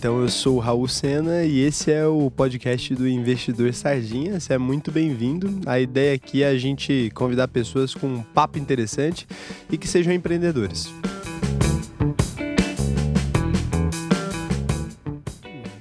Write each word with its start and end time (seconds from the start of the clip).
Então 0.00 0.18
eu 0.22 0.30
sou 0.30 0.56
o 0.56 0.58
Raul 0.58 0.88
Sena 0.88 1.44
e 1.44 1.60
esse 1.60 1.92
é 1.92 2.06
o 2.06 2.30
podcast 2.30 2.94
do 2.94 3.06
Investidor 3.06 3.74
Sardinha. 3.74 4.40
Você 4.40 4.54
é 4.54 4.56
muito 4.56 4.90
bem-vindo. 4.90 5.60
A 5.66 5.78
ideia 5.78 6.14
aqui 6.14 6.42
é 6.42 6.48
a 6.48 6.56
gente 6.56 7.12
convidar 7.14 7.48
pessoas 7.48 7.94
com 7.94 8.06
um 8.06 8.22
papo 8.22 8.58
interessante 8.58 9.28
e 9.70 9.76
que 9.76 9.86
sejam 9.86 10.10
empreendedores. 10.10 10.90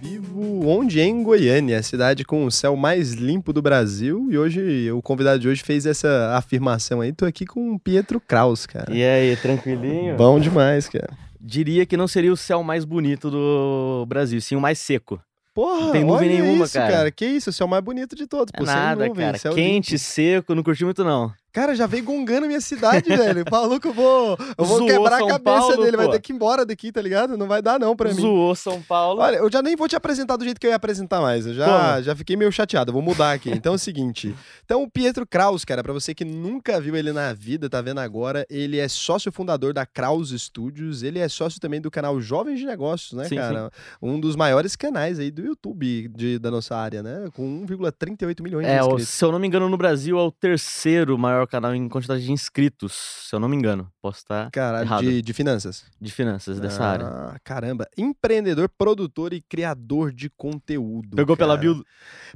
Vivo 0.02 0.67
onde? 0.67 0.99
Em 0.99 1.23
Goiânia, 1.23 1.79
a 1.79 1.83
cidade 1.83 2.25
com 2.25 2.43
o 2.43 2.51
céu 2.51 2.75
mais 2.75 3.13
limpo 3.13 3.54
do 3.54 3.61
Brasil. 3.61 4.27
E 4.29 4.38
hoje, 4.38 4.91
o 4.91 5.01
convidado 5.01 5.39
de 5.39 5.47
hoje 5.47 5.63
fez 5.63 5.86
essa 5.86 6.36
afirmação 6.36 6.99
aí. 6.99 7.13
Tô 7.13 7.23
aqui 7.23 7.45
com 7.45 7.73
o 7.73 7.79
Pietro 7.79 8.20
Kraus, 8.20 8.65
cara. 8.65 8.93
E 8.93 9.01
aí, 9.01 9.38
tranquilinho? 9.38 10.17
Bom 10.17 10.41
demais, 10.41 10.89
cara. 10.89 11.28
Diria 11.39 11.85
que 11.85 11.95
não 11.95 12.07
seria 12.07 12.34
o 12.34 12.38
céu 12.38 12.61
mais 12.63 12.84
bonito 12.84 13.31
do 13.31 14.05
Brasil, 14.07 14.41
sim 14.41 14.55
o 14.55 14.61
mais 14.61 14.80
seco. 14.80 15.21
Porra, 15.53 15.85
Não 15.88 15.91
tem 15.91 16.03
nuvem 16.05 16.30
olha 16.30 16.41
nenhuma, 16.41 16.66
isso, 16.66 16.73
cara. 16.73 17.11
Que 17.11 17.25
isso, 17.25 17.49
o 17.49 17.53
céu 17.53 17.67
mais 17.67 17.84
bonito 17.84 18.16
de 18.16 18.27
todos. 18.27 18.52
É 18.53 18.57
pô, 18.57 18.66
nada, 18.66 19.07
nuvem, 19.07 19.25
cara. 19.25 19.38
Quente, 19.53 19.91
limpo. 19.91 20.03
seco, 20.03 20.55
não 20.55 20.63
curti 20.63 20.85
muito 20.85 21.03
não. 21.03 21.33
Cara, 21.52 21.76
já 21.76 21.88
veio 21.88 22.03
gongando 22.03 22.48
minha 22.48 22.62
cidade, 22.62 23.09
velho. 23.16 23.44
Maluco, 23.52 23.88
eu 23.88 23.94
vou, 23.94 24.38
eu 24.58 24.66
vou 24.66 24.77
Zoou 24.77 24.88
quebrar 24.88 25.17
São 25.17 25.27
a 25.27 25.31
cabeça 25.31 25.41
Paulo, 25.67 25.84
dele. 25.84 25.98
Vai 25.98 26.05
pô. 26.05 26.12
ter 26.13 26.22
que 26.22 26.31
ir 26.31 26.35
embora 26.35 26.66
daqui, 26.66 26.91
tá 26.91 27.02
ligado? 27.02 27.38
Não 27.38 27.48
vai 27.48 27.62
dar 27.62 27.80
não 27.80 27.95
pra 27.95 28.09
mim. 28.13 28.22
Zoou 28.22 28.53
São 28.55 28.81
Paulo. 28.81 29.22
Olha, 29.22 29.38
eu 29.38 29.52
já 29.52 29.62
nem 29.62 29.75
vou 29.75 29.88
te 29.88 29.95
apresentar 29.95 30.38
do 30.38 30.44
jeito 30.44 30.59
que 30.59 30.67
eu 30.67 30.70
ia 30.72 30.75
apresentar 30.75 31.22
mais. 31.22 31.45
Eu 31.48 31.53
já, 31.53 31.66
Como? 31.91 32.03
já 32.03 32.16
fiquei 32.16 32.35
meio 32.35 32.52
chateado. 32.52 32.89
eu 32.89 32.94
Vou 32.94 33.02
mudar 33.02 33.34
aqui. 33.34 33.49
Então 33.49 33.73
é 33.73 33.75
o 33.75 33.80
seguinte. 33.80 34.35
Então, 34.63 34.84
o 34.84 34.89
Pietro 34.89 35.25
Kraus, 35.25 35.66
cara, 35.66 35.81
pra 35.84 35.91
você 35.94 36.13
que 36.13 36.23
nunca 36.23 36.80
viu 36.80 36.95
ele 36.95 37.12
na 37.12 37.34
vida, 37.34 37.70
tá 37.70 37.81
vendo 37.81 38.00
agora, 38.00 38.45
ele 38.50 38.77
é 38.77 38.88
sócio 38.88 39.31
fundador 39.31 39.73
da 39.73 39.86
Kraus 39.86 40.30
Studios. 40.30 41.02
Ele 41.03 41.20
é 41.20 41.27
sócio 41.27 41.59
também 41.59 41.81
do 41.81 41.89
canal 41.89 42.20
Jovens 42.22 42.59
de 42.59 42.66
Negócios, 42.66 43.14
né, 43.14 43.25
Sim, 43.25 43.36
cara? 43.38 43.72
Um 44.02 44.20
dos 44.20 44.36
maiores 44.36 44.75
canais 44.75 45.17
aí 45.20 45.31
do 45.31 45.42
YouTube 45.42 46.08
de- 46.09 46.38
da 46.39 46.52
nossa 46.52 46.75
área, 46.75 47.02
né? 47.02 47.27
Com 47.33 47.66
1,38 47.66 48.44
milhões 48.44 48.66
de 48.66 48.72
é, 48.72 48.80
inscritos. 48.80 49.09
se 49.09 49.25
eu 49.25 49.31
não 49.31 49.39
me 49.39 49.47
engano, 49.47 49.67
no 49.67 49.77
Brasil 49.77 50.17
é 50.20 50.22
o 50.22 50.31
terceiro 50.31 51.17
maior 51.17 51.39
canal 51.48 51.73
em 51.76 51.88
quantidade 51.90 52.23
de 52.23 52.32
inscritos. 52.32 52.94
Se 53.28 53.36
eu 53.36 53.40
não 53.40 53.48
me 53.50 53.56
engano. 53.56 53.92
Posso 54.02 54.20
estar 54.20 54.50
Cara, 54.52 54.82
errado. 54.82 55.04
de, 55.04 55.22
de 55.22 55.34
finanças. 55.34 55.86
de 56.00 56.12
finanças 56.12 56.59
dessa 56.59 56.84
área. 56.84 57.06
Ah, 57.08 57.36
caramba. 57.44 57.88
Empreendedor, 57.98 58.70
produtor 58.70 59.34
e 59.34 59.42
criador 59.42 60.12
de 60.12 60.30
conteúdo. 60.30 61.16
Pegou 61.16 61.36
pela 61.38 61.56
cara. 61.56 61.62
build. 61.62 61.84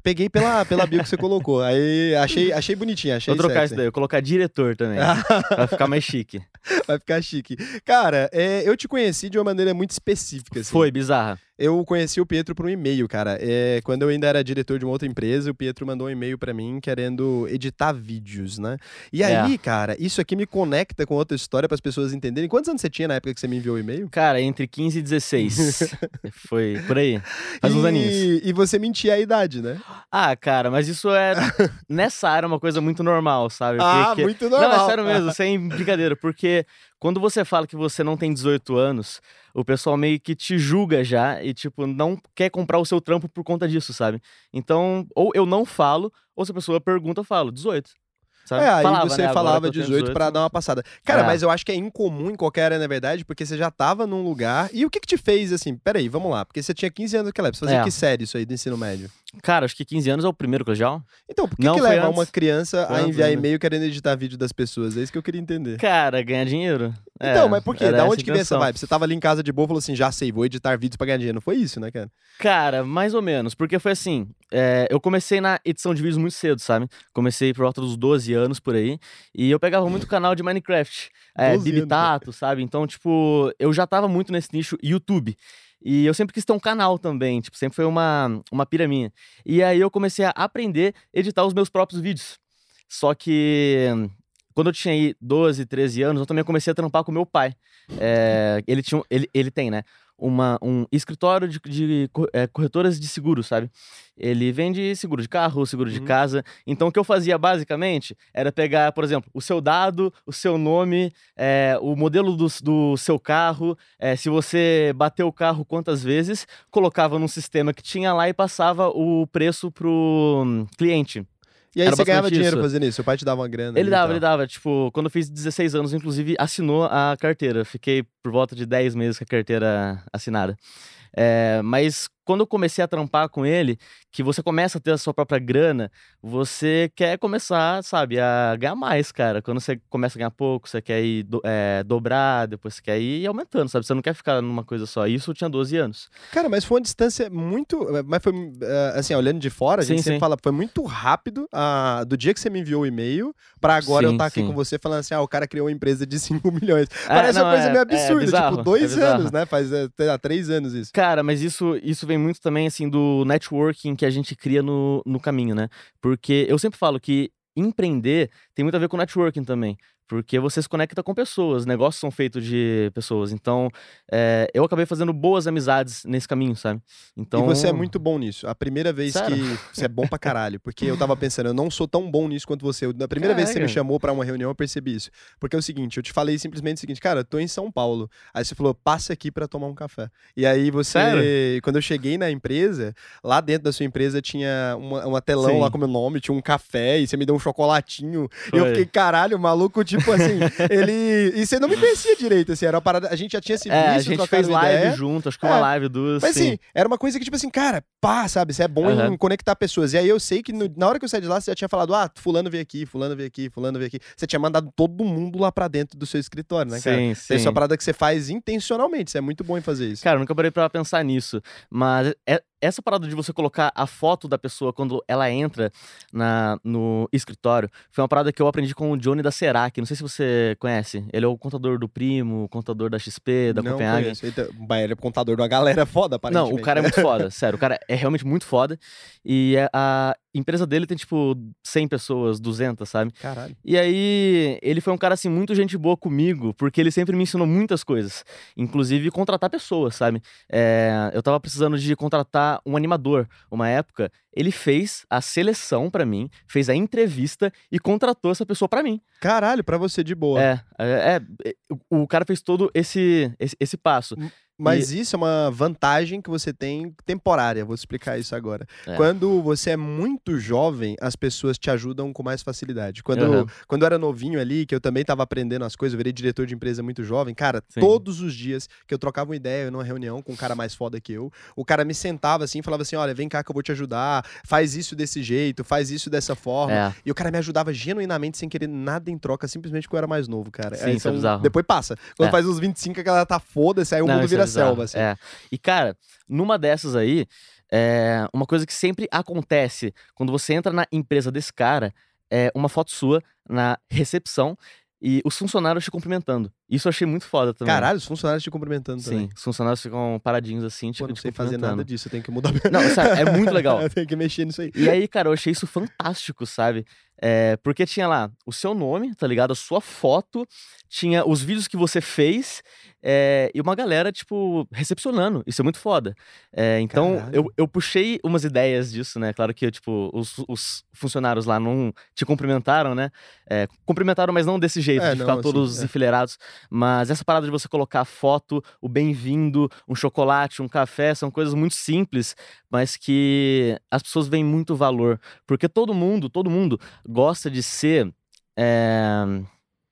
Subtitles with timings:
[0.01, 1.61] Peguei pela, pela bio que você colocou.
[1.61, 3.65] Aí achei, achei bonitinho, achei Vou trocar sexy.
[3.65, 4.99] isso daí, vou colocar diretor também.
[5.49, 6.41] pra ficar mais chique.
[6.87, 7.55] Vai ficar chique.
[7.85, 10.59] Cara, é, eu te conheci de uma maneira muito específica.
[10.59, 10.71] assim.
[10.71, 11.39] Foi, bizarra.
[11.57, 13.37] Eu conheci o Pietro por um e-mail, cara.
[13.39, 16.35] É, quando eu ainda era diretor de uma outra empresa, o Pietro mandou um e-mail
[16.35, 18.77] pra mim querendo editar vídeos, né?
[19.11, 19.39] E É.
[19.39, 22.49] aí, cara, isso aqui me conecta com outra história para as pessoas entenderem.
[22.49, 24.09] Quantos anos você tinha na época que você me enviou o e-mail?
[24.09, 25.93] Cara, entre 15 e 16.
[26.49, 27.21] Foi por aí.
[27.61, 28.41] Faz uns e, aninhos.
[28.43, 29.79] E você mentia a idade, né?
[30.11, 31.35] Ah, cara, mas isso é.
[31.87, 33.77] Nessa área é uma coisa muito normal, sabe?
[33.79, 34.69] Ah, Porque- muito normal.
[34.71, 36.15] Não, é sério mesmo, sem brincadeira.
[36.15, 36.65] Porque
[36.99, 39.21] quando você fala que você não tem 18 anos,
[39.53, 43.29] o pessoal meio que te julga já e, tipo, não quer comprar o seu trampo
[43.29, 44.19] por conta disso, sabe?
[44.51, 47.91] Então, ou eu não falo, ou se a pessoa pergunta, eu falo, 18.
[48.45, 48.65] Sabe?
[48.65, 49.31] É, aí Falava, você né?
[49.33, 50.83] Falava que eu tenho 18 pra dar uma passada.
[51.05, 51.25] Cara, É.
[51.25, 54.05] mas eu acho que é incomum em qualquer área, na verdade, porque você já tava
[54.05, 54.69] num lugar.
[54.73, 55.77] E o que que te fez assim?
[55.77, 56.43] Peraí, vamos lá.
[56.43, 57.59] Porque você tinha 15 anos naquela época.
[57.59, 57.83] Você fazia É.
[57.85, 59.09] que série isso aí do ensino médio?
[59.41, 61.01] Cara, acho que 15 anos é o primeiro colegial.
[61.27, 62.17] Então, por que, Não, que leva antes.
[62.17, 63.39] uma criança Foi a enviar ainda.
[63.39, 64.95] e-mail querendo editar vídeo das pessoas?
[64.95, 65.77] É isso que eu queria entender.
[65.79, 66.93] Cara, ganhar dinheiro.
[67.15, 67.89] Então, É, mas por quê?
[67.91, 68.77] Da onde que veio essa vibe?
[68.77, 70.97] Você tava ali em casa de boa e falou assim: já sei, vou editar vídeos
[70.97, 71.35] pra ganhar dinheiro.
[71.35, 72.11] Não foi isso, né, cara?
[72.37, 76.33] Cara, mais ou menos, porque foi assim, é, eu comecei na edição de vídeos muito
[76.33, 76.87] cedo, sabe?
[77.13, 78.99] Comecei por volta dos 12 anos por aí,
[79.33, 82.61] e eu pegava muito canal de Minecraft, é, 12 anos, Bibitato, sabe?
[82.61, 85.35] Então, tipo, eu já tava muito nesse nicho YouTube.
[85.83, 89.11] E eu sempre quis ter um canal também, tipo, sempre foi uma, uma pira minha.
[89.45, 92.39] E aí eu comecei a aprender a editar os meus próprios vídeos.
[92.87, 93.89] Só que
[94.53, 97.53] quando eu tinha aí 12, 13 anos, eu também comecei a trampar com meu pai.
[97.99, 99.83] É, ele, tinha, ele, ele tem, né?
[100.25, 103.69] Uma, um escritório de, de é, corretoras de seguros, sabe?
[104.17, 106.05] Ele vende seguro de carro, seguro de Uhum.
[106.05, 106.43] casa.
[106.65, 110.57] Então, o que eu fazia basicamente era pegar, por exemplo, o seu dado, o seu
[110.57, 116.01] nome, é, o modelo do, do seu carro, é, se você bateu o carro quantas
[116.01, 121.25] vezes, colocava num sistema que tinha lá e passava o preço pro hum, cliente.
[121.75, 122.63] E aí Era você ganhava dinheiro isso.
[122.63, 122.95] fazendo isso?
[122.95, 123.79] Seu pai te dava uma grana?
[123.79, 124.45] Ele dava, ele dava.
[124.45, 127.65] Tipo, quando eu fiz 16 anos, inclusive, assinou a carteira.
[127.65, 130.55] Fiquei por volta de 10 meses com a carteira assinada.
[131.15, 133.77] É, mas quando eu comecei a trampar com ele,
[134.11, 135.91] que você começa a ter a sua própria grana,
[136.21, 139.41] você quer começar, sabe, a ganhar mais, cara.
[139.41, 142.99] Quando você começa a ganhar pouco, você quer ir do- é, dobrar, depois você quer
[142.99, 143.85] ir aumentando, sabe?
[143.85, 145.05] Você não quer ficar numa coisa só.
[145.07, 146.09] Isso eu tinha 12 anos.
[146.31, 147.87] Cara, mas foi uma distância muito.
[148.05, 150.19] Mas foi, eh, assim, olhando de fora, a gente Sim, sempre sim.
[150.19, 154.05] fala, foi muito rápido ah, do dia que você me enviou o e-mail pra agora
[154.05, 156.19] eu Sim, estar aqui com você falando assim: ah, o cara criou uma empresa de
[156.19, 156.87] 5 milhões.
[157.05, 159.45] É, Parece não, uma coisa é- meio é absurda, tipo, é dois anos, né?
[159.45, 160.91] Faz eh, há três anos isso.
[160.93, 165.01] Cara, mas isso, isso vem muito também, assim, do networking que a gente cria no,
[165.05, 165.69] no caminho, né?
[166.01, 169.77] Porque eu sempre falo que empreender tem muito a ver com networking também.
[170.07, 173.31] Porque você se conecta com pessoas, negócios são feitos de pessoas.
[173.31, 173.69] Então,
[174.11, 176.81] é, eu acabei fazendo boas amizades nesse caminho, sabe?
[177.15, 178.47] Então, E você é muito bom nisso.
[178.47, 179.35] A primeira vez Sério?
[179.35, 180.59] que você é bom pra caralho.
[180.59, 182.85] Porque eu tava pensando, eu não sou tão bom nisso quanto você.
[182.93, 183.73] Na primeira vez que você me Caraca.
[183.73, 185.09] chamou pra uma reunião, eu percebi isso.
[185.39, 187.71] Porque é o seguinte, eu te falei simplesmente o seguinte, cara, eu tô em São
[187.71, 188.09] Paulo.
[188.33, 190.09] Aí você falou, passa aqui pra tomar um café.
[190.35, 191.61] E aí você, Sério?
[191.63, 192.93] quando eu cheguei na empresa,
[193.23, 195.59] lá dentro da sua empresa tinha uma, uma telão Sim.
[195.61, 198.27] lá com meu nome, tinha um café, e você me deu um chocolatinho.
[198.53, 198.69] E eu Foi.
[198.69, 201.33] fiquei, caralho, maluco, tipo assim, ele.
[201.35, 203.09] E você não me conhecia direito, assim, era uma parada.
[203.09, 204.95] A gente já tinha se visto, É, a gente fez live ideia.
[204.95, 205.61] junto, acho que uma É.
[205.61, 206.21] live, duas.
[206.21, 206.49] Mas sim.
[206.49, 208.53] assim, era uma coisa que, tipo assim, cara, pá, sabe?
[208.53, 209.17] Você é bom em Aham.
[209.17, 209.93] conectar pessoas.
[209.93, 211.55] E aí eu sei que no- na hora que eu saí de lá, você já
[211.55, 213.99] tinha falado, ah, fulano veio aqui, fulano veio aqui, fulano veio aqui.
[214.15, 216.97] Você tinha mandado todo mundo lá pra dentro do seu escritório, né, cara?
[216.97, 217.45] sim, Isso é sim.
[217.47, 219.11] uma parada que você faz intencionalmente.
[219.11, 220.03] Você é muito bom em fazer isso.
[220.03, 221.41] Cara, eu nunca parei pra pensar nisso.
[221.69, 225.71] Mas é- essa parada de você colocar a foto da pessoa quando ela entra
[226.11, 229.79] na, no escritório foi uma parada que eu aprendi com o Johnny da Serac.
[229.79, 231.05] Não sei se você conhece.
[231.11, 234.03] Ele é o contador do Primo, contador da XP, da não Copenhagen.
[234.15, 234.25] conheço.
[234.25, 236.61] Ele, é contador uma galera foda, Não, aparentemente.
[236.61, 237.57] o cara é muito foda, sério.
[237.57, 238.79] O cara é realmente muito foda.
[239.25, 243.11] E é- a empresa dele tem, tipo, 100 pessoas, 200, sabe?
[243.21, 243.55] Caralho.
[243.63, 247.23] E aí, ele foi um cara, assim, muito gente boa comigo, porque ele sempre me
[247.23, 248.25] ensinou muitas coisas.
[248.57, 250.21] Inclusive, contratar pessoas, sabe?
[250.51, 253.27] É, eu tava precisando de contratar um animador.
[253.49, 258.67] Uma época, ele fez a seleção pra mim, fez a entrevista e contratou essa pessoa
[258.67, 258.99] pra mim.
[259.21, 260.41] Caralho, pra você de boa.
[260.41, 261.53] É, é, é,
[261.89, 264.15] o, cara fez todo esse, esse, esse passo.
[264.57, 267.65] Mas isso é uma vantagem que você tem temporária.
[267.65, 268.65] Vou explicar isso agora.
[268.85, 268.95] É.
[268.95, 273.01] Quando você é muito jovem, as pessoas te ajudam com mais facilidade.
[273.01, 273.45] Quando, Aham.
[273.67, 276.45] quando eu era novinho ali, que eu também tava aprendendo as coisas, eu virei diretor
[276.45, 277.79] de empresa muito jovem, cara, Sim.
[277.79, 281.01] todos os dias que eu trocava uma ideia numa reunião com um cara mais foda
[281.01, 283.53] que eu, o cara me sentava assim e falava assim: olha, vem cá que eu
[283.53, 286.73] vou te ajudar, faz isso desse jeito, faz isso dessa forma.
[286.73, 286.93] É.
[287.05, 290.07] E o cara me ajudava genuinamente sem querer nada em troca, simplesmente porque eu era
[290.07, 290.75] mais novo, cara.
[290.75, 291.41] Sim, isso é então, bizarro.
[291.41, 291.95] Depois passa.
[292.17, 292.31] Quando É.
[292.31, 294.97] faz uns 25, a galera tá foda-se, aí o Não, mundo é vira selva, assim.
[294.97, 295.15] É.
[295.51, 295.95] E, cara,
[296.27, 297.25] numa dessas aí,
[297.71, 301.93] é, uma coisa que sempre acontece quando você entra na empresa desse cara
[302.29, 304.57] é uma foto sua na recepção
[305.01, 306.51] e os funcionários te cumprimentando.
[306.73, 307.73] Isso eu achei muito foda também.
[307.73, 309.29] Caralho, os funcionários te cumprimentando Sim, também.
[309.35, 312.23] os funcionários ficam paradinhos assim, te, Pô, não te sei fazer nada disso, eu tenho
[312.23, 312.51] que mudar.
[312.71, 313.81] Não, sério, é muito legal.
[313.81, 314.71] eu tenho que mexer nisso aí.
[314.75, 316.85] E aí, cara, eu achei isso fantástico, sabe?
[317.21, 319.51] É, porque tinha lá o seu nome, tá ligado?
[319.51, 320.45] A sua foto,
[320.89, 322.61] tinha os vídeos que você fez
[323.01, 325.43] é, e uma galera, tipo, recepcionando.
[325.45, 326.15] Isso é muito foda.
[326.51, 327.35] É, então, Caralho.
[327.35, 329.31] eu, eu puxei umas ideias disso, né?
[329.31, 333.09] Claro que, tipo, os, os funcionários lá não te cumprimentaram, né?
[333.49, 335.85] É, cumprimentaram, mas não desse jeito, É, de não, ficar assim, todos é.
[335.85, 336.37] enfileirados.
[336.69, 341.29] Mas essa parada de você colocar a foto, o bem-vindo, um chocolate, um café, são
[341.31, 342.35] coisas muito simples,
[342.69, 345.19] mas que as pessoas veem muito valor.
[345.45, 348.13] Porque todo mundo, todo mundo gosta de ser
[348.57, 349.23] é,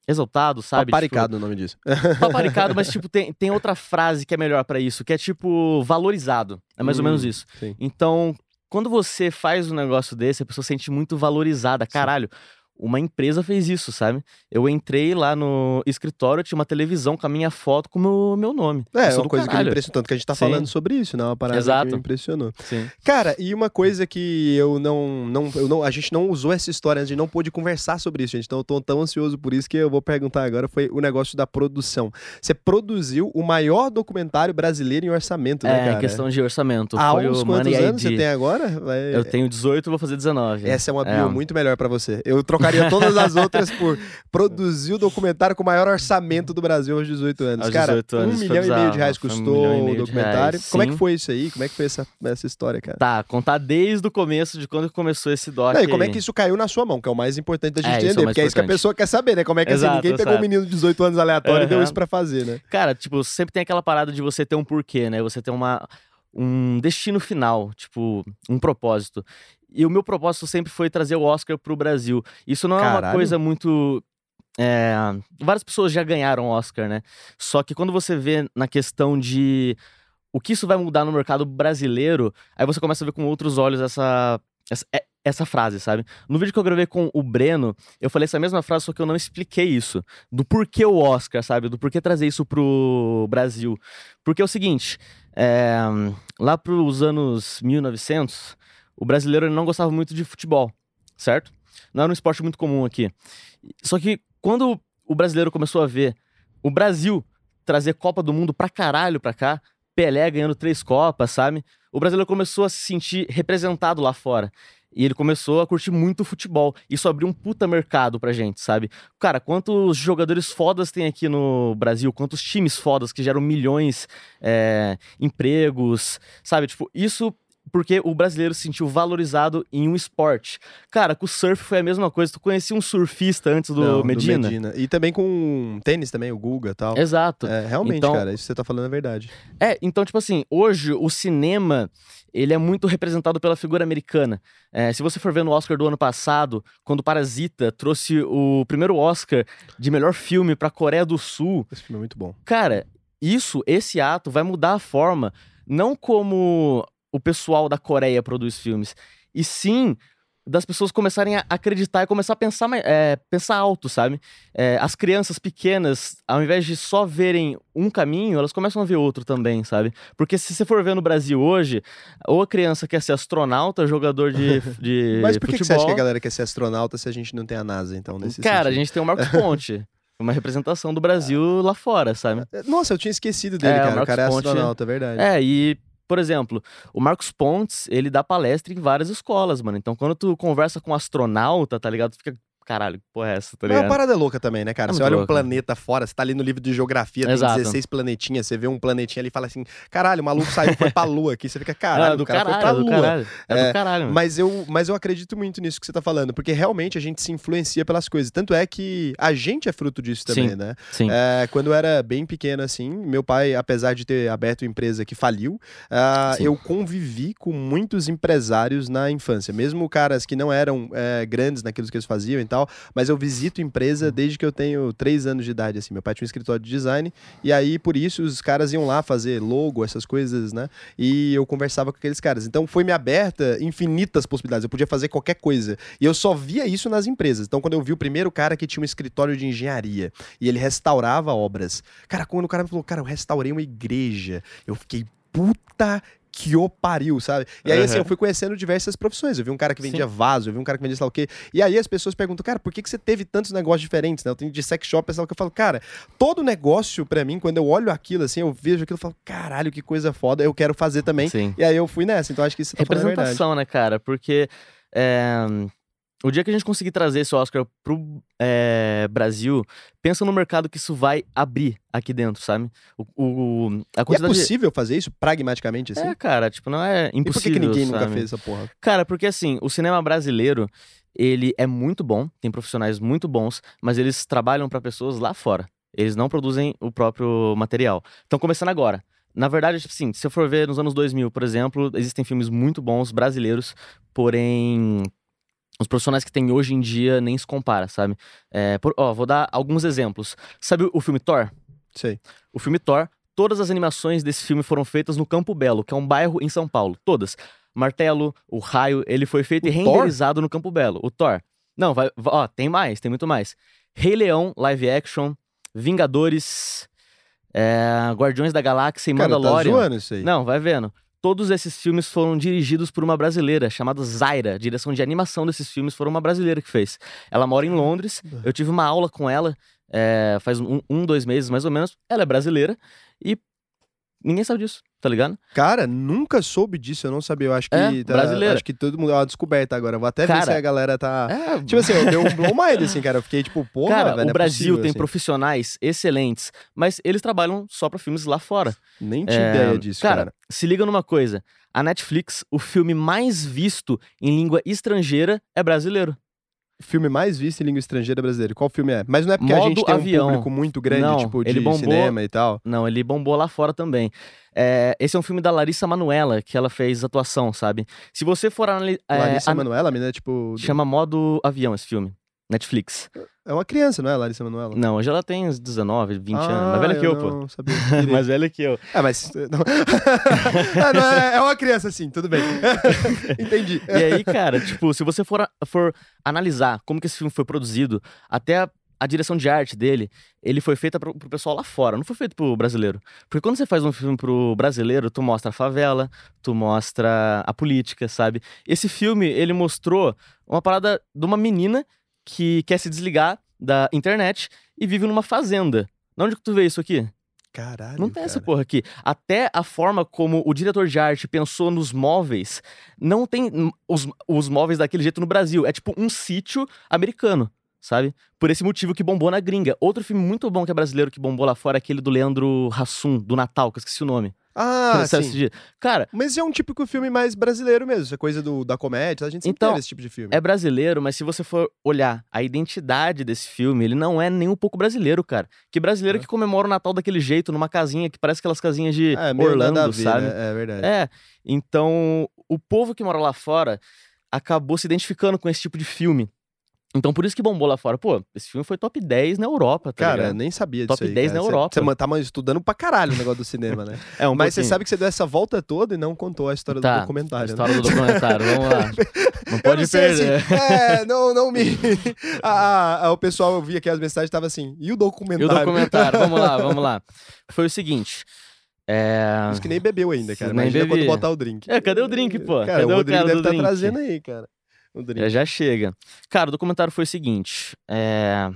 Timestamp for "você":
8.89-9.29, 32.41-32.53, 38.11-38.17, 41.87-42.21, 64.21-64.45, 65.21-65.41, 77.93-78.15, 82.65-82.79, 138.47-138.55, 145.03-145.19, 170.55-170.65, 175.63-175.73, 194.93-195.03, 196.07-196.13, 198.47-198.57, 201.49-201.59, 205.85-205.91, 252.89-252.97, 368.25-368.49, 385.03-385.23, 393.55-393.65, 431.23-431.43, 451.81-451.95, 454.53-454.63, 454.89-454.97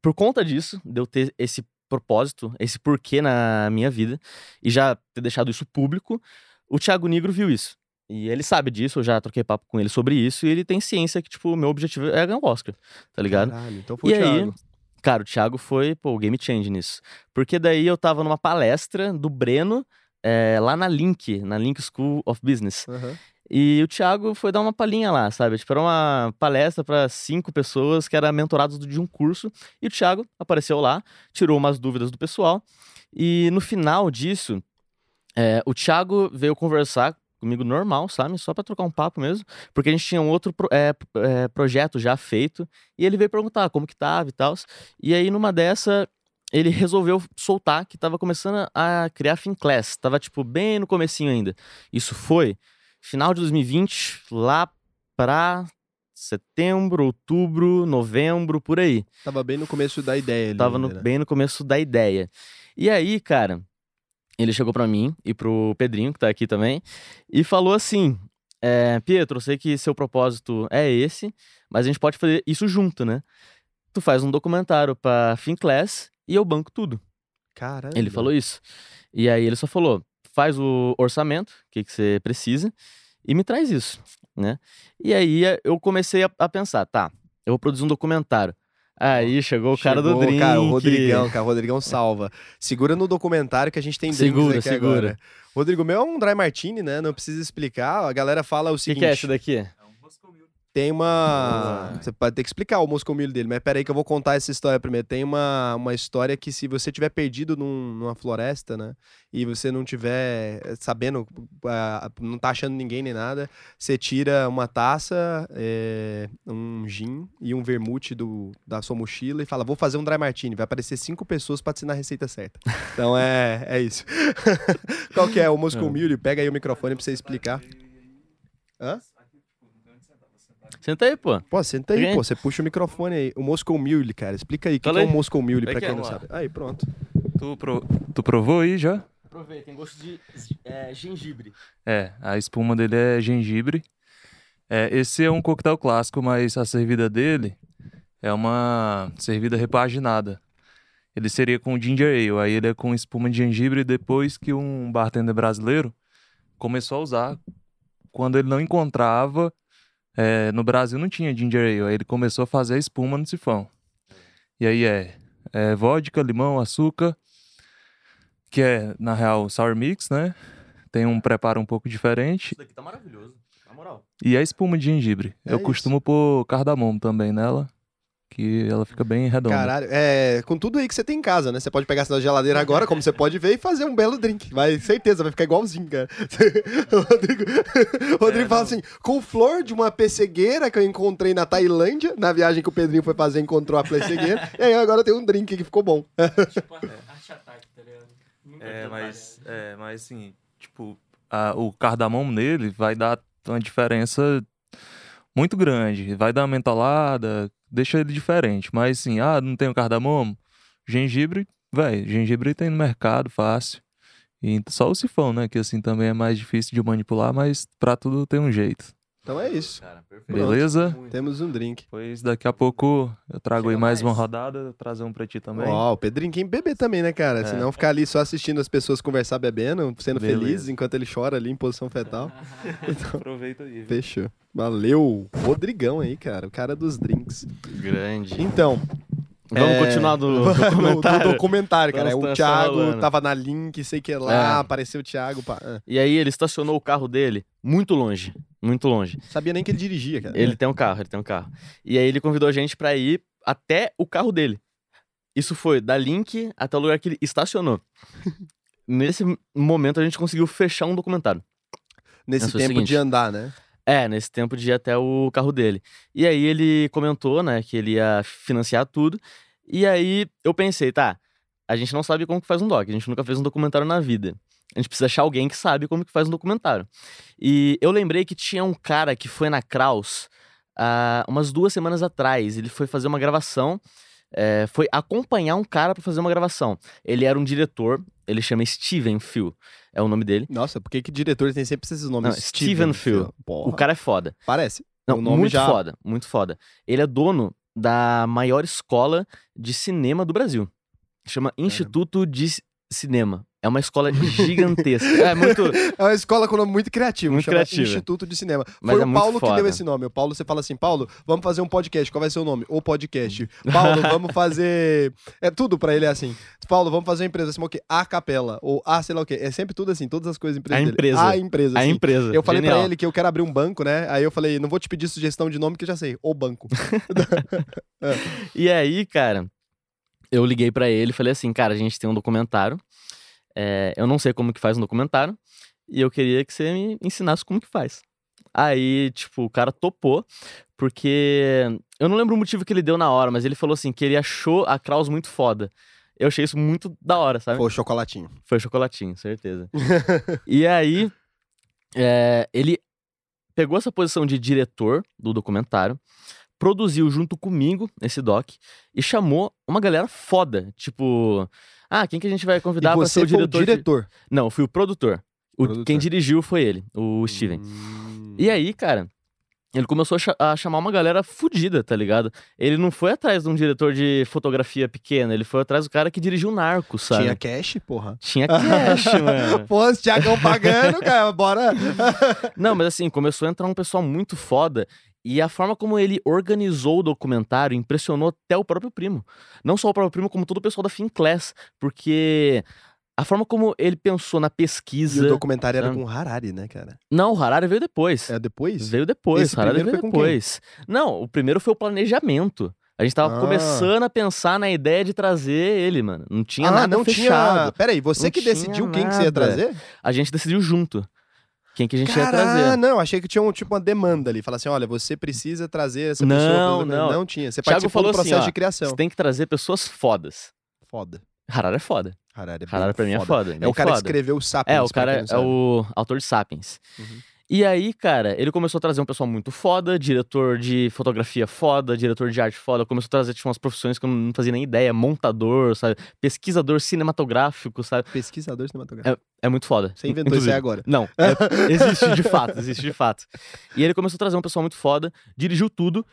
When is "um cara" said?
278.64-279.14, 285.56-285.94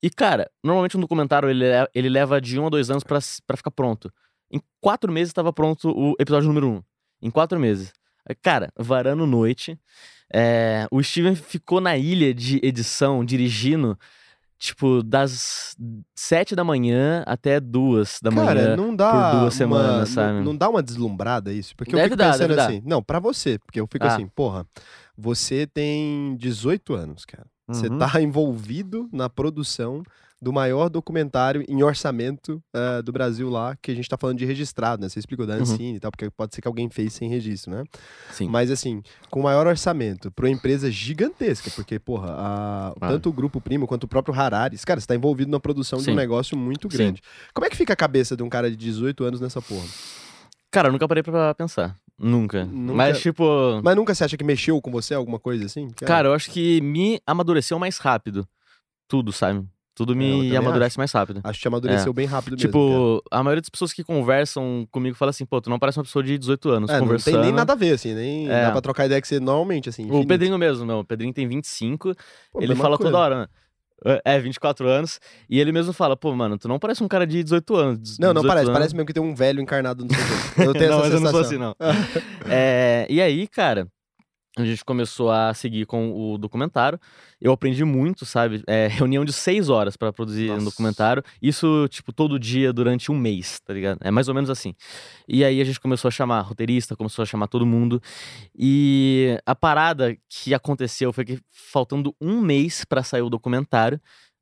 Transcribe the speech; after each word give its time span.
E, 0.00 0.08
cara, 0.08 0.48
normalmente 0.62 0.96
um 0.96 1.00
documentário 1.00 1.50
ele, 1.50 1.64
le- 1.68 1.88
ele 1.96 2.08
leva 2.08 2.40
de 2.40 2.60
um 2.60 2.66
a 2.66 2.70
dois 2.70 2.90
anos 2.90 3.02
pra 3.02 3.20
ficar 3.56 3.72
pronto. 3.72 4.08
Em 4.52 4.60
quatro 4.80 5.10
meses 5.10 5.30
estava 5.30 5.52
pronto 5.52 5.90
o 5.90 6.14
episódio 6.20 6.46
número 6.46 6.68
um. 6.68 6.82
Em 7.20 7.28
quatro 7.30 7.58
meses. 7.58 7.92
Cara, 8.42 8.72
varando 8.78 9.26
noite. 9.26 9.78
é, 10.32 10.86
o 10.90 11.00
Steven 11.02 11.34
ficou 11.36 11.80
na 11.80 11.96
ilha 11.96 12.34
de 12.34 12.58
edição, 12.62 13.24
dirigindo, 13.24 13.96
tipo, 14.58 15.00
das 15.02 15.76
sete 16.16 16.56
da 16.56 16.64
manhã 16.64 17.22
até 17.26 17.60
duas 17.60 18.18
da 18.20 18.30
Cara, 18.32 18.60
manhã. 18.62 18.76
não 18.76 18.94
dá. 18.96 19.12
por 19.12 19.30
duas 19.40 19.42
uma- 19.42 19.50
semanas, 19.52 19.98
não- 19.98 20.06
sabe? 20.14 20.40
Não, 20.44 20.56
dá 20.56 20.68
uma 20.68 20.82
deslumbrada 20.82 21.52
isso? 21.52 21.76
Porque 21.76 21.94
eu 21.94 21.96
Deve 21.98 22.08
fico 22.08 22.16
dar, 22.16 22.32
pensando 22.32 22.48
deve 22.48 22.56
dar. 22.56 22.66
assim. 22.68 22.82
Não, 22.84 23.00
pra 23.02 23.20
você. 23.20 23.58
Porque 23.60 23.78
eu 23.80 23.86
fico 23.86 24.04
Ah. 24.04 24.14
assim, 24.14 24.26
porra, 24.26 24.66
você 25.16 25.66
tem 25.66 26.36
18 26.36 26.92
anos, 26.94 27.24
cara. 27.24 27.46
Você 27.68 27.86
Uhum. 27.88 27.98
tá 27.98 28.06
envolvido 28.20 29.08
na 29.12 29.28
produção 29.30 30.02
do 30.40 30.52
maior 30.52 30.88
documentário 30.90 31.64
em 31.66 31.82
orçamento 31.82 32.62
eh, 32.74 33.00
do 33.02 33.10
Brasil 33.10 33.48
lá, 33.48 33.74
que 33.80 33.90
a 33.90 33.94
gente 33.94 34.08
tá 34.08 34.16
falando 34.18 34.38
de 34.38 34.44
registrado, 34.44 35.00
né? 35.02 35.08
Você 35.08 35.18
explicou 35.18 35.46
da 35.46 35.54
Uhum. 35.54 35.62
Ancine 35.62 35.96
e 35.96 36.00
tal, 36.00 36.10
porque 36.10 36.28
pode 36.30 36.54
ser 36.54 36.60
que 36.60 36.68
alguém 36.68 36.90
fez 36.90 37.14
sem 37.14 37.28
registro, 37.28 37.70
né? 37.72 37.84
Sim. 38.30 38.48
Mas 38.48 38.70
assim, 38.70 39.02
com 39.30 39.40
maior 39.42 39.66
orçamento, 39.66 40.30
pra 40.30 40.44
uma 40.46 40.52
empresa 40.52 40.90
gigantesca, 40.90 41.70
porque, 41.74 41.98
porra, 41.98 42.32
a- 42.32 42.88
Ah. 43.00 43.08
tanto 43.08 43.30
o 43.30 43.32
Grupo 43.32 43.60
Primo 43.60 43.86
quanto 43.86 44.04
o 44.04 44.08
próprio 44.08 44.34
Harari, 44.38 44.76
cara, 44.78 45.00
você 45.00 45.06
tá 45.06 45.14
envolvido 45.14 45.50
na 45.50 45.58
produção 45.58 45.98
de 45.98 46.04
um 46.10 46.12
Sim. 46.12 46.16
negócio 46.16 46.56
muito 46.56 46.90
Sim. 46.90 46.96
grande. 46.98 47.22
Como 47.54 47.66
é 47.66 47.70
que 47.70 47.76
fica 47.76 47.94
a 47.94 47.96
cabeça 47.96 48.36
de 48.36 48.42
um 48.42 48.48
cara 48.48 48.70
de 48.70 48.76
18 48.76 49.24
anos 49.24 49.40
nessa 49.40 49.62
porra? 49.62 49.86
Cara, 50.70 50.88
eu 50.88 50.92
nunca 50.92 51.08
parei 51.08 51.22
pra 51.22 51.54
pensar. 51.54 51.96
Nunca. 52.18 52.64
Nunca- 52.64 52.94
Mas, 52.94 53.20
tipo. 53.20 53.44
Mas 53.82 53.96
nunca 53.96 54.14
você 54.14 54.24
acha 54.24 54.36
que 54.36 54.44
mexeu 54.44 54.80
com 54.82 54.90
você 54.90 55.14
alguma 55.14 55.38
coisa 55.38 55.64
assim? 55.66 55.88
Cara, 56.04 56.28
eu 56.28 56.34
acho 56.34 56.50
que 56.50 56.80
me 56.82 57.20
amadureceu 57.26 57.78
mais 57.78 57.98
rápido. 57.98 58.46
Tudo, 59.08 59.32
sabe? 59.32 59.64
Tudo 59.96 60.12
É, 60.12 60.16
me 60.16 60.54
amadurece 60.56 60.98
mais 60.98 61.10
rápido. 61.10 61.40
acho 61.42 61.54
que 61.58 61.62
te 61.62 61.68
amadureceu 61.68 62.12
bem 62.12 62.26
rápido 62.26 62.52
mesmo. 62.52 62.68
Tipo, 62.68 63.22
a 63.30 63.42
maioria 63.42 63.62
das 63.62 63.70
pessoas 63.70 63.92
que 63.94 64.04
conversam 64.04 64.86
comigo 64.92 65.16
fala 65.16 65.30
assim, 65.30 65.46
pô, 65.46 65.58
tu 65.60 65.70
não 65.70 65.78
parece 65.78 65.98
uma 65.98 66.04
pessoa 66.04 66.22
de 66.22 66.36
18 66.36 66.68
anos. 66.68 66.90
É, 66.90 66.94
não 66.94 67.00
conversando. 67.00 67.32
tem 67.34 67.42
nem 67.44 67.52
nada 67.52 67.72
a 67.72 67.76
ver, 67.76 67.94
assim, 67.94 68.12
nem 68.14 68.46
É. 68.48 68.62
dá 68.66 68.72
pra 68.72 68.82
trocar 68.82 69.06
ideia 69.06 69.20
que 69.22 69.26
você 69.26 69.40
normalmente, 69.40 69.88
assim. 69.88 70.02
O 70.02 70.06
infinito. 70.08 70.28
Pedrinho 70.28 70.58
mesmo, 70.58 70.84
meu. 70.84 70.98
O 70.98 71.04
Pedrinho 71.04 71.32
tem 71.32 71.48
25, 71.48 72.14
Pô, 72.52 72.60
ele 72.60 72.74
fala 72.76 72.98
coisa. 72.98 73.10
toda 73.10 73.24
hora, 73.24 73.40
né? 73.40 73.46
É, 74.26 74.38
24 74.38 74.86
anos. 74.86 75.18
E 75.48 75.58
ele 75.58 75.72
mesmo 75.72 75.94
fala, 75.94 76.14
pô, 76.14 76.30
mano, 76.34 76.58
tu 76.58 76.68
não 76.68 76.78
parece 76.78 77.02
um 77.02 77.08
cara 77.08 77.26
de 77.26 77.42
18 77.42 77.74
anos. 77.74 78.18
Não, 78.18 78.28
não 78.34 78.42
18 78.42 78.46
parece. 78.48 78.66
anos. 78.66 78.78
Parece 78.78 78.94
mesmo 78.94 79.06
que 79.06 79.14
tem 79.14 79.22
um 79.22 79.34
velho 79.34 79.62
encarnado 79.62 80.04
no 80.04 80.10
seu. 80.14 80.66
Eu 80.66 80.72
tenho 80.74 80.90
não, 80.92 80.98
essa 80.98 81.08
mas 81.08 81.14
eu 81.14 81.20
não 81.20 81.26
sensação. 81.26 81.30
sou 81.30 81.40
assim, 81.40 81.56
não. 81.56 81.74
É, 82.48 83.06
e 83.08 83.20
aí, 83.22 83.48
cara, 83.48 83.88
a 84.58 84.64
gente 84.64 84.82
começou 84.84 85.30
a 85.30 85.52
seguir 85.52 85.84
com 85.84 86.32
o 86.32 86.38
documentário. 86.38 86.98
Eu 87.38 87.52
aprendi 87.52 87.84
muito, 87.84 88.24
sabe? 88.24 88.62
É, 88.66 88.86
reunião 88.90 89.22
de 89.24 89.32
seis 89.32 89.68
horas 89.68 89.96
para 89.96 90.12
produzir 90.12 90.48
Nossa. 90.48 90.62
um 90.62 90.64
documentário. 90.64 91.22
Isso, 91.42 91.86
tipo, 91.90 92.10
todo 92.10 92.38
dia 92.38 92.72
durante 92.72 93.12
um 93.12 93.18
mês, 93.18 93.60
tá 93.60 93.74
ligado? 93.74 93.98
É 94.02 94.10
mais 94.10 94.28
ou 94.28 94.34
menos 94.34 94.48
assim. 94.48 94.74
E 95.28 95.44
aí 95.44 95.60
a 95.60 95.64
gente 95.64 95.78
começou 95.78 96.08
a 96.08 96.10
chamar 96.10 96.40
roteirista, 96.40 96.96
começou 96.96 97.22
a 97.22 97.26
chamar 97.26 97.48
todo 97.48 97.66
mundo. 97.66 98.00
E 98.58 99.38
a 99.44 99.54
parada 99.54 100.16
que 100.28 100.54
aconteceu 100.54 101.12
foi 101.12 101.26
que, 101.26 101.38
faltando 101.50 102.14
um 102.18 102.40
mês 102.40 102.82
para 102.84 103.02
sair 103.02 103.22
o 103.22 103.28
documentário, 103.28 104.00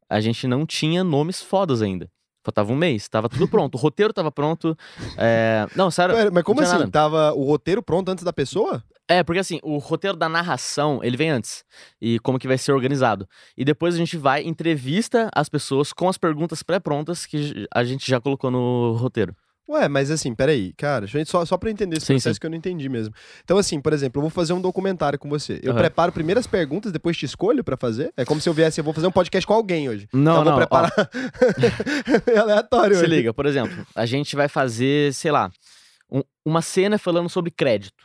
a 0.09 0.21
gente 0.21 0.47
não 0.47 0.65
tinha 0.65 1.03
nomes 1.03 1.43
fodas 1.43 1.83
ainda. 1.83 2.09
Faltava 2.45 2.71
um 2.73 2.77
mês, 2.77 3.09
tava 3.09 3.29
tudo 3.29 3.49
pronto. 3.49 3.75
O 3.75 3.79
roteiro 3.79 4.13
tava 4.13 4.31
pronto. 4.31 4.77
é, 5.17 5.67
Não, 5.75 5.91
sério. 5.91 6.15
Pera, 6.15 6.31
mas 6.31 6.45
como 6.45 6.61
assim? 6.61 6.73
nada. 6.73 6.89
Tava 6.89 7.33
o 7.33 7.43
roteiro 7.43 7.83
pronto 7.83 8.11
antes 8.11 8.23
da 8.23 8.33
pessoa? 8.33 8.85
É, 9.09 9.23
porque 9.23 9.39
assim, 9.41 9.59
o 9.63 9.77
roteiro 9.79 10.17
da 10.17 10.29
narração, 10.29 11.01
ele 11.03 11.17
vem 11.17 11.31
antes. 11.31 11.63
E 12.01 12.19
como 12.21 12.39
que 12.39 12.49
vai 12.49 12.57
ser 12.57 12.73
organizado. 12.73 13.29
E 13.57 13.65
depois 13.65 13.95
a 13.95 13.99
gente 13.99 14.17
vai, 14.17 14.43
entrevista 14.43 15.29
as 15.35 15.49
pessoas 15.49 15.93
com 15.93 16.09
as 16.09 16.17
perguntas 16.17 16.63
pré-prontas 16.63 17.27
que 17.27 17.67
a 17.75 17.85
gente 17.85 18.11
já 18.11 18.21
colocou 18.21 18.51
no 18.51 18.93
roteiro. 18.93 19.35
Ué, 19.67 19.89
mas 19.89 20.11
assim, 20.11 20.35
peraí, 20.35 20.75
cara, 20.75 21.07
só, 21.25 21.43
só 21.47 21.57
pra 21.57 21.71
entender 21.71 21.97
esse 21.97 22.05
Sim, 22.05 22.15
processo 22.15 22.35
sim. 22.35 22.41
que 22.41 22.45
eu 22.47 22.51
não 22.51 22.57
entendi 22.59 22.87
mesmo. 22.87 23.15
Então, 23.43 23.57
assim, 23.57 23.81
por 23.81 23.95
exemplo, 23.95 24.19
eu 24.19 24.23
vou 24.23 24.31
fazer 24.31 24.53
um 24.53 24.61
documentário 24.61 25.19
com 25.19 25.27
você. 25.27 25.59
Eu 25.63 25.73
Aham. 25.73 25.81
preparo 25.81 26.13
primeiro 26.13 26.39
as 26.39 26.47
perguntas, 26.47 26.93
depois 26.93 27.17
te 27.17 27.25
escolho 27.25 27.65
pra 27.65 27.75
fazer? 27.75 28.13
É 28.15 28.27
como 28.27 28.43
se 28.43 28.49
eu 28.49 28.53
viesse, 28.53 28.79
eu 28.79 28.85
vou 28.85 28.93
fazer 28.93 29.07
um 29.07 29.11
podcast 29.11 29.47
com 29.47 29.55
alguém 29.55 29.89
hoje. 29.89 30.07
Não, 30.13 30.21
então, 30.21 30.37
eu 30.41 30.45
não, 30.45 30.53
vou 30.53 30.61
preparar. 30.61 30.93
é 32.31 32.37
aleatório. 32.39 32.97
Se 32.97 33.03
hoje. 33.05 33.11
liga, 33.11 33.33
por 33.33 33.47
exemplo, 33.47 33.87
a 33.95 34.05
gente 34.05 34.37
vai 34.37 34.49
fazer, 34.49 35.15
sei 35.15 35.31
lá, 35.31 35.51
um- 36.11 36.23
uma 36.45 36.61
cena 36.61 36.99
falando 36.99 37.29
sobre 37.31 37.51
crédito. 37.51 38.05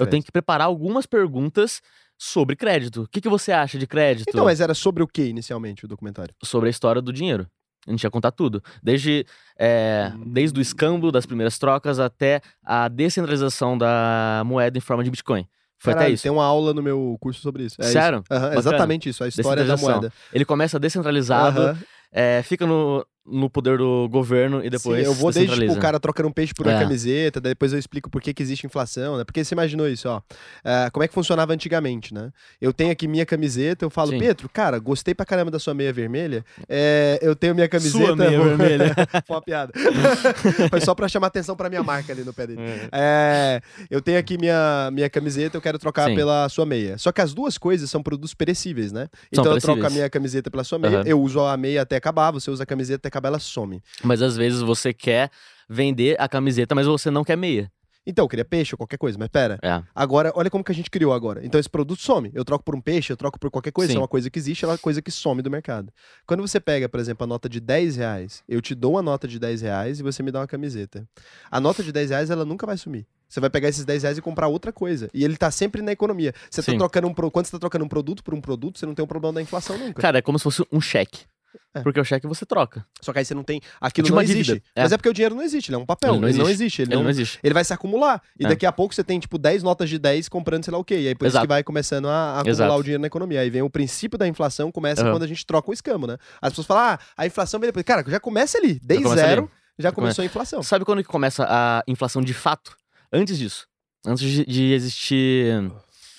Eu 0.00 0.06
tenho 0.06 0.22
que 0.22 0.32
preparar 0.32 0.66
algumas 0.66 1.06
perguntas 1.06 1.80
sobre 2.18 2.54
crédito. 2.54 3.02
O 3.02 3.08
que, 3.08 3.20
que 3.20 3.28
você 3.28 3.50
acha 3.50 3.78
de 3.78 3.86
crédito? 3.86 4.28
Então, 4.28 4.44
mas 4.44 4.60
era 4.60 4.74
sobre 4.74 5.02
o 5.02 5.06
que 5.06 5.22
inicialmente 5.22 5.84
o 5.84 5.88
documentário? 5.88 6.34
sobre 6.42 6.68
a 6.68 6.70
história 6.70 7.00
do 7.00 7.12
dinheiro. 7.12 7.46
A 7.86 7.90
gente 7.90 8.04
ia 8.04 8.10
contar 8.10 8.30
tudo. 8.30 8.62
Desde, 8.82 9.24
é, 9.58 10.12
desde 10.26 10.58
o 10.58 10.60
escambo 10.60 11.10
das 11.10 11.24
primeiras 11.24 11.58
trocas 11.58 11.98
até 11.98 12.42
a 12.62 12.88
descentralização 12.88 13.76
da 13.76 14.42
moeda 14.44 14.76
em 14.76 14.82
forma 14.82 15.02
de 15.02 15.10
Bitcoin. 15.10 15.46
Foi 15.78 15.94
Caralho, 15.94 16.08
até 16.08 16.14
isso. 16.14 16.22
Tem 16.24 16.30
uma 16.30 16.44
aula 16.44 16.74
no 16.74 16.82
meu 16.82 17.16
curso 17.18 17.40
sobre 17.40 17.64
isso. 17.64 17.76
É 17.80 17.84
isso. 17.84 17.92
Sério? 17.92 18.22
Aham, 18.30 18.40
Bacana. 18.40 18.58
exatamente 18.58 19.08
isso, 19.08 19.24
a 19.24 19.28
história 19.28 19.64
da 19.64 19.78
moeda. 19.78 20.12
Ele 20.30 20.44
começa 20.44 20.78
descentralizado, 20.78 21.62
Aham. 21.62 21.78
é, 22.12 22.42
fica 22.42 22.66
no, 22.66 23.04
no 23.30 23.48
poder 23.48 23.78
do 23.78 24.08
governo 24.10 24.64
e 24.64 24.68
depois 24.70 25.00
Sim, 25.00 25.06
eu 25.06 25.14
vou 25.14 25.30
desde 25.32 25.54
tipo, 25.60 25.72
o 25.72 25.78
cara 25.78 26.00
trocando 26.00 26.28
um 26.28 26.32
peixe 26.32 26.52
por 26.52 26.66
uma 26.66 26.74
É. 26.76 26.80
camiseta, 26.80 27.40
depois 27.40 27.72
eu 27.72 27.78
explico 27.78 28.10
por 28.10 28.20
que, 28.20 28.34
que 28.34 28.42
existe 28.42 28.66
inflação, 28.66 29.16
né? 29.16 29.24
Porque 29.24 29.44
você 29.44 29.54
imaginou 29.54 29.88
isso, 29.88 30.08
ó. 30.08 30.20
É, 30.64 30.90
como 30.90 31.04
é 31.04 31.08
que 31.08 31.14
funcionava 31.14 31.52
antigamente, 31.52 32.12
né? 32.12 32.30
Eu 32.60 32.72
tenho 32.72 32.90
aqui 32.90 33.06
minha 33.06 33.24
camiseta, 33.24 33.84
eu 33.84 33.90
falo, 33.90 34.10
Sim. 34.10 34.18
Pedro, 34.18 34.48
cara, 34.48 34.78
gostei 34.78 35.14
pra 35.14 35.24
caramba 35.24 35.50
da 35.50 35.58
sua 35.58 35.74
meia 35.74 35.92
vermelha. 35.92 36.44
É, 36.68 37.18
eu 37.22 37.34
tenho 37.36 37.54
minha 37.54 37.68
camiseta. 37.68 38.04
Sua 38.06 38.16
meia 38.16 38.38
vou- 38.38 38.48
vermelha. 38.56 38.94
Foi 39.26 39.36
uma 39.36 39.42
piada. 39.42 39.72
Foi 40.70 40.80
só 40.80 40.94
pra 40.94 41.08
chamar 41.08 41.28
atenção 41.28 41.54
pra 41.56 41.68
minha 41.68 41.82
marca 41.82 42.12
ali 42.12 42.22
no 42.24 42.32
pé 42.32 42.46
dele. 42.46 42.60
É. 42.60 42.88
É, 42.92 43.60
eu 43.90 44.00
tenho 44.00 44.18
aqui 44.18 44.36
minha, 44.38 44.90
minha 44.92 45.08
camiseta, 45.10 45.56
eu 45.56 45.60
quero 45.60 45.78
trocar 45.78 46.08
Sim. 46.08 46.14
pela 46.14 46.48
sua 46.48 46.66
meia. 46.66 46.98
Só 46.98 47.12
que 47.12 47.20
as 47.20 47.32
duas 47.32 47.56
coisas 47.58 47.90
são 47.90 48.02
produtos 48.02 48.34
perecíveis, 48.34 48.92
né? 48.92 49.08
São 49.32 49.42
então 49.42 49.44
eu 49.44 49.60
troco 49.60 49.72
a 49.72 49.74
perecíveis. 49.74 49.92
minha 49.94 50.10
camiseta 50.10 50.50
pela 50.50 50.64
sua 50.64 50.78
meia, 50.78 50.98
Aham. 51.00 51.06
eu 51.06 51.20
uso 51.20 51.40
a 51.40 51.56
meia 51.56 51.82
até 51.82 51.96
acabar, 51.96 52.30
você 52.30 52.50
usa 52.50 52.62
a 52.62 52.66
camiseta 52.66 52.96
até 52.96 53.08
acabar, 53.08 53.19
ela 53.28 53.38
some. 53.38 53.82
Mas 54.02 54.22
às 54.22 54.36
vezes 54.36 54.60
você 54.60 54.92
quer 54.92 55.30
vender 55.68 56.16
a 56.18 56.28
camiseta, 56.28 56.74
mas 56.74 56.86
você 56.86 57.10
não 57.10 57.24
quer 57.24 57.36
meia. 57.36 57.70
Então, 58.06 58.24
eu 58.24 58.28
queria 58.28 58.44
peixe 58.44 58.74
ou 58.74 58.78
qualquer 58.78 58.96
coisa, 58.96 59.18
mas 59.18 59.28
pera. 59.28 59.58
É. 59.62 59.82
Agora, 59.94 60.32
olha 60.34 60.48
como 60.48 60.64
que 60.64 60.72
a 60.72 60.74
gente 60.74 60.90
criou 60.90 61.12
agora. 61.12 61.44
Então, 61.44 61.60
esse 61.60 61.68
produto 61.68 62.00
some. 62.00 62.30
Eu 62.34 62.44
troco 62.44 62.64
por 62.64 62.74
um 62.74 62.80
peixe, 62.80 63.12
eu 63.12 63.16
troco 63.16 63.38
por 63.38 63.50
qualquer 63.50 63.72
coisa. 63.72 63.92
Sim. 63.92 63.98
É 63.98 64.00
uma 64.00 64.08
coisa 64.08 64.30
que 64.30 64.38
existe, 64.38 64.64
ela 64.64 64.72
é 64.72 64.74
uma 64.74 64.78
coisa 64.78 65.02
que 65.02 65.10
some 65.10 65.42
do 65.42 65.50
mercado. 65.50 65.92
Quando 66.26 66.40
você 66.40 66.58
pega, 66.58 66.88
por 66.88 66.98
exemplo, 66.98 67.24
a 67.24 67.26
nota 67.26 67.48
de 67.48 67.60
10 67.60 67.96
reais, 67.96 68.42
eu 68.48 68.60
te 68.60 68.74
dou 68.74 68.92
uma 68.92 69.02
nota 69.02 69.28
de 69.28 69.38
10 69.38 69.62
reais 69.62 70.00
e 70.00 70.02
você 70.02 70.22
me 70.22 70.32
dá 70.32 70.40
uma 70.40 70.46
camiseta. 70.46 71.06
A 71.50 71.60
nota 71.60 71.82
de 71.82 71.92
10 71.92 72.10
reais, 72.10 72.30
ela 72.30 72.44
nunca 72.44 72.66
vai 72.66 72.76
sumir. 72.78 73.06
Você 73.28 73.38
vai 73.38 73.50
pegar 73.50 73.68
esses 73.68 73.84
10 73.84 74.02
reais 74.02 74.18
e 74.18 74.22
comprar 74.22 74.48
outra 74.48 74.72
coisa. 74.72 75.08
E 75.14 75.22
ele 75.22 75.36
tá 75.36 75.50
sempre 75.50 75.82
na 75.82 75.92
economia. 75.92 76.34
Você 76.50 76.62
tá 76.62 76.76
trocando 76.76 77.06
um. 77.06 77.14
Quando 77.14 77.46
você 77.46 77.52
tá 77.52 77.58
trocando 77.60 77.84
um 77.84 77.88
produto 77.88 78.24
por 78.24 78.34
um 78.34 78.40
produto, 78.40 78.78
você 78.78 78.86
não 78.86 78.94
tem 78.94 79.04
um 79.04 79.08
problema 79.08 79.34
da 79.34 79.42
inflação 79.42 79.78
nunca. 79.78 80.02
Cara, 80.02 80.18
é 80.18 80.22
como 80.22 80.36
se 80.36 80.42
fosse 80.42 80.66
um 80.72 80.80
cheque. 80.80 81.26
É. 81.74 81.80
Porque 81.82 82.00
o 82.00 82.04
cheque 82.04 82.26
você 82.26 82.44
troca. 82.46 82.84
Só 83.00 83.12
que 83.12 83.18
aí 83.20 83.24
você 83.24 83.34
não 83.34 83.42
tem. 83.44 83.60
Aquilo 83.80 84.06
Tipo 84.06 84.16
não 84.16 84.22
existe. 84.22 84.62
É. 84.74 84.82
Mas 84.82 84.92
é 84.92 84.96
porque 84.96 85.08
o 85.08 85.12
dinheiro 85.12 85.34
não 85.34 85.42
existe, 85.42 85.68
ele 85.70 85.76
é 85.76 85.78
um 85.78 85.86
papel. 85.86 86.12
Ele 86.14 86.20
não 86.20 86.28
Ele 86.28 86.38
não 86.38 86.44
existe. 86.46 86.62
existe. 86.62 86.82
Ele, 86.82 86.90
Ele 86.90 86.96
não, 86.96 87.02
não 87.04 87.10
existe. 87.10 87.38
ele 87.42 87.54
vai 87.54 87.64
se 87.64 87.72
acumular. 87.72 88.22
E 88.38 88.44
É. 88.44 88.48
daqui 88.48 88.66
a 88.66 88.72
pouco 88.72 88.94
você 88.94 89.02
tem, 89.04 89.18
tipo, 89.20 89.38
10 89.38 89.62
notas 89.62 89.88
de 89.88 89.98
10 89.98 90.28
comprando 90.28 90.64
sei 90.64 90.72
lá 90.72 90.78
o 90.78 90.84
quê. 90.84 90.98
E 91.00 91.08
aí 91.08 91.14
por 91.14 91.26
isso 91.26 91.32
Exato. 91.34 91.44
que 91.46 91.48
vai 91.48 91.62
começando 91.62 92.08
a, 92.08 92.34
acumular 92.40 92.50
Exato. 92.50 92.74
o 92.74 92.82
dinheiro 92.82 93.00
na 93.00 93.06
economia. 93.06 93.40
Aí 93.40 93.50
vem 93.50 93.62
o 93.62 93.70
princípio 93.70 94.18
da 94.18 94.26
inflação, 94.28 94.70
começa 94.72 95.02
Aham. 95.02 95.12
quando 95.12 95.22
a 95.22 95.26
gente 95.26 95.44
troca 95.46 95.70
o 95.70 95.72
escamo, 95.74 96.06
né? 96.06 96.16
As 96.40 96.50
pessoas 96.50 96.66
falam, 96.66 96.82
ah, 96.82 96.98
a 97.16 97.26
inflação 97.26 97.58
vem 97.60 97.68
depois. 97.68 97.84
Cara, 97.84 98.04
já 98.08 98.20
começa 98.20 98.58
ali. 98.58 98.80
Desde 98.82 99.08
zero, 99.14 99.42
ali. 99.42 99.50
já 99.78 99.92
começou 99.92 100.22
a 100.22 100.26
inflação. 100.26 100.62
Sabe 100.62 100.84
quando 100.84 101.02
que 101.02 101.08
começa 101.08 101.46
a 101.48 101.82
inflação 101.88 102.22
de 102.22 102.34
fato? 102.34 102.76
Antes 103.12 103.38
disso. 103.38 103.66
Antes 104.06 104.28
de, 104.28 104.44
de 104.46 104.72
existir. 104.72 105.70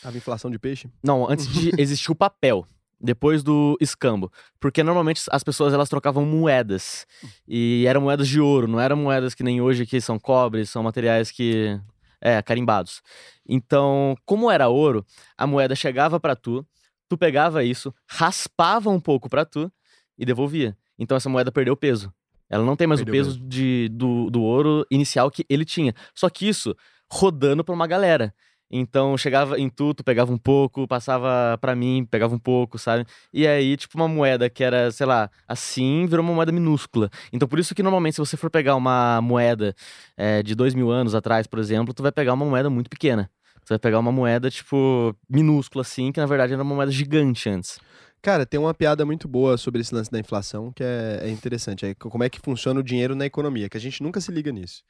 Tava 0.01 0.17
inflação 0.17 0.49
de 0.49 0.57
peixe. 0.57 0.89
Não, 1.03 1.29
antes 1.29 1.47
de 1.47 1.71
existir 1.79 2.11
o 2.11 2.15
papel. 2.15 2.65
Depois 3.01 3.41
do 3.43 3.77
escambo. 3.81 4.31
Porque 4.59 4.83
normalmente 4.83 5.21
as 5.31 5.43
pessoas 5.43 5.73
elas 5.73 5.89
trocavam 5.89 6.25
moedas. 6.25 7.05
E 7.47 7.85
eram 7.87 8.01
moedas 8.01 8.27
de 8.27 8.39
ouro, 8.39 8.67
não 8.67 8.79
eram 8.79 8.95
moedas 8.95 9.33
que 9.33 9.43
nem 9.43 9.61
hoje 9.61 9.85
que 9.85 9.99
são 9.99 10.19
cobre, 10.19 10.65
são 10.65 10.83
materiais 10.83 11.31
que. 11.31 11.79
É, 12.23 12.39
carimbados. 12.39 13.01
Então, 13.49 14.15
como 14.27 14.51
era 14.51 14.67
ouro, 14.67 15.03
a 15.35 15.47
moeda 15.47 15.75
chegava 15.75 16.19
pra 16.19 16.35
tu, 16.35 16.63
tu 17.09 17.17
pegava 17.17 17.63
isso, 17.63 17.91
raspava 18.07 18.91
um 18.91 18.99
pouco 18.99 19.27
pra 19.27 19.43
tu 19.43 19.71
e 20.15 20.23
devolvia. 20.23 20.77
Então 20.99 21.17
essa 21.17 21.27
moeda 21.27 21.51
perdeu 21.51 21.75
peso. 21.75 22.13
Ela 22.47 22.63
não 22.63 22.75
tem 22.75 22.85
mais 22.85 23.01
Perdeu 23.01 23.23
o 23.23 23.25
peso 23.25 23.39
de, 23.39 23.89
do, 23.91 24.29
do 24.29 24.43
ouro 24.43 24.85
inicial 24.91 25.31
que 25.31 25.45
ele 25.49 25.65
tinha. 25.65 25.95
Só 26.13 26.29
que 26.29 26.47
isso 26.47 26.75
rodando 27.11 27.63
pra 27.63 27.73
uma 27.73 27.87
galera. 27.87 28.33
Então 28.71 29.17
chegava 29.17 29.59
em 29.59 29.69
tu, 29.69 29.93
tu 29.93 30.03
pegava 30.03 30.31
um 30.31 30.37
pouco, 30.37 30.87
passava 30.87 31.57
pra 31.59 31.75
mim, 31.75 32.07
pegava 32.09 32.33
um 32.33 32.39
pouco, 32.39 32.79
sabe? 32.79 33.05
E 33.33 33.45
aí, 33.45 33.75
tipo, 33.75 33.97
uma 33.97 34.07
moeda 34.07 34.49
que 34.49 34.63
era, 34.63 34.89
sei 34.91 35.05
lá, 35.05 35.29
assim, 35.47 36.05
virou 36.07 36.23
uma 36.23 36.33
moeda 36.33 36.51
minúscula. 36.51 37.09
Então 37.33 37.47
por 37.47 37.59
isso 37.59 37.75
que 37.75 37.83
normalmente, 37.83 38.15
se 38.15 38.19
você 38.19 38.37
for 38.37 38.49
pegar 38.49 38.75
uma 38.75 39.19
moeda 39.21 39.75
é, 40.15 40.41
de 40.41 40.55
dois 40.55 40.73
mil 40.73 40.89
anos 40.89 41.13
atrás, 41.13 41.47
por 41.47 41.59
exemplo, 41.59 41.93
tu 41.93 42.01
vai 42.01 42.11
pegar 42.11 42.33
uma 42.33 42.45
moeda 42.45 42.69
muito 42.69 42.89
pequena. 42.89 43.29
Tu 43.65 43.69
vai 43.69 43.79
pegar 43.79 43.99
uma 43.99 44.11
moeda, 44.11 44.49
tipo, 44.49 45.15
minúscula, 45.29 45.81
assim, 45.81 46.11
que 46.11 46.19
na 46.19 46.25
verdade 46.25 46.53
era 46.53 46.63
uma 46.63 46.75
moeda 46.75 46.91
gigante 46.91 47.49
antes. 47.49 47.79
Cara, 48.21 48.45
tem 48.45 48.59
uma 48.59 48.73
piada 48.73 49.03
muito 49.03 49.27
boa 49.27 49.57
sobre 49.57 49.81
esse 49.81 49.93
lance 49.93 50.11
da 50.11 50.19
inflação 50.19 50.71
que 50.71 50.83
é, 50.83 51.21
é 51.23 51.29
interessante. 51.29 51.85
É 51.85 51.95
como 51.95 52.23
é 52.23 52.29
que 52.29 52.39
funciona 52.39 52.79
o 52.79 52.83
dinheiro 52.83 53.15
na 53.15 53.25
economia, 53.25 53.67
que 53.67 53.77
a 53.77 53.81
gente 53.81 54.03
nunca 54.03 54.21
se 54.21 54.31
liga 54.31 54.51
nisso. 54.51 54.83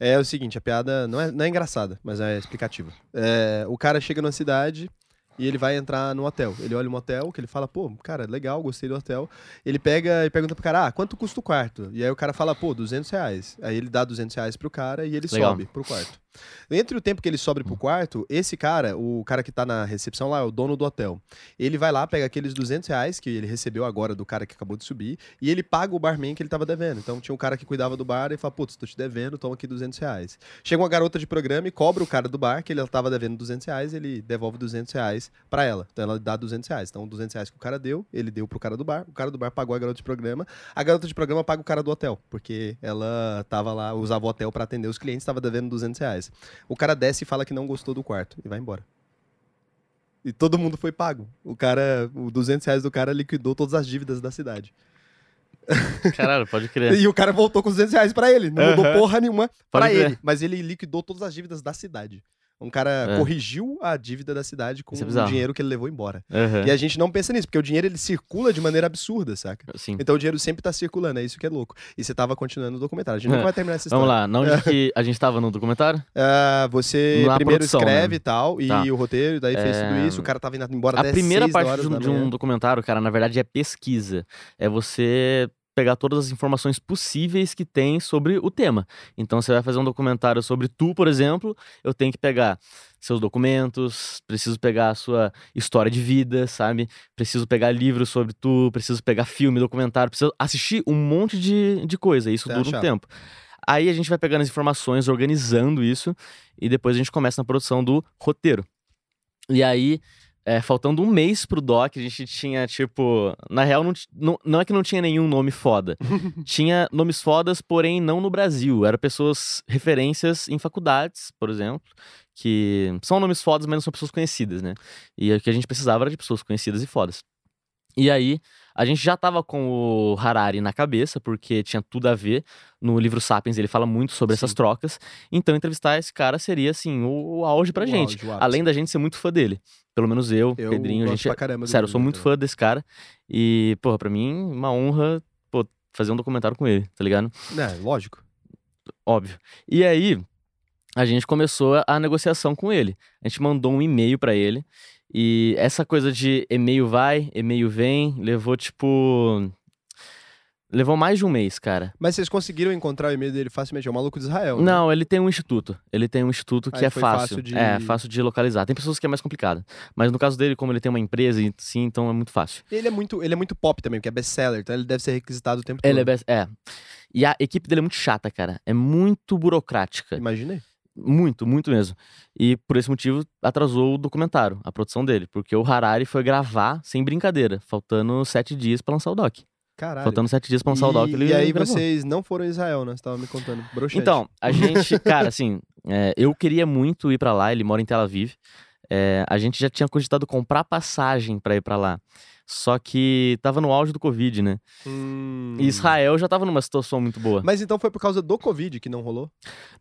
É 0.00 0.18
o 0.18 0.24
seguinte, 0.24 0.56
a 0.56 0.60
piada 0.60 1.06
não 1.06 1.20
é, 1.20 1.30
não 1.30 1.44
é 1.44 1.48
engraçada, 1.48 2.00
mas 2.02 2.18
é 2.20 2.38
explicativa. 2.38 2.90
É, 3.12 3.64
o 3.68 3.76
cara 3.76 4.00
chega 4.00 4.22
numa 4.22 4.32
cidade 4.32 4.90
e 5.38 5.46
ele 5.46 5.56
vai 5.56 5.76
entrar 5.76 6.14
no 6.14 6.24
hotel. 6.24 6.54
Ele 6.58 6.74
olha 6.74 6.88
um 6.88 6.94
hotel, 6.94 7.30
que 7.30 7.40
ele 7.40 7.46
fala, 7.46 7.68
pô, 7.68 7.90
cara, 8.02 8.26
legal, 8.26 8.62
gostei 8.62 8.88
do 8.88 8.96
hotel. 8.96 9.30
Ele 9.64 9.78
pega 9.78 10.24
e 10.24 10.30
pergunta 10.30 10.54
pro 10.54 10.64
cara, 10.64 10.86
ah, 10.86 10.92
quanto 10.92 11.16
custa 11.16 11.38
o 11.38 11.42
quarto? 11.42 11.90
E 11.92 12.02
aí 12.02 12.10
o 12.10 12.16
cara 12.16 12.32
fala, 12.32 12.54
pô, 12.54 12.74
200 12.74 13.08
reais. 13.10 13.56
Aí 13.62 13.76
ele 13.76 13.88
dá 13.88 14.04
200 14.04 14.34
reais 14.34 14.56
pro 14.56 14.70
cara 14.70 15.06
e 15.06 15.14
ele 15.14 15.28
Legal. 15.30 15.50
sobe 15.50 15.66
pro 15.66 15.84
quarto. 15.84 16.18
Entre 16.70 16.96
o 16.96 17.00
tempo 17.00 17.22
que 17.22 17.28
ele 17.28 17.38
sobe 17.38 17.64
pro 17.64 17.76
quarto, 17.76 18.26
esse 18.28 18.56
cara, 18.56 18.96
o 18.96 19.24
cara 19.24 19.42
que 19.42 19.50
tá 19.50 19.64
na 19.64 19.84
recepção 19.84 20.28
lá, 20.28 20.40
é 20.40 20.42
o 20.42 20.50
dono 20.50 20.76
do 20.76 20.84
hotel. 20.84 21.20
Ele 21.58 21.78
vai 21.78 21.90
lá, 21.90 22.06
pega 22.06 22.26
aqueles 22.26 22.52
200 22.52 22.88
reais 22.88 23.18
que 23.18 23.30
ele 23.30 23.46
recebeu 23.46 23.84
agora 23.84 24.14
do 24.14 24.24
cara 24.26 24.46
que 24.46 24.54
acabou 24.54 24.76
de 24.76 24.84
subir 24.84 25.18
e 25.40 25.50
ele 25.50 25.62
paga 25.62 25.94
o 25.94 25.98
barman 25.98 26.34
que 26.34 26.42
ele 26.42 26.48
tava 26.48 26.66
devendo. 26.66 26.98
Então 26.98 27.20
tinha 27.20 27.34
um 27.34 27.38
cara 27.38 27.56
que 27.56 27.64
cuidava 27.64 27.96
do 27.96 28.04
bar 28.04 28.32
e 28.32 28.36
fala, 28.36 28.52
putz, 28.52 28.76
tô 28.76 28.86
te 28.86 28.96
devendo, 28.96 29.38
toma 29.38 29.54
aqui 29.54 29.66
200 29.66 29.98
reais. 29.98 30.38
Chega 30.62 30.82
uma 30.82 30.88
garota 30.88 31.18
de 31.18 31.26
programa 31.26 31.68
e 31.68 31.70
cobra 31.70 32.02
o 32.02 32.06
cara 32.06 32.28
do 32.28 32.36
bar, 32.36 32.62
que 32.62 32.72
ele 32.72 32.86
tava 32.86 33.10
devendo 33.10 33.36
200 33.36 33.66
reais, 33.66 33.94
ele 33.94 34.20
devolve 34.20 34.58
200 34.58 34.92
reais 34.92 35.30
pra 35.48 35.64
ela. 35.64 35.86
Então 35.92 36.02
ela 36.02 36.18
dá 36.18 36.36
200 36.36 36.68
reais. 36.68 36.90
Então 36.90 37.08
200 37.08 37.34
reais 37.34 37.50
que 37.50 37.56
o 37.56 37.60
cara 37.60 37.78
deu, 37.78 38.06
ele 38.12 38.30
deu 38.30 38.46
pro 38.46 38.58
cara 38.58 38.76
do 38.76 38.84
bar, 38.84 39.04
o 39.08 39.12
cara 39.12 39.30
do 39.30 39.38
bar 39.38 39.50
pagou 39.50 39.74
a 39.74 39.78
garota 39.78 39.96
de 39.96 40.02
programa, 40.02 40.46
a 40.74 40.82
garota 40.82 41.06
de 41.06 41.14
programa 41.14 41.42
paga 41.42 41.62
o 41.62 41.64
cara 41.64 41.82
do 41.82 41.90
hotel, 41.90 42.18
porque 42.28 42.76
ela 42.82 43.44
tava 43.48 43.72
lá, 43.72 43.94
usava 43.94 44.26
o 44.26 44.28
hotel 44.28 44.52
pra 44.52 44.64
atender 44.64 44.88
os 44.88 44.98
clientes, 44.98 45.24
tava 45.24 45.40
devendo 45.40 45.70
200 45.70 45.98
reais. 45.98 46.17
O 46.68 46.76
cara 46.76 46.94
desce 46.94 47.24
e 47.24 47.26
fala 47.26 47.44
que 47.44 47.54
não 47.54 47.66
gostou 47.66 47.94
do 47.94 48.02
quarto 48.04 48.36
e 48.44 48.48
vai 48.48 48.58
embora. 48.58 48.84
E 50.24 50.32
todo 50.32 50.58
mundo 50.58 50.76
foi 50.76 50.90
pago. 50.92 51.28
O 51.44 51.54
cara, 51.56 52.10
o 52.14 52.30
200 52.30 52.66
reais 52.66 52.82
do 52.82 52.90
cara 52.90 53.12
liquidou 53.12 53.54
todas 53.54 53.74
as 53.74 53.86
dívidas 53.86 54.20
da 54.20 54.30
cidade. 54.30 54.74
Caralho, 56.16 56.46
pode 56.46 56.68
crer. 56.68 56.94
E 56.98 57.06
o 57.06 57.12
cara 57.14 57.32
voltou 57.32 57.62
com 57.62 57.70
200 57.70 57.92
reais 57.92 58.12
pra 58.12 58.30
ele. 58.32 58.50
Não 58.50 58.70
mudou 58.70 58.84
Aham. 58.84 58.98
porra 58.98 59.20
nenhuma 59.20 59.48
pra 59.70 59.82
Pode 59.82 59.94
crer. 59.94 60.06
ele. 60.06 60.18
Mas 60.22 60.42
ele 60.42 60.60
liquidou 60.62 61.02
todas 61.02 61.22
as 61.22 61.32
dívidas 61.34 61.62
da 61.62 61.72
cidade. 61.72 62.22
Um 62.60 62.70
cara 62.70 62.90
É. 63.10 63.16
corrigiu 63.18 63.78
a 63.80 63.96
dívida 63.96 64.34
da 64.34 64.42
cidade 64.42 64.82
com 64.82 64.96
é 64.96 65.04
o 65.04 65.26
dinheiro 65.26 65.54
que 65.54 65.62
ele 65.62 65.68
levou 65.68 65.88
embora. 65.88 66.24
Aham. 66.32 66.64
E 66.66 66.70
a 66.70 66.76
gente 66.76 66.98
não 66.98 67.08
pensa 67.10 67.32
nisso, 67.32 67.46
porque 67.46 67.58
o 67.58 67.62
dinheiro 67.62 67.86
ele 67.86 67.96
circula 67.96 68.52
de 68.52 68.60
maneira 68.60 68.86
absurda, 68.88 69.36
saca? 69.36 69.64
Sim. 69.76 69.96
Então 70.00 70.16
o 70.16 70.18
dinheiro 70.18 70.38
sempre 70.38 70.60
tá 70.60 70.72
circulando, 70.72 71.20
é 71.20 71.24
isso 71.24 71.38
que 71.38 71.46
é 71.46 71.48
louco. 71.48 71.76
E 71.96 72.02
você 72.02 72.12
tava 72.12 72.34
continuando 72.34 72.76
o 72.76 72.80
documentário. 72.80 73.16
A 73.18 73.20
gente 73.20 73.28
É. 73.30 73.32
nunca 73.32 73.44
vai 73.44 73.52
terminar 73.52 73.76
essa 73.76 73.86
história. 73.88 74.04
Vamos 74.04 74.14
lá, 74.20 74.26
na 74.26 74.40
onde 74.40 74.62
que 74.62 74.92
a 74.96 75.02
gente 75.04 75.18
tava 75.20 75.40
no 75.40 75.50
documentário? 75.50 76.02
Ah, 76.16 76.68
você 76.70 77.24
Na 77.26 77.36
primeiro 77.36 77.60
produção, 77.60 77.80
escreve 77.80 78.08
né? 78.10 78.16
e 78.16 78.18
tal, 78.18 78.60
e 78.60 78.66
Tá. 78.68 78.82
o 78.82 78.96
roteiro, 78.96 79.40
daí 79.40 79.54
fez 79.54 79.76
tudo 79.76 79.94
É, 79.94 80.06
isso, 80.06 80.20
o 80.20 80.24
cara 80.24 80.40
tava 80.40 80.56
indo 80.56 80.66
embora 80.74 81.00
A 81.00 81.04
primeira 81.04 81.44
6 81.46 81.52
parte 81.52 81.80
de 81.82 81.86
um, 81.86 81.98
de 81.98 82.08
um 82.10 82.28
documentário, 82.30 82.82
cara, 82.82 83.00
na 83.00 83.10
verdade 83.10 83.38
é 83.38 83.44
pesquisa. 83.44 84.26
É 84.58 84.68
você 84.68 85.48
pegar 85.78 85.94
todas 85.94 86.26
as 86.26 86.32
informações 86.32 86.80
possíveis 86.80 87.54
que 87.54 87.64
tem 87.64 88.00
sobre 88.00 88.36
o 88.38 88.50
tema. 88.50 88.84
Então, 89.16 89.40
você 89.40 89.52
vai 89.52 89.62
fazer 89.62 89.78
um 89.78 89.84
documentário 89.84 90.42
sobre 90.42 90.66
tu, 90.66 90.92
por 90.92 91.06
exemplo, 91.06 91.56
eu 91.84 91.94
tenho 91.94 92.10
que 92.10 92.18
pegar 92.18 92.58
seus 93.00 93.20
documentos, 93.20 94.20
preciso 94.26 94.58
pegar 94.58 94.90
a 94.90 94.94
sua 94.96 95.32
história 95.54 95.88
de 95.88 96.00
vida, 96.00 96.48
sabe? 96.48 96.88
Preciso 97.14 97.46
pegar 97.46 97.70
livros 97.70 98.08
sobre 98.08 98.32
tu, 98.32 98.70
preciso 98.72 99.00
pegar 99.04 99.24
filme, 99.24 99.60
documentário, 99.60 100.10
preciso 100.10 100.32
assistir 100.36 100.82
um 100.84 100.96
monte 100.96 101.38
de, 101.38 101.86
de 101.86 101.96
coisa. 101.96 102.28
Isso 102.28 102.48
dura 102.48 102.76
um 102.76 102.80
tempo. 102.80 103.06
Aí 103.64 103.88
a 103.88 103.92
gente 103.92 104.08
vai 104.08 104.18
pegando 104.18 104.42
as 104.42 104.48
informações, 104.48 105.06
organizando 105.06 105.84
isso, 105.84 106.12
e 106.60 106.68
depois 106.68 106.96
a 106.96 106.98
gente 106.98 107.12
começa 107.12 107.40
na 107.40 107.44
produção 107.44 107.84
do 107.84 108.04
roteiro. 108.20 108.64
E 109.48 109.62
aí, 109.62 110.00
é, 110.48 110.62
faltando 110.62 111.02
um 111.02 111.06
mês 111.06 111.44
pro 111.44 111.60
doc, 111.60 111.94
a 111.94 112.00
gente 112.00 112.24
tinha, 112.24 112.66
tipo. 112.66 113.36
Na 113.50 113.64
real, 113.64 113.84
não, 113.84 113.92
não, 114.14 114.38
não 114.42 114.60
é 114.62 114.64
que 114.64 114.72
não 114.72 114.82
tinha 114.82 115.02
nenhum 115.02 115.28
nome 115.28 115.50
foda. 115.50 115.94
tinha 116.42 116.88
nomes 116.90 117.20
fodas, 117.20 117.60
porém 117.60 118.00
não 118.00 118.18
no 118.18 118.30
Brasil. 118.30 118.86
Eram 118.86 118.98
pessoas, 118.98 119.62
referências 119.68 120.48
em 120.48 120.58
faculdades, 120.58 121.30
por 121.38 121.50
exemplo, 121.50 121.82
que 122.34 122.98
são 123.02 123.20
nomes 123.20 123.42
fodas, 123.42 123.66
mas 123.66 123.76
não 123.76 123.80
são 123.82 123.92
pessoas 123.92 124.10
conhecidas, 124.10 124.62
né? 124.62 124.72
E 125.18 125.30
o 125.34 125.38
que 125.38 125.50
a 125.50 125.52
gente 125.52 125.66
precisava 125.66 126.04
era 126.04 126.10
de 126.10 126.16
pessoas 126.16 126.42
conhecidas 126.42 126.82
e 126.82 126.86
fodas. 126.86 127.22
E 127.94 128.10
aí, 128.10 128.40
a 128.80 128.84
gente 128.84 129.02
já 129.02 129.16
tava 129.16 129.42
com 129.42 129.68
o 129.68 130.16
Harari 130.18 130.60
na 130.60 130.72
cabeça, 130.72 131.18
porque 131.20 131.62
tinha 131.62 131.82
tudo 131.82 132.06
a 132.08 132.14
ver. 132.14 132.44
No 132.80 132.98
livro 132.98 133.20
Sapiens, 133.20 133.58
ele 133.58 133.66
fala 133.66 133.84
muito 133.84 134.12
sobre 134.12 134.34
essas 134.34 134.50
Sim. 134.50 134.56
trocas. 134.56 135.00
Então, 135.32 135.56
entrevistar 135.56 135.98
esse 135.98 136.12
cara 136.14 136.38
seria, 136.38 136.70
assim, 136.70 137.02
o, 137.02 137.38
o 137.40 137.44
auge 137.44 137.72
pra 137.72 137.82
O 137.84 137.86
gente. 137.86 138.12
auge, 138.14 138.30
ápice. 138.30 138.38
Além 138.44 138.62
da 138.62 138.72
gente 138.72 138.88
ser 138.90 138.98
muito 138.98 139.16
fã 139.16 139.32
dele. 139.32 139.60
Pelo 139.94 140.06
menos 140.06 140.30
eu, 140.30 140.54
Eu 140.56 140.70
Pedrinho, 140.70 141.04
a 141.06 141.08
gente. 141.16 141.28
caramba 141.34 141.66
Sério, 141.66 141.86
eu 141.86 141.90
sou 141.90 142.00
muito 142.00 142.20
fã 142.20 142.38
desse 142.38 142.56
cara. 142.56 142.84
E, 143.28 143.76
porra, 143.82 143.98
pra 143.98 144.08
mim, 144.08 144.32
uma 144.32 144.70
honra, 144.72 145.20
pô, 145.50 145.66
fazer 145.92 146.12
um 146.12 146.16
documentário 146.16 146.56
com 146.56 146.66
ele, 146.68 146.86
tá 146.96 147.02
ligado? 147.02 147.32
É, 147.58 147.82
lógico. 147.82 148.22
Óbvio. 149.04 149.36
E 149.68 149.84
aí, 149.84 150.20
a 150.94 151.04
gente 151.04 151.26
começou 151.26 151.74
a- 151.76 151.84
a 151.88 151.98
negociação 152.00 152.54
com 152.54 152.72
ele. 152.72 152.96
A 153.22 153.28
gente 153.28 153.42
mandou 153.42 153.72
um 153.72 153.82
e-mail 153.82 154.18
pra 154.18 154.34
ele. 154.34 154.64
E 155.12 155.54
essa 155.58 155.84
coisa 155.86 156.12
de 156.12 156.46
e-mail 156.50 156.86
vai, 156.86 157.30
e-mail 157.34 157.68
vem, 157.70 158.14
levou 158.18 158.56
tipo. 158.56 159.50
Levou 160.70 160.98
mais 160.98 161.18
de 161.18 161.24
um 161.24 161.30
mês, 161.30 161.58
cara. 161.58 161.94
Mas 161.98 162.14
vocês 162.14 162.28
conseguiram 162.28 162.70
encontrar 162.70 163.08
o 163.08 163.12
e-mail 163.12 163.32
dele 163.32 163.48
facilmente? 163.48 163.88
É 163.88 163.90
o 163.90 163.94
maluco 163.94 164.18
de 164.18 164.26
Israel. 164.26 164.58
né? 164.58 164.64
Não, 164.64 164.92
ele 164.92 165.06
tem 165.06 165.18
um 165.18 165.26
instituto. 165.26 165.74
Ele 165.90 166.06
tem 166.06 166.22
um 166.22 166.28
instituto 166.28 166.70
que 166.70 166.76
Aí 166.80 166.84
é 166.84 166.90
fácil. 166.90 167.20
fácil 167.38 167.42
de- 167.42 167.56
É, 167.56 167.80
fácil 167.80 168.06
de 168.06 168.20
localizar. 168.20 168.66
Tem 168.66 168.76
pessoas 168.76 168.98
que 168.98 169.06
é 169.06 169.08
mais 169.08 169.22
complicado. 169.22 169.64
Mas 169.96 170.12
no 170.12 170.18
caso 170.18 170.36
dele, 170.36 170.54
como 170.54 170.70
ele 170.70 170.78
tem 170.80 170.90
uma 170.90 171.00
empresa, 171.00 171.40
sim, 171.56 171.84
então 171.84 172.10
é 172.10 172.12
muito 172.12 172.30
fácil. 172.30 172.62
Ele 172.70 172.86
é 172.86 172.90
muito, 172.90 173.22
ele 173.24 173.32
é 173.32 173.36
muito 173.36 173.56
pop 173.56 173.80
também, 173.80 173.98
porque 173.98 174.08
é 174.10 174.12
best-seller, 174.12 174.60
então 174.60 174.74
ele 174.74 174.84
deve 174.84 175.02
ser 175.02 175.12
requisitado 175.12 175.62
o 175.62 175.64
tempo 175.64 175.80
Ele 175.82 176.00
é, 176.00 176.04
todo. 176.04 176.06
best- 176.06 176.24
é. 176.28 176.46
E 177.14 177.24
a 177.24 177.34
equipe 177.40 177.66
dele 177.66 177.78
é 177.78 177.82
muito 177.82 177.96
chata, 177.96 178.30
cara. 178.30 178.60
É 178.66 178.74
muito 178.74 179.38
burocrática. 179.38 180.16
Imaginei. 180.18 180.60
Muito, 181.00 181.46
muito 181.46 181.70
mesmo. 181.70 181.96
E 182.38 182.56
por 182.56 182.76
esse 182.76 182.90
motivo 182.90 183.24
atrasou 183.42 183.94
o 183.94 183.98
documentário, 183.98 184.60
a 184.64 184.72
produção 184.72 185.04
dele. 185.04 185.26
Porque 185.30 185.54
o 185.54 185.64
Harari 185.64 186.04
foi 186.04 186.22
gravar 186.22 186.80
sem 186.82 187.04
brincadeira, 187.04 187.60
faltando 187.66 188.24
sete 188.24 188.54
dias 188.54 188.82
pra 188.82 188.94
lançar 188.94 189.10
o 189.10 189.14
doc. 189.14 189.38
Caralho. 189.76 190.04
Faltando 190.04 190.28
sete 190.28 190.48
dias 190.48 190.60
pra 190.62 190.72
lançar 190.72 190.88
o 190.88 190.92
doc, 190.92 191.08
e, 191.08 191.12
ele 191.12 191.28
e 191.28 191.32
aí 191.34 191.52
gravou. 191.52 191.72
vocês 191.72 192.02
não 192.02 192.20
foram 192.20 192.44
a 192.44 192.48
Israel, 192.48 192.84
né? 192.84 192.96
Você 192.96 193.02
tava 193.02 193.16
me 193.16 193.28
contando. 193.28 193.64
Broxante. 193.72 194.00
Então, 194.02 194.28
a 194.40 194.50
gente, 194.52 194.98
cara, 194.98 195.28
assim, 195.28 195.60
é, 195.86 196.12
eu 196.16 196.34
queria 196.34 196.66
muito 196.66 197.12
ir 197.12 197.18
pra 197.18 197.32
lá, 197.32 197.52
ele 197.52 197.62
mora 197.62 197.80
em 197.80 197.84
Tel 197.84 198.00
Aviv. 198.00 198.32
É, 198.90 199.24
a 199.28 199.38
gente 199.38 199.60
já 199.60 199.70
tinha 199.70 199.88
cogitado 199.88 200.26
comprar 200.26 200.64
passagem 200.64 201.38
pra 201.38 201.54
ir 201.54 201.60
pra 201.60 201.76
lá. 201.76 202.00
Só 202.50 202.78
que 202.78 203.38
tava 203.42 203.60
no 203.60 203.70
auge 203.70 203.92
do 203.92 203.98
Covid, 204.00 204.40
né? 204.40 204.58
Hum. 204.86 205.56
E 205.60 205.66
Israel 205.66 206.16
já 206.16 206.26
tava 206.26 206.46
numa 206.46 206.62
situação 206.62 206.98
muito 207.00 207.20
boa. 207.20 207.42
Mas 207.44 207.60
então 207.60 207.78
foi 207.78 207.90
por 207.90 208.00
causa 208.00 208.22
do 208.22 208.38
Covid 208.38 208.80
que 208.80 208.88
não 208.88 209.02
rolou? 209.02 209.30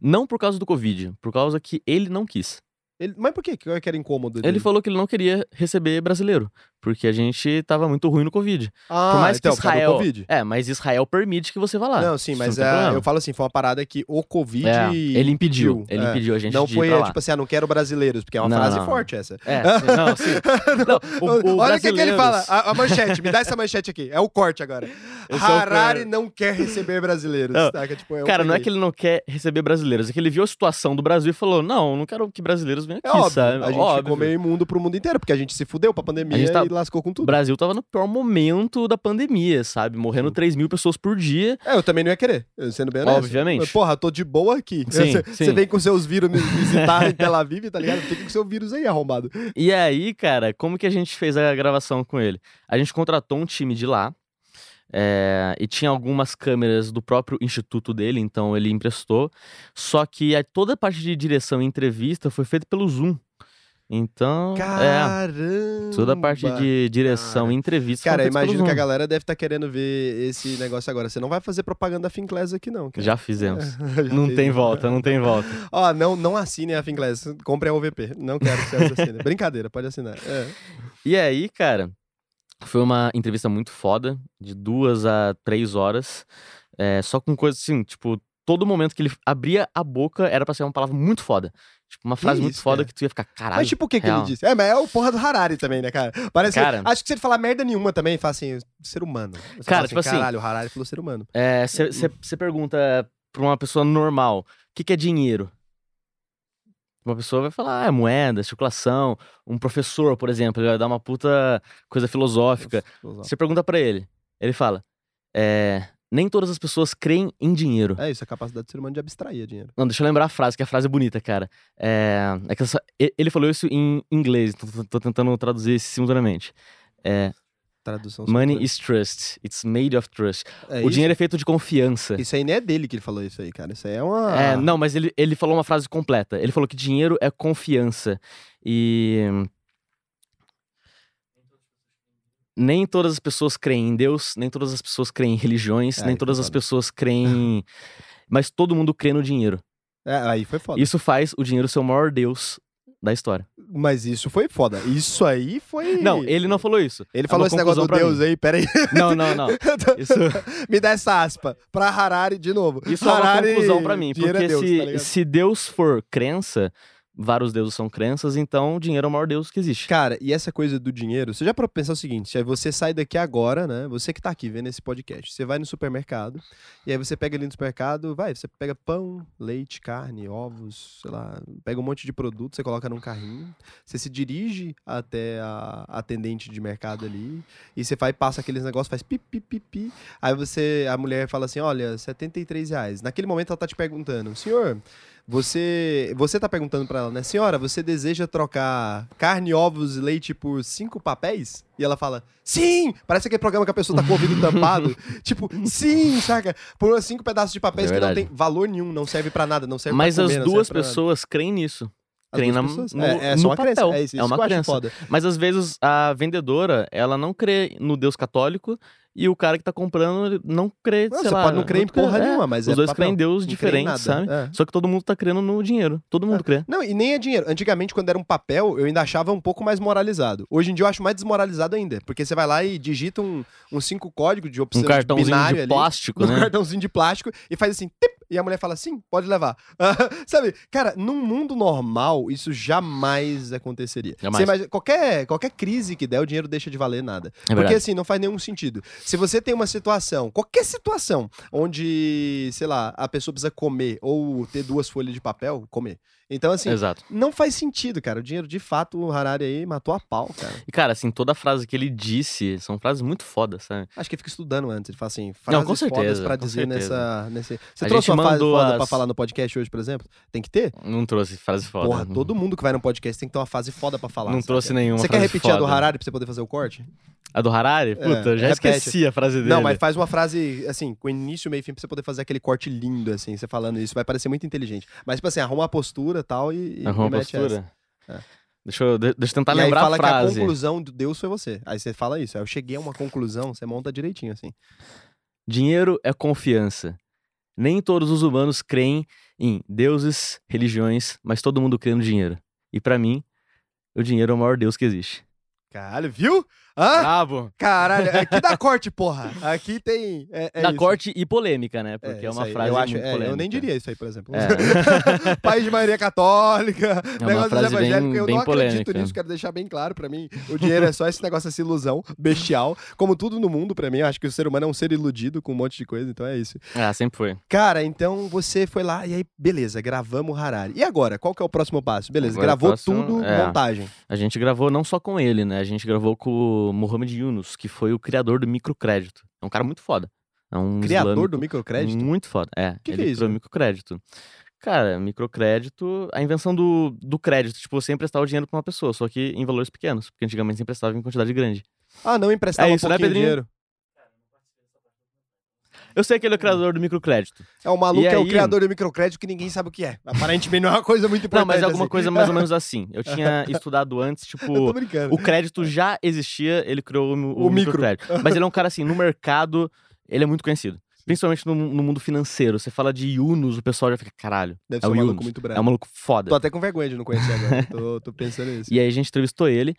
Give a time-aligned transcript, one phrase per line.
[0.02, 2.62] Não por causa do Covid, por causa que ele não quis.
[3.00, 3.56] Ele- Mas por quê?
[3.56, 4.60] Que era incômodo Ele dele?
[4.60, 8.70] falou que ele não queria receber brasileiro, porque a gente tava muito ruim no Covid.
[8.90, 9.94] Ah, por mais então, que Israel.
[9.94, 10.26] Covid.
[10.28, 12.02] É, mas Israel permite que você vá lá.
[12.02, 14.94] Não, sim, mas não é, eu falo assim, foi uma parada que o Covid É,
[14.94, 15.86] ele impediu.
[15.90, 16.10] Ele é.
[16.10, 17.04] impediu a gente Não foi, lá.
[17.04, 18.86] tipo assim, ah, não quero brasileiros, porque é uma Não, frase não.
[18.86, 19.38] forte essa.
[19.46, 20.26] É, não, sim.
[20.88, 22.46] Não, o- o Olha o que, que ele brasileiros- fala.
[22.48, 24.10] A, a manchete, me dá essa manchete aqui.
[24.12, 24.88] É o corte agora.
[25.30, 27.54] É Harari não quer receber brasileiros.
[27.74, 27.98] Saca?
[27.98, 30.42] Tipo, eu Cara, não é que ele não quer receber brasileiros, é que ele viu
[30.42, 33.32] a situação do Brasil e falou: não, não quero que brasileiros venham É aqui, óbvio,
[33.34, 33.62] sabe?
[33.62, 34.04] a gente Óbvio.
[34.04, 36.52] ficou meio imundo pro mundo inteiro, porque a gente se fudeu pra pandemia A gente
[36.54, 37.26] tá- e lascou com O tudo.
[37.26, 39.98] Brasil tava no pior momento da pandemia, sabe?
[39.98, 40.34] Morrendo Sim.
[40.36, 41.58] 3 mil pessoas por dia.
[41.66, 43.18] É, eu também não ia querer, sendo bem honesto.
[43.20, 43.60] Obviamente.
[43.60, 44.86] Mas, Porra, tô de boa aqui.
[44.90, 45.46] Sim, Você sim.
[45.46, 48.02] você vem com seus vírus me visitar em Tel Aviv, tá ligado?
[48.02, 49.32] Fica com seu vírus aí arrombado.
[49.56, 52.40] E aí, cara, como que a gente fez a gravação com ele?
[52.68, 54.14] A gente contratou um time de lá.
[54.94, 59.30] é, e tinha algumas câmeras do próprio instituto dele, então ele emprestou.
[59.76, 63.18] Só que a- toda a parte de direção e entrevista foi feita pelo Zoom.
[63.90, 65.96] Então, é, Caramba!
[65.96, 67.54] toda a parte de direção cara.
[67.54, 71.08] entrevista Cara, imagino que a galera deve estar querendo ver esse negócio agora.
[71.08, 72.92] Você não vai fazer propaganda da Finclass aqui, não.
[72.92, 73.04] cara.
[73.04, 73.64] Já fizemos.
[73.96, 75.48] Já Não tem volta, não tem volta.
[75.72, 77.34] Ó, não, não assinem a Finclass.
[77.46, 78.14] Compre a OVP.
[78.18, 79.20] Não quero que você assine.
[79.24, 80.18] Brincadeira, pode assinar.
[80.26, 80.48] É.
[81.06, 81.90] E aí, cara,
[82.66, 86.26] foi uma entrevista muito foda, de duas a três horas.
[86.78, 90.54] é, só com coisas assim, tipo, todo momento que ele abria a boca era pra
[90.54, 91.52] ser uma palavra muito foda.
[91.90, 92.88] Tipo, uma frase muito isso, foda cara?
[92.88, 93.56] que tu ia ficar, caralho.
[93.62, 94.46] Mas tipo, o que, que ele disse?
[94.46, 96.12] É, mas é o porra do Harari também, né, cara?
[96.34, 99.34] Parece Cara- Acho que se ele falar merda nenhuma também, fala assim, ser humano.
[99.56, 101.26] Você Cara, fala tipo assim- Caralho, o Harari falou ser humano.
[102.22, 104.46] Você pergunta pra uma pessoa normal, o
[104.76, 105.50] que, que é dinheiro?
[107.06, 109.18] Uma pessoa vai falar, ah, é moeda, circulação.
[109.46, 112.84] Um professor, por exemplo, ele vai dar uma puta coisa filosófica.
[113.02, 114.06] Você pergunta pra ele,
[114.42, 114.84] ele fala,
[115.34, 117.96] é, nem todas as pessoas creem em dinheiro.
[118.00, 119.70] É isso, a capacidade do ser humano de abstrair dinheiro.
[119.78, 121.50] Não, deixa eu lembrar a frase, que a frase é bonita, cara.
[121.78, 122.82] É, é que essa-
[123.18, 126.54] ele falou isso em inglês, tô, tô- tô tentando traduzir isso simultaneamente.
[127.04, 127.32] É,
[127.84, 128.26] Tradução.
[128.28, 130.44] money is trust, it's made of trust.
[130.70, 130.90] É o isso?
[130.92, 132.20] dinheiro é feito de confiança.
[132.20, 133.72] Isso aí nem é dele que ele falou isso aí, cara.
[133.72, 134.36] Isso aí é uma.
[134.42, 136.38] É, não, mas ele, ele falou uma frase completa.
[136.38, 138.20] Ele falou que dinheiro é confiança.
[138.66, 139.22] E.
[142.58, 146.02] Nem todas as pessoas creem em Deus, nem todas as pessoas creem em religiões, É,
[146.06, 147.64] nem foi todas as pessoas creem.
[148.30, 149.60] Mas todo mundo crê no dinheiro.
[150.06, 150.82] É, aí foi foda.
[150.82, 152.60] Isso faz o dinheiro ser o maior Deus
[153.02, 153.48] da história.
[153.70, 154.80] Mas isso foi foda.
[154.86, 155.98] Isso aí foi.
[155.98, 157.06] Não, ele não falou isso.
[157.14, 158.26] Ele É falou esse negócio do Deus mim.
[158.26, 158.66] aí, peraí.
[158.94, 159.48] Não, não, não.
[160.00, 160.14] Isso,
[160.70, 161.56] Me dá essa aspa.
[161.72, 162.82] Pra Harari de novo.
[162.88, 164.14] isso é uma Harari, conclusão pra mim.
[164.14, 166.72] dinheiro Porque é Deus, se, tá se Deus for crença,
[167.18, 169.88] vários deuses são crenças, então o dinheiro é o maior deus que existe.
[169.88, 172.94] Cara, e essa coisa do dinheiro, você já para pensar o seguinte, se você sai
[172.94, 173.88] daqui agora, né?
[173.88, 176.40] Você que tá aqui vendo esse podcast, você vai no supermercado,
[176.86, 181.10] e aí você pega ali no supermercado, vai, você pega pão, leite, carne, ovos, sei
[181.10, 183.54] lá, pega um monte de produto, você coloca num carrinho,
[183.84, 187.44] você se dirige até a atendente de mercado ali,
[187.76, 189.92] e você vai, passa aqueles negócios, faz pi, pi, pi, pi,
[190.22, 193.02] aí você, a mulher fala assim, olha, 73 reais.
[193.02, 194.78] Naquele momento ela tá te perguntando, senhor,
[195.28, 197.22] você, você tá perguntando pra ela, né?
[197.22, 201.66] Senhora, você deseja trocar carne, ovos e leite por cinco papéis?
[201.78, 202.94] E ela fala, sim!
[203.06, 204.96] Parece aquele programa que a pessoa tá com o ouvido tampado.
[205.24, 206.56] tipo, sim, saca?
[206.80, 209.68] Por cinco pedaços de papéis É que não tem valor nenhum, não serve pra nada,
[209.68, 210.88] não serve Mas pra as comer, não duas pra nada.
[210.88, 211.92] pessoas creem nisso.
[212.32, 212.94] As creem duas na- pessoas?
[212.94, 213.76] no- é, é no uma crença.
[213.82, 213.94] papel.
[213.94, 214.64] É isso, É uma crença.
[214.64, 214.92] foda.
[215.10, 218.78] Mas às vezes a vendedora, ela não crê no Deus católico
[219.20, 221.44] e o cara que tá comprando não crê, Não, sei você lá.
[221.46, 222.96] pode não crer em porra é, nenhuma, mas Os é dois papel.
[223.04, 224.32] creem em Deus diferentes, sabe?
[224.32, 224.48] É.
[224.54, 226.00] Só que todo mundo tá crendo no dinheiro.
[226.08, 226.64] Todo mundo crê.
[226.68, 227.46] Não, e nem é dinheiro.
[227.50, 230.46] Antigamente, quando era um papel, eu ainda achava um pouco mais moralizado.
[230.52, 232.00] Hoje em dia eu acho mais desmoralizado ainda.
[232.06, 235.56] Porque você vai lá e digita um, um cinco códigos de opção Um cartãozinho binário
[235.56, 236.40] de ali, plástico, um né?
[236.40, 239.58] cartãozinho de plástico e faz assim, tip, e a mulher fala sim, pode levar.
[240.28, 244.16] Sabe, cara, num mundo normal, isso jamais aconteceria.
[244.20, 244.44] Jamais.
[244.44, 247.32] Imagina, qualquer, qualquer crise que der, o dinheiro deixa de valer nada.
[247.50, 248.82] É Porque assim, não faz nenhum sentido.
[249.06, 254.46] Se você tem uma situação, qualquer situação, onde, sei lá, a pessoa precisa comer ou
[254.48, 256.00] ter duas folhas de papel, comer.
[256.30, 257.04] Então, assim, Exato.
[257.10, 258.20] não faz sentido, cara.
[258.20, 260.54] O dinheiro, de fato, o Harari aí matou a pau, cara.
[260.68, 263.88] E, cara, assim, toda a frase que ele disse são frases muito fodas, sabe?
[263.96, 264.90] Acho que ele fica estudando antes.
[264.90, 266.90] Ele fala assim, frases com fodas certeza, pra com dizer certeza.
[266.96, 267.30] nessa...
[267.30, 267.60] Nesse...
[267.74, 270.06] Você A trouxe uma frase foda pra as- falar no podcast hoje, por exemplo?
[270.32, 270.74] Tem que ter?
[270.84, 271.88] Não trouxe frase foda.
[271.88, 274.32] Porra, todo mundo que vai no podcast tem que ter uma frase foda pra falar.
[274.32, 274.48] Não sabe?
[274.48, 275.74] trouxe nenhuma Você quer repetir a do foda.
[275.74, 276.84] Harari pra você poder fazer o corte?
[277.34, 277.94] A do Harari?
[277.96, 278.78] Puta, eu já repete.
[278.78, 279.50] esqueci a frase dele.
[279.50, 282.22] Não, mas faz uma frase, assim, com início, meio e fim, pra você poder fazer
[282.22, 283.94] aquele corte lindo, assim, você falando isso.
[283.94, 284.88] Vai parecer muito inteligente.
[285.06, 287.38] Mas, tipo assim, arruma a postura e tal e, e Arruma essa.
[287.40, 287.72] postura.
[288.08, 288.20] É.
[288.66, 290.40] Deixa eu, de- deixa eu tentar e aí lembrar fala a que a frase.
[290.40, 291.62] conclusão de Deus foi você.
[291.66, 292.38] Aí você fala isso.
[292.38, 294.52] Aí eu cheguei a uma conclusão, você monta direitinho, assim.
[295.48, 296.98] Dinheiro é confiança.
[297.56, 299.06] Nem todos os humanos creem
[299.40, 302.38] em deuses, religiões, mas todo mundo crê no dinheiro.
[302.74, 303.24] E pra mim,
[303.96, 305.26] o dinheiro é o maior deus que existe.
[305.72, 306.46] Caralho, viu?
[306.78, 307.00] Hã?
[307.02, 307.52] Bravo!
[307.58, 309.32] Caralho, aqui dá corte, porra.
[309.42, 310.28] Aqui tem.
[310.32, 310.78] É, é da isso.
[310.78, 311.98] corte e polêmica, né?
[311.98, 312.54] Porque é, isso uma aí.
[312.54, 313.32] frase eu acho, é, polêmica.
[313.32, 314.36] Eu nem diria isso aí, por exemplo.
[314.36, 315.36] É.
[315.42, 318.16] País de maioria católica, É negócio dos evangélicos.
[318.18, 318.94] eu não acredito polêmica.
[318.94, 320.30] nisso, quero deixar bem claro pra mim.
[320.50, 322.78] O dinheiro é só esse negócio, essa ilusão bestial.
[322.96, 324.92] Como tudo no mundo, pra mim, eu acho que o ser humano é um ser
[324.92, 326.58] iludido com um monte de coisa, então é isso.
[326.76, 327.36] Ah, sempre foi.
[327.50, 330.74] Cara, então você foi lá e aí, beleza, gravamos o Harari.
[330.76, 332.12] E agora, qual que é o próximo passo?
[332.12, 333.46] Beleza, Agora gravou próximo- tudo, é.
[333.46, 333.88] montagem.
[334.08, 335.60] A gente gravou não só com ele, né?
[335.60, 339.24] A gente gravou com o Mohamed Yunus, que foi o criador do microcrédito.
[339.42, 340.10] É um cara muito foda.
[340.52, 342.04] É um Criador do microcrédito?
[342.04, 342.50] Muito foda.
[342.56, 343.28] É, Que que ele é isso?
[343.28, 344.02] microcrédito.
[344.60, 348.92] Cara, microcrédito, a invenção do, do crédito, tipo, você emprestar o dinheiro pra uma pessoa,
[348.94, 351.64] só que em valores pequenos, porque antigamente você emprestava em quantidade grande.
[352.04, 353.26] Ah, não emprestava É um isso, né, pouquinho de Pedrinho?
[353.44, 353.48] dinheiro.
[355.98, 357.44] Eu sei que ele é o criador do microcrédito.
[357.64, 359.72] É o maluco E que é o aí- criador do microcrédito que ninguém sabe o
[359.72, 359.98] que é.
[360.06, 361.40] Aparentemente não é uma coisa muito importante.
[361.48, 361.90] Não, mas é alguma assim.
[361.90, 362.88] coisa mais ou menos assim.
[362.94, 365.14] Eu tinha estudado antes, tipo, brincando.
[365.14, 367.72] o crédito já existia, ele criou o, O o, micro.
[367.74, 368.08] microcrédito.
[368.24, 369.72] Mas ele é um cara assim, no mercado,
[370.08, 370.80] ele é muito conhecido.
[371.06, 372.60] Principalmente no, no mundo financeiro.
[372.60, 375.14] Você fala de Yunus, o pessoal já fica, caralho, Deve é ser o um maluco
[375.14, 375.24] Yunus.
[375.24, 375.58] muito bravo.
[375.58, 376.30] é um maluco foda.
[376.30, 377.64] Tô até com vergonha de não conhecer agora.
[377.72, 378.72] tô, tô pensando nisso.
[378.74, 379.74] E aí a gente entrevistou ele.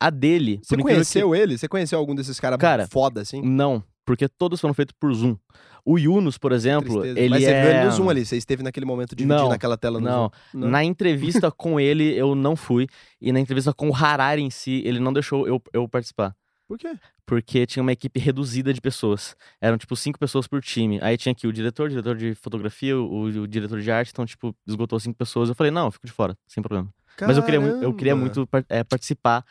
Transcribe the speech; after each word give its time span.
A 0.00 0.10
dele, 0.10 0.60
Você 0.62 0.76
conheceu 0.76 1.34
ele? 1.34 1.56
Você 1.56 1.68
conheceu 1.68 1.98
algum 1.98 2.14
desses 2.14 2.40
caras 2.40 2.58
Cara, 2.58 2.88
foda, 2.90 3.20
que... 3.20 3.22
assim? 3.22 3.40
Não, 3.42 3.82
porque 4.04 4.28
todos 4.28 4.60
foram 4.60 4.74
feitos 4.74 4.94
por 4.98 5.12
Zoom. 5.12 5.36
O 5.84 5.98
Yunus, 5.98 6.38
por 6.38 6.52
exemplo, 6.52 7.00
Tristeza. 7.00 7.20
ele 7.20 7.28
Mas 7.28 7.42
você 7.42 7.50
é... 7.50 7.62
viu 7.62 7.70
ele 7.70 7.84
no 7.84 7.90
Zoom 7.92 8.10
ali, 8.10 8.24
você 8.24 8.36
esteve 8.36 8.62
naquele 8.62 8.86
momento 8.86 9.14
dividindo 9.14 9.42
Não, 9.42 9.52
aquela 9.52 9.76
tela 9.76 10.00
no 10.00 10.06
Não, 10.06 10.32
Zoom. 10.52 10.68
na 10.68 10.82
entrevista 10.82 11.50
com 11.52 11.78
ele 11.78 12.14
eu 12.14 12.34
não 12.34 12.56
fui. 12.56 12.86
E 13.20 13.32
na 13.32 13.40
entrevista 13.40 13.72
com 13.72 13.90
o 13.90 13.94
Harari 13.94 14.42
em 14.42 14.50
si, 14.50 14.82
ele 14.84 14.98
não 14.98 15.12
deixou 15.12 15.46
eu, 15.46 15.62
eu 15.72 15.88
participar. 15.88 16.34
Por 16.66 16.78
quê? 16.78 16.96
Porque 17.26 17.66
tinha 17.66 17.82
uma 17.82 17.92
equipe 17.92 18.18
reduzida 18.18 18.72
de 18.72 18.80
pessoas. 18.80 19.36
Eram, 19.60 19.76
tipo, 19.76 19.94
cinco 19.96 20.18
pessoas 20.18 20.46
por 20.46 20.62
time. 20.62 20.98
Aí 21.02 21.16
tinha 21.16 21.32
aqui 21.32 21.46
o 21.46 21.52
diretor, 21.52 21.86
o 21.86 21.88
diretor 21.90 22.16
de 22.16 22.34
fotografia, 22.34 22.96
o, 22.96 23.24
o 23.24 23.46
diretor 23.46 23.80
de 23.80 23.90
arte. 23.90 24.10
Então, 24.10 24.24
tipo, 24.24 24.54
esgotou 24.66 24.98
cinco 24.98 25.16
pessoas. 25.16 25.50
Eu 25.50 25.54
falei, 25.54 25.70
não, 25.70 25.86
eu 25.86 25.90
fico 25.90 26.06
de 26.06 26.12
fora, 26.12 26.36
sem 26.46 26.62
problema. 26.62 26.88
Mas 27.20 27.36
eu 27.36 27.42
queria, 27.42 27.60
eu 27.60 27.94
queria 27.94 28.14
Caramba. 28.14 28.34
muito 28.34 28.48
é, 28.68 28.82
participar 28.82 29.44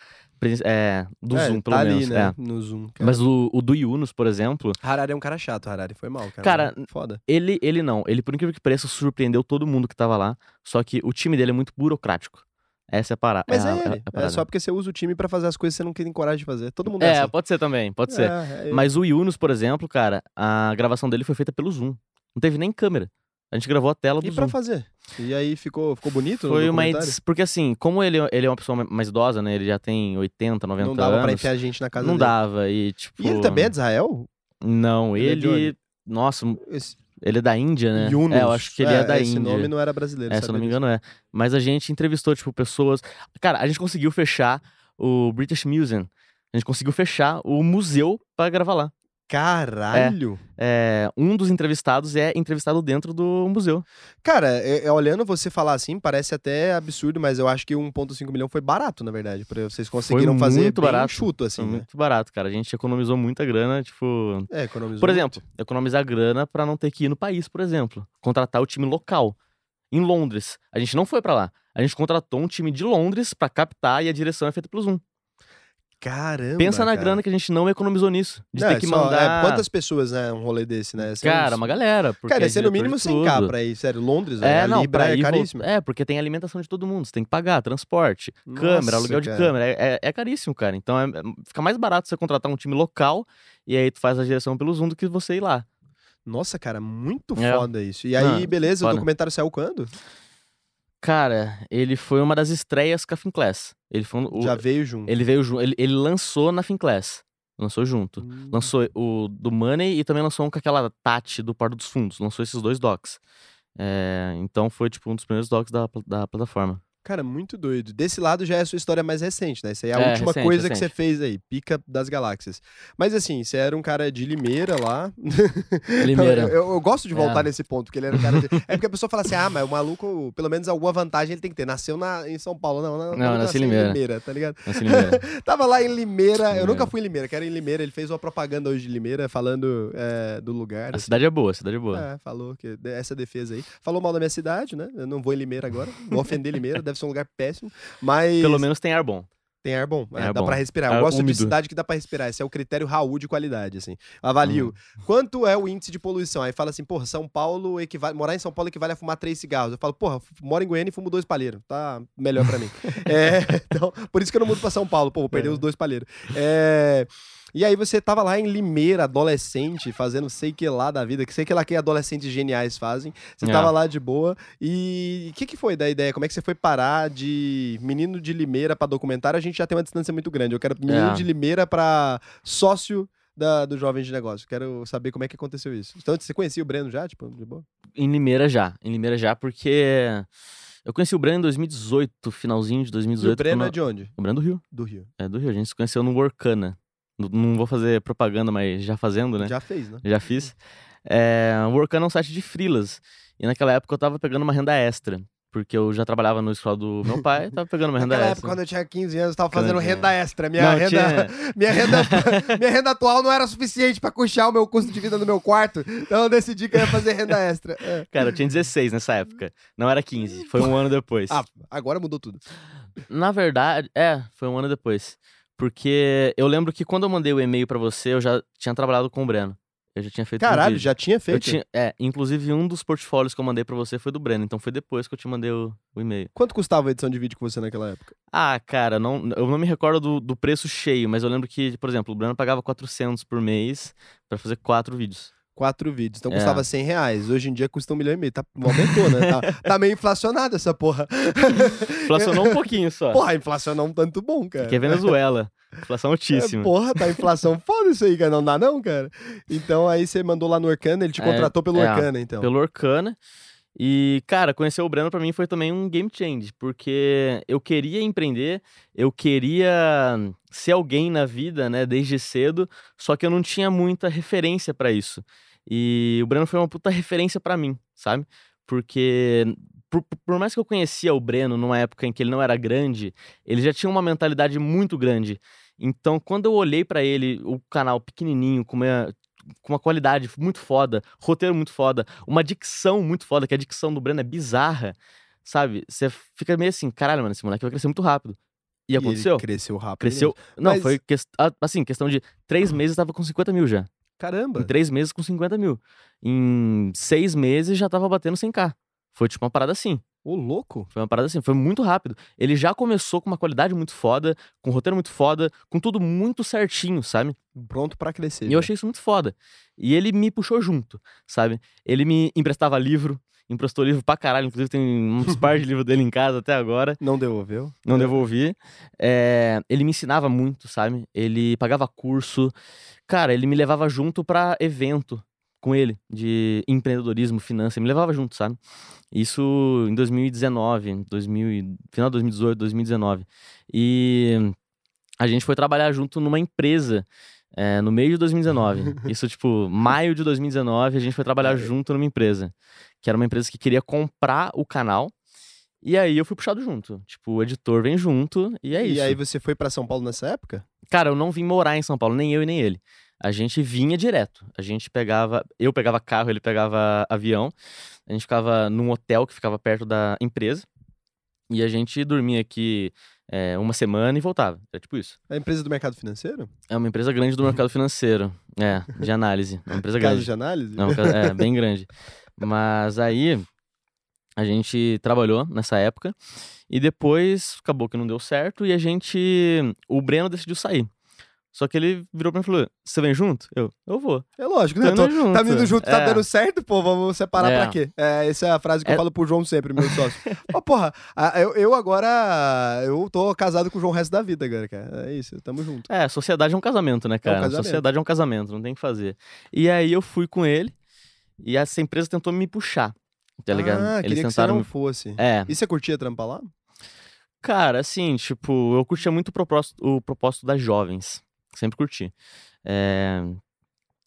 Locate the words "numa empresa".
346.20-347.07, 351.93-352.53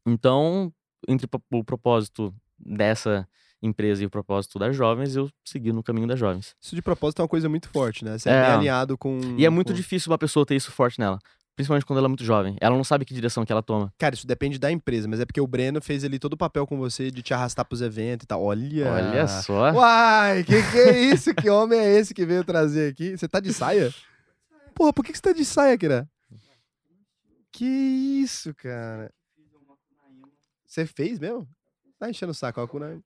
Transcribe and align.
Então, 0.06 0.72
entre 1.08 1.28
o 1.52 1.64
propósito 1.64 2.34
dessa 2.58 3.26
empresa 3.62 4.02
e 4.02 4.06
o 4.06 4.10
propósito 4.10 4.58
das 4.58 4.76
jovens, 4.76 5.16
eu 5.16 5.28
segui 5.44 5.72
no 5.72 5.82
caminho 5.82 6.06
das 6.06 6.18
jovens. 6.18 6.54
Isso 6.60 6.74
de 6.76 6.82
propósito 6.82 7.20
é 7.20 7.22
uma 7.22 7.28
coisa 7.28 7.48
muito 7.48 7.68
forte, 7.68 8.04
né? 8.04 8.16
Você 8.18 8.28
é, 8.28 8.32
É. 8.32 8.42
bem 8.42 8.50
alinhado 8.52 8.96
com... 8.96 9.18
E 9.36 9.44
é 9.44 9.50
muito 9.50 9.68
com- 9.68 9.74
difícil 9.74 10.10
uma 10.12 10.18
pessoa 10.18 10.46
ter 10.46 10.54
isso 10.54 10.70
forte 10.70 10.98
nela. 11.00 11.18
Principalmente 11.56 11.86
quando 11.86 11.98
ela 11.98 12.06
é 12.06 12.08
muito 12.08 12.22
jovem. 12.22 12.56
Ela 12.60 12.76
não 12.76 12.84
sabe 12.84 13.04
que 13.06 13.14
direção 13.14 13.44
que 13.44 13.50
ela 13.50 13.62
toma. 13.62 13.90
Cara, 13.98 14.14
isso 14.14 14.26
depende 14.26 14.58
da 14.58 14.70
empresa, 14.70 15.08
mas 15.08 15.20
é 15.20 15.24
porque 15.24 15.40
o 15.40 15.46
Breno 15.46 15.80
fez 15.80 16.04
ali 16.04 16.18
todo 16.18 16.34
o 16.34 16.36
papel 16.36 16.66
com 16.66 16.76
você 16.76 17.10
de 17.10 17.22
te 17.22 17.32
arrastar 17.32 17.64
pros 17.64 17.80
eventos 17.80 18.24
e 18.24 18.26
tal. 18.26 18.42
Olha! 18.44 18.92
Olha 18.92 19.26
só. 19.26 19.72
Uai, 19.72 20.44
que 20.44 20.62
que 20.70 20.78
é 20.78 21.00
isso? 21.14 21.34
que 21.34 21.48
homem 21.48 21.78
é 21.80 21.98
esse 21.98 22.12
que 22.12 22.26
veio 22.26 22.44
trazer 22.44 22.90
aqui? 22.92 23.16
Você 23.16 23.26
tá 23.26 23.40
de 23.40 23.52
saia? 23.54 23.92
Porra, 24.74 24.92
por 24.92 25.02
que, 25.02 25.10
que 25.12 25.18
você 25.18 25.22
tá 25.22 25.32
de 25.32 25.44
saia, 25.46 25.76
Kira? 25.78 26.06
Que 27.56 27.64
isso, 27.64 28.54
cara? 28.54 29.10
Você 30.66 30.84
fez 30.84 31.18
mesmo? 31.18 31.48
Tá 31.98 32.10
enchendo 32.10 32.32
o 32.32 32.34
saco, 32.34 32.68
Kuna. 32.68 33.02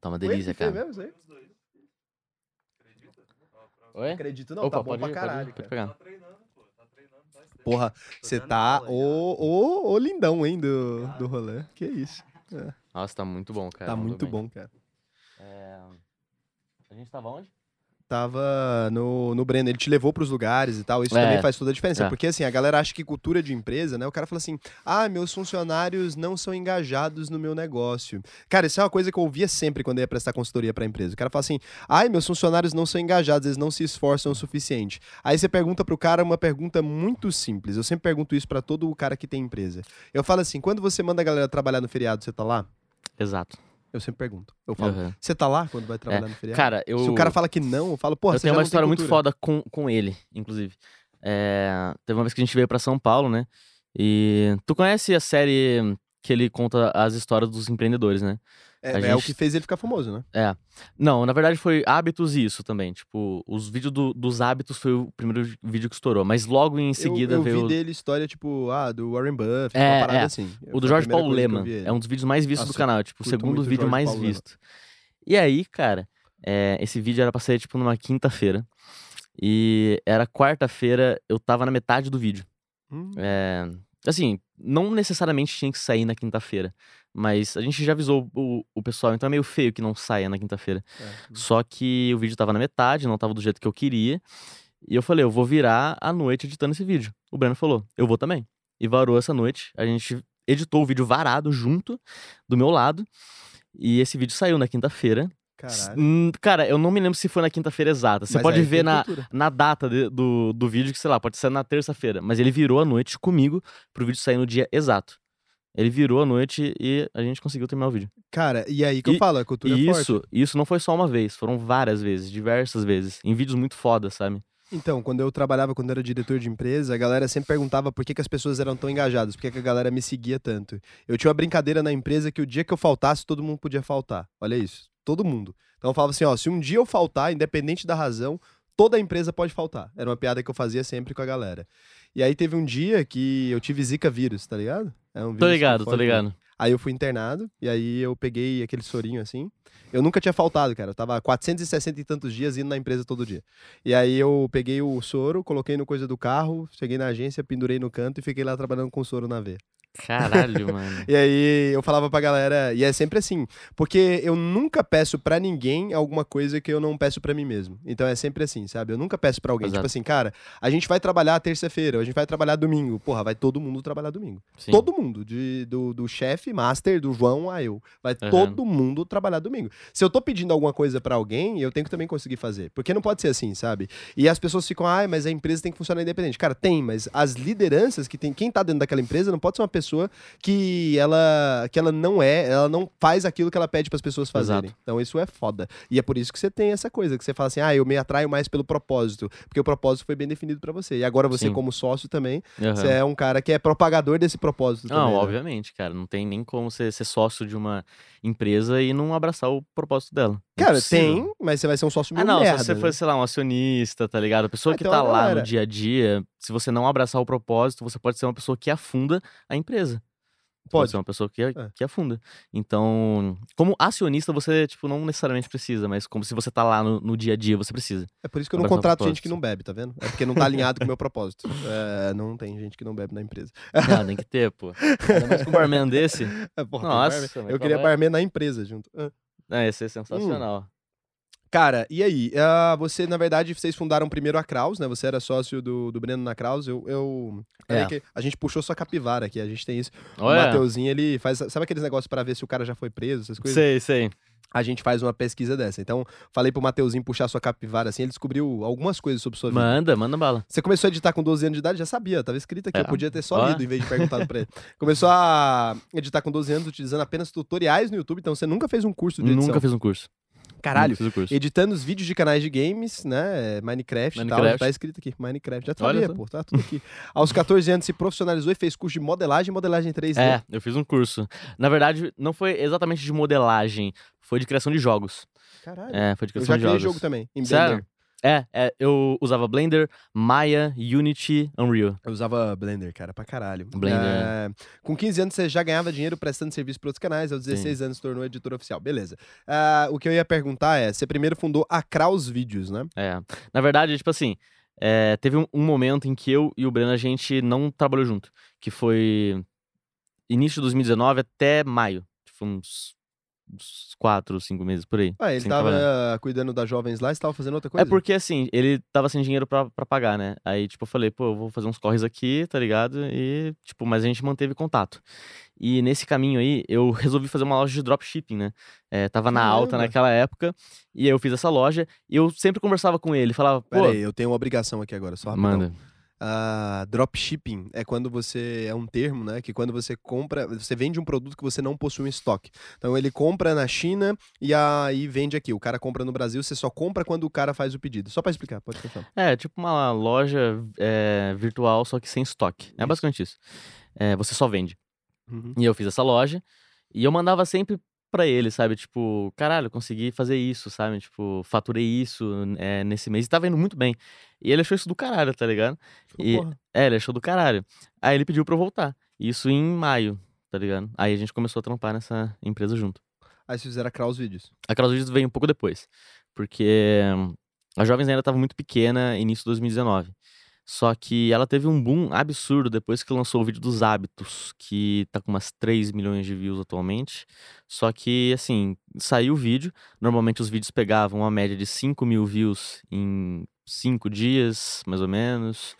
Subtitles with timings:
[0.00, 0.70] Tá uma delícia, cara.
[0.70, 1.12] mesmo isso aí?
[3.94, 4.12] Oi?
[4.12, 5.88] Acredito não, Opa, tá bom pode, pra ir, caralho, pode, ir, cara.
[5.88, 6.32] pode pegar.
[7.64, 7.92] Porra,
[8.22, 11.64] você tá o, o, o lindão, hein, do, do rolê.
[11.74, 12.22] Que isso.
[12.94, 13.90] Nossa, tá muito bom, cara.
[13.90, 14.30] Tá muito bem.
[14.30, 14.70] bom, cara.
[15.40, 15.80] É,
[16.88, 17.52] A gente tava onde?
[18.12, 21.24] Tava no, no Breno, ele te levou pros lugares e tal, isso É.
[21.24, 22.08] também faz toda a diferença, É.
[22.10, 25.08] porque assim, a galera acha que cultura de empresa, né, o cara fala assim, ah,
[25.08, 28.22] meus funcionários não são engajados no meu negócio.
[28.50, 30.84] Cara, isso é uma coisa que eu ouvia sempre quando eu ia prestar consultoria pra
[30.84, 31.58] empresa, o cara fala assim,
[31.88, 35.00] ai, meus funcionários não são engajados, eles não se esforçam o suficiente.
[35.24, 38.90] Aí você pergunta pro cara uma pergunta muito simples, eu sempre pergunto isso pra todo
[38.90, 39.80] o cara que tem empresa.
[40.12, 42.66] Eu falo assim, quando você manda a galera trabalhar no feriado, você tá lá?
[43.18, 43.56] Exato.
[43.92, 44.54] Eu sempre pergunto.
[44.66, 45.14] Eu falo, Aham.
[45.20, 46.56] você tá lá quando vai trabalhar no feriado?
[46.56, 46.98] Cara, eu.
[46.98, 49.06] Se o cara fala que não, eu falo, porra, eu você tenho uma história muito
[49.06, 50.74] foda com, com ele, inclusive.
[51.22, 53.46] É, teve uma vez que a gente veio pra São Paulo, né?
[53.96, 58.38] E tu conhece a série que ele conta as histórias dos empreendedores, né?
[58.82, 60.24] É, é o gente- que fez ele ficar famoso, né?
[60.34, 60.56] É.
[60.98, 62.92] Não, na verdade foi hábitos e isso também.
[62.92, 66.24] Tipo, os vídeos do- dos hábitos foi o primeiro vídeo que estourou.
[66.24, 67.58] Mas logo em seguida eu, eu veio.
[67.58, 70.24] vi o- dele história, tipo, ah, do Warren Buffett, É, uma parada é.
[70.24, 70.50] assim.
[70.72, 71.62] O do Jorge Paulo eu Lema.
[71.62, 71.84] vi.
[71.84, 73.02] É um dos vídeos mais vistos Nossa, do canal.
[73.04, 74.32] Tipo, o segundo o vídeo Jorge mais Paulo Lema.
[74.32, 74.58] visto.
[75.24, 76.08] E aí, cara,
[76.44, 78.66] é, esse vídeo era pra sair, tipo, numa quinta-feira.
[79.40, 82.44] E era quarta-feira, eu tava na metade do vídeo.
[82.90, 83.70] Hum, É,
[84.06, 86.74] assim, não necessariamente tinha que sair na quinta-feira.
[87.12, 90.28] Mas a gente já avisou o, o pessoal, então é meio feio que não saia
[90.28, 90.82] na quinta-feira.
[91.00, 91.04] é.
[91.34, 94.20] Só que o vídeo tava na metade, não tava do jeito que eu queria.
[94.88, 97.12] E eu falei, eu vou virar a noite editando esse vídeo.
[97.30, 98.46] O Breno falou, eu vou também.
[98.80, 99.72] E varou essa noite.
[99.76, 102.00] A gente editou o vídeo varado junto,
[102.48, 103.04] do meu lado.
[103.74, 105.30] E esse vídeo saiu na quinta-feira.
[105.62, 106.00] Caralho.
[106.00, 108.26] Hum, Cara, eu não me lembro se foi na quinta-feira exata.
[108.26, 109.28] Você Mas pode ver na, cultura.
[109.32, 112.20] na data de- do, do vídeo, que sei lá, pode ser na terça-feira.
[112.20, 113.62] Mas ele virou a noite comigo
[113.94, 115.18] pro vídeo sair no dia exato.
[115.74, 118.10] Ele virou a noite e a gente conseguiu terminar o vídeo.
[118.30, 120.00] Cara, e aí que eu E- falo, a cultura E é forte.
[120.02, 123.74] isso, isso não foi só uma vez, foram várias vezes, diversas vezes, em vídeos muito
[123.74, 124.42] fodas, sabe?
[124.70, 128.04] Então, quando eu trabalhava, quando eu era diretor de empresa, a galera sempre perguntava por
[128.06, 130.80] que, que as pessoas eram tão engajadas, por que, que a galera me seguia tanto.
[131.06, 133.82] Eu tinha uma brincadeira na empresa que o dia que eu faltasse, todo mundo podia
[133.82, 134.26] faltar.
[134.40, 135.54] Olha isso, todo mundo.
[135.78, 138.40] Então eu falava assim, ó, se um dia eu faltar, independente da razão,
[138.76, 139.90] toda a empresa pode faltar.
[139.96, 141.66] Era uma piada que eu fazia sempre com a galera.
[142.14, 144.92] E aí teve um dia que eu tive zika vírus, tá ligado?
[145.14, 146.00] É um Tô ligado, tô muito.
[146.00, 146.34] ligado.
[146.58, 149.50] Aí eu fui internado, e aí eu peguei aquele sorinho assim.
[149.92, 150.90] Eu nunca tinha faltado, cara.
[150.90, 153.42] Eu tava 460 e tantos dias indo na empresa todo dia.
[153.84, 157.78] E aí eu peguei o soro, coloquei no coisa do carro, cheguei na agência, pendurei
[157.80, 159.58] no canto e fiquei lá trabalhando com o soro na veia.
[160.06, 160.92] Caralho, mano.
[161.08, 165.38] E aí eu falava pra galera, e é sempre assim, porque eu nunca peço pra
[165.38, 167.78] ninguém alguma coisa que eu não peço pra mim mesmo.
[167.84, 168.92] Então é sempre assim, sabe?
[168.92, 169.78] Eu nunca peço pra alguém, Exato.
[169.80, 172.98] tipo assim, cara, a gente vai trabalhar terça-feira, a gente vai trabalhar domingo.
[173.00, 174.42] Porra, vai todo mundo trabalhar domingo.
[174.56, 174.70] Sim.
[174.70, 177.82] Todo mundo, de, do, do chefe, master, do João a eu.
[178.02, 178.30] Vai Aham.
[178.30, 179.70] todo mundo trabalhar domingo.
[179.92, 182.70] Se eu tô pedindo alguma coisa pra alguém, eu tenho que também conseguir fazer.
[182.70, 183.88] Porque não pode ser assim, sabe?
[184.16, 186.38] E as pessoas ficam, ai, mas a empresa tem que funcionar independente.
[186.38, 189.62] Cara, tem, mas as lideranças que tem, quem tá dentro daquela empresa não pode ser
[189.62, 189.81] uma pessoa
[190.42, 194.02] que ela, que ela não é, ela não faz aquilo que ela pede para as
[194.02, 194.64] pessoas fazerem.
[194.66, 194.78] Exato.
[194.82, 195.66] Então isso é foda.
[195.90, 197.84] E é por isso que você tem essa coisa, que você fala assim, ah, eu
[197.84, 200.98] me atraio mais pelo propósito, porque o propósito foi bem definido para você.
[200.98, 201.52] E agora você Sim.
[201.52, 202.74] como sócio também, Aham.
[202.76, 205.18] você é um cara que é propagador desse propósito Não, também, né?
[205.22, 205.92] obviamente, cara.
[205.94, 207.84] Não tem nem como você ser sócio de uma
[208.22, 210.40] empresa e não abraçar o propósito dela.
[210.56, 211.24] Cara, Impossível.
[211.24, 212.80] tem, mas você vai ser um sócio Ah, meio não, merda, se você né?
[212.80, 214.44] for, sei lá, um acionista, tá ligado?
[214.44, 216.86] A pessoa Ah, que então tá lá galera- no dia a dia, se você não
[216.86, 219.71] abraçar o propósito, você pode ser uma pessoa que afunda a empresa.
[219.78, 220.00] Você
[220.70, 220.90] Pode.
[220.92, 221.52] ser uma pessoa que, É.
[221.74, 222.20] que afunda.
[222.52, 227.00] Então, como acionista, você, tipo, não necessariamente precisa, mas como se você tá lá no,
[227.00, 228.06] no dia a dia, você precisa.
[228.22, 229.94] É por isso que eu não contrato gente que não bebe, tá vendo?
[230.00, 231.48] É porque não tá alinhado com o meu propósito.
[231.66, 233.50] É, não tem gente que não bebe na empresa.
[233.72, 234.72] Ah, tem que ter, pô.
[235.12, 236.24] Ainda mais com um barman desse.
[236.56, 237.52] É, porra, Nossa, barman.
[237.52, 237.82] eu queria é?
[237.82, 238.88] barman na empresa junto.
[238.96, 239.10] Ah.
[239.50, 240.66] É, ia ser sensacional.
[241.52, 242.32] Cara, e aí?
[242.34, 244.88] Ah, você, na verdade, vocês fundaram primeiro a Kraus, né?
[244.88, 246.66] Você era sócio do, do Breno na Kraus.
[246.66, 246.82] Eu.
[246.88, 247.44] eu...
[247.68, 248.00] É.
[248.14, 249.90] a gente puxou sua capivara aqui, a gente tem isso.
[250.18, 251.38] O Olha, Mateuzinho, ele faz.
[251.50, 253.54] Sabe aqueles negócios pra ver se o cara já foi preso, essas coisas?
[253.54, 254.10] sei, sei.
[254.52, 255.82] A gente faz uma pesquisa dessa.
[255.82, 259.60] Então, falei pro Mateuzinho puxar sua capivara assim, ele descobriu algumas coisas sobre sua vida.
[259.60, 260.44] Manda, manda bala.
[260.48, 261.78] Você começou a editar com 12 anos de idade?
[261.78, 262.78] Já sabia, tava escrito aqui.
[262.78, 262.80] É.
[262.80, 263.48] Eu podia ter só Ó.
[263.48, 264.48] lido em vez de perguntado pra ele.
[264.78, 268.86] Começou a editar com 12 anos utilizando apenas tutoriais no YouTube, então você nunca fez
[268.86, 269.48] um curso de edição.
[269.48, 270.08] Nunca fiz um curso.
[270.62, 270.96] Caralho.
[271.30, 273.60] Editando os vídeos de canais de games, né?
[273.60, 274.38] Minecraft, e tal.
[274.38, 274.58] Minecraft.
[274.60, 275.66] Tá escrito aqui, Minecraft.
[275.66, 276.80] Já sabia, pô, tá tudo aqui.
[277.12, 280.18] Aos 14 anos se profissionalizou e fez curso de modelagem e modelagem 3D.
[280.18, 281.28] É, eu fiz um curso.
[281.58, 285.26] Na verdade, não foi exatamente de modelagem, foi de criação de jogos.
[285.64, 285.94] Caralho.
[285.94, 286.82] É, foi de eu criação já de criei jogos.
[286.82, 287.66] jogo também, em Sério?
[287.76, 287.91] Blender.
[288.24, 291.98] É, é, eu usava Blender, Maya, Unity, Unreal.
[292.04, 293.66] Eu usava Blender, cara, pra caralho.
[293.66, 294.50] Blender, É,
[294.82, 297.96] Com 15 anos você já ganhava dinheiro prestando serviço para outros canais, aos 16 anos
[297.96, 298.78] se tornou editor oficial.
[298.78, 299.16] Beleza.
[299.46, 302.86] Ah, o que eu ia perguntar é, você primeiro fundou a Kraus Vídeos, né?
[302.94, 303.20] É.
[303.52, 304.36] Na verdade, tipo assim,
[304.80, 308.04] é, teve um, um momento em que eu e o Breno a gente não trabalhou
[308.04, 309.44] junto, que foi
[310.30, 312.06] início de 2019 até maio.
[312.24, 312.94] Tipo, uns,
[313.52, 315.14] uns quatro, cinco meses por aí.
[315.18, 316.18] Ah, ele tava trabalhar.
[316.20, 317.86] cuidando das jovens lá, você tava fazendo outra coisa?
[317.86, 320.36] É porque, assim, ele tava sem dinheiro pra, pra pagar, né?
[320.44, 323.04] Aí, tipo, eu falei, pô, eu vou fazer uns corres aqui, tá ligado?
[323.06, 325.00] E, tipo, mas a gente manteve contato.
[325.60, 328.52] E nesse caminho aí, eu resolvi fazer uma loja de dropshipping, né?
[328.90, 329.86] É, tava na alta Caramba.
[329.86, 330.54] naquela época,
[330.94, 334.00] e eu fiz essa loja, e eu sempre conversava com ele, falava, pô, Pera aí,
[334.00, 335.50] eu tenho uma obrigação aqui agora, só rapidão.
[335.50, 335.91] manda.
[336.24, 338.66] Ah, dropshipping é quando você.
[338.68, 339.42] É um termo, né?
[339.42, 340.46] Que quando você compra.
[340.46, 342.48] Você vende um produto que você não possui em estoque.
[342.78, 345.52] Então ele compra na China e aí vende aqui.
[345.52, 348.08] O cara compra no Brasil, você só compra quando o cara faz o pedido.
[348.08, 349.10] Só pra explicar, pode continuar.
[349.16, 352.68] É, tipo uma loja é, virtual, só que sem estoque.
[352.78, 352.86] É Isso.
[352.86, 353.36] basicamente isso.
[353.96, 354.78] É, você só vende.
[355.28, 355.54] Uhum.
[355.58, 356.40] E eu fiz essa loja
[356.94, 357.80] e eu mandava sempre
[358.12, 358.76] pra ele, sabe?
[358.76, 361.00] Tipo, caralho, consegui fazer isso, sabe?
[361.00, 363.96] Tipo, faturei isso é, nesse mês e tava indo muito bem.
[364.40, 365.76] E ele achou isso do caralho, tá ligado?
[366.18, 366.56] E- Porra.
[366.72, 367.64] É, ele achou do caralho.
[368.00, 368.94] Aí ele pediu pra eu voltar.
[369.18, 370.88] Isso em maio, tá ligado?
[370.96, 373.00] Aí a gente começou a trampar nessa empresa junto.
[373.48, 374.52] Aí vocês fizeram a Kraus Vídeos.
[374.68, 375.88] A Kraus Vídeos veio um pouco depois,
[376.34, 377.02] porque
[377.76, 380.12] a Jovens ainda estava muito pequena, início de 2019.
[380.64, 385.06] Só que ela teve um boom absurdo depois que lançou o vídeo dos hábitos, que
[385.10, 387.26] tá com umas 3 milhões de views atualmente.
[387.66, 389.72] Só que, assim, saiu o vídeo.
[390.00, 395.08] Normalmente os vídeos pegavam uma média de 5 mil views em 5 dias, mais ou
[395.08, 395.74] menos.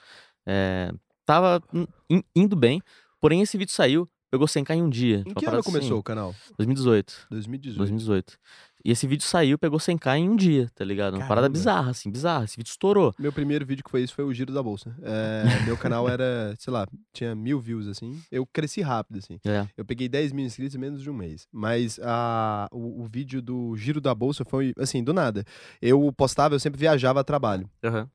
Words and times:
É, 0.45 0.93
tava 1.25 1.63
in- 2.11 2.25
indo 2.35 2.57
bem. 2.57 2.83
Porém, 3.21 3.41
esse 3.41 3.57
vídeo 3.57 3.73
saiu, 3.73 4.09
pegou 4.33 4.49
100k 4.49 4.75
em 4.75 4.83
um 4.83 4.91
dia. 4.91 5.23
Em 5.25 5.33
que 5.35 5.47
ano 5.47 5.63
começou 5.63 5.89
assim, 5.91 5.99
o 5.99 6.03
canal? 6.03 6.35
2018. 6.59 7.27
2018. 7.31 7.79
2018. 7.79 8.39
E 8.85 8.91
esse 8.91 9.07
vídeo 9.07 9.25
saiu, 9.25 9.59
pegou 9.59 9.79
100k 9.79 10.19
em 10.19 10.29
um 10.29 10.37
dia, 10.37 10.69
tá 10.75 10.85
ligado? 10.85 11.17
Uma 11.17 11.27
parada 11.27 11.49
bizarra, 11.49 11.91
assim, 11.91 12.11
bizarra. 12.11 12.45
Esse 12.45 12.57
vídeo 12.57 12.71
estourou. 12.71 13.15
Meu 13.19 13.33
primeiro 13.33 13.65
vídeo 13.65 13.85
que 13.85 13.91
foi 13.91 14.03
isso 14.03 14.15
foi 14.15 14.25
o 14.25 14.33
Giro 14.33 14.53
da 14.53 14.63
Bolsa. 14.63 14.95
É, 15.03 15.45
meu 15.65 15.77
canal 15.77 16.09
era, 16.09 16.55
sei 16.59 16.73
lá, 16.73 16.87
tinha 17.13 17.35
mil 17.35 17.61
views, 17.61 17.87
assim. 17.87 18.21
Eu 18.31 18.45
cresci 18.45 18.81
rápido, 18.81 19.19
assim. 19.19 19.39
É. 19.45 19.67
Eu 19.77 19.85
peguei 19.85 20.09
10 20.09 20.33
mil 20.33 20.45
inscritos 20.45 20.75
em 20.75 20.79
menos 20.79 21.03
de 21.03 21.11
um 21.11 21.15
mês. 21.15 21.47
Mas 21.53 22.01
a, 22.03 22.69
o, 22.73 23.03
o 23.03 23.05
vídeo 23.05 23.41
do 23.41 23.77
Giro 23.77 24.01
da 24.01 24.15
Bolsa 24.15 24.45
foi, 24.45 24.73
assim, 24.79 25.03
do 25.03 25.13
nada. 25.13 25.45
Eu 25.81 26.13
postava, 26.13 26.55
eu 26.55 26.61
sempre 26.61 26.81
viajava 26.81 27.21
a 27.21 27.25
trabalho. 27.25 27.71
Aham. 27.85 28.09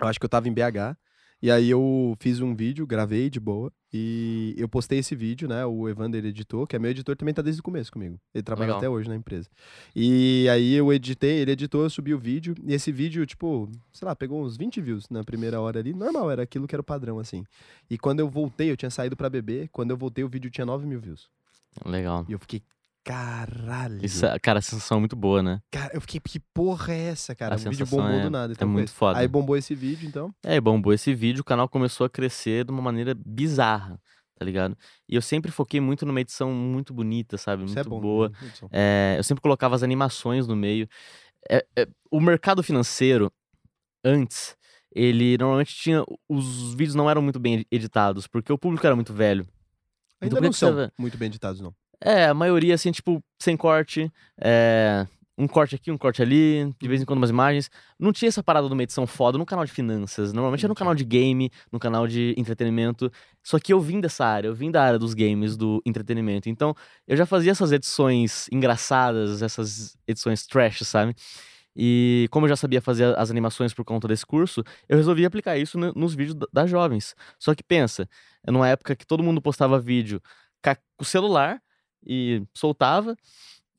Eu 0.00 0.06
acho 0.06 0.18
que 0.18 0.24
eu 0.24 0.30
tava 0.30 0.48
em 0.48 0.52
BH. 0.52 0.96
E 1.40 1.50
aí 1.50 1.70
eu 1.70 2.16
fiz 2.18 2.40
um 2.40 2.54
vídeo, 2.54 2.86
gravei 2.86 3.30
de 3.30 3.38
boa. 3.38 3.72
E 3.92 4.54
eu 4.58 4.68
postei 4.68 4.98
esse 4.98 5.14
vídeo, 5.14 5.48
né? 5.48 5.64
O 5.64 5.88
Evander 5.88 6.24
editou, 6.24 6.66
que 6.66 6.76
é 6.76 6.78
meu 6.78 6.90
editor, 6.90 7.16
também 7.16 7.32
tá 7.32 7.40
desde 7.40 7.60
o 7.60 7.62
começo 7.62 7.90
comigo. 7.90 8.20
Ele 8.34 8.42
trabalha 8.42 8.66
Legal. 8.66 8.78
até 8.78 8.88
hoje 8.88 9.08
na 9.08 9.16
empresa. 9.16 9.48
E 9.96 10.46
aí 10.50 10.74
eu 10.74 10.92
editei, 10.92 11.38
ele 11.38 11.52
editou, 11.52 11.84
eu 11.84 11.90
subi 11.90 12.12
o 12.12 12.18
vídeo. 12.18 12.54
E 12.64 12.74
esse 12.74 12.92
vídeo, 12.92 13.24
tipo, 13.24 13.70
sei 13.92 14.06
lá, 14.06 14.14
pegou 14.14 14.44
uns 14.44 14.56
20 14.56 14.80
views 14.80 15.08
na 15.08 15.24
primeira 15.24 15.60
hora 15.60 15.78
ali. 15.78 15.94
Normal, 15.94 16.30
era 16.30 16.42
aquilo 16.42 16.66
que 16.66 16.74
era 16.74 16.82
o 16.82 16.84
padrão, 16.84 17.18
assim. 17.18 17.44
E 17.88 17.96
quando 17.96 18.20
eu 18.20 18.28
voltei, 18.28 18.70
eu 18.70 18.76
tinha 18.76 18.90
saído 18.90 19.16
pra 19.16 19.30
beber. 19.30 19.68
Quando 19.72 19.90
eu 19.90 19.96
voltei, 19.96 20.24
o 20.24 20.28
vídeo 20.28 20.50
tinha 20.50 20.66
9 20.66 20.86
mil 20.86 21.00
views. 21.00 21.30
Legal. 21.86 22.26
E 22.28 22.32
eu 22.32 22.38
fiquei, 22.38 22.62
caralho. 23.04 24.04
Isso, 24.04 24.24
é- 24.26 24.38
cara, 24.38 24.58
a 24.58 24.62
sensação 24.62 24.98
é 24.98 25.00
muito 25.00 25.16
boa, 25.16 25.42
né? 25.42 25.60
Cara, 25.70 25.90
eu 25.94 26.00
fiquei, 26.00 26.20
que 26.20 26.40
porra 26.52 26.92
é 26.92 27.08
essa, 27.08 27.34
cara? 27.34 27.54
A 27.54 27.58
o 27.58 27.60
vídeo 27.70 27.86
bombou 27.86 28.10
é- 28.10 28.22
do 28.22 28.30
nada. 28.30 28.52
é 28.52 28.54
Então 28.54 28.68
foi 28.68 28.72
muito 28.74 28.92
foda. 28.92 29.18
Aí 29.18 29.28
bombou 29.28 29.56
esse 29.56 29.74
vídeo, 29.74 30.06
então. 30.08 30.34
É, 30.42 30.60
bombou 30.60 30.92
esse 30.92 31.14
vídeo, 31.14 31.40
o 31.40 31.44
canal 31.44 31.68
começou 31.68 32.04
a 32.06 32.10
crescer 32.10 32.64
de 32.64 32.70
uma 32.70 32.82
maneira 32.82 33.14
bizarra, 33.14 34.00
tá 34.38 34.44
ligado? 34.44 34.76
E 35.08 35.14
eu 35.14 35.22
sempre 35.22 35.50
foquei 35.50 35.80
muito 35.80 36.04
numa 36.04 36.20
edição 36.20 36.52
muito 36.52 36.92
bonita, 36.92 37.38
sabe? 37.38 37.64
Isso 37.64 37.74
muito 37.74 37.86
é 37.86 37.90
bom. 37.90 38.00
boa. 38.00 38.28
né? 38.28 38.68
É, 38.72 39.14
eu 39.18 39.24
sempre 39.24 39.42
colocava 39.42 39.74
as 39.74 39.82
animações 39.82 40.46
no 40.46 40.54
meio. 40.56 40.88
É, 41.50 41.64
é, 41.76 41.88
o 42.10 42.20
mercado 42.20 42.62
financeiro, 42.62 43.32
antes, 44.04 44.56
ele 44.94 45.36
normalmente 45.38 45.74
tinha. 45.74 46.04
Os 46.28 46.74
vídeos 46.74 46.94
não 46.94 47.08
eram 47.08 47.22
muito 47.22 47.38
bem 47.38 47.64
editados, 47.70 48.26
porque 48.26 48.52
o 48.52 48.58
público 48.58 48.86
era 48.86 48.94
muito 48.96 49.12
velho. 49.12 49.46
Ainda 50.20 50.36
por 50.36 50.42
não 50.42 50.52
são 50.52 50.90
muito 50.98 51.16
bem 51.16 51.26
editados, 51.26 51.60
não. 51.60 51.72
É, 52.00 52.26
a 52.26 52.34
maioria, 52.34 52.74
assim, 52.74 52.92
tipo, 52.92 53.22
sem 53.40 53.56
corte. 53.56 54.10
é, 54.40 55.06
um 55.36 55.46
corte 55.46 55.76
aqui, 55.76 55.90
um 55.92 55.96
corte 55.96 56.20
ali, 56.20 56.74
de 56.80 56.88
vez 56.88 57.00
em 57.00 57.04
quando 57.04 57.18
umas 57.18 57.30
imagens. 57.30 57.70
Não 57.98 58.12
tinha 58.12 58.28
essa 58.28 58.42
parada 58.42 58.66
de 58.66 58.72
uma 58.74 58.82
edição 58.82 59.06
foda 59.06 59.38
no 59.38 59.46
canal 59.46 59.64
de 59.64 59.70
finanças. 59.70 60.32
Normalmente 60.32 60.64
era 60.64 60.68
no 60.68 60.74
canal 60.74 60.94
de 60.96 61.04
game, 61.04 61.50
no 61.70 61.78
canal 61.78 62.08
de 62.08 62.34
entretenimento. 62.36 63.10
Só 63.44 63.58
que 63.60 63.72
eu 63.72 63.80
vim 63.80 64.00
dessa 64.00 64.24
área, 64.26 64.48
eu 64.48 64.54
vim 64.54 64.70
da 64.70 64.82
área 64.82 64.98
dos 64.98 65.14
games, 65.14 65.56
do 65.56 65.80
entretenimento. 65.86 66.48
Então, 66.48 66.74
eu 67.06 67.16
já 67.16 67.24
fazia 67.24 67.52
essas 67.52 67.70
edições 67.70 68.48
engraçadas, 68.50 69.40
essas 69.42 69.96
edições 70.08 70.44
trash, 70.46 70.80
sabe? 70.80 71.14
E 71.76 72.26
como 72.30 72.46
eu 72.46 72.50
já 72.50 72.56
sabia 72.56 72.80
fazer 72.80 73.16
as 73.16 73.30
animações 73.30 73.72
por 73.72 73.84
conta 73.84 74.08
desse 74.08 74.26
curso, 74.26 74.64
eu 74.88 74.96
resolvi 74.96 75.24
aplicar 75.24 75.56
isso 75.56 75.78
no- 75.78 75.92
nos 75.94 76.14
vídeos 76.14 76.34
da- 76.34 76.46
das 76.52 76.68
jovens. 76.70 77.14
Só 77.38 77.54
que 77.54 77.62
pensa, 77.62 78.08
é 78.44 78.50
numa 78.50 78.68
época 78.68 78.96
que 78.96 79.06
todo 79.06 79.22
mundo 79.22 79.40
postava 79.40 79.78
vídeo 79.78 80.20
com 80.62 80.74
o 81.00 81.04
celular 81.04 81.60
e 82.08 82.42
soltava. 82.54 83.14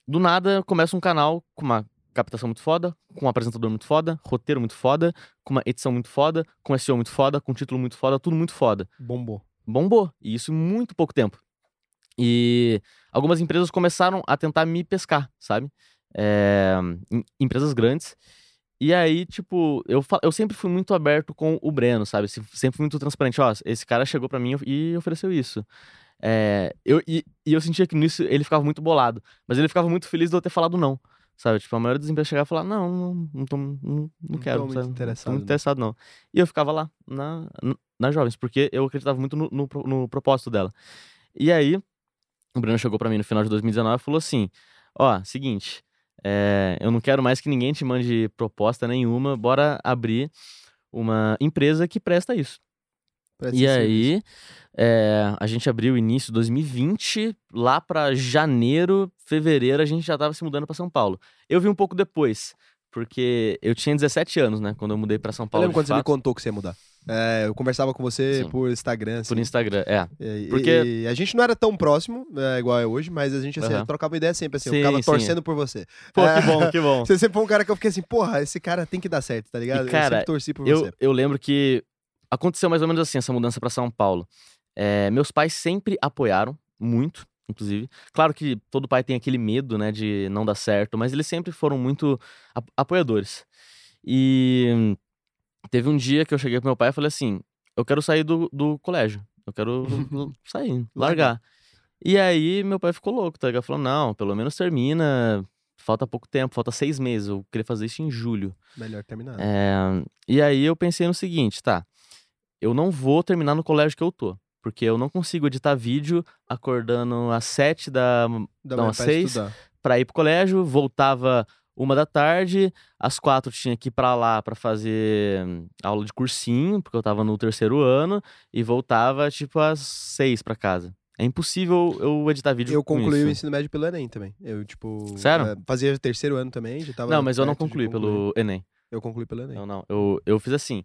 Do 0.08 0.20
nada 0.20 0.64
começa 0.64 0.96
um 0.96 1.00
canal 1.00 1.44
com 1.56 1.66
uma 1.66 1.86
captação 2.14 2.48
muito 2.50 2.62
foda, 2.62 2.96
com 3.16 3.26
um 3.26 3.30
apresentador 3.30 3.70
muito 3.70 3.86
foda, 3.86 4.20
roteiro 4.26 4.60
muito 4.60 4.74
foda, 4.74 5.14
com 5.44 5.54
uma 5.54 5.62
edição 5.66 5.92
muito 5.92 6.10
foda, 6.10 6.44
com 6.64 6.74
SEO 6.78 6.96
muito 6.96 7.12
foda, 7.12 7.40
com 7.42 7.54
título 7.54 7.80
muito 7.80 7.96
foda, 7.98 8.20
tudo 8.20 8.36
muito 8.36 8.54
foda. 8.54 8.88
Bombou. 9.00 9.42
Bombou. 9.66 10.12
E 10.22 10.34
isso 10.34 10.52
em 10.52 10.56
muito 10.56 10.96
pouco 10.96 11.14
tempo. 11.14 11.38
E 12.18 12.82
algumas 13.12 13.40
empresas 13.40 13.72
começaram 13.72 14.22
a 14.28 14.36
tentar 14.36 14.66
me 14.66 14.84
pescar, 14.84 15.30
sabe? 15.40 15.70
É, 16.16 16.76
em- 17.12 17.24
empresas 17.40 17.72
grandes. 17.74 18.16
E 18.82 18.94
aí, 18.94 19.26
tipo, 19.26 19.84
eu, 19.88 20.04
eu 20.24 20.32
sempre 20.32 20.56
fui 20.56 20.70
muito 20.70 20.94
aberto 20.94 21.34
com 21.36 21.60
o 21.62 21.72
Breno, 21.72 22.06
sabe? 22.06 22.28
Se- 22.28 22.42
Sempre 22.54 22.78
fui 22.78 22.84
muito 22.84 22.98
transparente. 23.00 23.40
Ó, 23.40 23.54
esse 23.66 23.86
cara 23.86 24.06
chegou 24.06 24.28
pra 24.28 24.40
mim 24.40 24.56
e 24.66 24.96
ofereceu 24.98 25.32
isso. 25.32 25.66
É, 26.22 26.76
eu, 26.86 27.02
e, 27.08 27.24
e 27.46 27.54
eu 27.54 27.62
sentia 27.62 27.88
que 27.88 27.96
nisso 27.96 28.24
ele 28.24 28.44
ficava 28.44 28.64
muito 28.64 28.82
bolado. 28.82 29.24
Mas 29.48 29.58
ele 29.58 29.68
ficava 29.68 29.90
muito 29.90 30.08
feliz 30.08 30.30
de 30.30 30.36
eu 30.36 30.42
ter 30.42 30.50
falado 30.50 30.78
não. 30.78 31.00
Sabe? 31.38 31.60
Tipo, 31.60 31.76
a 31.78 31.80
maioria 31.80 32.00
das 32.00 32.10
empresas 32.10 32.28
chegava 32.28 32.46
e 32.46 32.50
falava, 32.50 32.68
não, 32.68 32.92
não, 32.92 33.30
não, 33.34 33.46
tô, 33.46 33.56
não, 33.58 33.78
não 33.82 34.12
Não 34.30 34.38
quero. 34.40 34.60
tô 34.60 34.66
muito 34.66 34.74
sabe? 34.74 34.86
Não 34.88 34.92
interessado, 34.92 35.26
Tô 35.26 35.32
muito 35.32 35.42
né? 35.42 35.46
interessado, 35.46 35.78
não. 35.80 35.96
E 36.34 36.40
eu 36.40 36.46
ficava 36.48 36.72
lá, 36.72 36.92
na, 37.08 37.48
n- 37.64 37.76
nas 37.98 38.14
jovens, 38.14 38.36
porque 38.36 38.70
eu 38.74 38.84
acreditava 38.86 39.18
muito 39.18 39.38
no, 39.38 39.48
no, 39.50 39.70
no 39.86 40.10
propósito 40.10 40.50
dela. 40.50 40.70
E 41.34 41.50
aí, 41.52 41.78
o 42.56 42.60
Breno 42.60 42.78
chegou 42.78 43.00
pra 43.00 43.10
mim 43.10 43.18
no 43.18 43.24
final 43.24 43.44
de 43.44 43.50
2019 43.50 44.02
e 44.02 44.04
falou 44.04 44.18
assim: 44.18 44.50
Ó, 44.98 45.24
seguinte, 45.24 45.82
é, 46.26 46.78
eu 46.82 46.92
não 46.92 47.00
quero 47.00 47.24
mais 47.24 47.40
que 47.40 47.48
ninguém 47.48 47.72
te 47.72 47.86
mande 47.86 48.28
proposta 48.36 48.88
nenhuma, 48.88 49.38
bora 49.38 49.80
abrir 49.84 50.30
uma 50.92 51.38
empresa 51.40 51.88
que 51.88 52.00
presta 52.00 52.36
isso. 52.36 52.60
E 53.54 53.68
aí, 53.68 54.22
é, 54.78 55.34
a 55.40 55.48
gente 55.48 55.70
abriu 55.70 55.98
início 55.98 56.28
de 56.28 56.34
2020, 56.34 57.36
lá 57.54 57.80
pra 57.82 58.14
janeiro, 58.14 59.12
fevereiro, 59.26 59.82
a 59.82 59.86
gente 59.86 60.06
já 60.06 60.18
tava 60.18 60.34
se 60.34 60.44
mudando 60.44 60.66
pra 60.66 60.76
São 60.76 60.90
Paulo. 60.90 61.20
Eu 61.50 61.60
vi 61.62 61.68
um 61.70 61.76
pouco 61.76 61.96
depois, 61.96 62.54
porque 62.92 63.58
eu 63.62 63.74
tinha 63.76 63.96
17 63.96 64.40
anos, 64.40 64.60
né, 64.60 64.76
quando 64.78 64.92
eu 64.92 64.98
mudei 64.98 65.18
pra 65.18 65.32
São 65.32 65.46
Eu 65.46 65.50
Paulo. 65.50 65.64
lembro 65.68 65.74
de 65.74 65.78
quando 65.78 65.88
você 65.88 65.94
me 65.94 66.00
fato, 66.00 66.06
contou 66.06 66.36
que 66.36 66.42
você 66.42 66.50
ia 66.50 66.54
mudar. 66.54 66.76
É, 67.08 67.44
eu 67.48 67.56
conversava 67.56 67.94
com 67.94 68.04
você 68.04 68.44
Sim. 68.44 68.50
por 68.50 68.70
Instagram, 68.70 69.22
assim. 69.22 69.30
Por 69.34 69.40
Instagram, 69.40 69.84
é. 69.88 70.06
E- 70.20 70.48
Porque- 70.50 70.84
e 71.04 71.08
a 71.08 71.14
gente 71.14 71.36
não 71.36 71.44
era 71.44 71.56
tão 71.56 71.76
próximo, 71.76 72.28
é, 72.36 72.60
igual 72.60 72.78
é 72.78 72.86
hoje, 72.86 73.10
mas 73.10 73.34
a 73.34 73.40
gente 73.42 73.58
assim, 73.60 73.74
Aham. 73.74 73.86
trocava 73.86 74.18
ideia 74.18 74.34
sempre, 74.34 74.58
assim. 74.58 74.70
Sim, 74.70 74.76
eu 74.76 74.82
ficava 74.82 74.98
sim. 75.02 75.12
torcendo 75.12 75.42
por 75.42 75.56
você. 75.56 75.86
Pô, 76.14 76.22
É. 76.26 76.42
que 76.42 76.48
bom, 76.48 76.72
que 76.72 76.80
bom. 76.82 77.06
Você 77.08 77.18
sempre 77.18 77.34
foi 77.36 77.44
um 77.44 77.48
cara 77.48 77.64
que 77.64 77.72
eu 77.72 77.76
fiquei 77.76 77.90
assim, 77.90 78.02
porra, 78.02 78.42
esse 78.42 78.60
cara 78.60 78.86
tem 78.86 79.00
que 79.00 79.08
dar 79.08 79.22
certo, 79.22 79.50
tá 79.50 79.58
ligado? 79.60 79.86
eu 79.88 79.92
cara, 79.92 80.18
sempre 80.18 80.26
torci 80.26 80.54
por 80.54 80.68
Eu, 80.68 80.80
você. 80.82 80.92
eu 81.00 81.12
lembro 81.14 81.40
que 81.40 81.82
aconteceu 82.32 82.70
mais 82.70 82.82
ou 82.82 82.88
menos 82.88 83.02
assim, 83.02 83.18
essa 83.18 83.34
mudança 83.34 83.60
pra 83.60 83.70
São 83.70 83.90
Paulo. 83.90 84.28
É, 84.76 85.10
meus 85.12 85.32
pais 85.32 85.54
sempre 85.54 85.98
apoiaram, 86.02 86.58
muito, 86.80 87.26
inclusive. 87.50 87.90
Claro 88.14 88.34
que 88.34 88.56
todo 88.70 88.88
pai 88.88 89.04
tem 89.04 89.16
aquele 89.16 89.38
medo, 89.38 89.78
né, 89.78 89.92
de 89.92 90.28
não 90.32 90.46
dar 90.46 90.56
certo, 90.56 90.98
mas 90.98 91.12
eles 91.14 91.28
sempre 91.28 91.52
foram 91.52 91.78
muito 91.78 92.20
ap- 92.56 92.70
apoiadores. 92.78 93.46
E 94.06 94.96
teve 95.70 95.90
um 95.90 95.98
dia 95.98 96.26
que 96.26 96.34
eu 96.34 96.38
cheguei 96.38 96.60
pro 96.60 96.68
meu 96.70 96.76
pai 96.78 96.90
e 96.90 96.94
falei 96.94 97.08
assim: 97.10 97.42
eu 97.76 97.84
quero 97.86 98.02
sair 98.02 98.24
do, 98.24 98.50
do 98.54 98.80
colégio. 98.80 99.22
Eu 99.46 99.54
quero 99.54 99.86
sair, 100.46 100.86
largar. 100.96 101.42
E 102.04 102.18
aí 102.18 102.64
meu 102.64 102.80
pai 102.80 102.94
ficou 102.94 103.14
louco, 103.14 103.38
tá 103.38 103.48
ligado? 103.48 103.64
Falou: 103.64 103.82
não, 103.82 104.14
pelo 104.14 104.36
menos 104.36 104.56
termina. 104.56 105.44
Falta 105.82 106.06
pouco 106.06 106.28
tempo, 106.28 106.54
falta 106.54 106.72
seis 106.72 107.00
meses. 107.00 107.30
Eu 107.30 107.46
queria 107.52 107.64
fazer 107.66 107.86
isso 107.86 108.02
em 108.02 108.12
julho. 108.12 108.54
Melhor 108.78 109.04
terminar. 109.04 109.38
É, 109.40 110.04
e 110.28 110.42
aí 110.42 110.64
eu 110.64 110.76
pensei 110.76 111.08
no 111.08 111.14
seguinte, 111.14 111.64
tá? 111.64 111.86
Eu 112.62 112.74
não 112.74 112.92
vou 112.92 113.24
terminar 113.24 113.56
no 113.56 113.64
colégio 113.64 113.98
que 113.98 114.04
eu 114.04 114.12
tô. 114.12 114.38
Porque 114.62 114.86
eu 114.86 114.98
não 114.98 115.10
consigo 115.10 115.48
editar 115.48 115.74
vídeo 115.76 116.24
acordando 116.48 117.32
às 117.32 117.46
sete 117.46 117.90
da 117.90 118.28
Dá 118.64 118.76
não, 118.76 118.86
pra 118.86 118.94
seis, 118.94 119.38
pra 119.82 120.00
ir 120.00 120.06
pro 120.06 120.14
colégio, 120.14 120.66
voltava 120.66 121.48
uma 121.76 121.96
da 121.96 122.06
tarde, 122.06 122.74
às 123.00 123.20
quatro 123.20 123.54
tinha 123.54 123.78
que 123.78 123.88
ir 123.88 123.92
pra 123.92 124.14
lá 124.14 124.42
pra 124.42 124.54
fazer 124.54 125.46
hum, 125.46 125.68
aula 125.82 126.04
de 126.04 126.12
cursinho, 126.12 126.84
porque 126.84 126.98
eu 126.98 127.02
tava 127.02 127.24
no 127.24 127.38
terceiro 127.38 127.80
ano, 127.80 128.22
e 128.54 128.62
voltava 128.62 129.32
tipo 129.32 129.60
às 129.60 129.80
seis 129.80 130.42
pra 130.42 130.58
casa. 130.58 130.94
É 131.18 131.24
impossível 131.24 131.98
eu 132.00 132.30
editar 132.32 132.54
vídeo 132.54 132.74
Eu 132.74 132.84
concluí 132.84 133.24
o 133.24 133.30
ensino 133.30 133.52
médio 133.52 133.70
pelo 133.70 133.86
Enem 133.86 134.08
também. 134.08 134.34
Eu, 134.42 134.64
tipo. 134.64 135.18
Sério? 135.18 135.48
é, 135.48 135.56
fazia 135.66 135.98
terceiro 136.00 136.36
ano 136.36 136.52
também, 136.52 136.80
já 136.82 136.94
tava. 136.94 137.14
Não, 137.14 137.22
mas 137.22 137.38
eu 137.38 137.46
não 137.46 137.56
concluí 137.56 137.90
pelo 137.90 138.34
Enem. 138.38 138.66
Eu 138.92 139.02
concluí 139.02 139.26
pelo 139.26 139.44
Enem. 139.44 139.56
Não, 139.56 139.66
não. 139.66 139.84
Eu, 139.90 140.22
eu 140.26 140.40
fiz 140.40 140.54
assim. 140.54 140.84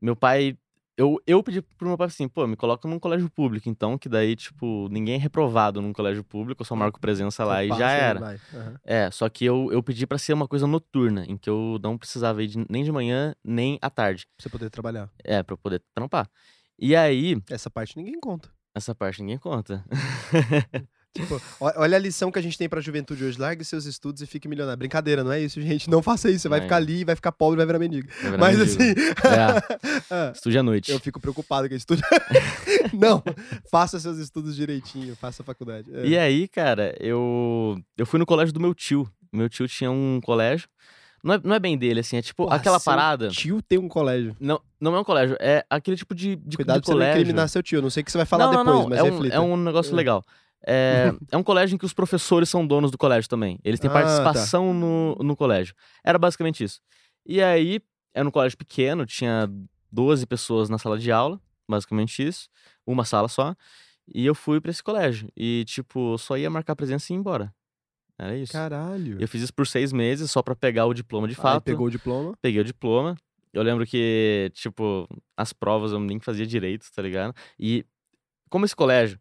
Meu 0.00 0.16
pai. 0.16 0.56
Eu, 0.96 1.20
eu 1.26 1.42
pedi 1.42 1.60
pro 1.60 1.88
meu 1.88 1.96
pai 1.98 2.06
assim, 2.06 2.26
pô, 2.26 2.46
me 2.46 2.56
coloca 2.56 2.88
num 2.88 2.98
colégio 2.98 3.28
público, 3.28 3.68
então, 3.68 3.98
que 3.98 4.08
daí, 4.08 4.34
tipo, 4.34 4.88
ninguém 4.90 5.16
é 5.16 5.18
reprovado 5.18 5.82
num 5.82 5.92
colégio 5.92 6.24
público, 6.24 6.62
eu 6.62 6.66
só 6.66 6.74
marco 6.74 6.98
presença 6.98 7.44
lá 7.44 7.62
e 7.62 7.68
passa 7.68 7.80
já 7.82 7.90
era. 7.90 8.20
Aham. 8.54 8.80
É, 8.82 9.10
só 9.10 9.28
que 9.28 9.44
eu, 9.44 9.70
eu 9.70 9.82
pedi 9.82 10.06
pra 10.06 10.16
ser 10.16 10.32
uma 10.32 10.48
coisa 10.48 10.66
noturna, 10.66 11.24
em 11.28 11.36
que 11.36 11.50
eu 11.50 11.78
não 11.82 11.98
precisava 11.98 12.42
ir 12.42 12.46
de- 12.46 12.66
nem 12.70 12.82
de 12.82 12.90
manhã, 12.90 13.34
nem 13.44 13.78
à 13.82 13.90
tarde. 13.90 14.26
Pra 14.36 14.42
você 14.44 14.48
poder 14.48 14.70
trabalhar. 14.70 15.10
É, 15.22 15.42
pra 15.42 15.52
eu 15.52 15.58
poder 15.58 15.82
trampar. 15.94 16.30
E 16.78 16.96
aí, 16.96 17.36
Essa 17.50 17.68
parte 17.68 17.94
ninguém 17.96 18.18
conta. 18.18 18.48
essa 18.74 18.94
parte 18.94 19.20
ninguém 19.20 19.36
conta. 19.38 19.84
Tipo, 21.16 21.40
olha 21.60 21.96
a 21.96 22.00
lição 22.00 22.30
que 22.30 22.38
a 22.38 22.42
gente 22.42 22.56
tem 22.58 22.68
pra 22.68 22.80
juventude 22.80 23.24
hoje. 23.24 23.38
Largue 23.40 23.64
seus 23.64 23.84
estudos 23.86 24.22
e 24.22 24.26
fique 24.26 24.46
milionário. 24.48 24.78
Brincadeira, 24.78 25.22
não 25.24 25.32
é 25.32 25.40
isso, 25.40 25.60
gente. 25.60 25.88
Não 25.90 26.02
faça 26.02 26.30
isso. 26.30 26.40
Você 26.40 26.48
vai 26.48 26.60
É. 26.60 26.62
ficar 26.62 26.76
ali, 26.76 27.04
vai 27.04 27.14
ficar 27.16 27.32
pobre, 27.32 27.56
vai 27.56 27.66
virar 27.66 27.78
mendigo. 27.78 28.08
Vai 28.22 28.30
virar 28.30 28.38
Mas 28.38 28.58
mendigo. 28.58 28.82
assim. 28.82 28.94
ah, 30.10 30.32
Estude 30.34 30.58
à 30.58 30.62
noite. 30.62 30.90
eu 30.92 31.00
fico 31.00 31.20
preocupado 31.20 31.68
com 31.68 31.74
estudo. 31.74 32.02
não, 32.92 33.22
faça 33.70 33.98
seus 33.98 34.18
estudos 34.18 34.54
direitinho, 34.56 35.16
faça 35.16 35.42
a 35.42 35.44
faculdade. 35.44 35.90
É. 35.94 36.06
E 36.06 36.18
aí, 36.18 36.48
cara, 36.48 36.94
eu, 37.00 37.78
eu 37.96 38.06
fui 38.06 38.18
no 38.18 38.26
colégio 38.26 38.52
do 38.52 38.60
meu 38.60 38.74
tio. 38.74 39.08
Meu 39.32 39.48
tio 39.48 39.66
tinha 39.68 39.90
um 39.90 40.20
colégio. 40.22 40.68
Não 41.24 41.34
é, 41.34 41.40
não 41.42 41.54
é 41.56 41.58
bem 41.58 41.76
dele, 41.76 42.00
assim, 42.00 42.16
é 42.16 42.22
tipo 42.22 42.44
Porra, 42.44 42.56
aquela 42.56 42.78
parada. 42.78 43.28
Tio 43.28 43.60
tem 43.60 43.78
um 43.78 43.88
colégio. 43.88 44.36
Não, 44.38 44.60
não 44.80 44.94
é 44.94 45.00
um 45.00 45.04
colégio, 45.04 45.36
é 45.40 45.64
aquele 45.68 45.96
tipo 45.96 46.14
de, 46.14 46.36
de, 46.36 46.56
Cuidado 46.56 46.76
de 46.76 46.82
pra 46.82 46.86
você 46.86 46.92
não 46.92 46.98
colégio. 46.98 47.20
incriminar 47.20 47.48
seu 47.48 47.62
tio. 47.64 47.82
Não 47.82 47.90
sei 47.90 48.02
o 48.02 48.04
que 48.04 48.12
você 48.12 48.18
vai 48.18 48.26
falar 48.26 48.44
não, 48.52 48.64
depois, 48.64 48.66
não, 48.82 48.88
mas 48.90 48.98
é 48.98 49.02
um, 49.02 49.10
reflita. 49.10 49.34
é 49.34 49.40
um 49.40 49.56
negócio 49.56 49.92
É. 49.92 49.96
legal. 49.96 50.22
É, 50.66 51.12
é 51.30 51.36
um 51.36 51.42
colégio 51.42 51.74
em 51.74 51.78
que 51.78 51.84
os 51.84 51.92
professores 51.92 52.48
são 52.48 52.66
donos 52.66 52.90
do 52.90 52.98
colégio 52.98 53.28
também. 53.30 53.58
Eles 53.64 53.78
têm 53.78 53.88
Ah, 53.88 53.92
tá. 53.92 54.00
participação 54.02 54.74
no, 54.74 55.14
no 55.16 55.36
colégio. 55.36 55.74
Era 56.04 56.18
basicamente 56.18 56.64
isso. 56.64 56.80
E 57.24 57.40
aí, 57.42 57.80
era 58.12 58.26
um 58.26 58.30
colégio 58.30 58.58
pequeno, 58.58 59.06
tinha 59.06 59.48
12 59.92 60.26
pessoas 60.26 60.68
na 60.68 60.78
sala 60.78 60.98
de 60.98 61.10
aula, 61.12 61.40
basicamente 61.68 62.26
isso. 62.26 62.48
Uma 62.86 63.04
sala 63.04 63.28
só. 63.28 63.54
E 64.12 64.24
eu 64.26 64.34
fui 64.34 64.60
pra 64.60 64.70
esse 64.70 64.82
colégio. 64.82 65.28
E, 65.36 65.64
tipo, 65.66 66.16
só 66.18 66.36
ia 66.36 66.50
marcar 66.50 66.74
presença 66.76 67.12
e 67.12 67.16
ir 67.16 67.18
embora. 67.18 67.52
Era 68.18 68.36
isso. 68.36 68.52
Caralho. 68.52 69.20
Eu 69.20 69.28
fiz 69.28 69.42
isso 69.42 69.52
por 69.54 69.66
seis 69.66 69.92
meses, 69.92 70.30
só 70.30 70.42
pra 70.42 70.56
pegar 70.56 70.86
o 70.86 70.94
diploma 70.94 71.28
de 71.28 71.34
Aí 71.34 71.40
fato. 71.40 71.62
pegou 71.64 71.86
o 71.86 71.90
diploma. 71.90 72.36
Peguei 72.40 72.60
o 72.60 72.64
diploma. 72.64 73.16
Eu 73.52 73.62
lembro 73.62 73.86
que, 73.86 74.50
tipo, 74.54 75.06
as 75.36 75.52
provas 75.52 75.92
eu 75.92 75.98
nem 76.00 76.18
fazia 76.20 76.46
direito, 76.46 76.86
tá 76.94 77.02
ligado? 77.02 77.34
E 77.58 77.84
como 78.48 78.64
esse 78.64 78.74
colégio, 78.76 79.18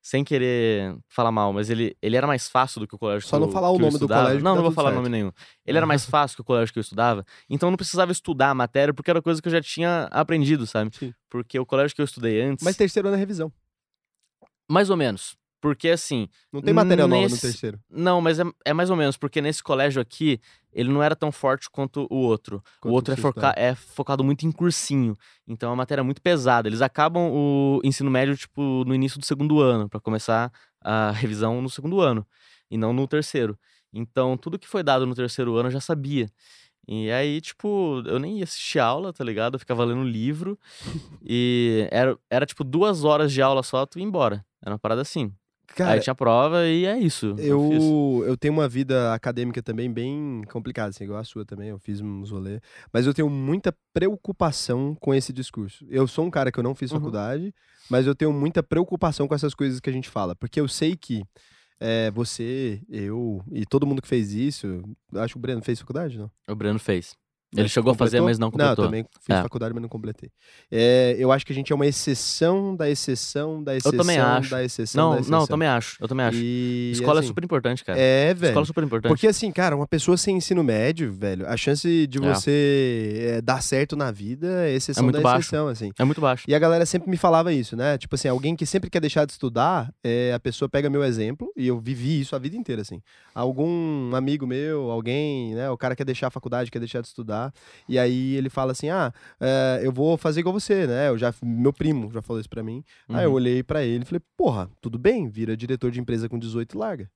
sem 0.00 0.24
querer 0.24 0.96
falar 1.08 1.30
mal, 1.32 1.52
mas 1.52 1.68
ele, 1.70 1.96
ele 2.00 2.16
era 2.16 2.26
mais 2.26 2.48
fácil 2.48 2.80
do 2.80 2.86
que 2.86 2.94
o 2.94 2.98
colégio 2.98 3.28
Só 3.28 3.36
que 3.36 3.40
não 3.40 3.48
eu, 3.48 3.52
falar 3.52 3.70
o 3.70 3.76
que 3.76 3.82
eu 3.82 3.86
nome 3.86 3.98
do 3.98 4.08
colégio 4.08 4.42
Não, 4.42 4.52
tá 4.52 4.56
não 4.56 4.62
vou 4.62 4.72
falar 4.72 4.88
certo. 4.90 4.96
nome 5.02 5.08
nenhum. 5.10 5.30
Ele 5.66 5.76
era 5.76 5.86
mais 5.86 6.04
fácil 6.06 6.36
que 6.36 6.40
o 6.40 6.44
colégio 6.44 6.72
que 6.72 6.78
eu 6.78 6.82
estudava, 6.82 7.24
então 7.50 7.66
eu 7.66 7.70
não 7.70 7.76
precisava 7.76 8.10
estudar 8.12 8.50
a 8.50 8.54
matéria 8.54 8.94
porque 8.94 9.10
era 9.10 9.20
coisa 9.20 9.42
que 9.42 9.48
eu 9.48 9.52
já 9.52 9.60
tinha 9.60 10.04
aprendido, 10.10 10.66
sabe? 10.66 10.94
Sim. 10.96 11.12
Porque 11.28 11.58
o 11.58 11.66
colégio 11.66 11.94
que 11.94 12.00
eu 12.00 12.04
estudei 12.06 12.40
antes, 12.42 12.64
Mas 12.64 12.76
terceiro 12.76 13.08
ano 13.08 13.16
é 13.16 13.20
revisão. 13.20 13.52
mais 14.70 14.88
ou 14.90 14.96
menos. 14.96 15.36
Porque 15.60 15.88
assim, 15.88 16.28
Não 16.52 16.60
tem 16.62 16.72
matéria 16.72 17.06
nova 17.08 17.22
no 17.24 17.28
Nesse- 17.30 17.40
terceiro. 17.40 17.80
não, 17.90 18.20
mas 18.20 18.38
é, 18.38 18.44
é 18.64 18.72
mais 18.72 18.90
ou 18.90 18.96
menos, 18.96 19.16
porque 19.16 19.40
nesse 19.40 19.60
colégio 19.62 20.00
aqui, 20.00 20.40
ele 20.72 20.88
não 20.88 21.02
era 21.02 21.16
tão 21.16 21.32
forte 21.32 21.68
quanto 21.68 22.06
o 22.10 22.16
outro. 22.18 22.62
Quanto 22.80 22.92
o 22.92 22.94
outro 22.94 23.12
é, 23.14 23.16
foca- 23.16 23.54
é 23.56 23.74
focado 23.74 24.22
muito 24.22 24.46
em 24.46 24.52
cursinho. 24.52 25.18
Então 25.48 25.68
é 25.68 25.70
uma 25.70 25.76
matéria 25.78 26.04
muito 26.04 26.22
pesada. 26.22 26.68
Eles 26.68 26.80
acabam 26.80 27.30
o 27.32 27.80
ensino 27.82 28.08
médio, 28.10 28.36
tipo, 28.36 28.84
no 28.86 28.94
início 28.94 29.18
do 29.18 29.26
segundo 29.26 29.60
ano, 29.60 29.88
pra 29.88 29.98
começar 29.98 30.52
a 30.80 31.10
revisão 31.10 31.60
no 31.60 31.68
segundo 31.68 32.00
ano, 32.00 32.24
e 32.70 32.78
não 32.78 32.92
no 32.92 33.08
terceiro. 33.08 33.58
Então, 33.92 34.36
tudo 34.36 34.58
que 34.58 34.68
foi 34.68 34.82
dado 34.84 35.06
no 35.06 35.14
terceiro 35.14 35.56
ano 35.56 35.68
eu 35.68 35.72
já 35.72 35.80
sabia. 35.80 36.28
E 36.86 37.10
aí, 37.10 37.40
tipo, 37.40 38.02
eu 38.06 38.18
nem 38.18 38.38
ia 38.38 38.44
assistir 38.44 38.78
aula, 38.78 39.12
tá 39.12 39.22
ligado? 39.24 39.54
Eu 39.56 39.58
ficava 39.58 39.84
lendo 39.84 40.04
livro. 40.04 40.58
e 41.22 41.86
era, 41.90 42.16
era, 42.30 42.46
tipo, 42.46 42.62
duas 42.64 43.04
horas 43.04 43.32
de 43.32 43.42
aula 43.42 43.62
só, 43.62 43.84
tu 43.84 43.98
ia 43.98 44.04
embora. 44.04 44.44
Era 44.62 44.72
uma 44.72 44.78
parada 44.78 45.02
assim. 45.02 45.32
Cara, 45.74 45.92
aí 45.92 46.00
tinha 46.00 46.14
prova 46.14 46.66
e 46.66 46.84
é 46.86 46.98
isso. 46.98 47.34
fiz. 47.36 47.46
Eu, 47.46 48.24
eu 48.26 48.36
tenho 48.36 48.54
uma 48.54 48.68
vida 48.68 49.12
acadêmica 49.14 49.62
também 49.62 49.92
bem 49.92 50.42
complicada, 50.50 50.88
assim, 50.90 51.04
igual 51.04 51.20
a 51.20 51.24
sua 51.24 51.44
também, 51.44 51.68
eu 51.68 51.78
fiz 51.78 52.00
uns 52.00 52.30
rolê, 52.30 52.60
mas 52.92 53.06
eu 53.06 53.14
tenho 53.14 53.28
muita 53.30 53.74
preocupação 53.92 54.94
com 55.00 55.14
esse 55.14 55.32
discurso. 55.32 55.86
Eu 55.88 56.06
sou 56.08 56.24
um 56.24 56.30
cara 56.30 56.50
que 56.50 56.58
eu 56.58 56.62
não 56.64 56.74
fiz 56.74 56.90
Uhum. 56.90 56.98
faculdade, 56.98 57.54
mas 57.90 58.06
eu 58.06 58.14
tenho 58.14 58.32
muita 58.32 58.62
preocupação 58.62 59.28
com 59.28 59.34
essas 59.34 59.54
coisas 59.54 59.78
que 59.80 59.88
a 59.90 59.92
gente 59.92 60.08
fala, 60.08 60.34
porque 60.34 60.60
eu 60.60 60.66
sei 60.68 60.96
que 60.96 61.22
é, 61.80 62.10
você, 62.10 62.82
eu 62.88 63.40
e 63.52 63.64
todo 63.64 63.86
mundo 63.86 64.02
que 64.02 64.08
fez 64.08 64.32
isso, 64.32 64.66
eu 65.12 65.20
acho 65.22 65.34
que 65.34 65.38
o 65.38 65.40
Breno 65.40 65.62
fez 65.62 65.78
faculdade, 65.78 66.18
não? 66.18 66.30
O 66.48 66.54
Breno 66.56 66.78
fez. 66.78 67.14
Ele 67.56 67.68
chegou 67.68 67.92
a 67.92 67.94
fazer, 67.94 68.18
completou? 68.18 68.26
mas 68.28 68.38
não 68.38 68.50
completou. 68.50 68.76
Não, 68.76 68.84
eu 68.84 68.86
também 68.88 69.04
fiz 69.26 69.36
É. 69.36 69.42
faculdade, 69.42 69.72
mas 69.72 69.80
não 69.82 69.88
completei. 69.88 70.30
É, 70.70 71.16
eu 71.18 71.32
acho 71.32 71.46
que 71.46 71.52
a 71.52 71.54
gente 71.54 71.72
é 71.72 71.74
uma 71.74 71.86
exceção 71.86 72.76
da 72.76 72.90
exceção 72.90 73.62
da 73.64 73.74
exceção 73.74 73.98
também 73.98 74.18
acho. 74.18 74.50
da 74.50 74.62
exceção 74.64 75.02
da 75.02 75.08
Não, 75.10 75.14
exceção. 75.20 75.30
não, 75.38 75.44
eu 75.44 75.48
também 75.48 75.68
acho. 75.68 75.96
Eu 76.00 76.08
também 76.08 76.26
acho. 76.26 76.38
E, 76.38 76.90
Escola 76.92 77.20
assim, 77.20 77.26
é 77.26 77.28
super 77.28 77.44
importante, 77.44 77.84
cara. 77.84 77.98
É, 77.98 78.34
velho. 78.34 78.50
Escola 78.50 78.64
é 78.64 78.66
super 78.66 78.84
importante. 78.84 79.08
Porque 79.10 79.26
assim, 79.26 79.50
cara, 79.50 79.74
uma 79.76 79.86
pessoa 79.86 80.16
sem 80.18 80.36
ensino 80.36 80.62
médio, 80.62 81.10
velho, 81.12 81.46
a 81.48 81.56
chance 81.56 82.06
de 82.06 82.18
É. 82.18 82.20
você 82.34 83.14
é, 83.36 83.40
dar 83.40 83.62
certo 83.62 83.96
na 83.96 84.10
vida 84.10 84.66
é 84.68 84.74
exceção 84.74 85.10
da 85.10 85.20
baixo. 85.20 85.40
exceção, 85.40 85.68
assim. 85.68 85.90
É 85.98 86.04
muito 86.04 86.20
baixo. 86.20 86.44
E 86.46 86.54
a 86.54 86.58
galera 86.58 86.84
sempre 86.84 87.08
me 87.10 87.16
falava 87.16 87.52
isso, 87.52 87.74
né? 87.76 87.96
Tipo 87.96 88.14
assim, 88.14 88.28
alguém 88.28 88.54
que 88.54 88.66
sempre 88.66 88.90
quer 88.90 89.00
deixar 89.00 89.24
de 89.24 89.32
estudar, 89.32 89.90
é, 90.04 90.32
a 90.34 90.38
pessoa 90.40 90.68
pega 90.68 90.90
meu 90.90 91.02
exemplo, 91.02 91.50
e 91.56 91.66
eu 91.66 91.78
vivi 91.80 92.20
isso 92.20 92.36
a 92.36 92.38
vida 92.38 92.56
inteira, 92.56 92.82
assim. 92.82 93.00
Algum 93.34 94.14
amigo 94.14 94.46
meu, 94.46 94.90
alguém, 94.90 95.54
né? 95.54 95.70
O 95.70 95.76
cara 95.78 95.96
quer 95.96 96.04
deixar 96.04 96.26
a 96.26 96.30
faculdade, 96.30 96.70
quer 96.70 96.78
deixar 96.80 97.00
de 97.00 97.06
estudar, 97.08 97.37
e 97.88 97.98
aí 97.98 98.34
ele 98.34 98.48
fala 98.50 98.72
assim: 98.72 98.88
ah, 98.90 99.12
é, 99.40 99.80
eu 99.82 99.92
vou 99.92 100.16
fazer 100.16 100.40
igual 100.40 100.52
você, 100.52 100.86
né? 100.86 101.08
Eu 101.08 101.16
já, 101.18 101.32
meu 101.42 101.72
primo 101.72 102.10
já 102.12 102.20
falou 102.22 102.40
isso 102.40 102.48
pra 102.50 102.62
mim. 102.62 102.82
Aí 103.08 103.24
eu 103.24 103.30
Uhum. 103.30 103.36
olhei 103.36 103.62
pra 103.62 103.82
ele 103.84 104.02
e 104.02 104.06
falei: 104.06 104.20
porra, 104.36 104.68
tudo 104.80 104.98
bem, 104.98 105.28
vira 105.28 105.56
diretor 105.56 105.90
de 105.90 106.00
empresa 106.00 106.28
com 106.28 106.38
18 106.38 106.74
e 106.74 106.78
larga. 106.78 107.10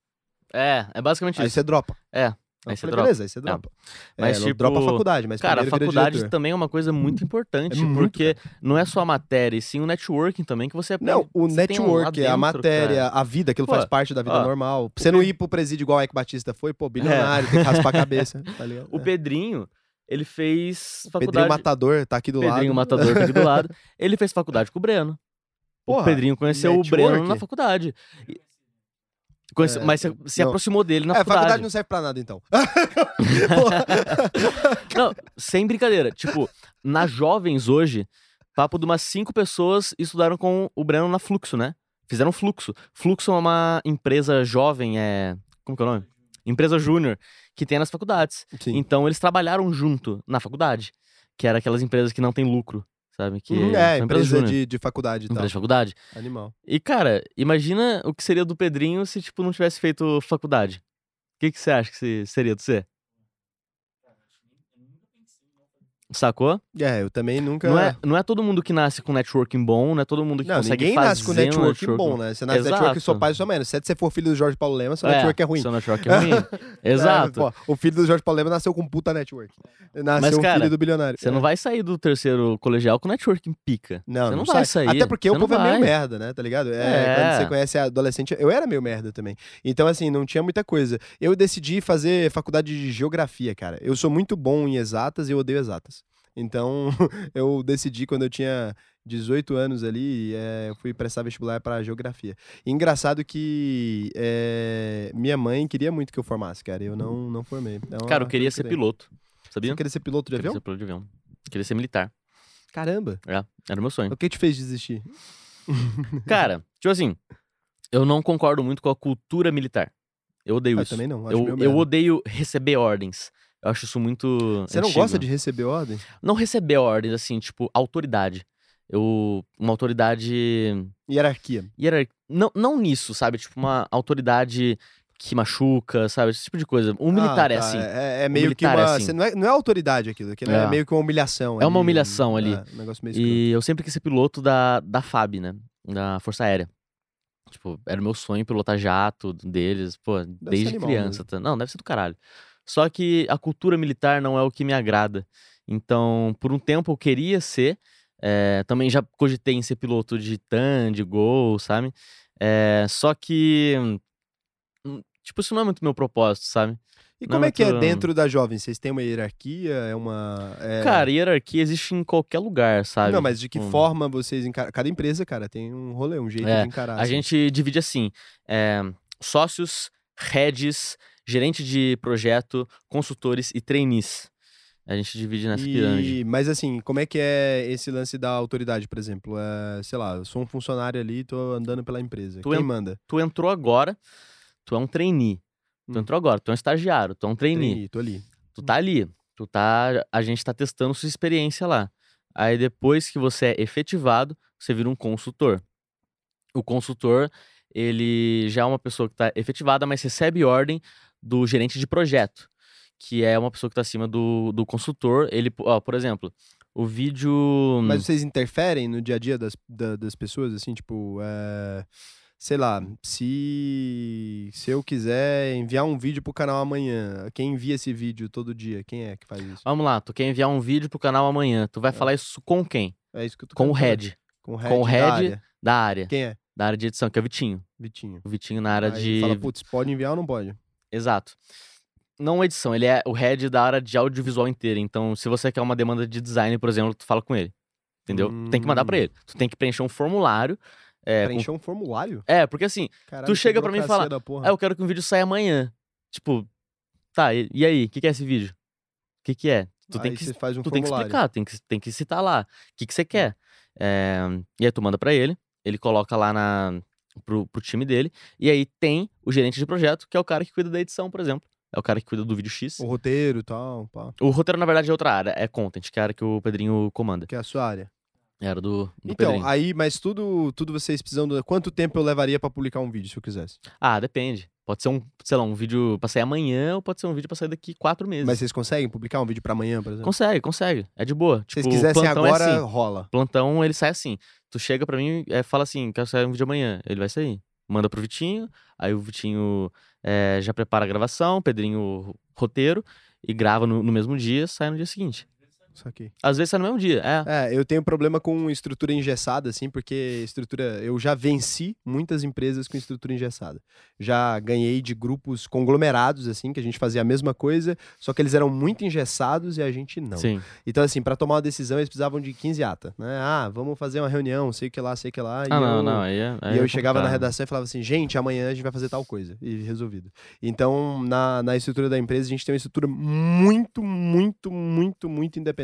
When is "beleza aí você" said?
3.07-3.41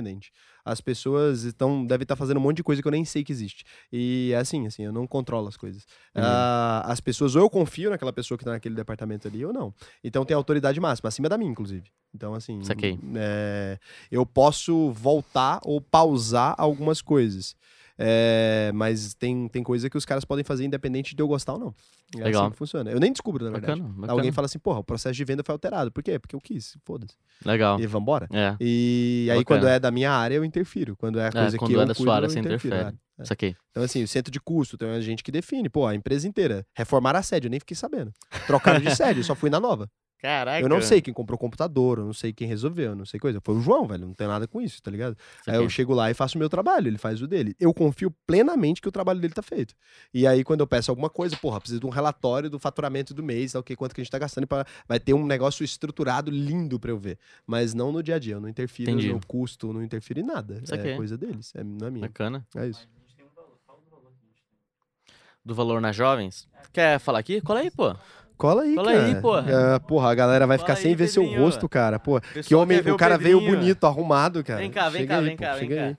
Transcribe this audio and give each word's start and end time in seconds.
As 0.64 0.82
pessoas 0.82 1.44
estão, 1.44 1.86
devem 1.86 2.04
estar 2.04 2.16
fazendo 2.16 2.38
um 2.38 2.42
monte 2.42 2.58
de 2.58 2.64
coisa 2.64 2.82
que 2.82 2.88
eu 2.88 2.92
nem 2.92 3.06
sei 3.06 3.24
que 3.24 3.32
existe. 3.32 3.64
E 3.92 4.32
é 4.34 4.38
assim, 4.38 4.68
assim, 4.68 4.84
eu 4.84 4.92
não 4.92 5.08
controlo 5.08 5.48
as 5.48 5.58
coisas. 5.58 5.86
Entendi. 6.12 6.28
Ah, 6.28 6.84
as 6.86 7.00
pessoas, 7.00 7.36
ou 7.36 7.42
eu 7.42 7.50
confio 7.50 7.90
naquela 7.90 8.14
pessoa 8.14 8.38
que 8.38 8.44
está 8.44 8.52
naquele 8.52 8.76
departamento 8.76 9.28
ali, 9.28 9.46
ou 9.46 9.54
não. 9.54 9.74
Então 10.04 10.26
tem 10.26 10.36
autoridade 10.36 10.80
máxima, 10.80 11.08
acima 11.08 11.30
da 11.30 11.38
minha, 11.38 11.52
inclusive. 11.52 11.90
Então, 12.14 12.34
assim, 12.34 12.64
Saquei. 12.64 13.00
é, 13.16 13.78
eu 14.12 14.26
posso 14.26 14.92
voltar 14.92 15.60
ou 15.64 15.80
pausar 15.80 16.56
algumas 16.58 17.02
coisas. 17.02 17.56
É, 18.02 18.72
mas 18.74 19.14
tem, 19.14 19.50
tem 19.50 19.62
coisa 19.62 19.90
que 19.90 19.98
os 19.98 20.06
caras 20.06 20.24
podem 20.24 20.44
fazer 20.44 20.64
independente 20.64 21.14
de 21.14 21.22
eu 21.22 21.28
gostar 21.28 21.54
ou 21.54 21.60
não. 21.60 21.76
É 22.18 22.24
Legal. 22.24 22.44
assim 22.44 22.52
que 22.52 22.58
funciona. 22.58 22.90
Eu 22.90 23.00
nem 23.00 23.12
descubro, 23.12 23.44
na 23.44 23.52
verdade. 23.52 23.82
Bacana, 23.82 23.94
bacana. 23.94 24.14
Alguém 24.14 24.32
fala 24.32 24.46
assim, 24.46 24.58
porra, 24.58 24.80
o 24.80 24.84
processo 24.84 25.16
de 25.16 25.26
venda 25.26 25.44
foi 25.44 25.52
alterado. 25.52 25.92
Por 25.92 26.02
quê? 26.02 26.18
Porque 26.18 26.34
eu 26.36 26.40
quis, 26.40 26.78
foda-se. 26.86 27.16
Legal. 27.46 27.78
E 27.80 27.86
vambora. 27.86 28.28
É, 28.32 28.56
E 28.60 29.28
aí, 29.30 29.40
Bacana. 29.40 29.46
quando 29.62 29.68
é 29.68 29.80
da 29.80 29.92
minha 29.92 30.12
área, 30.12 30.36
eu 30.36 30.46
interfiro. 30.46 30.96
Quando 30.96 31.20
é 31.20 31.28
a 31.28 31.32
coisa 31.32 31.58
quando 31.58 31.70
que 31.70 31.76
eu 31.76 31.82
é 31.82 31.86
da 31.86 31.94
sua 31.94 31.98
cuido, 32.06 32.12
área, 32.12 32.26
eu 32.26 32.30
você 32.30 32.40
interfiro, 32.40 32.74
interfere. 32.76 32.98
é. 33.20 33.26
saquei. 33.26 33.56
Então, 33.72 33.84
assim, 33.84 34.02
o 34.02 34.08
centro 34.08 34.32
de 34.32 34.40
custo, 34.40 34.78
tem 34.78 34.88
uma 34.88 35.02
gente 35.02 35.22
que 35.22 35.32
define. 35.32 35.68
Pô, 35.70 35.86
a 35.86 35.94
empresa 35.94 36.26
inteira. 36.26 36.66
Reformar 36.74 37.16
a 37.18 37.22
sede, 37.22 37.48
eu 37.48 37.52
nem 37.52 37.60
fiquei 37.60 37.76
sabendo. 37.76 38.14
Trocaram 38.48 38.80
de 38.80 38.90
sede, 38.96 39.20
eu 39.20 39.24
só 39.26 39.36
fui 39.36 39.50
na 39.50 39.60
nova. 39.60 39.90
Caraca. 40.20 40.62
Eu 40.64 40.68
não 40.68 40.82
sei 40.82 41.02
quem 41.02 41.14
comprou 41.14 41.38
o 41.38 41.40
computador, 41.40 41.98
eu 41.98 42.06
não 42.06 42.14
sei 42.14 42.34
quem 42.34 42.46
resolveu, 42.46 42.92
eu 42.92 42.96
não 42.96 43.06
sei 43.06 43.20
coisa. 43.20 43.40
Foi 43.42 43.56
o 43.56 43.62
João, 43.62 43.88
velho, 43.88 44.06
não 44.06 44.14
tem 44.14 44.28
nada 44.28 44.48
com 44.48 44.62
isso, 44.62 44.82
tá 44.84 44.92
ligado? 44.92 45.18
Aí 45.48 45.56
eu 45.56 45.70
chego 45.70 45.94
lá 45.94 46.12
e 46.12 46.14
faço 46.14 46.36
o 46.36 46.40
meu 46.40 46.50
trabalho, 46.50 46.88
ele 46.88 46.98
faz 46.98 47.22
o 47.22 47.28
dele. 47.28 47.56
Eu 47.58 47.74
confio 47.74 48.14
plenamente 48.28 48.82
que 48.82 48.88
o 48.90 48.92
trabalho 48.92 49.22
dele 49.22 49.34
tá 49.34 49.42
feito. 49.42 49.74
E 50.14 50.28
aí, 50.28 50.44
quando 50.44 50.60
eu 50.60 50.68
peço 50.68 50.92
alguma 50.92 51.10
coisa, 51.10 51.38
porra, 51.38 51.62
preciso 51.62 51.80
de 51.80 51.86
um 51.86 51.90
relatório 51.90 52.50
do 52.50 52.60
faturamento 52.60 53.14
do 53.14 53.24
mês, 53.24 53.54
tal, 53.54 53.64
que 53.64 53.78
quanto 53.78 53.96
que 53.96 54.02
a 54.02 54.04
gente 54.04 54.12
tá 54.12 54.20
gastando, 54.20 54.46
pra... 54.46 54.66
vai 54.86 55.00
ter 55.00 55.14
um 55.14 55.26
negócio 55.26 55.64
estruturado 55.64 56.30
lindo 56.30 56.78
pra 56.78 56.92
eu 56.92 56.98
ver. 56.98 57.18
Mas 57.48 57.74
não 57.74 57.90
no 57.92 58.04
dia 58.04 58.16
a 58.16 58.20
dia, 58.20 58.34
eu 58.34 58.42
não 58.42 58.50
interfiro 58.50 58.92
Entendi. 58.92 59.14
no 59.14 59.26
custo, 59.26 59.72
não 59.72 59.82
interfiro 59.82 60.20
em 60.20 60.24
nada. 60.24 60.62
Saquei. 60.66 60.92
É 60.92 60.96
coisa 60.98 61.18
deles, 61.18 61.54
é, 61.56 61.64
não 61.64 61.88
é 61.88 61.92
minha. 61.92 62.08
Bacana. 62.08 62.46
É 62.58 62.68
isso. 62.68 62.86
Do 65.46 65.56
valor 65.56 65.80
nas 65.80 65.96
jovens. 65.96 66.48
Quer 66.74 67.00
falar 67.00 67.20
aqui? 67.20 67.42
Cola 67.42 67.62
aí, 67.62 67.72
pô. 67.72 67.96
Cola 68.40 68.64
aí, 68.64 68.74
Cola 68.74 68.94
cara. 68.94 69.06
aí, 69.06 69.16
porra. 69.22 69.46
É, 69.52 69.80
porra, 69.80 70.10
a 70.10 70.16
galera 70.16 70.48
vai 70.48 70.58
Cola 70.58 70.66
ficar 70.66 70.82
sem 70.82 70.92
aí, 70.92 70.96
ver 70.96 71.10
seu 71.10 71.24
Pedrinho. 71.24 71.44
rosto, 71.44 71.68
cara. 71.68 72.00
Pô, 72.00 72.22
que 72.22 72.56
homem, 72.56 72.82
ver 72.82 72.92
o 72.94 72.98
cara 72.98 73.18
veio 73.18 73.42
bonito, 73.42 73.86
arrumado, 73.86 74.42
cara. 74.46 74.62
Vem 74.62 74.72
cá, 74.72 74.88
vem 74.88 75.02
Chega 75.02 75.14
cá, 75.14 75.20
aí, 75.20 75.26
vem 75.26 75.36
pô, 75.36 75.44
cá, 75.44 75.56
vem 75.56 75.60
chega 75.60 75.76
cá. 75.76 75.98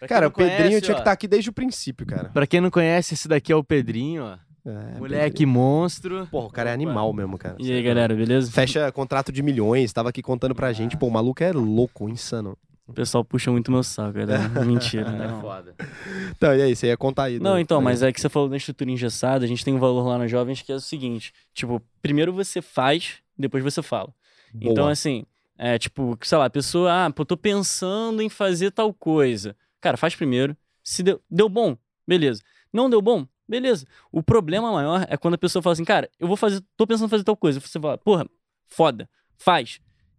Pra 0.00 0.08
quem 0.08 0.08
Cara, 0.08 0.26
o 0.26 0.30
Pedrinho 0.32 0.58
conhece, 0.58 0.80
tinha 0.82 0.94
que 0.94 0.98
ó, 0.98 1.02
estar 1.02 1.12
aqui 1.12 1.28
desde 1.28 1.50
o 1.50 1.52
princípio, 1.52 2.04
cara. 2.04 2.30
Pra 2.30 2.48
quem 2.48 2.60
não 2.60 2.70
conhece, 2.70 3.14
esse 3.14 3.28
daqui 3.28 3.52
é 3.52 3.56
o 3.56 3.62
Pedrinho, 3.62 4.24
ó. 4.24 4.36
É, 4.68 4.98
Moleque 4.98 5.46
monstro. 5.46 6.26
Porra, 6.30 6.46
o 6.48 6.50
cara 6.50 6.70
é 6.70 6.72
animal 6.72 7.12
mesmo, 7.12 7.38
cara. 7.38 7.54
E 7.60 7.72
aí, 7.72 7.80
galera, 7.80 8.12
beleza? 8.12 8.50
Fecha 8.50 8.90
contrato 8.90 9.30
de 9.30 9.40
milhões, 9.40 9.92
tava 9.92 10.08
aqui 10.08 10.20
contando 10.20 10.56
pra 10.56 10.72
gente. 10.72 10.96
Pô, 10.96 11.06
o 11.06 11.10
maluco 11.12 11.44
é 11.44 11.52
louco, 11.52 12.08
insano. 12.08 12.58
O 12.88 12.92
pessoal 12.94 13.22
puxa 13.22 13.52
muito 13.52 13.70
meu 13.70 13.82
saco, 13.82 14.14
galera. 14.14 14.48
Mentira, 14.64 15.10
né? 15.12 15.26
É 15.26 15.28
Não. 15.28 15.40
foda. 15.42 15.74
Então, 16.34 16.56
e 16.56 16.62
aí, 16.62 16.74
você 16.74 16.86
ia 16.86 16.96
contar 16.96 17.24
aí. 17.24 17.38
Não, 17.38 17.52
do- 17.52 17.58
então, 17.58 17.78
aí. 17.78 17.84
mas 17.84 18.02
é 18.02 18.10
que 18.10 18.18
você 18.20 18.30
falou 18.30 18.48
da 18.48 18.56
estrutura 18.56 18.90
engessada, 18.90 19.44
a 19.44 19.48
gente 19.48 19.62
tem 19.62 19.74
um 19.74 19.78
valor 19.78 20.06
lá 20.08 20.16
nos 20.16 20.30
jovens 20.30 20.62
que 20.62 20.72
é 20.72 20.74
o 20.74 20.80
seguinte: 20.80 21.32
tipo, 21.52 21.82
primeiro 22.00 22.32
você 22.32 22.62
faz, 22.62 23.18
depois 23.38 23.62
você 23.62 23.82
fala. 23.82 24.12
Boa. 24.54 24.72
Então, 24.72 24.88
assim, 24.88 25.26
é 25.58 25.78
tipo, 25.78 26.18
sei 26.22 26.38
lá, 26.38 26.46
a 26.46 26.50
pessoa, 26.50 27.06
ah, 27.06 27.10
pô, 27.10 27.24
tô 27.26 27.36
pensando 27.36 28.22
em 28.22 28.30
fazer 28.30 28.70
tal 28.70 28.92
coisa. 28.94 29.54
Cara, 29.80 29.98
faz 29.98 30.16
primeiro. 30.16 30.56
Se 30.82 31.02
deu, 31.02 31.20
deu 31.30 31.48
bom, 31.50 31.76
beleza. 32.06 32.40
Não 32.72 32.88
deu 32.88 33.02
bom, 33.02 33.26
beleza. 33.46 33.86
O 34.10 34.22
problema 34.22 34.72
maior 34.72 35.04
é 35.10 35.16
quando 35.18 35.34
a 35.34 35.38
pessoa 35.38 35.62
fala 35.62 35.74
assim, 35.74 35.84
cara, 35.84 36.08
eu 36.18 36.26
vou 36.26 36.36
fazer, 36.38 36.62
tô 36.74 36.86
pensando 36.86 37.06
em 37.06 37.10
fazer 37.10 37.24
tal 37.24 37.36
coisa. 37.36 37.60
Você 37.60 37.78
fala, 37.78 37.98
porra, 37.98 38.26
foda, 38.66 39.08
faz. 39.36 39.78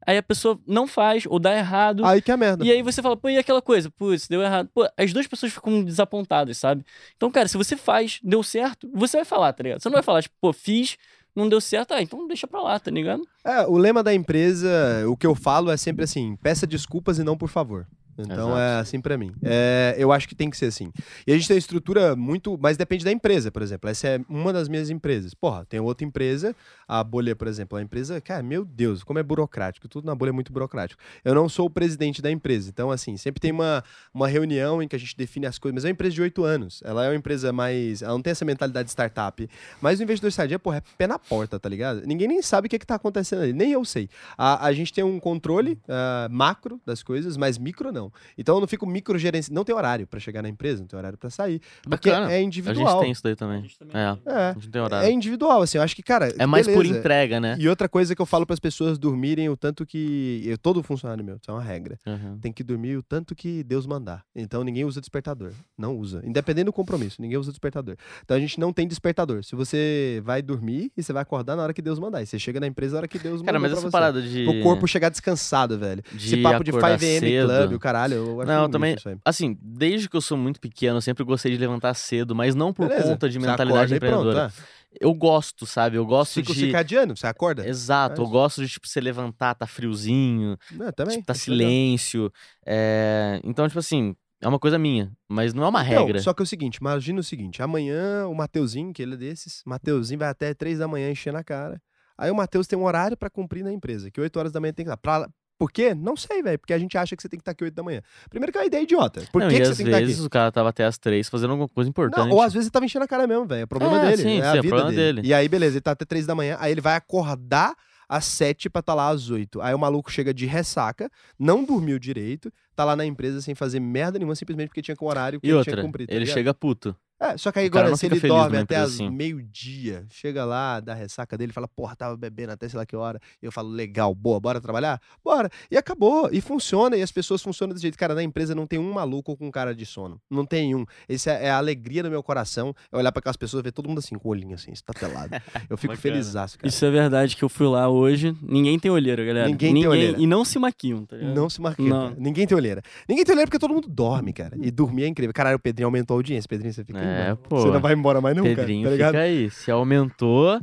Aí 0.10 0.18
a 0.18 0.24
pessoa 0.24 0.60
não 0.66 0.88
faz, 0.88 1.28
ou 1.28 1.38
dá 1.38 1.56
errado. 1.56 2.04
Aí 2.04 2.20
que 2.20 2.32
é 2.32 2.36
merda. 2.36 2.66
E 2.66 2.72
aí 2.72 2.82
você 2.82 3.00
fala, 3.00 3.16
pô, 3.16 3.30
e 3.30 3.38
aquela 3.38 3.62
coisa? 3.62 3.92
Putz, 3.92 4.28
deu 4.28 4.42
errado. 4.42 4.68
Pô, 4.74 4.90
as 4.98 5.14
duas 5.14 5.28
pessoas 5.28 5.54
ficam 5.54 5.84
desapontadas, 5.84 6.58
sabe? 6.58 6.84
Então, 7.16 7.30
cara, 7.30 7.48
se 7.48 7.56
você 7.56 7.78
faz, 7.78 8.20
deu 8.24 8.42
certo, 8.42 8.90
você 8.92 9.18
vai 9.18 9.26
falar, 9.26 9.54
tá 9.54 9.62
ligado? 9.62 9.84
Você 9.84 9.88
não 9.88 9.94
vai 9.94 10.02
falar, 10.02 10.24
tipo, 10.24 10.34
pô, 10.42 10.52
fiz, 10.52 10.98
não 11.36 11.48
deu 11.48 11.62
certo, 11.62 11.94
ah, 11.94 12.02
então 12.02 12.28
deixa 12.28 12.48
pra 12.48 12.60
lá, 12.60 12.80
tá 12.80 12.90
ligado? 12.90 13.22
É, 13.46 13.68
o 13.68 13.78
lema 13.78 14.02
da 14.02 14.12
empresa, 14.12 14.68
o 15.08 15.16
que 15.16 15.28
eu 15.28 15.36
falo 15.36 15.70
é 15.70 15.78
sempre 15.78 16.06
assim: 16.06 16.36
peça 16.38 16.66
desculpas 16.66 17.20
e 17.20 17.24
não 17.24 17.38
por 17.38 17.50
favor. 17.50 17.86
Então 18.22 18.50
Exato. 18.50 18.58
é 18.58 18.80
assim 18.80 19.00
pra 19.00 19.18
mim. 19.18 19.32
É, 19.44 19.96
eu 19.98 20.12
acho 20.12 20.28
que 20.28 20.36
tem 20.36 20.50
que 20.50 20.58
ser 20.58 20.66
assim. 20.66 20.92
E 21.26 21.32
a 21.32 21.36
gente 21.36 21.48
tem 21.48 21.56
uma 21.56 21.60
estrutura 21.60 22.16
muito. 22.16 22.58
Mas 22.60 22.78
depende 22.78 23.06
da 23.06 23.12
empresa, 23.12 23.52
por 23.52 23.62
exemplo. 23.62 23.90
Essa 23.90 24.08
é 24.08 24.22
uma 24.28 24.52
das 24.52 24.68
minhas 24.68 24.90
empresas. 24.90 25.34
Porra, 25.34 25.66
tem 25.66 25.80
outra 25.80 26.06
empresa, 26.06 26.56
a 26.88 27.04
Bolha, 27.04 27.36
por 27.36 27.48
exemplo. 27.48 27.78
A 27.78 27.82
empresa, 27.82 28.20
cara, 28.20 28.44
meu 28.44 28.66
Deus, 28.66 29.04
como 29.04 29.20
é 29.20 29.24
burocrático. 29.24 29.88
Tudo 29.88 30.06
na 30.06 30.16
Bolha 30.16 30.30
é 30.30 30.34
muito 30.34 30.52
burocrático. 30.52 31.02
Eu 31.24 31.34
não 31.34 31.48
sou 31.48 31.68
o 31.68 31.70
presidente 31.70 32.22
da 32.22 32.30
empresa. 32.30 32.70
Então, 32.70 32.92
assim, 32.92 33.16
sempre 33.18 33.40
tem 33.40 33.52
uma, 33.52 33.84
uma 34.14 34.28
reunião 34.28 34.82
em 34.82 34.88
que 34.88 34.96
a 34.96 35.00
gente 35.00 35.16
define 35.16 35.46
as 35.46 35.58
coisas. 35.58 35.76
Mas 35.76 35.86
é 35.86 35.88
uma 35.88 35.94
empresa 35.94 36.16
de 36.16 36.22
oito 36.22 36.44
anos. 36.44 36.82
Ela 36.84 37.06
é 37.06 37.10
uma 37.10 37.16
empresa 37.16 37.54
mais. 37.54 38.02
Ela 38.02 38.14
não 38.14 38.22
tem 38.22 38.32
essa 38.32 38.46
mentalidade 38.46 38.86
de 38.86 38.92
startup. 38.92 39.50
Mas 39.82 40.00
o 40.00 40.04
investidor 40.04 40.32
sadia, 40.32 40.60
porra, 40.60 40.78
é 40.78 40.82
pé 40.98 41.08
na 41.08 41.18
porta, 41.18 41.60
tá 41.60 41.70
ligado? 41.70 42.02
Ninguém 42.06 42.28
nem 42.28 42.42
sabe 42.42 42.68
o 42.68 42.70
que, 42.70 42.80
que 42.80 42.86
tá 42.86 42.96
acontecendo 42.96 43.44
ali. 43.44 43.54
Nem 43.54 43.72
eu 43.72 43.86
sei. 43.86 44.10
A, 44.38 44.66
a 44.66 44.74
gente 44.74 44.94
tem 44.94 45.04
um 45.04 45.20
controle 45.20 45.80
ah, 45.88 46.28
macro 46.30 46.80
das 46.86 47.04
coisas, 47.04 47.38
mas 47.38 47.58
micro 47.58 47.92
não. 47.92 48.09
Não. 48.14 48.22
Então 48.38 48.56
eu 48.56 48.62
não 48.62 48.68
fico 48.68 48.86
microgerenciando. 48.86 49.56
Não 49.56 49.64
tem 49.64 49.76
horário 49.76 50.06
pra 50.08 50.20
chegar 50.20 50.42
na 50.42 50.50
empresa, 50.50 50.82
não 50.82 50.88
tem 50.88 50.98
horário 50.98 51.18
pra 51.18 51.30
sair. 51.30 51.62
Porque 51.84 52.10
Bacana. 52.10 52.32
é 52.32 52.38
A 52.38 52.42
individual. 52.42 52.88
gente 52.94 53.02
tem 53.02 53.12
isso 53.12 53.24
daí 53.24 53.34
A 53.34 53.36
também. 53.36 53.62
gente 53.64 53.78
também 53.78 53.96
É. 53.96 54.16
tem. 54.16 54.34
É. 54.34 54.50
A 54.50 54.56
tem 54.72 54.82
horário. 54.82 55.08
É 55.08 55.12
individual, 55.12 55.62
assim. 55.62 55.78
Eu 55.78 55.84
acho 55.84 55.96
que, 55.96 56.04
cara. 56.04 56.34
É 56.38 56.46
mais 56.46 56.68
por 56.68 56.78
beleza. 56.84 57.00
entrega, 57.00 57.40
né? 57.40 57.56
E 57.60 57.68
outra 57.70 57.88
coisa 57.90 58.16
que 58.16 58.22
eu 58.22 58.26
falo 58.26 58.46
pras 58.46 58.60
pessoas 58.60 58.98
dormirem 58.98 59.50
o 59.50 59.58
tanto 59.58 59.86
que. 59.86 60.42
Eu, 60.46 60.58
todo 60.58 60.82
funcionário 60.84 61.24
meu, 61.24 61.36
isso 61.36 61.50
é 61.50 61.54
uma 61.54 61.62
regra. 61.64 61.98
Uhum. 62.06 62.38
Tem 62.40 62.52
que 62.52 62.64
dormir 62.64 62.98
o 62.98 63.04
tanto 63.04 63.36
que 63.36 63.64
Deus 63.64 63.86
mandar. 63.86 64.24
Então 64.36 64.64
ninguém 64.64 64.86
usa 64.86 65.00
despertador. 65.00 65.52
Não 65.78 65.96
usa. 65.98 66.22
Independente 66.26 66.66
do 66.66 66.74
compromisso, 66.74 67.22
ninguém 67.22 67.38
usa 67.38 67.52
despertador. 67.52 67.96
Então 68.24 68.36
a 68.36 68.40
gente 68.40 68.60
não 68.60 68.72
tem 68.74 68.88
despertador. 68.88 69.44
Se 69.44 69.56
você 69.56 70.22
vai 70.24 70.42
dormir 70.42 70.92
e 70.98 71.04
você 71.04 71.12
vai 71.14 71.22
acordar 71.24 71.56
na 71.56 71.64
hora 71.64 71.74
que 71.74 71.82
Deus 71.82 72.00
mandar. 72.00 72.22
E 72.22 72.26
você 72.26 72.38
chega 72.40 72.60
na 72.60 72.68
empresa 72.68 72.94
na 72.94 73.00
hora 73.00 73.08
que 73.08 73.20
Deus 73.20 73.42
Cara, 73.42 73.60
mandou 73.60 73.62
mas 73.62 73.72
pra 73.72 73.80
essa 73.80 73.88
você. 73.88 73.92
parada 73.92 74.22
de. 74.22 74.48
O 74.48 74.62
corpo 74.64 74.88
chegar 74.88 75.10
descansado, 75.10 75.78
velho. 75.78 76.02
de 76.14 76.26
Esse 76.26 76.38
papo 76.42 76.64
de 76.64 76.72
acordar 76.72 76.98
5am 77.00 77.20
cedo. 77.20 77.48
Club, 77.48 77.74
o 77.74 77.80
caralho, 78.00 78.16
eu 78.16 78.42
acho 78.42 78.52
Não, 78.52 78.66
um 78.66 78.70
também- 78.70 78.92
lixo 78.94 79.02
isso 79.02 79.10
aí. 79.10 79.18
Assim, 79.26 79.58
desde 79.62 80.08
que 80.10 80.16
eu 80.16 80.22
sou 80.22 80.38
muito 80.38 80.60
pequeno, 80.60 80.98
eu 80.98 81.02
sempre 81.02 81.24
gostei 81.24 81.52
de 81.52 81.58
levantar 81.58 81.94
cedo, 81.94 82.36
mas 82.36 82.56
não 82.56 82.74
por 82.74 82.88
Beleza. 82.88 83.10
conta 83.10 83.30
de 83.30 83.38
mentalidade 83.40 83.94
acorda 83.94 83.96
e 83.96 84.00
pronto, 84.00 84.30
empreendedora. 84.30 84.54
é. 84.76 84.80
Eu 85.00 85.14
gosto, 85.14 85.66
sabe? 85.68 85.98
Eu 85.98 86.06
gosto 86.06 86.34
Ciclo 86.34 86.54
de. 86.54 86.62
circadiano, 86.62 87.16
você 87.16 87.28
acorda? 87.28 87.68
Exato, 87.68 88.22
eu 88.22 88.26
Faz. 88.26 88.30
gosto 88.32 88.66
de, 88.66 88.70
tipo, 88.72 88.88
você 88.88 89.00
levantar, 89.00 89.54
tá 89.54 89.68
friozinho, 89.68 90.58
Não, 90.72 90.92
também. 90.92 91.16
tipo, 91.18 91.28
tá 91.28 91.34
legal. 91.34 91.44
silêncio. 91.44 92.32
é, 92.66 93.40
Então, 93.44 93.68
tipo 93.68 93.80
assim, 93.80 94.16
é 94.42 94.48
uma 94.48 94.58
coisa 94.60 94.80
minha, 94.80 95.12
mas 95.28 95.54
não 95.54 95.64
é 95.64 95.68
uma 95.68 95.84
Não, 95.84 95.88
regra. 95.90 96.20
só 96.22 96.34
que 96.34 96.42
é 96.42 96.44
o 96.44 96.48
seguinte, 96.48 96.78
imagina 96.78 97.20
o 97.20 97.24
seguinte, 97.24 97.62
amanhã 97.62 98.26
o 98.28 98.34
Mateuzinho, 98.34 98.92
que 98.94 99.02
ele 99.02 99.14
é 99.14 99.18
desses, 99.18 99.62
Mateuzinho 99.66 100.20
vai 100.20 100.30
até 100.30 100.54
três 100.54 100.80
da 100.80 100.88
manhã 100.88 101.12
encher 101.12 101.32
na 101.34 101.44
cara. 101.44 101.80
Aí 102.18 102.32
o 102.32 102.36
Mateus 102.36 102.66
tem 102.68 102.78
um 102.78 102.84
horário 102.84 103.16
pra 103.16 103.30
cumprir 103.30 103.64
na 103.64 103.72
empresa, 103.72 104.10
que 104.12 104.20
8 104.20 104.38
horas 104.40 104.52
da 104.52 104.60
manhã 104.60 104.74
tem 104.74 104.86
que 104.86 104.92
estar. 104.92 104.98
Pra... 104.98 105.30
Por 105.60 105.70
quê? 105.72 105.94
Não 105.94 106.16
sei, 106.16 106.42
velho, 106.42 106.58
porque 106.58 106.72
a 106.74 106.80
gente 106.80 106.98
acha 106.98 107.16
que 107.18 107.22
você 107.22 107.28
tem 107.28 107.38
que 107.38 107.42
estar 107.42 107.52
aqui 107.52 107.66
8 107.66 107.74
da 107.76 107.84
manhã. 107.84 108.02
Primeiro 108.30 108.50
que 108.52 108.58
é 108.58 108.62
uma 108.62 108.68
ideia 108.68 108.82
idiota. 108.82 109.22
Por 109.32 109.42
Não, 109.42 109.50
que, 109.50 109.58
que 109.58 109.66
você 109.66 109.72
às 109.72 109.78
tem 109.78 109.86
que 109.86 109.92
estar 109.92 110.00
vezes 110.00 110.16
aqui? 110.20 110.26
o 110.26 110.30
cara 110.30 110.52
tava 110.54 110.70
até 110.70 110.86
às 110.86 110.98
três 110.98 111.28
fazendo 111.28 111.52
alguma 111.52 111.68
coisa 111.68 111.90
importante. 111.90 112.30
Não, 112.30 112.36
ou 112.36 112.42
às 112.42 112.54
vezes 112.54 112.68
ele 112.68 112.72
tava 112.72 112.86
enchendo 112.86 113.04
a 113.04 113.08
cara 113.10 113.28
mesmo, 113.28 113.46
velho. 113.46 113.64
É 113.64 113.66
problema 113.66 113.98
É, 114.02 114.10
dele. 114.12 114.22
sim, 114.24 114.38
é 114.40 114.42
a 114.48 114.52
sim, 114.54 114.58
é 114.58 114.62
vida 114.62 114.68
problema 114.76 114.90
dele. 114.96 115.14
dele. 115.22 115.28
E 115.28 115.34
aí, 115.34 115.50
beleza, 115.50 115.76
ele 115.76 115.82
tá 115.82 115.92
até 115.92 116.06
três 116.06 116.26
da 116.26 116.34
manhã, 116.34 116.56
aí 116.62 116.72
ele 116.72 116.80
vai 116.82 116.96
acordar 116.96 117.76
às 118.08 118.24
sete 118.24 118.70
pra 118.70 118.80
estar 118.80 118.94
lá 118.94 119.10
às 119.10 119.30
oito. 119.30 119.62
Aí 119.62 119.74
o 119.76 119.78
maluco 119.80 120.10
chega 120.10 120.34
de 120.34 120.46
ressaca, 120.46 121.12
não 121.38 121.64
dormiu 121.66 122.00
direito, 122.00 122.52
tá 122.74 122.86
lá 122.86 122.96
na 122.96 123.06
empresa 123.06 123.42
sem 123.42 123.54
fazer 123.54 123.82
merda 123.82 124.18
nenhuma, 124.18 124.36
simplesmente 124.36 124.70
porque 124.70 124.82
tinha 124.82 124.96
com 124.96 125.06
horário 125.08 125.42
que 125.42 125.46
E 125.46 125.50
ele 125.50 125.58
outra, 125.58 125.74
tinha 125.74 125.82
que 125.82 125.86
cumprir. 125.88 126.08
tá 126.08 126.14
ele 126.14 126.22
ligado? 126.22 126.34
chega 126.36 126.54
puto. 126.54 126.96
É, 127.20 127.38
só 127.38 127.52
que 127.52 127.60
aí 127.60 127.66
agora, 127.66 127.96
se 127.96 128.06
ele 128.06 128.20
dorme 128.20 128.58
até 128.58 128.78
as 128.78 128.94
assim. 128.94 129.10
meio-dia, 129.10 130.06
chega 130.10 130.46
lá, 130.46 130.80
dá 130.80 130.94
ressaca 130.94 131.38
dele, 131.38 131.52
fala, 131.52 131.68
porra, 131.68 131.96
tava 131.96 132.16
bebendo 132.16 132.54
até 132.54 132.70
sei 132.70 132.78
lá 132.78 132.86
que 132.86 132.96
hora. 132.96 133.20
E 133.42 133.46
eu 133.46 133.52
falo, 133.52 133.70
legal, 133.70 134.16
boa, 134.16 134.40
bora 134.40 134.62
trabalhar? 134.62 135.02
Bora. 135.24 135.50
E 135.70 135.78
acabou. 135.78 136.30
E 136.32 136.40
funciona, 136.40 136.96
e 136.96 137.02
as 137.02 137.12
pessoas 137.12 137.42
funcionam 137.42 137.74
desse 137.74 137.84
jeito. 137.84 137.98
Cara, 137.98 138.16
na 138.16 138.24
empresa 138.24 138.56
não 138.56 138.66
tem 138.66 138.80
um 138.80 138.94
maluco 138.94 139.36
com 139.36 139.52
cara 139.52 139.76
de 139.76 139.86
sono. 139.86 140.20
Não 140.30 140.46
tem 140.46 140.76
um. 140.76 140.86
Essa 141.08 141.32
é 141.32 141.50
a 141.50 141.58
alegria 141.58 142.04
do 142.04 142.10
meu 142.10 142.24
coração. 142.24 142.74
É 142.92 142.98
olhar 142.98 143.12
pra 143.12 143.20
aquelas 143.20 143.38
pessoas 143.38 143.64
ver 143.64 143.72
todo 143.72 143.90
mundo 143.90 144.00
assim, 144.00 144.16
com 144.16 144.30
o 144.30 144.32
olhinho 144.32 144.56
assim, 144.56 144.72
estatelado. 144.72 145.36
Eu 145.70 145.78
fico 145.78 145.96
feliz, 145.98 146.34
cara. 146.34 146.50
Isso 146.64 146.86
é 146.86 146.92
verdade 146.92 147.36
que 147.36 147.44
eu 147.44 147.50
fui 147.50 147.68
lá 147.68 147.90
hoje. 147.90 148.36
Ninguém 148.42 148.80
tem 148.80 148.90
olheira, 148.90 149.26
galera. 149.26 149.48
Ninguém 149.48 149.74
tem 149.74 149.88
olheira. 149.88 150.18
E 150.20 150.26
não 150.26 150.46
se 150.46 150.58
maquiam, 150.58 151.06
tá 151.06 151.18
ligado? 151.18 151.36
Não 151.36 151.50
se 151.50 151.62
cara. 151.62 152.16
Ninguém 152.18 152.48
tem 152.48 152.58
olheira. 152.58 152.82
Ninguém 153.08 153.26
tem 153.26 153.34
olheira 153.34 153.48
porque 153.48 153.60
todo 153.60 153.74
mundo 153.74 153.88
dorme, 153.90 154.32
cara. 154.34 154.56
E 154.62 154.72
dormir 154.72 155.04
é 155.04 155.08
incrível. 155.08 155.34
Caralho, 155.34 155.58
o 155.58 155.60
Pedrinho 155.60 155.88
aumentou 155.88 156.16
a 156.16 156.18
audiência. 156.20 156.48
Pedrinho, 156.48 156.74
você 156.74 156.84
fica 156.84 157.00
aí, 157.00 157.09
É, 157.10 157.24
mano. 157.26 157.38
pô. 157.38 157.60
Você 157.60 157.68
não 157.72 157.80
vai 157.80 157.94
embora 157.94 158.22
mais 158.22 158.36
não, 158.36 158.44
Pedrinho, 158.44 158.84
cara. 158.84 158.92
Tá 158.92 158.96
ligado? 158.96 159.12
fica 159.14 159.24
aí. 159.24 159.50
Se 159.50 159.72
aumentou, 159.72 160.60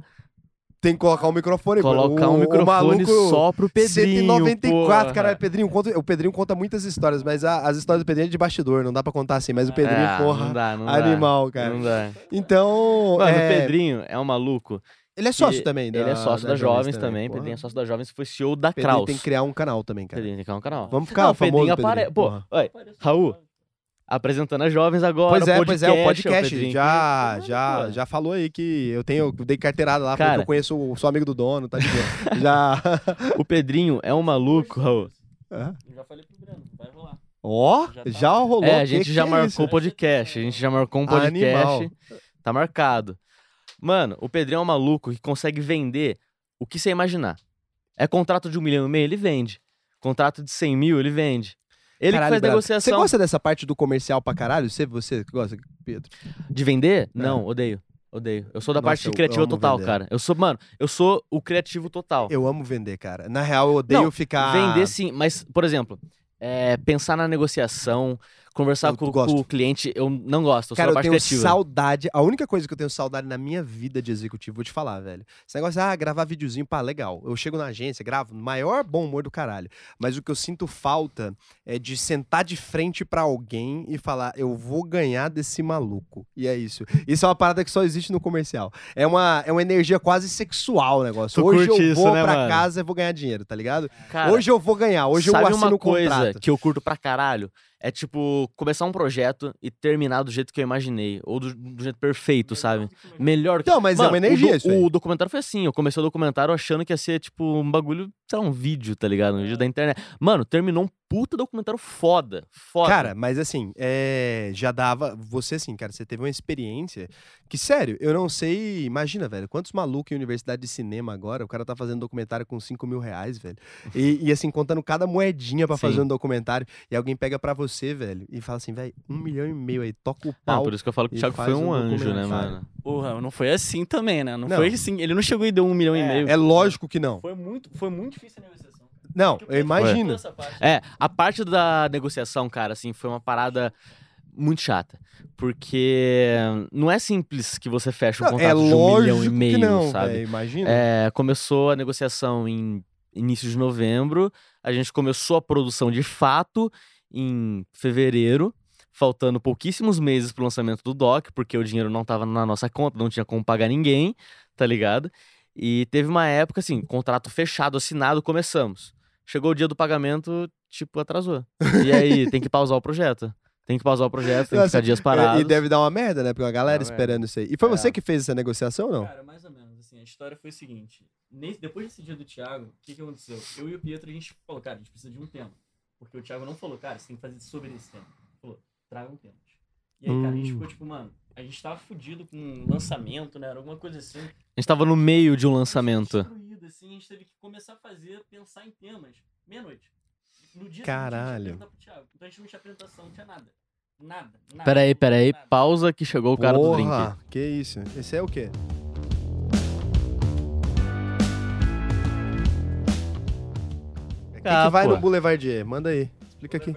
Tem 0.81 0.93
que 0.93 0.99
colocar 1.01 1.27
o 1.27 1.33
microfone. 1.33 1.83
colocar 1.83 2.29
o, 2.29 2.33
um 2.33 2.37
o 2.37 2.39
microfone 2.41 2.65
maluco, 2.67 3.29
só 3.29 3.51
pro 3.51 3.69
Pedrinho. 3.69 4.21
194, 4.21 4.71
porra. 5.05 5.13
caralho, 5.13 5.37
Pedrinho 5.37 5.69
conta, 5.69 5.99
o 5.99 6.03
Pedrinho 6.03 6.31
conta 6.33 6.55
muitas 6.55 6.85
histórias, 6.85 7.23
mas 7.25 7.45
a- 7.45 7.63
as 7.67 7.77
histórias 7.77 8.05
do 8.05 8.07
Pedrinho 8.07 8.27
é 8.27 8.31
de 8.31 8.39
bastidor, 8.39 8.85
não 8.85 8.93
dá 8.93 9.03
pra 9.03 9.13
contar 9.13 9.37
assim, 9.37 9.53
mas 9.53 9.69
o 9.69 9.73
Pedrinho, 9.73 9.99
Ah, 10.07 10.19
porra, 10.23 10.45
não 10.47 10.53
dá, 10.53 10.77
não 10.77 10.87
dá. 10.87 10.93
animal, 10.95 11.51
cara. 11.51 11.71
Não 11.71 11.83
dá. 11.83 12.11
Então, 12.31 13.17
Mano, 13.19 13.31
é, 13.31 13.35
o 13.47 13.61
Pedrinho 13.61 14.05
é 14.07 14.17
um 14.19 14.25
maluco. 14.25 14.81
ele 15.17 15.29
é 15.29 15.33
sócio 15.33 15.65
também, 15.65 15.89
Ele 15.89 15.99
é 15.99 16.15
sócio 16.15 16.47
da, 16.47 16.55
Jovens 16.55 16.97
também. 16.99 17.27
porra. 17.27 17.39
Pedrinho 17.41 17.55
é 17.55 17.57
sócio 17.57 17.75
da 17.75 17.85
Jovens, 17.85 18.11
foi 18.11 18.25
CEO 18.27 18.55
da 18.55 18.69
Pedrinho 18.71 18.95
Kraus. 18.95 19.07
tem 19.07 19.17
que 19.17 19.23
criar 19.23 19.43
um 19.43 19.53
canal 19.53 19.83
também, 19.83 20.07
cara. 20.07 20.19
Pedrinho 20.21 20.37
tem 20.37 20.45
que 20.45 20.47
criar 20.47 20.59
um 20.59 20.61
canal. 20.61 20.89
Vamos 20.91 21.09
ficar 21.09 21.25
Não, 21.25 21.35
famoso, 21.35 21.53
Pedrinho 21.67 21.77
Pedrinho, 21.77 22.09
apare... 22.09 22.13
Pô, 22.13 22.57
oi, 22.57 22.71
Raul, 23.01 23.35
apresentando 24.07 24.63
as 24.63 24.73
Jovens 24.73 25.03
agora, 25.03 25.31
Pois 25.39 25.49
é, 25.49 25.65
pois 25.65 25.83
é, 25.83 25.91
o 25.91 26.05
podcast, 26.05 26.51
Pedrinho 26.51 26.73
já, 26.73 27.35
aqui. 27.37 27.49
já, 27.49 27.85
Pô. 27.87 27.93
já 27.93 28.07
falou 28.07 28.33
aí 28.33 28.49
que 28.49 28.91
eu 28.91 29.03
tenho, 29.03 29.35
eu 29.39 29.45
dei 29.45 29.57
carteirada 29.57 30.05
lá, 30.05 30.17
Cara. 30.17 30.35
que 30.35 30.41
eu 30.43 30.47
conheço, 30.47 30.77
o- 30.79 30.97
sou 30.97 31.09
amigo 31.09 31.25
do 31.25 31.35
dono, 31.35 31.69
tá 31.69 31.79
de 31.79 31.89
boa. 31.89 32.05
já... 32.41 32.83
O 33.37 33.45
Pedrinho 33.45 33.99
é 34.03 34.15
um 34.15 34.23
maluco, 34.23 34.81
Raul. 34.81 35.11
É. 35.51 35.73
Eu 35.89 35.95
já 35.95 36.05
falei 36.05 36.25
pro 36.25 36.37
Breno, 36.39 36.63
vai 36.79 36.91
rolar. 36.91 37.17
Ó, 37.43 37.87
Já 37.93 38.05
tá. 38.05 38.11
já 38.11 38.31
rolou. 38.31 38.65
É, 38.65 38.77
a 38.77 38.81
que 38.81 38.87
gente 38.87 39.05
que 39.07 39.13
já 39.13 39.23
é 39.27 39.29
marcou 39.29 39.67
o 39.67 39.69
podcast. 39.69 40.39
A 40.39 40.43
gente 40.43 40.59
já 40.59 40.71
marcou 40.71 41.03
um 41.03 41.07
podcast. 41.07 41.57
Animal. 41.85 41.91
Tá 42.43 42.53
marcado. 42.53 43.17
Mano, 43.81 44.17
o 44.21 44.29
Pedrinho 44.29 44.59
é 44.59 44.61
um 44.61 44.65
maluco 44.65 45.11
que 45.13 45.21
consegue 45.21 45.61
vender 45.61 46.19
o 46.59 46.67
que 46.67 46.79
você 46.79 46.91
imaginar. 46.91 47.37
É 47.97 48.07
contrato 48.07 48.51
de 48.51 48.59
um 48.59 48.63
milhão 48.63 48.87
e 48.87 48.89
meio, 48.89 49.05
ele 49.05 49.17
vende. 49.17 49.61
Contrato 50.01 50.43
de 50.43 50.51
100 50.51 50.77
mil, 50.77 50.99
ele 51.01 51.11
vende. 51.11 51.57
Ele 52.01 52.13
Caralho, 52.13 52.35
que 52.35 52.41
faz 52.41 52.43
negociação. 52.43 52.81
Você 52.93 52.97
gosta 52.97 53.19
dessa 53.19 53.41
parte 53.41 53.65
do 53.65 53.75
comercial 53.75 54.21
pra 54.21 54.35
caralho? 54.35 54.69
Você, 54.69 54.85
você 54.87 55.25
que 55.25 55.31
gosta, 55.33 55.57
Pedro? 55.85 56.11
De 56.51 56.65
vender? 56.65 57.09
Não, 57.15 57.45
odeio. 57.45 57.81
Odeio. 58.13 58.47
Eu 58.55 58.61
sou 58.61 58.73
da 58.73 58.79
É. 58.79 58.83
Nossa, 58.83 58.91
parte 59.05 59.11
criativa 59.11 59.47
total, 59.47 59.77
vender. 59.77 59.87
cara. 59.87 60.09
Eu 60.11 60.19
sou, 60.19 60.35
mano, 60.35 60.59
eu 60.79 60.89
sou 60.89 61.23
o 61.31 61.41
criativo 61.43 61.91
total. 61.91 62.29
Eu 62.31 62.47
amo 62.47 62.65
vender, 62.65 62.97
cara. 62.97 63.29
Na 63.29 63.43
real, 63.43 63.69
eu 63.69 63.75
odeio 63.77 64.03
Não, 64.05 64.11
ficar. 64.11 64.53
Vender 64.53 64.87
sim, 64.87 65.13
mas, 65.13 65.45
por 65.53 65.65
exemplo, 65.65 65.99
é, 66.41 66.77
pensar 66.79 67.17
na 67.17 67.29
negociação, 67.29 68.19
conversar 68.57 68.89
Eu 68.89 68.97
com, 68.97 69.13
com 69.13 69.35
o 69.35 69.45
cliente, 69.45 69.93
eu 69.95 70.09
não 70.09 70.43
gosto. 70.43 70.71
Eu 70.73 70.77
Cara, 70.77 70.91
eu 70.91 70.95
tenho 70.95 71.13
criativa. 71.13 71.43
saudade. 71.43 72.09
A 72.13 72.23
única 72.23 72.47
coisa 72.47 72.67
que 72.67 72.73
eu 72.73 72.77
tenho 72.79 72.89
saudade 72.91 73.27
na 73.27 73.37
minha 73.37 73.63
vida 73.63 74.01
de 74.01 74.11
executivo, 74.11 74.57
vou 74.57 74.65
te 74.65 74.73
falar, 74.73 74.99
velho. 75.01 75.25
Esse 75.47 75.57
negócio, 75.57 75.81
ah, 75.81 75.95
gravar 75.95 76.25
videozinho, 76.25 76.67
pá, 76.67 76.81
legal. 76.81 77.23
Eu 77.25 77.37
chego 77.37 77.59
na 77.59 77.67
agência, 77.67 78.03
gravo, 78.03 78.35
maior 78.35 78.83
bom 78.83 79.05
humor 79.05 79.23
do 79.23 79.31
caralho. 79.31 79.69
Mas 79.99 80.17
o 80.17 80.23
que 80.23 80.31
eu 80.31 80.35
sinto 80.35 80.67
falta 80.67 81.37
é 81.65 81.79
de 81.79 81.97
sentar 81.97 82.43
de 82.45 82.57
frente 82.57 83.05
pra 83.05 83.21
alguém 83.23 83.85
e 83.89 83.99
falar, 83.99 84.33
eu 84.37 84.57
vou 84.57 84.83
ganhar 84.83 85.29
desse 85.29 85.63
maluco. 85.63 86.27
E 86.37 86.49
é 86.49 86.57
isso. 86.57 86.85
Isso 87.07 87.25
é 87.27 87.29
uma 87.29 87.35
parada 87.35 87.63
que 87.65 87.71
só 87.71 87.85
existe 87.85 88.11
no 88.11 88.19
comercial. 88.21 88.73
É 88.95 89.07
uma, 89.07 89.45
é 89.47 89.53
uma 89.53 89.63
energia 89.63 90.01
quase 90.01 90.29
sexual 90.29 91.01
o 91.01 91.05
negócio. 91.05 91.43
Tu 91.43 91.47
Hoje 91.47 91.69
eu 91.69 91.77
isso, 91.81 91.95
vou 91.95 92.13
né, 92.15 92.23
pra 92.23 92.35
mano? 92.35 92.49
casa 92.49 92.81
e 92.81 92.83
vou 92.83 92.95
ganhar 92.95 93.13
dinheiro, 93.13 93.45
tá 93.45 93.55
ligado? 93.55 93.91
Cara, 94.11 94.33
hoje 94.33 94.51
eu 94.51 94.59
vou 94.59 94.75
ganhar, 94.75 95.07
hoje 95.09 95.29
eu 95.29 95.37
assino 95.37 95.57
uma 95.67 95.79
coisa 95.79 96.11
contrato. 96.15 96.41
que 96.41 96.49
eu 96.51 96.57
curto 96.57 96.81
pra 96.81 96.97
caralho? 96.97 97.51
É 97.79 97.91
tipo, 97.91 98.46
começar 98.55 98.85
um 98.85 98.93
projeto 98.93 99.53
e 99.63 99.71
terminar 99.71 100.23
do 100.23 100.31
jeito 100.31 100.53
que 100.53 100.61
eu 100.61 100.63
imaginei. 100.63 101.21
Ou 101.25 101.41
do, 101.41 101.55
do 101.55 101.83
jeito 101.83 101.99
perfeito, 101.99 102.55
sabe? 102.55 102.89
Melhor 103.19 103.63
que. 103.63 103.69
Então, 103.71 103.81
mas 103.81 103.99
é 103.99 104.03
Mano, 104.03 104.11
uma 104.11 104.17
energia 104.19 104.47
o, 104.49 104.51
do- 104.51 104.57
isso 104.57 104.71
aí. 104.71 104.85
o 104.85 104.91
documentário 104.91 105.31
foi 105.31 105.41
assim. 105.41 105.65
Eu 105.65 105.73
comecei 105.73 106.01
o 106.01 106.05
documentário 106.05 106.53
achando 106.55 106.85
que 106.85 106.93
ia 106.93 106.97
ser, 106.97 107.19
tipo, 107.21 107.43
um 107.45 107.71
bagulho, 107.71 108.09
sei 108.29 108.39
lá, 108.39 108.45
um 108.45 108.53
vídeo, 108.53 108.95
tá 108.95 109.09
ligado? 109.09 109.37
Um 109.37 109.43
vídeo 109.43 109.57
da 109.57 109.67
internet. 109.67 110.01
Mano, 110.21 110.45
terminou 110.45 110.85
um 110.85 110.89
puta 111.09 111.37
documentário 111.37 111.79
foda. 111.79 112.47
Foda. 112.51 112.89
Cara, 112.89 113.15
mas 113.15 113.39
assim, 113.39 113.73
é, 113.77 114.51
já 114.55 114.73
dava. 114.73 115.15
Você, 115.17 115.57
assim, 115.57 115.77
cara, 115.77 115.93
você 115.93 116.05
teve 116.05 116.23
uma 116.23 116.31
experiência 116.31 117.09
que, 117.49 117.59
sério, 117.59 117.97
eu 118.01 118.13
não 118.13 118.29
sei. 118.29 118.85
Imagina, 118.85 119.29
velho, 119.29 119.49
quantos 119.49 119.73
malucos 119.73 120.13
em 120.13 120.15
universidade 120.17 120.63
de 120.63 120.69
cinema 120.69 121.13
agora, 121.13 121.45
o 121.45 121.49
cara 121.49 121.65
tá 121.65 121.77
fazendo 121.77 122.01
documentário 122.01 122.47
com 122.47 122.59
5 122.59 122.87
mil 122.87 122.99
reais, 122.99 123.39
velho. 123.39 123.57
E, 123.95 124.19
e, 124.23 124.33
assim, 124.33 124.51
contando 124.51 124.83
cada 124.83 125.07
moedinha 125.07 125.67
pra 125.67 125.77
fazer 125.77 126.01
um 126.01 126.07
documentário. 126.07 126.67
E 126.91 126.97
alguém 126.97 127.15
pega 127.17 127.39
pra 127.39 127.55
você, 127.55 127.95
velho, 127.95 128.27
e 128.31 128.41
fala 128.41 128.57
assim, 128.59 128.73
velho, 128.73 128.95
um 129.09 129.17
milhão 129.19 129.47
e 129.47 129.53
meio 129.55 129.83
aí, 129.83 129.93
toca 129.93 130.29
o 130.29 130.33
Não, 130.33 130.37
pau. 130.45 130.63
por 130.65 130.75
isso 130.75 130.83
que 130.83 130.89
eu 130.89 130.93
falo 130.93 131.09
que 131.09 131.17
o 131.17 131.19
Thiago 131.19 131.37
foi 131.37 131.55
um 131.55 131.67
um 131.67 131.73
anjo, 131.73 132.13
né, 132.13 132.27
mano? 132.27 132.67
Porra, 132.83 133.21
não 133.21 133.31
foi 133.31 133.51
assim 133.51 133.85
também, 133.85 134.23
né? 134.23 134.37
Não, 134.37 134.47
Não. 134.47 134.57
foi 134.57 134.69
assim. 134.69 135.01
Ele 135.01 135.15
não 135.15 135.23
chegou 135.23 135.45
e 135.47 135.51
deu 135.51 135.67
um 135.67 135.75
milhão 135.75 135.97
e 135.97 136.03
meio. 136.03 136.29
É 136.29 136.37
lógico 136.37 136.87
que 136.87 137.01
não. 137.01 137.21
Foi 137.21 137.35
muito, 137.35 137.69
foi 137.75 137.91
muito 137.91 138.15
difícil 138.15 138.43
a 138.43 138.47
negociação. 138.47 138.76
Não, 139.17 139.39
eu 139.49 139.61
imagino. 139.61 140.15
É, 140.61 140.83
a 141.01 141.09
parte 141.09 141.43
da 141.43 141.89
negociação, 141.91 142.51
cara, 142.51 142.75
assim, 142.75 142.93
foi 142.93 143.09
uma 143.09 143.19
parada 143.19 143.73
muito 144.37 144.61
chata. 144.61 145.01
Porque 145.39 146.37
não 146.71 146.91
é 146.91 146.99
simples 146.99 147.57
que 147.57 147.71
você 147.71 147.91
fecha 147.91 148.23
um 148.23 148.27
Não, 148.27 148.33
contrato 148.33 148.61
é 148.61 148.69
de 148.69 148.75
um 148.75 149.01
milhão 149.01 149.25
e 149.25 149.29
meio, 149.31 149.55
que 149.55 149.59
não, 149.59 149.91
sabe? 149.91 150.13
velho, 150.13 150.29
imagina. 150.29 150.69
É, 150.71 151.11
começou 151.13 151.71
a 151.71 151.77
negociação 151.77 152.47
em 152.47 152.85
início 153.15 153.49
de 153.49 153.57
novembro, 153.57 154.31
a 154.63 154.71
gente 154.71 154.93
começou 154.93 155.39
a 155.39 155.43
produção 155.43 155.91
de 155.91 156.03
fato 156.03 156.71
em 157.11 157.65
fevereiro, 157.73 158.55
faltando 158.93 159.41
pouquíssimos 159.41 159.99
meses 159.99 160.33
pro 160.33 160.45
lançamento 160.45 160.83
do 160.83 160.93
doc, 160.93 161.29
porque 161.35 161.57
o 161.57 161.65
dinheiro 161.65 161.89
não 161.89 162.05
tava 162.05 162.27
na 162.27 162.45
nossa 162.45 162.69
conta, 162.69 162.99
não 162.99 163.09
tinha 163.09 163.25
como 163.25 163.43
pagar 163.43 163.69
ninguém, 163.69 164.15
tá 164.55 164.67
ligado? 164.67 165.11
E 165.55 165.87
teve 165.91 166.09
uma 166.09 166.27
época 166.27 166.61
assim, 166.61 166.83
contrato 166.83 167.31
fechado, 167.31 167.79
assinado, 167.79 168.23
começamos. 168.23 168.96
Chegou 169.27 169.51
o 169.51 169.55
dia 169.55 169.67
do 169.69 169.75
pagamento, 169.77 170.49
tipo, 170.71 171.01
atrasou. 171.01 171.45
E 171.85 171.93
aí, 171.93 172.31
tem 172.31 172.41
que 172.41 172.49
pausar 172.49 172.79
o 172.79 172.81
projeto. 172.81 173.35
Tem 173.65 173.77
que 173.77 173.83
pausar 173.83 174.07
o 174.07 174.11
projeto, 174.11 174.49
tem 174.51 174.61
que 174.61 174.67
ficar 174.67 174.81
dias 174.81 175.01
É, 175.01 175.03
parados. 175.03 175.41
E 175.41 175.45
deve 175.45 175.69
dar 175.69 175.81
uma 175.81 175.91
merda, 175.91 176.23
né? 176.23 176.33
Porque 176.33 176.45
a 176.49 176.53
galera 176.53 176.81
esperando 176.83 177.25
isso 177.25 177.41
aí. 177.41 177.49
E 177.51 177.57
foi 177.59 177.69
É. 177.69 177.73
você 177.77 177.91
que 177.91 178.01
fez 178.01 178.23
essa 178.23 178.35
negociação 178.35 178.87
ou 178.87 178.93
não? 178.93 179.07
Cara, 179.07 179.25
mais 179.25 179.45
ou 179.45 179.51
menos. 179.51 179.81
Assim, 179.81 179.99
a 179.99 180.05
história 180.05 180.37
foi 180.37 180.51
o 180.51 180.53
seguinte. 180.53 181.05
Nesse- 181.31 181.61
depois 181.61 181.87
desse 181.87 182.01
dia 182.03 182.15
do 182.15 182.25
Thiago, 182.25 182.67
o 182.67 182.73
que, 182.83 182.95
que 182.95 183.03
aconteceu? 183.03 183.43
Eu 183.59 183.69
e 183.69 183.75
o 183.75 183.81
Pietro, 183.81 184.09
a 184.09 184.13
gente 184.13 184.33
falou, 184.47 184.63
cara, 184.63 184.77
a 184.77 184.79
gente 184.79 184.91
precisa 184.93 185.13
de 185.13 185.19
um 185.21 185.27
tema. 185.27 185.51
Porque 185.99 186.17
o 186.17 186.23
Thiago 186.23 186.45
não 186.47 186.55
falou, 186.55 186.79
cara, 186.79 186.97
você 186.99 187.09
tem 187.09 187.17
que 187.17 187.23
fazer 187.23 187.41
sobre 187.41 187.75
esse 187.75 187.91
tema. 187.91 188.05
Ele 188.05 188.39
falou, 188.41 188.59
tragam 188.89 189.17
temas. 189.17 189.37
E 190.01 190.11
aí, 190.11 190.23
cara, 190.23 190.29
a 190.35 190.37
gente 190.37 190.51
Hum. 190.51 190.55
ficou 190.55 190.67
tipo, 190.67 190.87
mano, 190.87 191.11
a 191.35 191.43
gente 191.43 191.63
tava 191.63 191.79
fudido 191.79 192.27
com 192.27 192.37
um 192.37 192.67
lançamento, 192.71 193.39
né? 193.39 193.49
Era 193.49 193.59
alguma 193.59 193.77
coisa 193.77 193.99
assim. 193.99 194.19
A 194.21 194.61
gente 194.61 194.67
tava 194.67 194.85
no 194.85 194.97
meio 194.97 195.37
de 195.37 195.47
um 195.47 195.53
lançamento. 195.53 196.23
Destruído, 196.23 196.67
assim, 196.67 196.87
a 196.89 196.93
gente 196.93 197.09
teve 197.09 197.25
que 197.25 197.33
começar 197.41 197.75
a 197.75 197.77
fazer, 197.77 198.23
pensar 198.31 198.67
em 198.67 198.71
temas. 198.71 199.17
Meia-noite. 199.47 199.91
No 200.55 200.63
dia 200.63 200.71
seguinte, 200.71 200.83
Caralho. 200.87 201.45
a 201.47 201.49
gente. 201.49 201.67
Então 202.15 202.21
a 202.21 202.25
gente 202.27 202.41
não 202.41 202.47
tinha 202.47 202.59
apresentação, 202.59 203.05
não 203.05 203.13
tinha 203.13 203.27
nada. 203.27 203.47
Nada. 203.99 204.33
nada 204.53 204.65
Peraí, 204.65 204.95
peraí, 204.95 205.33
nada. 205.33 205.47
pausa 205.49 205.93
que 205.93 206.05
chegou 206.05 206.35
o 206.35 206.39
cara 206.39 206.59
do 206.59 206.73
drink. 206.75 206.89
Porra, 206.89 207.19
que 207.31 207.39
isso? 207.41 207.81
Esse 207.97 208.17
é 208.17 208.23
o 208.23 208.27
quê? 208.27 208.51
Quem 214.33 214.43
que 214.43 214.49
Ah, 214.49 214.69
vai 214.69 214.85
pô. 214.87 214.95
no 214.95 215.01
Boulevardier? 215.01 215.65
Manda 215.65 215.91
aí. 215.91 216.11
Explica 216.29 216.57
aqui. 216.57 216.75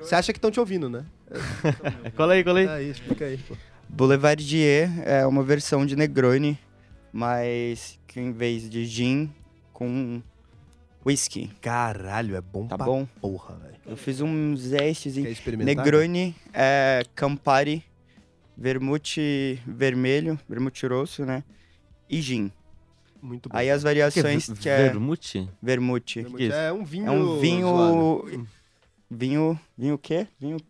Você 0.00 0.14
acha 0.14 0.32
que 0.32 0.38
estão 0.38 0.50
te 0.50 0.58
ouvindo, 0.58 0.88
né? 0.88 1.04
Cola 2.16 2.34
aí, 2.34 2.44
cola 2.44 2.58
aí. 2.60 2.68
Aí, 2.68 2.90
explica 2.90 3.24
aí. 3.24 3.38
pô. 3.38 3.56
Boulevardier 3.88 4.90
é 5.06 5.26
uma 5.26 5.42
versão 5.42 5.84
de 5.84 5.94
Negroni, 5.96 6.58
mas 7.12 7.98
que 8.06 8.20
em 8.20 8.32
vez 8.32 8.68
de 8.68 8.84
gin, 8.84 9.30
com 9.72 10.22
whisky. 11.04 11.50
Caralho, 11.60 12.36
é 12.36 12.40
bom 12.40 12.66
Tá 12.66 12.76
pra 12.76 12.86
bom? 12.86 13.06
porra, 13.20 13.54
velho. 13.56 13.76
Eu 13.86 13.96
fiz 13.96 14.20
uns 14.20 14.70
testes 14.70 15.16
e 15.16 15.28
experimentar? 15.28 15.74
Negroni 15.84 16.34
é 16.54 17.02
Campari, 17.14 17.84
vermute 18.56 19.60
vermelho, 19.66 20.38
vermute 20.48 20.86
rosso, 20.86 21.24
né? 21.26 21.44
E 22.08 22.20
gin. 22.20 22.50
Muito 23.20 23.48
bom. 23.48 23.56
Aí 23.56 23.70
as 23.70 23.82
variações 23.82 24.48
é 24.50 24.54
que 24.54 24.68
é 24.68 24.88
vermute? 24.88 25.48
vermute. 25.62 26.22
Vermute 26.22 26.36
que 26.36 26.44
isso? 26.44 26.56
é 26.56 26.72
um 26.72 26.84
vinho. 26.84 27.06
É 27.06 27.10
um 27.10 27.38
vinho 27.38 27.68
zoado. 27.68 28.48
vinho 29.10 29.60
vinho 29.76 29.94
o 29.94 29.98
quê? 29.98 30.26
Vinho 30.40 30.56
O 30.56 30.60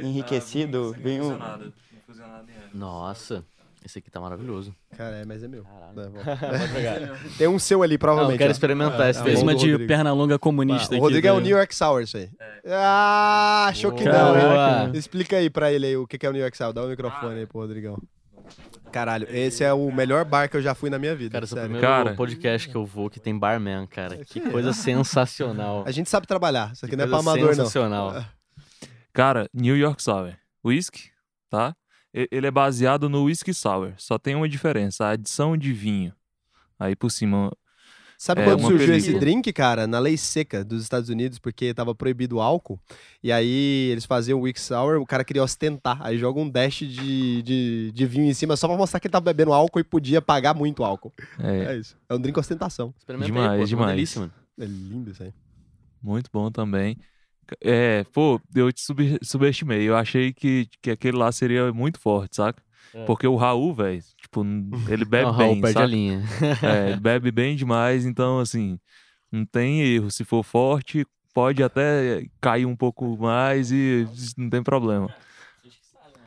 quê? 0.00 0.06
Enriquecido, 0.06 0.94
Ah, 0.96 1.00
vinho- 1.00 1.24
infusionado. 1.24 1.72
Infusionado 1.96 2.50
em 2.50 2.54
erva. 2.54 2.68
Nossa, 2.74 3.44
esse 3.84 3.98
aqui 3.98 4.10
tá 4.10 4.20
maravilhoso. 4.20 4.74
Cara, 4.96 5.16
é, 5.16 5.24
mas 5.24 5.42
é 5.42 5.48
meu. 5.48 5.64
Caralho. 5.64 6.10
Tá. 6.12 6.36
Pode 6.58 6.72
pegar. 6.72 7.18
Tem 7.38 7.48
um 7.48 7.58
seu 7.58 7.82
ali, 7.82 7.94
Não, 7.94 7.98
provavelmente. 7.98 8.34
eu 8.34 8.38
quero 8.38 8.52
experimentar 8.52 9.10
esse 9.10 9.20
Ah, 9.20 9.24
Fez 9.24 9.40
bom 9.40 9.46
daí. 9.46 9.54
uma 9.54 9.60
de 9.60 9.70
Rodrigo. 9.70 9.88
perna 9.88 10.12
longa 10.12 10.38
comunista 10.38 10.86
Ah, 10.94 10.96
aqui. 10.96 10.96
o 10.96 11.00
Rodrigo 11.00 11.26
é 11.26 11.32
o 11.32 11.36
tá? 11.36 11.40
New 11.40 11.56
York 11.56 11.74
Sour, 11.74 12.02
isso 12.02 12.16
aí. 12.16 12.28
Ah, 12.66 13.66
achou 13.68 13.92
que 13.92 14.04
não, 14.04 14.36
hein? 14.36 14.42
Boa. 14.88 14.90
Explica 14.98 15.36
aí 15.36 15.48
pra 15.50 15.72
ele 15.72 15.86
aí 15.86 15.96
o 15.96 16.06
que 16.06 16.24
é 16.24 16.28
o 16.28 16.32
New 16.32 16.40
York 16.42 16.56
Sour. 16.56 16.72
Dá 16.72 16.82
o 16.84 16.88
microfone 16.88 17.40
aí 17.40 17.46
pro 17.46 17.60
Rodrigão. 17.60 17.96
Caralho, 18.90 19.26
esse 19.30 19.64
é 19.64 19.72
o 19.72 19.90
melhor 19.90 20.22
bar 20.26 20.48
que 20.50 20.56
eu 20.56 20.60
já 20.60 20.74
fui 20.74 20.90
na 20.90 20.98
minha 20.98 21.14
vida. 21.16 21.30
Cara, 21.32 21.44
esse 21.46 21.54
é 21.54 21.60
o 21.60 21.62
primeiro 21.62 21.86
Cara. 21.86 22.14
podcast 22.14 22.68
que 22.68 22.74
eu 22.76 22.84
vou 22.84 23.08
que 23.08 23.18
tem 23.18 23.36
barman, 23.38 23.86
cara. 23.86 24.18
Que 24.26 24.38
coisa 24.52 24.72
sensacional. 24.74 25.82
A 25.86 25.90
gente 25.90 26.10
sabe 26.10 26.26
trabalhar. 26.26 26.72
Isso 26.72 26.84
aqui 26.84 26.90
Que 26.90 26.96
não 26.96 27.04
é 27.06 27.08
pra 27.08 27.18
amador, 27.18 27.46
não. 27.46 27.54
sensacional. 27.54 28.22
Cara, 29.12 29.48
New 29.52 29.76
York 29.76 30.02
Sour. 30.02 30.34
Whisky, 30.64 31.10
tá? 31.50 31.74
Ele 32.14 32.46
é 32.46 32.50
baseado 32.50 33.08
no 33.08 33.24
whisky 33.24 33.54
sour. 33.54 33.94
Só 33.96 34.18
tem 34.18 34.34
uma 34.34 34.48
diferença, 34.48 35.06
a 35.06 35.10
adição 35.10 35.56
de 35.56 35.72
vinho. 35.72 36.12
Aí 36.78 36.94
por 36.94 37.10
cima. 37.10 37.50
Sabe 38.18 38.42
É, 38.42 38.44
quando 38.44 38.60
surgiu 38.60 38.78
película. 38.78 38.96
esse 38.98 39.18
drink, 39.18 39.52
cara? 39.52 39.86
Na 39.86 39.98
lei 39.98 40.16
seca 40.16 40.64
dos 40.64 40.82
Estados 40.82 41.08
Unidos, 41.08 41.38
porque 41.40 41.74
tava 41.74 41.94
proibido 41.94 42.36
o 42.36 42.40
álcool. 42.40 42.78
E 43.22 43.32
aí 43.32 43.88
eles 43.90 44.04
faziam 44.04 44.38
o 44.38 44.42
Wix 44.42 44.60
Sour, 44.62 45.00
o 45.00 45.06
cara 45.06 45.24
queria 45.24 45.42
ostentar. 45.42 45.98
Aí 46.00 46.18
joga 46.18 46.38
um 46.38 46.48
dash 46.48 46.78
de, 46.80 47.42
de, 47.42 47.92
de 47.92 48.06
vinho 48.06 48.26
em 48.30 48.34
cima 48.34 48.56
só 48.56 48.68
pra 48.68 48.76
mostrar 48.76 49.00
que 49.00 49.08
ele 49.08 49.12
tava 49.12 49.24
bebendo 49.24 49.52
álcool 49.52 49.80
e 49.80 49.84
podia 49.84 50.22
pagar 50.22 50.54
muito 50.54 50.84
álcool. 50.84 51.12
É, 51.40 51.72
É 51.74 51.76
isso. 51.78 51.96
É 52.08 52.14
um 52.14 52.20
drink 52.20 52.38
ostentação. 52.38 52.94
Experimenta 52.96 53.26
Demais, 53.26 53.50
aí, 53.50 53.56
pô, 53.56 53.62
uma 53.62 53.66
demais. 53.66 53.90
delícia, 53.90 54.20
mano. 54.20 54.32
É 54.60 54.64
lindo 54.66 55.10
isso 55.10 55.22
aí. 55.22 55.32
muito 56.02 56.30
bom 56.32 56.50
também. 56.50 56.96
É, 57.60 58.04
pô, 58.12 58.40
eu 58.54 58.72
te 58.72 58.80
sub- 58.80 59.18
subestimei. 59.22 59.88
Eu 59.88 59.96
achei 59.96 60.32
que, 60.32 60.66
que 60.80 60.90
aquele 60.90 61.16
lá 61.16 61.30
seria 61.32 61.72
muito 61.72 61.98
forte, 62.00 62.36
saca? 62.36 62.62
É. 62.94 63.06
Porque 63.06 63.26
o 63.26 63.36
Raul, 63.36 63.74
velho, 63.74 64.02
tipo, 64.16 64.44
ele 64.88 65.04
bebe 65.04 65.24
Não, 65.24 65.32
Raul, 65.32 65.54
bem, 65.54 65.62
perde 65.62 65.82
a 65.82 65.86
saca? 65.86 65.96
linha. 65.96 66.22
É, 66.62 66.90
ele 66.90 66.98
bebe 67.00 67.30
bem 67.32 67.56
demais, 67.56 68.06
então, 68.06 68.38
assim, 68.38 68.78
não 69.30 69.44
tem 69.46 69.82
erro. 69.82 70.10
Se 70.10 70.24
for 70.24 70.44
forte, 70.44 71.06
pode 71.34 71.62
até 71.62 72.26
cair 72.40 72.66
um 72.66 72.76
pouco 72.76 73.16
mais 73.18 73.70
e 73.72 74.06
não 74.36 74.50
tem 74.50 74.62
problema. 74.62 75.12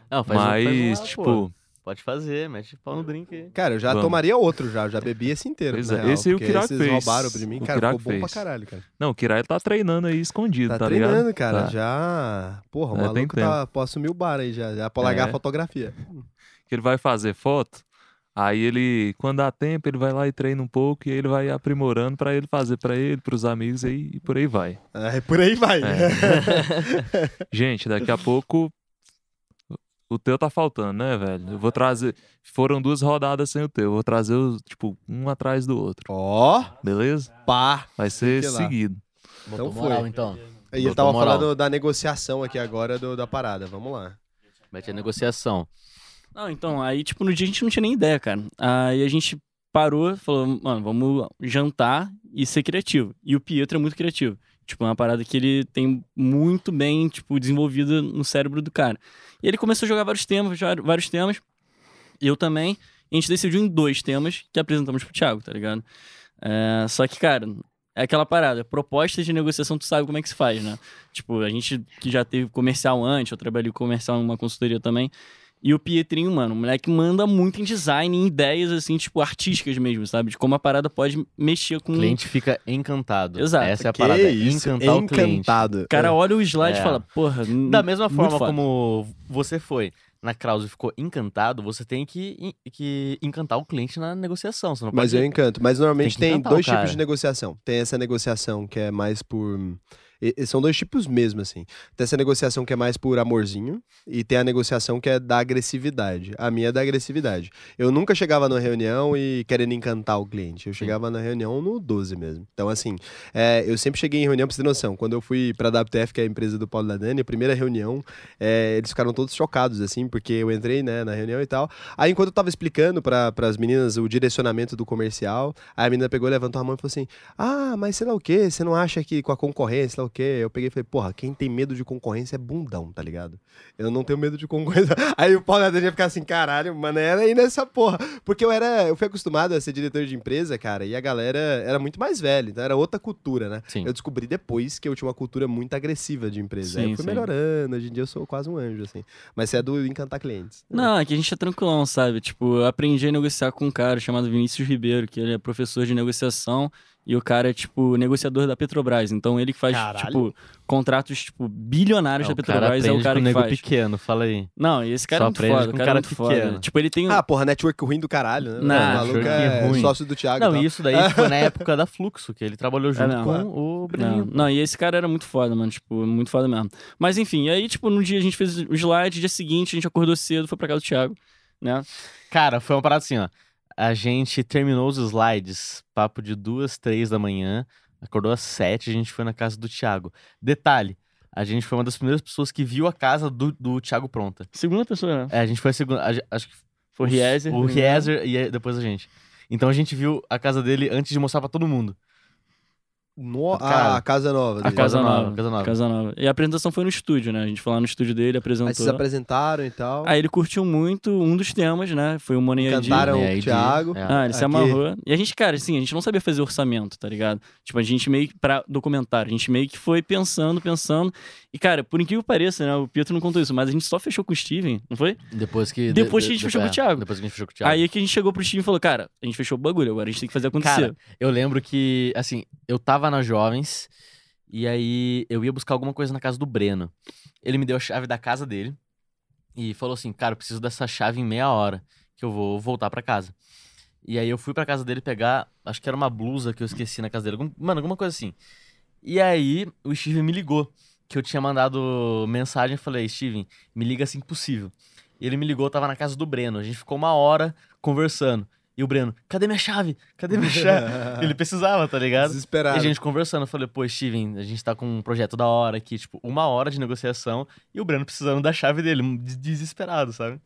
Não, 0.09 0.23
faz 0.23 0.45
um- 0.45 0.55
faz 0.55 0.79
um 0.79 0.89
Mas, 0.89 0.99
lá, 1.01 1.07
tipo, 1.09 1.23
pô. 1.23 1.51
Pode 1.85 2.01
fazer, 2.01 2.49
mete 2.49 2.75
pau 2.83 2.95
no 2.95 3.03
drink 3.03 3.33
aí. 3.35 3.49
Cara, 3.53 3.75
eu 3.75 3.79
já 3.79 3.89
Vamos. 3.89 4.01
tomaria 4.03 4.35
outro 4.35 4.71
já. 4.71 4.89
Já 4.89 4.99
bebi 4.99 5.29
esse 5.29 5.47
inteiro. 5.47 5.77
Pois 5.77 5.91
é, 5.91 5.97
real, 5.97 6.09
esse 6.09 6.29
aí 6.29 6.33
o 6.35 6.39
esses 6.41 6.77
fez. 6.79 6.91
roubaram 6.91 7.29
pra 7.29 7.41
mim. 7.45 7.57
O 7.57 7.63
Cara, 7.63 7.79
Kirak 7.79 7.97
ficou 7.99 8.13
bom 8.13 8.19
pra 8.19 8.27
fez. 8.27 8.33
caralho, 8.33 8.65
cara. 8.65 8.83
não, 8.99 9.09
o 9.11 9.15
Kirai 9.15 9.43
tá 9.43 9.59
treinando 9.59 10.07
aí 10.07 10.19
escondido, 10.19 10.69
Tá, 10.69 10.79
tá, 10.79 10.85
treinando, 10.87 11.15
ligado? 11.15 11.33
cara. 11.35 11.61
Tá. 11.65 11.67
Já. 11.69 12.59
Porra, 12.71 12.93
o 12.93 12.95
É, 12.95 13.03
tem 13.03 13.13
maluco 13.13 13.35
tá. 13.35 13.67
Posso 13.67 13.91
assumir 13.91 14.09
o 14.09 14.15
bar 14.15 14.39
aí 14.39 14.51
já. 14.51 14.73
Já 14.75 14.89
pra 14.89 15.03
largar 15.03 15.27
É. 15.27 15.29
a 15.29 15.31
fotografia. 15.31 15.93
Que 16.67 16.73
ele 16.73 16.81
vai 16.81 16.97
fazer 16.97 17.35
foto, 17.35 17.83
aí 18.35 18.59
ele, 18.61 19.13
quando 19.19 19.37
dá 19.37 19.51
tempo, 19.51 19.87
ele 19.87 19.99
vai 19.99 20.11
lá 20.11 20.27
e 20.27 20.31
treina 20.31 20.63
um 20.63 20.67
pouco 20.67 21.07
e 21.07 21.11
ele 21.11 21.27
vai 21.27 21.51
aprimorando 21.51 22.17
pra 22.17 22.33
ele 22.33 22.47
fazer 22.47 22.77
pra 22.77 22.95
ele, 22.95 23.21
pros 23.21 23.45
amigos 23.45 23.85
aí, 23.85 24.09
e 24.11 24.19
por 24.19 24.37
aí 24.37 24.47
vai. 24.47 24.79
É, 24.91 25.21
por 25.21 25.39
aí 25.39 25.53
vai. 25.53 25.81
É. 25.83 26.09
Gente, 27.53 27.87
daqui 27.87 28.09
a 28.09 28.17
pouco 28.17 28.71
o 30.09 30.19
teu 30.19 30.37
tá 30.37 30.49
faltando, 30.49 30.93
né, 30.93 31.17
velho? 31.17 31.49
Eu 31.51 31.57
vou 31.59 31.71
trazer. 31.71 32.15
Foram 32.43 32.81
duas 32.81 33.01
rodadas 33.01 33.49
sem 33.49 33.63
o 33.63 33.69
teu. 33.69 33.85
Eu 33.85 33.91
vou 33.91 34.03
trazer 34.03 34.35
os, 34.35 34.61
tipo, 34.67 34.97
um 35.07 35.29
atrás 35.29 35.65
do 35.65 35.77
outro. 35.77 36.05
Ó, 36.09 36.63
Beleza? 36.83 37.31
pá. 37.45 37.87
Vai 37.97 38.09
ser 38.09 38.43
seguido. 38.43 38.95
Então 39.47 39.67
Botou 39.67 39.73
moral, 39.83 39.99
foi. 40.01 40.09
então. 40.09 40.39
E 40.73 40.85
ele 40.85 40.93
tava 40.95 41.11
moral. 41.13 41.37
falando 41.39 41.55
da 41.55 41.69
negociação 41.69 42.43
aqui 42.43 42.59
agora 42.59 42.99
do- 42.99 43.15
da 43.15 43.25
parada. 43.25 43.65
Vamos 43.67 43.91
lá. 43.93 44.15
Mete 44.71 44.91
a 44.91 44.93
negociação. 44.93 45.67
Não, 46.33 46.49
então, 46.49 46.81
aí, 46.81 47.03
tipo, 47.03 47.23
no 47.23 47.33
dia 47.33 47.45
a 47.45 47.47
gente 47.47 47.63
não 47.63 47.69
tinha 47.69 47.81
nem 47.81 47.93
ideia, 47.93 48.19
cara. 48.19 48.41
Aí 48.57 49.03
a 49.03 49.07
gente 49.07 49.37
parou, 49.71 50.15
falou, 50.17 50.45
mano, 50.61 50.81
vamos 50.83 51.27
jantar 51.41 52.09
e 52.33 52.45
ser 52.45 52.61
criativo. 52.63 53.15
E 53.23 53.35
o 53.35 53.39
Pietro 53.39 53.77
é 53.77 53.81
muito 53.81 53.95
criativo. 53.95 54.37
Tipo, 54.65 54.83
é 54.83 54.87
uma 54.87 54.95
parada 54.95 55.23
que 55.23 55.37
ele 55.37 55.63
tem 55.65 56.03
muito 56.15 56.71
bem, 56.71 57.07
tipo, 57.07 57.39
desenvolvida 57.39 58.01
no 58.01 58.23
cérebro 58.23 58.61
do 58.61 58.71
cara. 58.71 58.99
E 59.41 59.47
ele 59.47 59.57
começou 59.57 59.85
a 59.85 59.89
jogar 59.89 60.03
vários 60.03 60.25
temas, 60.25 60.59
vários 60.83 61.09
temas. 61.09 61.41
Eu 62.21 62.35
também. 62.35 62.77
A 63.11 63.15
gente 63.15 63.29
decidiu 63.29 63.61
em 63.61 63.67
dois 63.67 64.01
temas 64.01 64.43
que 64.51 64.59
apresentamos 64.59 65.03
pro 65.03 65.13
Thiago, 65.13 65.41
tá 65.41 65.53
ligado? 65.53 65.83
É, 66.41 66.87
só 66.89 67.07
que, 67.07 67.19
cara, 67.19 67.47
é 67.95 68.03
aquela 68.03 68.25
parada. 68.25 68.63
Proposta 68.63 69.23
de 69.23 69.31
negociação, 69.31 69.77
tu 69.77 69.85
sabe 69.85 70.05
como 70.05 70.17
é 70.17 70.21
que 70.21 70.29
se 70.29 70.35
faz, 70.35 70.63
né? 70.63 70.77
Tipo, 71.13 71.39
a 71.41 71.49
gente 71.49 71.85
que 72.01 72.09
já 72.09 72.25
teve 72.25 72.49
comercial 72.49 73.03
antes, 73.03 73.31
eu 73.31 73.37
trabalhei 73.37 73.71
com 73.71 73.77
comercial 73.77 74.17
numa 74.19 74.37
consultoria 74.37 74.79
também. 74.79 75.09
E 75.63 75.73
o 75.73 75.79
Pietrinho, 75.79 76.29
mano, 76.31 76.53
o 76.53 76.57
moleque 76.57 76.89
manda 76.91 77.25
muito 77.25 77.59
em 77.59 77.63
design, 77.63 78.15
em 78.15 78.27
ideias, 78.27 78.71
assim, 78.71 78.97
tipo, 78.97 79.19
artísticas 79.19 79.75
mesmo, 79.79 80.05
sabe? 80.05 80.29
De 80.29 80.37
como 80.37 80.53
a 80.53 80.59
parada 80.59 80.89
pode 80.91 81.25
mexer 81.35 81.81
com 81.81 81.93
O 81.93 81.95
cliente 81.95 82.27
fica 82.27 82.59
encantado. 82.67 83.39
Exato. 83.41 83.65
Essa 83.65 83.87
é 83.87 83.89
a 83.89 83.93
Que 83.93 83.97
parada. 83.99 84.29
isso, 84.29 84.69
encantar 84.69 84.95
o 84.95 85.07
cliente. 85.07 85.31
encantado. 85.33 85.81
O 85.81 85.87
cara 85.87 86.13
olha 86.13 86.35
o 86.35 86.41
slide 86.41 86.77
e 86.77 86.81
É. 86.81 86.83
fala, 86.83 86.99
porra. 87.15 87.43
Da 87.71 87.81
mesma 87.81 88.09
forma 88.09 88.37
como 88.37 89.07
você 89.27 89.59
foi 89.59 89.91
na 90.21 90.35
Krause 90.35 90.67
e 90.67 90.69
ficou 90.69 90.91
encantado, 90.97 91.63
você 91.63 91.83
tem 91.83 92.05
que, 92.05 92.53
que 92.71 93.17
encantar 93.21 93.57
o 93.57 93.65
cliente 93.65 93.99
na 93.99 94.13
negociação. 94.15 94.75
Você 94.75 94.85
não 94.85 94.91
Mas 94.93 95.11
pode... 95.11 95.21
eu 95.21 95.25
encanto. 95.25 95.63
Mas 95.63 95.79
normalmente 95.79 96.15
Tem 96.17 96.33
tem, 96.33 96.41
dois 96.41 96.63
tipos 96.65 96.91
de 96.91 96.97
negociação. 96.97 97.57
Tem 97.65 97.77
essa 97.79 97.97
negociação 97.97 98.67
que 98.67 98.79
é 98.79 98.91
mais 98.91 99.23
por. 99.23 99.57
E- 100.37 100.45
são 100.47 100.61
dois 100.61 100.75
tipos 100.77 101.05
mesmo, 101.07 101.41
assim. 101.41 101.65
Tem 101.95 102.03
essa 102.03 102.15
negociação 102.17 102.63
que 102.65 102.73
é 102.73 102.75
mais 102.75 102.97
por 102.97 103.19
amorzinho 103.19 103.81
e 104.07 104.23
tem 104.23 104.37
a 104.37 104.43
negociação 104.43 104.99
que 105.01 105.09
é 105.09 105.19
da 105.19 105.39
agressividade. 105.39 106.33
A 106.37 106.49
minha 106.49 106.69
é 106.69 106.71
da 106.71 106.81
agressividade. 106.81 107.49
Eu 107.77 107.91
nunca 107.91 108.15
chegava 108.15 108.47
numa 108.47 108.59
reunião 108.59 109.15
e 109.17 109.43
querendo 109.47 109.73
encantar 109.73 110.19
o 110.19 110.25
cliente. 110.25 110.67
Eu 110.67 110.73
chegava 110.73 111.09
na 111.11 111.19
reunião 111.19 111.61
no 111.61 111.79
12 111.79 112.15
mesmo. 112.15 112.47
Então, 112.53 112.69
assim, 112.69 112.95
é, 113.33 113.63
eu 113.67 113.77
sempre 113.77 113.99
cheguei 113.99 114.21
em 114.21 114.23
reunião, 114.23 114.47
pra 114.47 114.55
você 114.55 114.61
ter 114.61 114.67
noção. 114.67 114.95
Quando 114.95 115.13
eu 115.13 115.21
fui 115.21 115.53
pra 115.57 115.69
WTF, 115.69 116.13
que 116.13 116.21
é 116.21 116.23
a 116.23 116.27
empresa 116.27 116.57
do 116.57 116.67
Paulo 116.67 116.87
Ladani, 116.87 117.21
a 117.21 117.25
primeira 117.25 117.53
reunião, 117.53 118.03
é, 118.39 118.75
eles 118.77 118.89
ficaram 118.89 119.13
todos 119.13 119.33
chocados, 119.33 119.81
assim, 119.81 120.07
porque 120.07 120.33
eu 120.33 120.51
entrei, 120.51 120.81
né, 120.83 121.03
na 121.03 121.13
reunião 121.13 121.41
e 121.41 121.45
tal. 121.45 121.69
Aí, 121.97 122.11
enquanto 122.11 122.27
eu 122.27 122.33
tava 122.33 122.49
explicando 122.49 123.01
para 123.01 123.33
as 123.41 123.57
meninas 123.57 123.97
o 123.97 124.07
direcionamento 124.07 124.75
do 124.75 124.85
comercial, 124.85 125.53
aí 125.75 125.87
a 125.87 125.89
menina 125.89 126.09
pegou, 126.09 126.29
levantou 126.29 126.59
a 126.61 126.63
mão 126.63 126.75
e 126.75 126.77
falou 126.77 126.87
assim: 126.87 127.07
Ah, 127.37 127.75
mas 127.77 127.95
sei 127.95 128.07
lá 128.07 128.13
o 128.13 128.19
quê? 128.19 128.49
Você 128.49 128.63
não 128.63 128.75
acha 128.75 129.03
que 129.03 129.21
com 129.21 129.31
a 129.31 129.37
concorrência, 129.37 129.95
sei 129.95 130.01
lá 130.01 130.07
o 130.07 130.09
quê? 130.15 130.39
Eu 130.41 130.49
peguei 130.49 130.69
e 130.69 130.71
falei: 130.71 130.83
Porra, 130.83 131.13
quem 131.13 131.33
tem 131.33 131.49
medo 131.49 131.75
de 131.75 131.83
concorrência 131.83 132.35
é 132.35 132.39
bundão, 132.39 132.91
tá 132.91 133.03
ligado? 133.03 133.37
Eu 133.77 133.91
não 133.91 134.03
tenho 134.03 134.17
medo 134.17 134.37
de 134.37 134.47
concorrência. 134.47 134.95
Aí 135.17 135.35
o 135.35 135.41
Paulo 135.41 135.63
ia 135.63 135.91
ficar 135.91 136.05
assim: 136.05 136.23
Caralho, 136.23 136.73
mano, 136.73 136.97
era 136.97 137.21
aí 137.21 137.35
nessa 137.35 137.65
porra. 137.65 137.97
Porque 138.23 138.43
eu 138.43 138.51
era, 138.51 138.87
eu 138.87 138.95
fui 138.95 139.07
acostumado 139.07 139.53
a 139.53 139.61
ser 139.61 139.73
diretor 139.73 140.05
de 140.05 140.15
empresa, 140.15 140.57
cara, 140.57 140.85
e 140.85 140.95
a 140.95 141.01
galera 141.01 141.37
era 141.37 141.77
muito 141.77 141.99
mais 141.99 142.19
velha, 142.19 142.49
então 142.49 142.63
era 142.63 142.75
outra 142.75 142.99
cultura, 142.99 143.49
né? 143.49 143.61
Sim. 143.67 143.85
Eu 143.85 143.91
descobri 143.91 144.25
depois 144.25 144.79
que 144.79 144.87
eu 144.87 144.95
tinha 144.95 145.07
uma 145.07 145.13
cultura 145.13 145.47
muito 145.47 145.73
agressiva 145.73 146.31
de 146.31 146.39
empresa. 146.39 146.79
aí 146.79 146.85
Sim, 146.85 146.91
eu 146.91 146.95
fui 146.95 147.03
sim. 147.03 147.09
melhorando, 147.09 147.75
hoje 147.75 147.89
em 147.89 147.91
dia 147.91 148.03
eu 148.03 148.07
sou 148.07 148.25
quase 148.25 148.49
um 148.49 148.57
anjo, 148.57 148.83
assim. 148.83 149.03
Mas 149.35 149.49
você 149.49 149.57
é 149.57 149.61
do 149.61 149.85
encantar 149.85 150.19
clientes. 150.19 150.63
Não, 150.69 150.97
é 150.97 151.05
que 151.05 151.13
a 151.13 151.17
gente 151.17 151.33
é 151.33 151.37
tranquilão, 151.37 151.85
sabe? 151.85 152.21
Tipo, 152.21 152.57
eu 152.57 152.65
aprendi 152.65 153.07
a 153.07 153.11
negociar 153.11 153.51
com 153.51 153.67
um 153.67 153.71
cara 153.71 153.99
chamado 153.99 154.29
Vinícius 154.29 154.67
Ribeiro, 154.67 155.07
que 155.07 155.19
ele 155.19 155.33
é 155.33 155.37
professor 155.37 155.85
de 155.85 155.93
negociação 155.93 156.71
E 157.07 157.15
o 157.15 157.21
cara 157.21 157.51
é, 157.51 157.53
tipo, 157.53 157.97
negociador 157.97 158.47
da 158.47 158.55
Petrobras. 158.57 159.11
Então 159.11 159.39
ele 159.39 159.53
que 159.53 159.59
faz, 159.59 159.75
Caralho. 159.75 160.05
tipo, 160.07 160.35
contratos, 160.65 161.25
tipo, 161.25 161.47
bilionários 161.47 162.27
É, 162.27 162.33
da 162.33 162.41
cara 162.41 162.55
Petrobras. 162.71 162.85
É 162.85 162.91
o 162.91 163.03
cara 163.03 163.15
com 163.15 163.19
que 163.19 163.23
nego 163.25 163.39
faz. 163.39 163.51
pequeno, 163.61 163.97
fala 163.99 164.23
aí. 164.23 164.47
Não, 164.57 164.83
e 164.83 164.91
esse 164.91 165.07
cara 165.07 165.19
Só 165.19 165.25
é 165.25 165.27
muito 165.27 165.37
foda. 165.41 165.65
com 165.65 165.71
O 165.71 165.75
um 165.75 165.77
cara, 165.77 165.85
cara 165.85 165.99
é 165.99 166.01
muito 166.01 166.15
foda. 166.15 166.33
pequeno. 166.35 166.59
Tipo, 166.59 166.79
ele 166.79 166.89
tem. 166.89 167.07
Ah, 167.11 167.21
porra, 167.21 167.45
network 167.45 167.85
ruim 167.85 167.99
do 167.99 168.09
caralho, 168.09 168.53
né? 168.53 168.59
Não, 168.61 168.75
o 168.75 169.07
maluco 169.07 169.27
é 169.27 169.67
ruim. 169.67 169.81
sócio 169.81 170.03
do 170.03 170.15
Thiago. 170.15 170.39
Não, 170.43 170.49
e 170.49 170.53
tal. 170.53 170.63
e 170.63 170.65
isso 170.65 170.81
daí 170.81 171.09
foi 171.11 171.27
na 171.29 171.35
época 171.37 171.77
da 171.77 171.85
Fluxo, 171.85 172.33
que 172.33 172.43
ele 172.43 172.57
trabalhou 172.57 172.91
junto 172.91 173.07
mesmo. 173.07 173.23
com 173.23 173.31
o 173.31 173.79
Não, 173.81 173.87
Bruninho. 173.87 174.29
não, 174.33 174.49
e 174.49 174.57
esse 174.59 174.75
cara 174.75 174.97
era 174.97 175.07
muito 175.07 175.25
foda, 175.25 175.55
mano. 175.55 175.69
Tipo, 175.71 175.93
muito 176.07 176.31
foda 176.31 176.47
mesmo. 176.47 176.71
Mas 176.97 177.19
enfim, 177.19 177.49
aí, 177.49 177.67
tipo, 177.69 177.87
no 177.91 178.03
dia 178.03 178.17
a 178.17 178.21
gente 178.21 178.35
fez 178.35 178.57
o 178.57 178.73
slide, 178.73 179.19
dia 179.19 179.29
seguinte 179.29 179.75
a 179.75 179.77
gente 179.77 179.85
acordou 179.87 180.15
cedo, 180.15 180.47
foi 180.47 180.57
pra 180.57 180.67
casa 180.69 180.79
do 180.79 180.83
Thiago, 180.83 181.15
né? 181.61 181.83
Cara, 182.31 182.59
foi 182.59 182.75
uma 182.75 182.81
parada 182.81 183.03
assim, 183.03 183.19
ó. 183.19 183.29
A 183.77 183.93
gente 183.93 184.43
terminou 184.43 184.87
os 184.87 184.97
slides, 184.97 185.83
papo 185.93 186.21
de 186.21 186.35
duas, 186.35 186.77
três 186.77 187.09
da 187.09 187.19
manhã, 187.19 187.65
acordou 188.01 188.31
às 188.31 188.41
sete, 188.41 188.89
a 188.89 188.93
gente 188.93 189.11
foi 189.11 189.25
na 189.25 189.33
casa 189.33 189.57
do 189.57 189.67
Thiago. 189.67 190.13
Detalhe, 190.41 190.97
a 191.35 191.43
gente 191.43 191.65
foi 191.65 191.77
uma 191.77 191.83
das 191.83 191.97
primeiras 191.97 192.21
pessoas 192.21 192.51
que 192.51 192.63
viu 192.63 192.87
a 192.87 192.93
casa 192.93 193.29
do, 193.29 193.51
do 193.51 193.81
Thiago 193.81 194.07
pronta. 194.07 194.47
Segunda 194.53 194.85
pessoa, 194.85 195.25
né? 195.25 195.27
É, 195.31 195.39
a 195.39 195.45
gente 195.45 195.59
foi 195.59 195.71
a 195.71 195.73
segunda, 195.73 196.01
a 196.01 196.35
acho 196.35 196.47
que 196.47 196.55
Foi 196.93 197.07
o 197.07 197.09
Riezer. 197.09 197.53
O 197.53 197.65
Riezer 197.65 198.25
e 198.25 198.49
depois 198.49 198.77
a 198.77 198.81
gente. 198.81 199.09
Então 199.49 199.67
a 199.67 199.73
gente 199.73 199.95
viu 199.95 200.21
a 200.29 200.39
casa 200.39 200.63
dele 200.63 200.89
antes 200.89 201.11
de 201.11 201.19
mostrar 201.19 201.41
pra 201.41 201.49
todo 201.49 201.67
mundo. 201.67 201.95
No... 203.17 203.57
Caralho. 203.57 203.93
Ah, 203.93 203.97
a 203.97 204.01
casa 204.01 204.33
nova. 204.33 204.59
A 204.59 204.63
dele. 204.63 204.75
casa, 204.75 204.97
Casa 204.97 205.01
nova, 205.01 205.23
nova, 205.23 205.35
casa 205.35 205.49
nova. 205.49 205.63
Casa 205.63 205.87
nova. 205.87 206.13
E 206.17 206.27
a 206.27 206.31
apresentação 206.31 206.71
foi 206.71 206.83
no 206.83 206.89
estúdio, 206.89 207.31
né? 207.31 207.43
A 207.43 207.47
gente 207.47 207.61
foi 207.61 207.71
lá 207.71 207.79
no 207.79 207.85
estúdio 207.85 208.13
dele, 208.13 208.37
apresentou. 208.37 208.67
Aí 208.67 208.75
vocês 208.75 208.87
apresentaram 208.89 209.65
e 209.65 209.71
tal. 209.71 210.03
Aí 210.05 210.19
ele 210.19 210.27
curtiu 210.27 210.65
muito 210.65 211.09
um 211.11 211.37
dos 211.37 211.53
temas, 211.53 211.89
né? 211.91 212.17
Foi 212.19 212.35
o 212.35 212.41
Money 212.41 212.67
ID. 212.67 212.83
Cantaram 212.83 213.17
E 213.23 213.39
o 213.39 213.41
Thiago. 213.41 213.93
é. 213.97 214.03
Ah, 214.09 214.25
ele 214.25 214.33
se 214.33 214.43
Aqui. 214.43 214.45
amarrou. 214.55 214.95
E 215.05 215.13
a 215.13 215.15
gente, 215.15 215.33
cara, 215.33 215.55
assim, 215.55 215.77
a 215.77 215.79
gente 215.79 215.93
não 215.93 216.01
sabia 216.01 216.19
fazer 216.19 216.41
orçamento, 216.41 216.99
tá 216.99 217.07
ligado? 217.07 217.39
Tipo, 217.63 217.79
a 217.79 217.83
gente 217.83 218.09
meio 218.09 218.27
que, 218.27 218.37
pra 218.37 218.63
documentário, 218.67 219.29
a 219.29 219.31
gente 219.31 219.49
meio 219.49 219.67
que 219.69 219.77
foi 219.77 220.01
pensando, 220.01 220.59
pensando. 220.59 221.13
E, 221.55 221.57
cara, 221.57 221.85
por 221.85 222.01
incrível 222.01 222.21
que 222.21 222.27
pareça, 222.27 222.65
né? 222.65 222.75
O 222.75 222.85
Pietro 222.85 223.13
não 223.13 223.21
contou 223.21 223.41
isso, 223.41 223.53
mas 223.53 223.69
a 223.69 223.71
gente 223.71 223.85
só 223.85 223.97
fechou 223.97 224.25
com 224.25 224.33
o 224.33 224.35
Steven, 224.35 224.81
não 224.89 224.97
foi? 224.97 225.17
Depois 225.31 225.71
que. 225.71 225.93
Depois 225.93 226.25
de- 226.25 226.27
que 226.27 226.33
a 226.33 226.35
gente 226.35 226.39
de- 226.41 226.45
fechou 226.47 226.59
com 226.59 226.67
o 226.67 226.69
é, 226.69 226.73
Thiago. 226.73 226.99
Depois 226.99 227.17
que 227.17 227.23
a 227.23 227.27
gente 227.27 227.31
fechou 227.31 227.47
com 227.47 227.53
o 227.53 227.55
Thiago. 227.55 227.71
Aí 227.73 227.87
que 227.87 227.97
a 227.97 228.01
gente 228.01 228.11
chegou 228.11 228.33
pro 228.33 228.43
Steven 228.43 228.59
e 228.59 228.63
falou, 228.63 228.77
cara, 228.77 229.09
a 229.21 229.25
gente 229.25 229.37
fechou 229.37 229.57
o 229.57 229.61
bagulho, 229.61 229.91
agora 229.93 230.09
a 230.09 230.11
gente 230.11 230.19
tem 230.19 230.27
que 230.27 230.33
fazer 230.33 230.47
acontecer. 230.47 230.81
Cara, 230.81 230.97
Eu 231.17 231.29
lembro 231.29 231.61
que, 231.61 232.11
assim, 232.13 232.43
eu 232.67 232.77
tava 232.77 233.09
na 233.09 233.21
Jovens 233.21 233.87
e 234.51 234.67
aí 234.67 235.25
eu 235.29 235.45
ia 235.45 235.53
buscar 235.53 235.73
alguma 235.75 235.93
coisa 235.93 236.11
na 236.11 236.19
casa 236.19 236.37
do 236.37 236.45
Breno. 236.45 236.91
Ele 237.41 237.57
me 237.57 237.65
deu 237.65 237.77
a 237.77 237.79
chave 237.79 238.05
da 238.05 238.17
casa 238.17 238.45
dele 238.45 238.75
e 239.55 239.73
falou 239.73 239.93
assim: 239.93 240.11
Cara, 240.11 240.33
eu 240.33 240.37
preciso 240.37 240.59
dessa 240.59 240.85
chave 240.85 241.21
em 241.21 241.25
meia 241.25 241.49
hora 241.49 241.81
que 242.17 242.25
eu 242.25 242.33
vou 242.33 242.59
voltar 242.59 242.89
pra 242.89 243.01
casa. 243.01 243.33
E 244.05 244.19
aí 244.19 244.27
eu 244.29 244.37
fui 244.37 244.53
pra 244.53 244.65
casa 244.65 244.83
dele 244.83 244.99
pegar, 244.99 245.47
acho 245.63 245.81
que 245.81 245.87
era 245.89 245.95
uma 245.95 246.09
blusa 246.09 246.53
que 246.53 246.61
eu 246.61 246.65
esqueci 246.65 247.01
na 247.01 247.09
casa 247.09 247.31
dele. 247.31 247.51
Mano, 247.57 247.79
alguma 247.79 247.95
coisa 247.95 248.13
assim. 248.13 248.33
E 249.01 249.21
aí 249.21 249.65
o 249.85 249.95
Steven 249.95 250.21
me 250.21 250.31
ligou, 250.33 250.71
que 251.07 251.17
eu 251.17 251.21
tinha 251.21 251.41
mandado 251.41 252.25
mensagem 252.27 252.75
e 252.75 252.77
falei: 252.77 253.07
Steven, 253.07 253.47
me 253.73 253.85
liga 253.85 254.03
assim 254.03 254.19
que 254.19 254.25
possível. 254.27 254.71
E 255.19 255.25
ele 255.25 255.37
me 255.37 255.45
ligou, 255.45 255.69
tava 255.69 255.87
na 255.87 255.95
casa 255.95 256.15
do 256.15 256.25
Breno. 256.25 256.59
A 256.59 256.63
gente 256.63 256.77
ficou 256.77 256.97
uma 256.97 257.13
hora 257.13 257.55
conversando. 257.81 258.47
E 258.77 258.83
o 258.83 258.87
Breno, 258.87 259.15
cadê 259.29 259.47
minha 259.47 259.57
chave? 259.57 259.95
Cadê 260.17 260.35
minha 260.37 260.49
chave? 260.51 260.85
Ele 261.23 261.33
precisava, 261.33 261.87
tá 261.87 261.97
ligado? 261.97 262.25
E 262.31 262.33
Desesperado. 262.33 262.77
a 262.77 262.81
gente 262.81 262.99
conversando, 262.99 263.43
eu 263.43 263.47
falei, 263.47 263.67
pô, 263.67 263.87
Steven, 263.87 264.37
a 264.37 264.43
gente 264.43 264.61
tá 264.61 264.75
com 264.75 264.97
um 264.97 265.01
projeto 265.01 265.37
da 265.37 265.47
hora 265.47 265.77
aqui, 265.77 265.97
tipo, 265.97 266.19
uma 266.21 266.45
hora 266.47 266.69
de 266.69 266.77
negociação 266.77 267.47
e 267.73 267.79
o 267.79 267.85
Breno 267.85 268.03
precisando 268.03 268.41
da 268.41 268.51
chave 268.51 268.81
dele, 268.81 269.17
des- 269.19 269.37
desesperado, 269.37 270.11
sabe? 270.11 270.41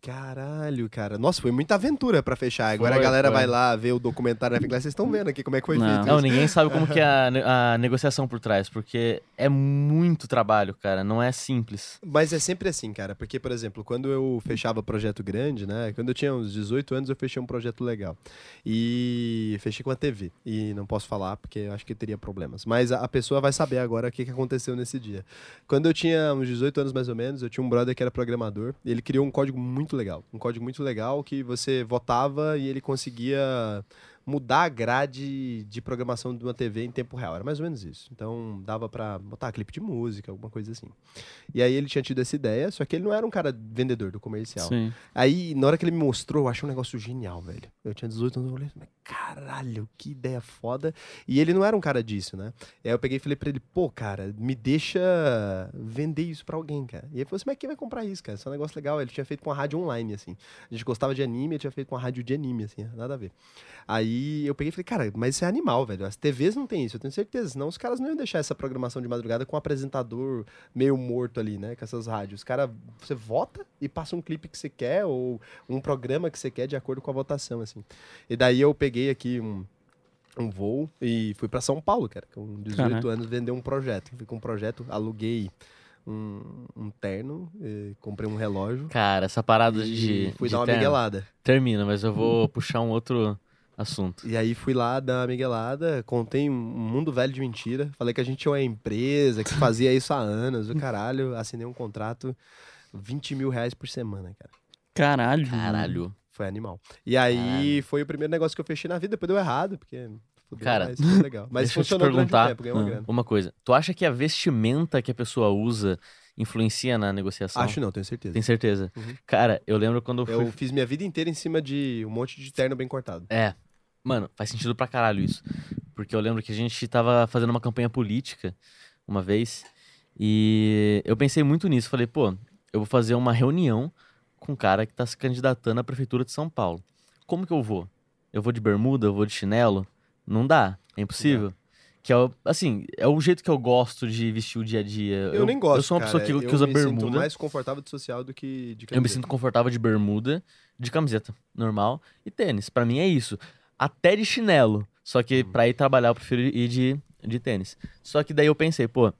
Caralho, 0.00 0.88
cara. 0.88 1.18
Nossa, 1.18 1.40
foi 1.42 1.50
muita 1.50 1.74
aventura 1.74 2.22
pra 2.22 2.36
fechar. 2.36 2.70
Agora 2.72 2.94
Foi, 2.94 3.00
a 3.00 3.04
galera 3.04 3.28
foi. 3.28 3.36
vai 3.38 3.46
lá 3.46 3.74
ver 3.76 3.92
o 3.92 3.98
documentário 3.98 4.54
na 4.54 4.60
Netflix. 4.60 4.82
Vocês 4.82 4.92
estão 4.92 5.10
vendo 5.10 5.28
aqui 5.28 5.42
como 5.42 5.56
é 5.56 5.60
que 5.60 5.66
foi 5.66 5.78
Não. 5.78 5.86
feito. 5.86 6.06
Não, 6.06 6.14
isso. 6.18 6.22
ninguém 6.26 6.46
sabe 6.48 6.70
como 6.70 6.86
que 6.86 7.00
é 7.00 7.04
a, 7.04 7.74
a 7.74 7.78
negociação 7.78 8.26
por 8.28 8.38
trás, 8.40 8.68
porque 8.68 9.22
é 9.36 9.48
muito 9.48 10.28
trabalho, 10.28 10.74
cara, 10.74 11.02
não 11.02 11.22
é 11.22 11.32
simples. 11.32 11.98
Mas 12.04 12.32
é 12.32 12.38
sempre 12.38 12.68
assim, 12.68 12.92
cara. 12.92 13.14
Porque, 13.14 13.38
por 13.38 13.50
exemplo, 13.50 13.82
quando 13.84 14.08
eu 14.10 14.40
fechava 14.46 14.82
projeto 14.82 15.22
grande, 15.22 15.66
né? 15.66 15.92
Quando 15.94 16.08
eu 16.10 16.14
tinha 16.14 16.34
uns 16.34 16.52
18 16.52 16.94
anos, 16.94 17.10
eu 17.10 17.16
fechei 17.16 17.42
um 17.42 17.46
projeto 17.46 17.82
legal. 17.82 18.16
E 18.64 19.56
fechei 19.60 19.82
com 19.82 19.90
a 19.90 19.96
TV. 19.96 20.30
E 20.44 20.72
não 20.74 20.86
posso 20.86 21.08
falar 21.08 21.36
porque 21.36 21.60
eu 21.60 21.72
acho 21.72 21.84
que 21.86 21.94
teria 21.94 22.18
problemas. 22.18 22.64
Mas 22.64 22.92
a, 22.92 23.00
a 23.04 23.08
pessoa 23.08 23.40
vai 23.40 23.52
saber 23.52 23.78
agora 23.78 24.08
o 24.08 24.12
que, 24.12 24.24
que 24.24 24.30
aconteceu 24.30 24.76
nesse 24.76 24.98
dia. 24.98 25.24
Quando 25.66 25.86
eu 25.86 25.94
tinha 25.94 26.34
uns 26.34 26.46
18 26.46 26.80
anos 26.80 26.92
mais 26.92 27.08
ou 27.08 27.14
menos, 27.16 27.42
eu 27.42 27.48
tinha 27.50 27.64
um 27.64 27.68
brother 27.68 27.94
que 27.94 28.02
era 28.02 28.10
programador. 28.10 28.74
E 28.84 28.90
ele 28.90 29.02
criou 29.02 29.24
um 29.26 29.30
código 29.30 29.58
muito 29.58 29.87
legal. 29.96 30.24
Um 30.32 30.38
código 30.38 30.62
muito 30.62 30.82
legal 30.82 31.22
que 31.22 31.42
você 31.42 31.84
votava 31.84 32.56
e 32.58 32.68
ele 32.68 32.80
conseguia 32.80 33.84
mudar 34.28 34.64
a 34.64 34.68
grade 34.68 35.64
de 35.64 35.80
programação 35.80 36.36
de 36.36 36.44
uma 36.44 36.52
TV 36.52 36.84
em 36.84 36.90
tempo 36.90 37.16
real. 37.16 37.34
Era 37.34 37.42
mais 37.42 37.58
ou 37.58 37.64
menos 37.64 37.82
isso. 37.82 38.10
Então 38.12 38.62
dava 38.62 38.86
pra 38.86 39.18
botar 39.18 39.50
clipe 39.50 39.72
de 39.72 39.80
música, 39.80 40.30
alguma 40.30 40.50
coisa 40.50 40.70
assim. 40.70 40.86
E 41.54 41.62
aí 41.62 41.72
ele 41.72 41.86
tinha 41.86 42.02
tido 42.02 42.20
essa 42.20 42.36
ideia, 42.36 42.70
só 42.70 42.84
que 42.84 42.94
ele 42.94 43.04
não 43.04 43.12
era 43.12 43.26
um 43.26 43.30
cara 43.30 43.56
vendedor 43.58 44.12
do 44.12 44.20
comercial. 44.20 44.68
Sim. 44.68 44.92
Aí, 45.14 45.54
na 45.54 45.66
hora 45.66 45.78
que 45.78 45.84
ele 45.84 45.92
me 45.92 46.04
mostrou, 46.04 46.44
eu 46.44 46.48
achei 46.48 46.66
um 46.66 46.68
negócio 46.68 46.98
genial, 46.98 47.40
velho. 47.40 47.62
Eu 47.82 47.94
tinha 47.94 48.08
18 48.08 48.38
anos, 48.38 48.50
eu 48.50 48.56
olhei, 48.56 48.70
mas 48.76 48.88
caralho, 49.02 49.88
que 49.96 50.10
ideia 50.10 50.42
foda. 50.42 50.94
E 51.26 51.40
ele 51.40 51.54
não 51.54 51.64
era 51.64 51.74
um 51.74 51.80
cara 51.80 52.02
disso, 52.04 52.36
né? 52.36 52.52
E 52.84 52.88
aí 52.88 52.94
eu 52.94 52.98
peguei 52.98 53.16
e 53.16 53.20
falei 53.20 53.36
pra 53.36 53.48
ele, 53.48 53.60
pô, 53.60 53.88
cara, 53.88 54.34
me 54.36 54.54
deixa 54.54 55.00
vender 55.72 56.24
isso 56.24 56.44
pra 56.44 56.56
alguém, 56.56 56.84
cara. 56.84 57.08
E 57.12 57.16
ele 57.16 57.24
falou 57.24 57.36
assim, 57.36 57.44
mas 57.46 57.56
quem 57.56 57.68
vai 57.68 57.76
comprar 57.76 58.04
isso, 58.04 58.22
cara? 58.22 58.36
Isso 58.36 58.46
é 58.46 58.50
um 58.50 58.52
negócio 58.52 58.76
legal. 58.76 59.00
Ele 59.00 59.10
tinha 59.10 59.24
feito 59.24 59.42
com 59.42 59.50
a 59.50 59.54
rádio 59.54 59.78
online, 59.78 60.12
assim. 60.12 60.36
A 60.70 60.74
gente 60.74 60.84
gostava 60.84 61.14
de 61.14 61.22
anime, 61.22 61.54
ele 61.54 61.60
tinha 61.60 61.70
feito 61.70 61.88
com 61.88 61.96
a 61.96 61.98
rádio 61.98 62.22
de 62.22 62.34
anime, 62.34 62.64
assim, 62.64 62.86
nada 62.94 63.14
a 63.14 63.16
ver. 63.16 63.32
Aí 63.86 64.17
eu 64.46 64.54
peguei 64.54 64.68
e 64.68 64.72
falei, 64.72 64.84
cara, 64.84 65.12
mas 65.16 65.34
isso 65.34 65.44
é 65.44 65.48
animal, 65.48 65.84
velho. 65.84 66.04
As 66.04 66.16
TVs 66.16 66.56
não 66.56 66.66
tem 66.66 66.84
isso, 66.84 66.96
eu 66.96 67.00
tenho 67.00 67.12
certeza. 67.12 67.50
Senão 67.50 67.68
os 67.68 67.76
caras 67.76 68.00
não 68.00 68.08
iam 68.08 68.16
deixar 68.16 68.38
essa 68.38 68.54
programação 68.54 69.02
de 69.02 69.08
madrugada 69.08 69.44
com 69.44 69.56
um 69.56 69.58
apresentador 69.58 70.44
meio 70.74 70.96
morto 70.96 71.40
ali, 71.40 71.58
né? 71.58 71.74
Com 71.76 71.84
essas 71.84 72.06
rádios. 72.06 72.40
Os 72.40 72.44
caras, 72.44 72.70
você 72.98 73.14
vota 73.14 73.66
e 73.80 73.88
passa 73.88 74.16
um 74.16 74.22
clipe 74.22 74.48
que 74.48 74.56
você 74.56 74.68
quer 74.68 75.04
ou 75.04 75.40
um 75.68 75.80
programa 75.80 76.30
que 76.30 76.38
você 76.38 76.50
quer 76.50 76.66
de 76.66 76.76
acordo 76.76 77.02
com 77.02 77.10
a 77.10 77.14
votação, 77.14 77.60
assim. 77.60 77.84
E 78.28 78.36
daí 78.36 78.60
eu 78.60 78.74
peguei 78.74 79.10
aqui 79.10 79.40
um, 79.40 79.64
um 80.38 80.48
voo 80.50 80.88
e 81.00 81.34
fui 81.36 81.48
pra 81.48 81.60
São 81.60 81.80
Paulo, 81.80 82.08
cara, 82.08 82.26
com 82.34 82.60
18 82.62 82.76
Caraca. 82.76 83.08
anos, 83.08 83.26
vender 83.26 83.50
um 83.52 83.60
projeto. 83.60 84.10
Fui 84.16 84.26
com 84.26 84.36
um 84.36 84.40
projeto, 84.40 84.84
aluguei 84.88 85.50
um, 86.06 86.40
um 86.74 86.90
terno, 86.90 87.50
eh, 87.60 87.92
comprei 88.00 88.28
um 88.28 88.34
relógio 88.36 88.88
Cara, 88.88 89.26
essa 89.26 89.42
parada 89.42 89.84
de. 89.84 90.32
fui 90.36 90.48
de 90.48 90.52
dar 90.52 90.60
uma 90.60 90.66
terno 90.66 90.80
miguelada. 90.80 91.26
Termina, 91.44 91.84
mas 91.84 92.02
eu 92.02 92.12
vou 92.12 92.48
puxar 92.48 92.80
um 92.80 92.88
outro 92.88 93.38
assunto. 93.78 94.28
E 94.28 94.36
aí 94.36 94.54
fui 94.54 94.74
lá 94.74 94.98
dar 95.00 95.20
uma 95.20 95.26
miguelada, 95.28 96.02
contei 96.02 96.50
um 96.50 96.52
mundo 96.52 97.12
velho 97.12 97.32
de 97.32 97.40
mentira. 97.40 97.90
Falei 97.96 98.12
que 98.12 98.20
a 98.20 98.24
gente 98.24 98.38
tinha 98.40 98.52
uma 98.52 98.60
empresa 98.60 99.44
que 99.44 99.54
fazia 99.54 99.92
isso 99.94 100.12
há 100.12 100.18
anos, 100.18 100.68
o 100.68 100.74
caralho. 100.74 101.34
Assinei 101.36 101.64
um 101.64 101.72
contrato, 101.72 102.36
20 102.92 103.34
mil 103.36 103.48
reais 103.48 103.72
por 103.74 103.88
semana, 103.88 104.34
cara. 104.38 104.50
Caralho. 104.92 105.48
Caralho. 105.48 106.14
Foi 106.30 106.46
animal. 106.46 106.80
E 107.06 107.16
aí 107.16 107.80
foi 107.82 108.02
o 108.02 108.06
primeiro 108.06 108.30
negócio 108.30 108.54
que 108.54 108.60
eu 108.60 108.64
fechei 108.64 108.88
na 108.88 108.98
vida, 108.98 109.12
depois 109.12 109.28
deu 109.28 109.38
errado, 109.38 109.78
porque. 109.78 110.08
Cara, 110.60 110.86
mas 110.88 110.98
foi 111.00 111.22
legal. 111.22 111.46
Mas 111.52 111.64
deixa 111.68 111.80
eu 111.80 111.84
te 111.84 111.88
funcionou 111.88 112.10
durante 112.10 112.26
um 112.28 112.30
perguntar. 112.30 112.56
tempo, 112.56 112.62
uma 112.78 112.80
Ah. 112.82 112.84
grana. 112.90 113.04
Uma 113.06 113.22
coisa, 113.24 113.52
tu 113.62 113.74
acha 113.74 113.92
que 113.92 114.06
a 114.06 114.10
vestimenta 114.10 115.02
que 115.02 115.10
a 115.10 115.14
pessoa 115.14 115.50
usa 115.50 115.98
influencia 116.38 116.96
na 116.96 117.12
negociação? 117.12 117.60
Acho 117.62 117.80
não, 117.80 117.92
tenho 117.92 118.04
certeza. 118.04 118.32
Tem 118.32 118.40
certeza? 118.40 118.90
Uhum. 118.96 119.14
Cara, 119.26 119.60
eu 119.66 119.76
lembro 119.76 120.00
quando 120.00 120.22
eu 120.22 120.26
fui. 120.26 120.34
Eu 120.46 120.52
fiz 120.52 120.70
minha 120.70 120.86
vida 120.86 121.04
inteira 121.04 121.28
em 121.28 121.34
cima 121.34 121.60
de 121.60 122.02
um 122.06 122.10
monte 122.10 122.40
de 122.40 122.50
terno 122.50 122.74
bem 122.74 122.88
cortado. 122.88 123.26
É. 123.28 123.54
Mano, 124.08 124.30
faz 124.34 124.50
sentido 124.50 124.74
pra 124.74 124.86
caralho 124.86 125.22
isso. 125.22 125.42
Porque 125.94 126.16
eu 126.16 126.20
lembro 126.20 126.42
que 126.42 126.50
a 126.50 126.54
gente 126.54 126.88
tava 126.88 127.26
fazendo 127.26 127.50
uma 127.50 127.60
campanha 127.60 127.90
política 127.90 128.54
uma 129.06 129.20
vez. 129.20 129.64
E 130.18 131.02
eu 131.04 131.16
pensei 131.16 131.42
muito 131.42 131.68
nisso. 131.68 131.88
Falei, 131.88 132.06
pô, 132.06 132.30
eu 132.72 132.80
vou 132.80 132.86
fazer 132.86 133.14
uma 133.14 133.32
reunião 133.32 133.92
com 134.38 134.52
um 134.52 134.56
cara 134.56 134.86
que 134.86 134.94
tá 134.94 135.04
se 135.04 135.16
candidatando 135.16 135.80
à 135.80 135.84
prefeitura 135.84 136.24
de 136.24 136.32
São 136.32 136.48
Paulo. 136.48 136.82
Como 137.26 137.46
que 137.46 137.52
eu 137.52 137.62
vou? 137.62 137.88
Eu 138.32 138.40
vou 138.40 138.52
de 138.52 138.60
bermuda? 138.60 139.06
Eu 139.06 139.14
vou 139.14 139.26
de 139.26 139.32
chinelo? 139.32 139.86
Não 140.26 140.46
dá. 140.46 140.78
É 140.96 141.02
impossível. 141.02 141.52
Que 142.02 142.12
é, 142.12 142.16
assim, 142.44 142.86
é 142.96 143.06
o 143.06 143.20
jeito 143.20 143.42
que 143.42 143.50
eu 143.50 143.58
gosto 143.58 144.08
de 144.08 144.32
vestir 144.32 144.58
o 144.58 144.64
dia 144.64 144.80
a 144.80 144.82
dia. 144.82 145.30
Eu, 145.34 145.44
nem 145.44 145.58
gosto. 145.58 145.76
Eu 145.76 145.82
sou 145.82 145.96
uma 145.96 146.00
cara. 146.00 146.18
pessoa 146.18 146.40
que, 146.40 146.46
que 146.46 146.52
eu 146.52 146.54
usa 146.54 146.66
me 146.66 146.72
bermuda. 146.72 147.06
Sinto 147.06 147.16
mais 147.16 147.36
confortável 147.36 147.82
de 147.82 147.90
social 147.90 148.24
do 148.24 148.32
que 148.32 148.74
de 148.76 148.84
Eu 148.84 148.88
me 148.92 148.94
camiseta. 148.94 149.14
sinto 149.14 149.28
confortável 149.28 149.70
de 149.70 149.78
bermuda, 149.78 150.42
de 150.78 150.90
camiseta 150.90 151.34
normal 151.54 152.00
e 152.24 152.30
tênis. 152.30 152.70
Pra 152.70 152.86
mim 152.86 152.98
é 152.98 153.06
isso. 153.06 153.38
Até 153.78 154.16
de 154.16 154.24
chinelo. 154.24 154.86
Só 155.04 155.22
que 155.22 155.42
Uhum. 155.42 155.52
pra 155.52 155.68
ir 155.68 155.74
trabalhar 155.74 156.08
eu 156.08 156.14
prefiro 156.14 156.40
ir 156.42 156.68
de, 156.68 156.98
de 157.26 157.38
tênis. 157.38 157.76
Só 158.02 158.22
que 158.22 158.34
daí 158.34 158.46
eu 158.46 158.54
pensei, 158.54 158.86
pô, 158.88 159.12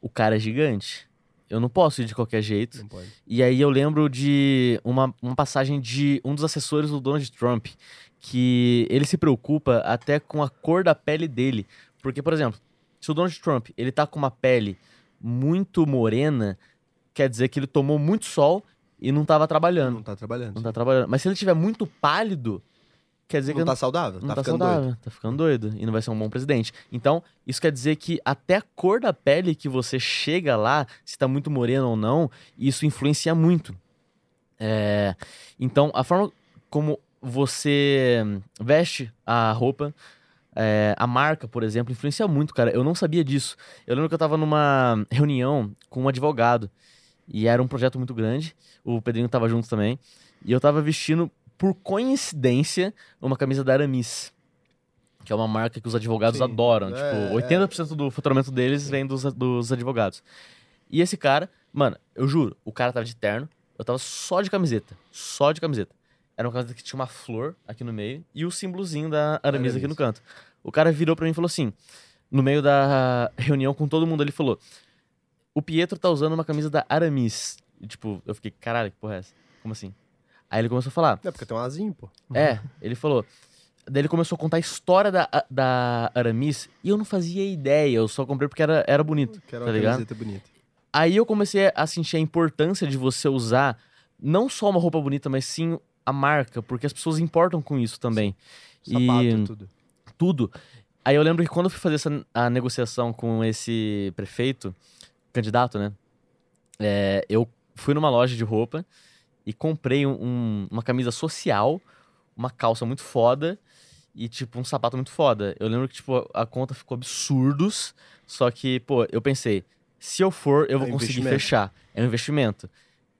o 0.00 0.08
cara 0.08 0.36
é 0.36 0.38
gigante. 0.38 1.06
Eu 1.50 1.60
não 1.60 1.68
posso 1.68 2.00
ir 2.00 2.06
de 2.06 2.14
qualquer 2.14 2.40
jeito. 2.40 2.78
Não 2.78 2.88
pode. 2.88 3.08
E 3.26 3.42
aí 3.42 3.60
eu 3.60 3.68
lembro 3.68 4.08
de 4.08 4.80
uma, 4.82 5.14
uma 5.20 5.34
passagem 5.36 5.78
de 5.80 6.20
um 6.24 6.34
dos 6.34 6.42
assessores 6.44 6.90
do 6.90 7.00
Donald 7.00 7.30
Trump, 7.32 7.66
que 8.18 8.86
ele 8.90 9.04
se 9.04 9.18
preocupa 9.18 9.78
até 9.78 10.18
com 10.18 10.42
a 10.42 10.48
cor 10.48 10.82
da 10.82 10.94
pele 10.94 11.28
dele. 11.28 11.66
Porque, 12.02 12.22
por 12.22 12.32
exemplo, 12.32 12.58
se 13.00 13.10
o 13.10 13.14
Donald 13.14 13.38
Trump 13.40 13.68
ele 13.76 13.92
tá 13.92 14.06
com 14.06 14.18
uma 14.18 14.30
pele 14.30 14.78
muito 15.20 15.86
morena, 15.86 16.58
quer 17.12 17.28
dizer 17.28 17.48
que 17.48 17.58
ele 17.58 17.66
tomou 17.66 17.98
muito 17.98 18.24
sol 18.24 18.64
e 18.98 19.12
não 19.12 19.24
tava 19.26 19.46
trabalhando. 19.46 19.94
Não 19.96 20.02
tá 20.02 20.16
trabalhando. 20.16 20.54
Não 20.54 20.62
tá 20.62 20.72
trabalhando. 20.72 21.08
Mas 21.08 21.20
se 21.20 21.28
ele 21.28 21.34
tiver 21.34 21.54
muito 21.54 21.86
pálido, 21.86 22.62
quer 23.28 23.40
dizer 23.40 23.52
Não 23.54 23.60
que 23.60 23.66
tá 23.66 23.76
saudável? 23.76 24.20
não 24.20 24.28
tá, 24.28 24.34
tá, 24.36 24.42
ficando 24.44 24.58
saudável, 24.58 24.82
doido. 24.84 24.98
tá 25.02 25.10
ficando 25.10 25.36
doido 25.36 25.72
e 25.76 25.86
não 25.86 25.92
vai 25.92 26.02
ser 26.02 26.10
um 26.10 26.18
bom 26.18 26.28
presidente. 26.28 26.72
Então, 26.92 27.22
isso 27.46 27.60
quer 27.60 27.72
dizer 27.72 27.96
que 27.96 28.20
até 28.24 28.56
a 28.56 28.62
cor 28.62 29.00
da 29.00 29.12
pele 29.12 29.54
que 29.54 29.68
você 29.68 29.98
chega 29.98 30.56
lá, 30.56 30.86
se 31.04 31.16
tá 31.18 31.26
muito 31.26 31.50
moreno 31.50 31.90
ou 31.90 31.96
não, 31.96 32.30
isso 32.58 32.84
influencia 32.86 33.34
muito. 33.34 33.76
É, 34.58 35.14
então, 35.58 35.90
a 35.94 36.04
forma 36.04 36.30
como 36.70 36.98
você 37.20 38.22
veste 38.60 39.10
a 39.24 39.52
roupa, 39.52 39.94
é, 40.54 40.94
a 40.98 41.06
marca, 41.06 41.48
por 41.48 41.62
exemplo, 41.62 41.92
influencia 41.92 42.28
muito, 42.28 42.54
cara. 42.54 42.70
Eu 42.70 42.84
não 42.84 42.94
sabia 42.94 43.24
disso. 43.24 43.56
Eu 43.86 43.94
lembro 43.94 44.08
que 44.08 44.14
eu 44.14 44.18
tava 44.18 44.36
numa 44.36 45.04
reunião 45.10 45.74
com 45.88 46.02
um 46.02 46.08
advogado 46.08 46.70
e 47.26 47.46
era 47.48 47.62
um 47.62 47.66
projeto 47.66 47.98
muito 47.98 48.14
grande. 48.14 48.54
O 48.84 49.00
Pedrinho 49.00 49.28
tava 49.28 49.48
junto 49.48 49.68
também. 49.68 49.98
E 50.44 50.52
eu 50.52 50.60
tava 50.60 50.80
vestindo, 50.82 51.30
por 51.56 51.74
coincidência, 51.74 52.94
uma 53.20 53.36
camisa 53.36 53.62
da 53.64 53.72
Aramis. 53.72 54.32
Que 55.24 55.32
é 55.32 55.36
uma 55.36 55.48
marca 55.48 55.80
que 55.80 55.88
os 55.88 55.94
advogados 55.94 56.38
Sim. 56.38 56.44
adoram. 56.44 56.94
É, 56.94 57.26
tipo, 57.26 57.34
80% 57.36 57.94
do 57.94 58.10
faturamento 58.10 58.50
deles 58.50 58.88
vem 58.88 59.06
dos, 59.06 59.22
dos 59.32 59.72
advogados. 59.72 60.22
E 60.90 61.00
esse 61.00 61.16
cara, 61.16 61.48
mano, 61.72 61.96
eu 62.14 62.28
juro, 62.28 62.56
o 62.64 62.70
cara 62.70 62.92
tava 62.92 63.06
de 63.06 63.16
terno, 63.16 63.48
eu 63.78 63.84
tava 63.84 63.98
só 63.98 64.42
de 64.42 64.50
camiseta. 64.50 64.96
Só 65.10 65.52
de 65.52 65.60
camiseta. 65.60 65.94
Era 66.36 66.46
uma 66.46 66.52
camiseta 66.52 66.74
que 66.74 66.82
tinha 66.82 66.98
uma 66.98 67.06
flor 67.06 67.56
aqui 67.66 67.82
no 67.82 67.92
meio 67.92 68.24
e 68.34 68.44
o 68.44 68.50
símbolozinho 68.50 69.08
da 69.08 69.40
Aramis 69.42 69.74
aqui 69.76 69.86
no 69.86 69.96
canto. 69.96 70.20
O 70.62 70.70
cara 70.70 70.92
virou 70.92 71.16
pra 71.16 71.24
mim 71.24 71.30
e 71.30 71.34
falou 71.34 71.46
assim, 71.46 71.72
no 72.30 72.42
meio 72.42 72.60
da 72.60 73.30
reunião 73.38 73.72
com 73.72 73.86
todo 73.86 74.06
mundo, 74.06 74.22
ele 74.22 74.32
falou: 74.32 74.58
O 75.54 75.62
Pietro 75.62 75.98
tá 75.98 76.10
usando 76.10 76.32
uma 76.32 76.44
camisa 76.44 76.68
da 76.68 76.84
Aramis. 76.88 77.56
E, 77.80 77.86
tipo, 77.86 78.20
eu 78.26 78.34
fiquei, 78.34 78.50
caralho, 78.50 78.90
que 78.90 78.96
porra 78.96 79.14
é 79.14 79.18
essa? 79.18 79.34
Como 79.62 79.72
assim? 79.72 79.94
Aí 80.54 80.60
ele 80.60 80.68
começou 80.68 80.88
a 80.90 80.92
falar: 80.92 81.18
É 81.24 81.30
porque 81.32 81.44
tem 81.44 81.56
um 81.56 81.58
azinho, 81.60 81.92
pô. 81.92 82.08
É, 82.32 82.60
ele 82.80 82.94
falou. 82.94 83.26
Daí 83.90 84.02
ele 84.02 84.08
começou 84.08 84.36
a 84.36 84.38
contar 84.38 84.56
a 84.56 84.60
história 84.60 85.10
da, 85.10 85.28
da 85.50 86.12
Aramis 86.14 86.68
e 86.82 86.90
eu 86.90 86.96
não 86.96 87.04
fazia 87.04 87.44
ideia, 87.44 87.96
eu 87.96 88.06
só 88.06 88.24
comprei 88.24 88.48
porque 88.48 88.62
era, 88.62 88.84
era 88.86 89.02
bonito. 89.02 89.42
Que 89.48 89.56
era 89.56 89.64
Tá 89.64 89.70
uma 89.70 89.76
ligado? 89.76 89.92
camiseta 89.94 90.14
bonita. 90.14 90.44
Aí 90.92 91.16
eu 91.16 91.26
comecei 91.26 91.72
a 91.74 91.86
sentir 91.88 92.16
a 92.16 92.20
importância 92.20 92.86
de 92.86 92.96
você 92.96 93.28
usar 93.28 93.76
não 94.18 94.48
só 94.48 94.70
uma 94.70 94.78
roupa 94.78 95.00
bonita, 95.00 95.28
mas 95.28 95.44
sim 95.44 95.76
a 96.06 96.12
marca, 96.12 96.62
porque 96.62 96.86
as 96.86 96.92
pessoas 96.92 97.18
importam 97.18 97.60
com 97.60 97.76
isso 97.78 97.98
também. 97.98 98.34
Sapato 98.84 99.22
E- 99.24 99.30
e 99.34 99.44
tudo. 99.44 99.70
Tudo. 100.16 100.52
Aí 101.04 101.16
eu 101.16 101.22
lembro 101.22 101.42
que 101.42 101.50
quando 101.50 101.66
eu 101.66 101.70
fui 101.70 101.80
fazer 101.80 101.96
essa, 101.96 102.24
a 102.32 102.48
negociação 102.48 103.12
com 103.12 103.42
esse 103.44 104.12
prefeito, 104.14 104.72
candidato, 105.32 105.78
né? 105.80 105.92
é, 106.78 107.24
eu 107.28 107.46
fui 107.74 107.92
numa 107.92 108.08
loja 108.08 108.34
de 108.36 108.44
roupa 108.44 108.84
e 109.46 109.52
comprei 109.52 110.06
um- 110.06 110.18
um- 110.20 110.68
uma 110.70 110.82
camisa 110.82 111.10
social, 111.10 111.80
uma 112.36 112.50
calça 112.50 112.84
muito 112.86 113.02
foda 113.02 113.58
e, 114.14 114.28
tipo, 114.28 114.58
um 114.58 114.64
sapato 114.64 114.96
muito 114.96 115.10
foda. 115.10 115.54
Eu 115.60 115.68
lembro 115.68 115.88
que, 115.88 115.94
tipo, 115.94 116.28
a 116.32 116.46
conta 116.46 116.74
ficou 116.74 116.94
absurdos, 116.96 117.94
só 118.26 118.50
que, 118.50 118.80
pô, 118.80 119.06
eu 119.10 119.20
pensei, 119.20 119.64
se 119.98 120.22
eu 120.22 120.30
for, 120.30 120.66
eu 120.70 120.76
É 120.76 120.80
vou 120.80 120.88
conseguir 120.90 121.12
investimento. 121.20 121.34
fechar. 121.40 121.74
É 121.94 122.02
um 122.02 122.06
investimento. 122.06 122.68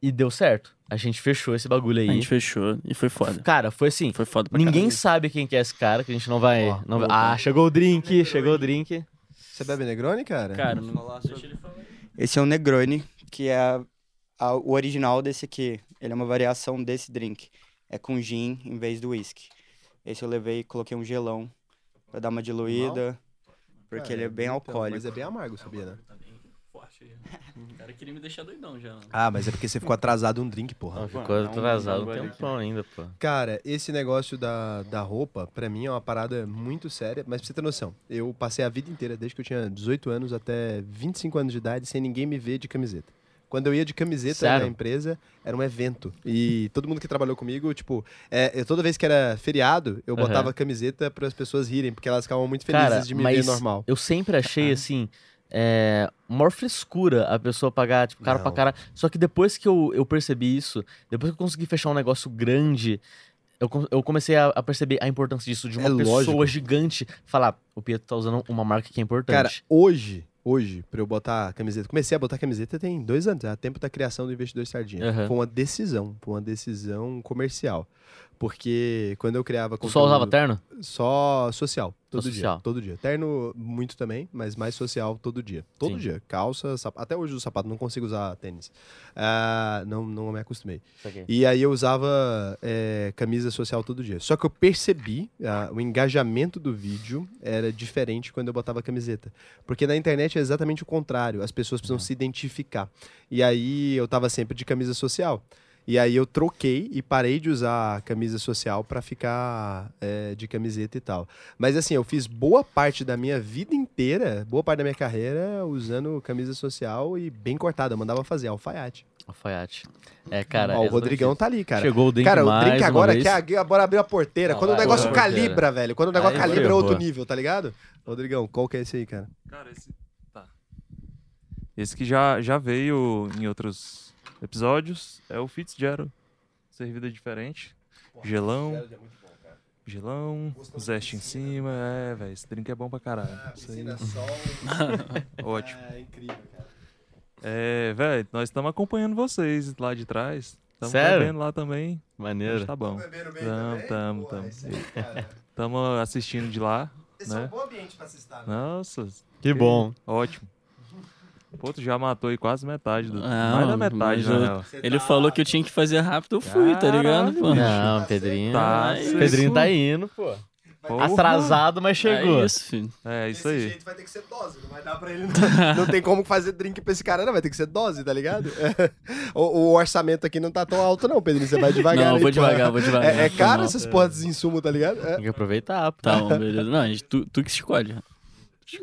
E 0.03 0.13
deu 0.13 0.31
certo. 0.31 0.75
A 0.91 0.97
gente 0.97 1.21
fechou 1.21 1.55
esse 1.55 1.67
bagulho 1.67 2.01
aí. 2.01 2.11
A 2.11 2.13
gente 2.13 2.29
fechou 2.29 2.79
e 2.85 2.93
foi 2.93 3.09
foda. 3.09 3.41
Cara, 3.43 3.71
foi 3.71 3.89
assim. 3.89 4.13
Foi 4.13 4.27
foda 4.27 4.51
pra 4.51 4.59
Ninguém 4.59 4.75
caralho. 4.83 4.93
sabe 4.93 5.31
quem 5.31 5.47
que 5.47 5.57
é 5.57 5.61
esse 5.61 5.75
cara, 5.75 6.05
que 6.05 6.13
a 6.13 6.15
gente 6.15 6.29
não 6.29 6.39
vai. 6.39 6.69
Ó, 6.69 6.83
não 6.87 6.99
vai-. 6.99 7.09
Ah, 7.11 7.37
chegou 7.39 7.67
o 7.67 7.71
drink, 7.71 8.23
chegou 8.27 8.53
o 8.53 8.59
drink. 8.59 9.03
Você 9.33 9.65
bebe 9.65 9.85
Negroni, 9.85 10.25
cara? 10.25 10.55
Cara, 10.55 10.81
não... 10.83 11.19
deixa 11.25 11.47
ele 11.47 11.57
falar. 11.57 11.75
Esse 12.19 12.39
é 12.39 12.43
o 12.43 12.45
Negroni, 12.47 13.03
que 13.31 13.49
é 13.49 13.57
a- 13.57 13.81
a- 14.39 14.55
o 14.57 14.73
original 14.73 15.23
desse 15.23 15.47
aqui. 15.47 15.81
Ele 16.05 16.13
é 16.13 16.15
uma 16.17 16.27
variação 16.27 16.83
desse 16.85 17.11
drink. 17.11 17.49
É 17.89 17.97
com 17.97 18.21
gin 18.21 18.61
em 18.63 18.77
vez 18.79 19.01
do 19.01 19.11
whisky. 19.11 19.49
Esse 20.05 20.23
eu 20.23 20.29
levei 20.29 20.61
e 20.61 20.65
coloquei 20.65 20.95
um 20.95 21.03
gelão 21.03 21.51
pra 22.11 22.21
dar 22.21 22.29
uma 22.29 22.43
diluída, 22.43 23.19
porque 23.89 24.13
Ah, 24.13 24.15
ele 24.15 24.25
é 24.25 24.29
bem 24.29 24.45
então, 24.45 24.55
alcoólico. 24.57 24.91
Mas 24.97 25.05
é 25.07 25.11
bem 25.11 25.25
amargo, 25.25 25.57
sabia, 25.57 25.87
né? 25.87 25.99
Tá 26.07 26.15
bem 26.15 26.35
forte 26.71 27.05
aí. 27.05 27.65
O 27.73 27.75
cara 27.79 27.91
queria 27.95 28.13
me 28.13 28.21
deixar 28.21 28.43
doidão 28.43 28.79
já. 28.79 29.01
Ah, 29.11 29.31
mas 29.31 29.49
é 29.49 29.51
porque 29.51 29.67
você 29.67 29.81
ficou 29.81 29.95
atrasado 29.95 30.43
um 30.43 30.49
drink, 30.49 30.75
porra. 30.75 31.01
Não, 31.01 31.09
ficou 31.09 31.23
dá 31.23 31.29
um- 31.31 31.45
atrasado 31.45 32.03
um 32.03 32.13
tempão 32.13 32.57
ainda, 32.59 32.85
pô. 32.85 33.07
Cara, 33.19 33.59
esse 33.65 33.91
negócio 33.91 34.37
da, 34.37 34.83
da 34.83 35.01
roupa, 35.01 35.47
pra 35.55 35.71
mim, 35.71 35.87
é 35.87 35.91
uma 35.91 36.03
parada 36.03 36.47
muito 36.47 36.91
séria, 36.91 37.25
mas 37.27 37.41
pra 37.41 37.47
você 37.47 37.55
ter 37.55 37.63
noção, 37.63 37.95
eu 38.11 38.35
passei 38.39 38.63
a 38.63 38.69
vida 38.69 38.91
inteira, 38.91 39.17
desde 39.17 39.35
que 39.35 39.41
eu 39.41 39.45
tinha 39.45 39.71
18 39.71 40.11
anos 40.11 40.35
até 40.35 40.83
25 40.83 41.39
anos 41.39 41.51
de 41.53 41.59
idade, 41.59 41.87
sem 41.87 41.99
ninguém 42.03 42.27
me 42.27 42.39
ver 42.39 42.59
de 42.59 42.69
camiseta. 42.69 43.11
Quando 43.55 43.69
eu 43.69 43.75
ia 43.75 43.85
de 43.85 43.95
camiseta 43.95 44.35
Sério? 44.35 44.67
na 44.67 44.67
empresa, 44.67 45.17
era 45.45 45.57
um 45.57 45.63
evento. 45.63 46.13
E 46.27 46.69
todo 46.75 46.89
mundo 46.89 47.01
que 47.01 47.07
trabalhou 47.07 47.37
comigo, 47.37 47.73
tipo, 47.73 48.05
é, 48.29 48.51
eu- 48.53 48.67
toda 48.67 48.83
vez 48.83 48.97
que 48.97 49.07
era 49.07 49.37
feriado, 49.37 50.03
eu 50.09 50.17
Aham. 50.17 50.27
botava 50.27 50.53
camiseta 50.53 51.09
para 51.09 51.29
as 51.29 51.33
pessoas 51.33 51.69
rirem, 51.69 51.93
porque 51.93 52.09
elas 52.09 52.25
ficavam 52.25 52.49
muito 52.49 52.65
felizes 52.67 52.91
Cara, 52.91 53.01
de 53.07 53.15
me 53.15 53.23
ver 53.23 53.45
normal. 53.45 53.85
eu 53.87 53.95
sempre 53.95 54.37
achei, 54.37 54.73
assim, 54.73 55.09
é, 55.49 56.11
maior 56.29 56.51
frescura 56.51 57.29
a 57.29 57.39
pessoa 57.39 57.71
pagar, 57.71 58.09
tipo, 58.09 58.25
cara 58.25 58.41
pra 58.41 58.51
Não. 58.51 58.57
cara. 58.57 58.75
Só 58.93 59.09
que 59.09 59.17
depois 59.17 59.57
que 59.57 59.69
eu, 59.69 59.93
eu 59.95 60.05
percebi 60.05 60.57
isso, 60.57 60.85
depois 61.09 61.31
que 61.31 61.35
eu 61.35 61.39
consegui 61.47 61.65
fechar 61.65 61.91
um 61.91 61.95
negócio 61.95 62.29
grande, 62.29 63.01
eu, 63.61 63.71
eu 63.89 64.03
comecei 64.03 64.35
a, 64.35 64.49
a 64.49 64.65
perceber 64.65 64.99
a 65.01 65.07
importância 65.07 65.49
disso, 65.49 65.69
de 65.69 65.79
uma 65.79 65.87
É 65.91 65.97
pessoa 65.97 66.13
lógico. 66.39 66.47
gigante 66.47 67.07
falar, 67.25 67.57
o 67.73 67.81
Pietro 67.81 68.09
tá 68.09 68.17
usando 68.17 68.43
uma 68.49 68.65
marca 68.65 68.89
que 68.89 69.01
é 69.01 69.05
Cara, 69.05 69.05
importante. 69.05 69.65
hoje, 69.69 70.27
hoje, 70.45 70.85
pra 70.91 71.01
eu 71.01 71.07
botar 71.07 71.53
camiseta, 71.55 71.89
comecei 71.89 72.15
a 72.15 72.19
botar 72.19 72.37
camiseta 72.37 72.79
tem 72.79 73.03
dois 73.03 73.27
anos, 73.27 73.45
é 73.45 73.49
a 73.49 73.57
tempo 73.57 73.81
da 73.81 73.89
criação 73.89 74.27
do 74.27 74.33
Investidor 74.33 74.67
Sardinha. 74.67 75.09
Aham. 75.09 75.27
Foi 75.27 75.37
uma 75.37 75.47
decisão, 75.47 76.15
foi 76.21 76.35
uma 76.35 76.43
decisão 76.43 77.23
comercial. 77.23 77.89
Porque 78.39 79.15
quando 79.19 79.37
eu 79.37 79.45
criava 79.45 79.79
tu 79.79 79.89
só 79.89 80.01
usava 80.05 80.25
conteúdo- 80.27 80.31
terno? 80.31 80.61
Só 80.83 81.51
social, 81.53 81.95
todo 82.11 82.23
social. 82.23 82.57
dia. 82.57 82.63
Todo 82.63 82.83
dia. 82.83 82.97
Terno 83.01 83.53
muito 83.57 83.97
também, 83.97 84.29
mas 84.33 84.57
mais 84.57 84.75
social 84.75 85.19
todo 85.23 85.41
dia. 85.43 85.65
Todo 85.79 85.93
Sim. 85.93 85.99
dia. 85.99 86.23
Calça, 86.27 86.77
sapato. 86.77 87.03
Até 87.05 87.17
hoje 87.17 87.33
o 87.33 87.41
sapato, 87.41 87.69
não 87.69 87.77
consigo 87.77 88.05
usar 88.07 88.35
tênis. 88.37 88.73
Ah, 89.15 89.85
não, 89.87 90.05
não 90.05 90.33
me 90.33 90.41
acostumei. 90.41 90.83
E 91.29 91.47
aí 91.47 91.63
eu 91.63 91.71
usava 91.71 92.59
é, 92.61 93.13
camisa 93.15 93.51
social 93.53 93.85
todo 93.85 94.03
dia. 94.03 94.19
Só 94.19 94.37
que 94.37 94.45
eu 94.45 94.51
percebi, 94.51 95.31
ah, 95.45 95.71
o 95.73 95.81
engajamento 95.81 96.59
do 96.59 96.73
vídeo 96.75 97.29
era 97.41 97.73
diferente 97.73 98.33
quando 98.33 98.49
eu 98.49 98.55
botava 98.55 98.83
camiseta. 98.83 99.33
Porque 99.65 99.87
na 99.87 99.97
internet 99.97 100.37
é 100.39 100.41
exatamente 100.41 100.83
o 100.83 100.87
contrário. 100.87 101.41
As 101.43 101.53
pessoas 101.53 101.81
precisam 101.81 101.99
se 102.01 102.13
identificar. 102.13 102.91
E 103.31 103.43
aí 103.43 103.95
eu 103.95 104.09
tava 104.09 104.29
sempre 104.29 104.57
de 104.57 104.65
camisa 104.65 104.93
social. 104.93 105.43
E 105.87 105.99
aí 105.99 106.17
eu 106.17 106.25
troquei 106.25 106.89
e 106.93 107.03
parei 107.03 107.39
de 107.39 107.51
usar 107.51 107.97
a 107.97 108.01
camisa 108.01 108.39
social 108.39 108.83
pra 108.83 109.03
ficar 109.03 109.91
é, 110.01 110.35
de 110.35 110.49
camiseta 110.49 110.97
e 110.97 111.01
tal. 111.01 111.29
Mas 111.59 111.77
assim, 111.77 111.95
eu 111.95 112.03
fiz 112.03 112.27
boa 112.27 112.65
parte 112.65 113.05
da 113.05 113.17
minha 113.19 113.39
vida 113.39 113.75
inteira, 113.75 114.47
boa 114.49 114.65
parte 114.65 114.79
da 114.79 114.85
minha 114.85 114.95
carreira, 114.95 115.67
usando 115.67 116.23
camisa 116.23 116.55
social 116.55 117.19
e 117.19 117.29
bem 117.29 117.59
cortada. 117.59 117.93
Eu 117.93 117.99
mandava 117.99 118.25
fazer 118.25 118.49
alfaiate. 118.49 119.07
Alfaiate. 119.27 119.85
É, 120.31 120.43
cara. 120.43 120.79
Ó, 120.79 120.85
o 120.85 120.89
Rodrigão 120.89 121.37
tá 121.37 121.47
ali, 121.47 121.65
cara. 121.65 121.83
Chegou 121.83 122.09
o 122.09 122.13
drink 122.13 122.27
Cara, 122.27 122.45
o 122.45 122.47
mais 122.47 122.69
drink 122.69 122.83
agora 122.85 123.13
vez. 123.13 123.25
quer 123.25 123.59
agora 123.59 123.85
abrir 123.85 123.99
a 123.99 124.05
porteira. 124.05 124.55
Não, 124.55 124.59
Quando 124.61 124.71
o 124.71 124.75
vai, 124.77 124.85
negócio 124.85 125.11
vai, 125.11 125.15
vai. 125.15 125.23
calibra, 125.23 125.73
velho. 125.73 125.95
Quando 125.95 126.09
o 126.09 126.13
negócio 126.13 126.37
Aí 126.37 126.41
calibra 126.43 126.71
é 126.71 126.75
outro 126.75 126.97
nível, 126.97 127.27
tá 127.27 127.35
ligado? 127.35 127.75
Rodrigão, 128.07 128.47
qual 128.49 128.69
que 128.69 128.77
é 128.79 128.81
esse 128.81 128.97
aí, 128.97 129.07
cara? 129.07 129.29
Cara, 129.49 129.71
esse. 129.71 129.91
Tá. 130.33 130.45
Esse 131.77 131.97
que 131.97 132.05
já, 132.05 132.41
já 132.41 132.59
veio 132.59 133.29
em 133.39 133.47
outros 133.47 134.14
episódios 134.43 135.21
é 135.29 135.39
o 135.39 135.49
Fitzgerald. 135.49 136.11
Servida 136.71 137.11
diferente. 137.11 137.77
Gelão. 138.23 138.73
Gelão, 139.87 140.55
zeste 140.79 141.17
em 141.17 141.21
cima. 141.21 141.71
É, 141.71 142.15
velho. 142.15 142.33
Esse 142.33 142.49
drink 142.49 142.71
é 142.71 142.75
bom 142.75 142.89
pra 142.89 142.99
caralho. 142.99 143.39
Isso 143.55 143.71
aí. 143.71 143.85
Ótimo. 145.45 145.81
É 145.91 146.01
incrível, 146.01 146.37
cara. 146.53 146.65
É, 147.43 147.93
velho, 147.93 148.27
nós 148.33 148.49
estamos 148.49 148.71
acompanhando 148.71 149.15
vocês 149.15 149.75
lá 149.79 149.95
de 149.95 150.07
trás. 150.07 150.59
Estamos 150.73 150.91
Sério? 150.93 151.19
bebendo 151.21 151.39
lá 151.39 151.53
também. 151.53 152.03
Maneiro. 152.17 152.55
Mas 152.59 152.67
tá 152.67 152.75
bom. 152.75 152.97
Bebendo 152.97 153.33
bem 153.33 153.45
Tamo, 153.45 153.71
também? 153.75 153.87
tamo, 153.89 154.21
Porra, 154.23 154.37
tamo. 154.37 154.49
esse 154.49 154.67
aí, 154.67 154.83
cara. 154.85 155.29
Estamos 155.51 156.01
assistindo 156.01 156.51
de 156.51 156.59
lá. 156.61 156.91
Esse 157.21 157.33
é 157.33 157.37
um 157.37 157.41
Né? 157.43 157.47
bom 157.49 157.61
ambiente 157.61 157.97
pra 157.97 158.07
assistir, 158.07 158.33
né? 158.33 158.43
Nossa, 158.47 159.07
Que 159.43 159.53
bom. 159.55 159.95
ótimo. 160.07 160.49
Pô, 161.59 161.73
tu 161.73 161.81
já 161.83 161.99
matou 161.99 162.31
aí 162.31 162.37
quase 162.39 162.67
metade 162.67 163.11
do. 163.11 163.19
Ah, 163.25 163.53
mais 163.55 163.69
da 163.69 163.77
metade, 163.77 164.29
na 164.29 164.35
eu- 164.35 164.65
Ele 164.83 164.99
tá- 164.99 165.05
falou 165.05 165.31
que 165.33 165.41
eu 165.41 165.45
tinha 165.45 165.63
que 165.63 165.71
fazer 165.71 166.01
rápido, 166.01 166.37
eu 166.37 166.41
fui, 166.41 166.75
tá 166.77 166.89
ligado, 166.91 167.03
Caralho, 167.03 167.35
pô? 167.35 167.51
bicho. 167.53 167.63
Não, 167.65 168.05
Pedrinho. 168.05 168.53
Tá, 168.53 168.95
Pedrinho 169.19 169.53
tá 169.53 169.69
indo, 169.71 170.09
pô. 170.09 170.35
Porra. 170.87 171.07
Atrasado, 171.07 171.81
mas 171.81 171.97
chegou. 171.97 172.43
É 172.43 172.45
isso, 172.45 172.65
filho. 172.65 172.91
É, 173.07 173.31
isso 173.31 173.45
Desse 173.45 173.55
aí. 173.57 173.69
jeito 173.71 173.85
vai 173.87 173.95
ter 173.95 174.03
que 174.03 174.11
ser 174.11 174.23
dose, 174.29 174.59
não 174.63 174.69
vai 174.69 174.83
dar 174.83 174.97
pra 174.97 175.11
ele. 175.11 175.23
Não, 175.33 175.75
não 175.77 175.87
tem 175.87 176.03
como 176.03 176.23
fazer 176.23 176.53
drink 176.53 176.79
pra 176.83 176.93
esse 176.93 177.03
cara, 177.03 177.25
não. 177.25 177.33
Vai 177.33 177.41
ter 177.41 177.49
que 177.49 177.57
ser 177.57 177.65
dose, 177.65 178.05
tá 178.05 178.13
ligado? 178.13 178.53
O, 179.35 179.41
o 179.71 179.73
orçamento 179.75 180.27
aqui 180.27 180.39
não 180.39 180.51
tá 180.51 180.67
tão 180.67 180.79
alto, 180.83 181.09
não, 181.09 181.23
Pedrinho. 181.23 181.49
Você 181.49 181.59
vai 181.59 181.73
devagar. 181.73 182.05
Não, 182.05 182.17
aí, 182.17 182.21
vou 182.21 182.29
pô. 182.29 182.35
devagar, 182.35 182.71
vou 182.71 182.83
devagar. 182.83 183.19
É, 183.19 183.25
é 183.25 183.29
caro 183.31 183.63
essas 183.63 183.87
porras 183.87 184.17
de 184.21 184.29
insumo, 184.29 184.61
tá 184.61 184.71
ligado? 184.71 184.99
É. 185.07 185.15
Tem 185.15 185.23
que 185.23 185.29
aproveitar, 185.29 185.91
pô. 185.91 186.03
Tá 186.03 186.19
bom, 186.19 186.29
beleza. 186.29 186.65
Não, 186.65 186.87
gente, 186.87 187.05
tu, 187.05 187.25
tu 187.33 187.43
que 187.43 187.51
escolhe. 187.51 187.97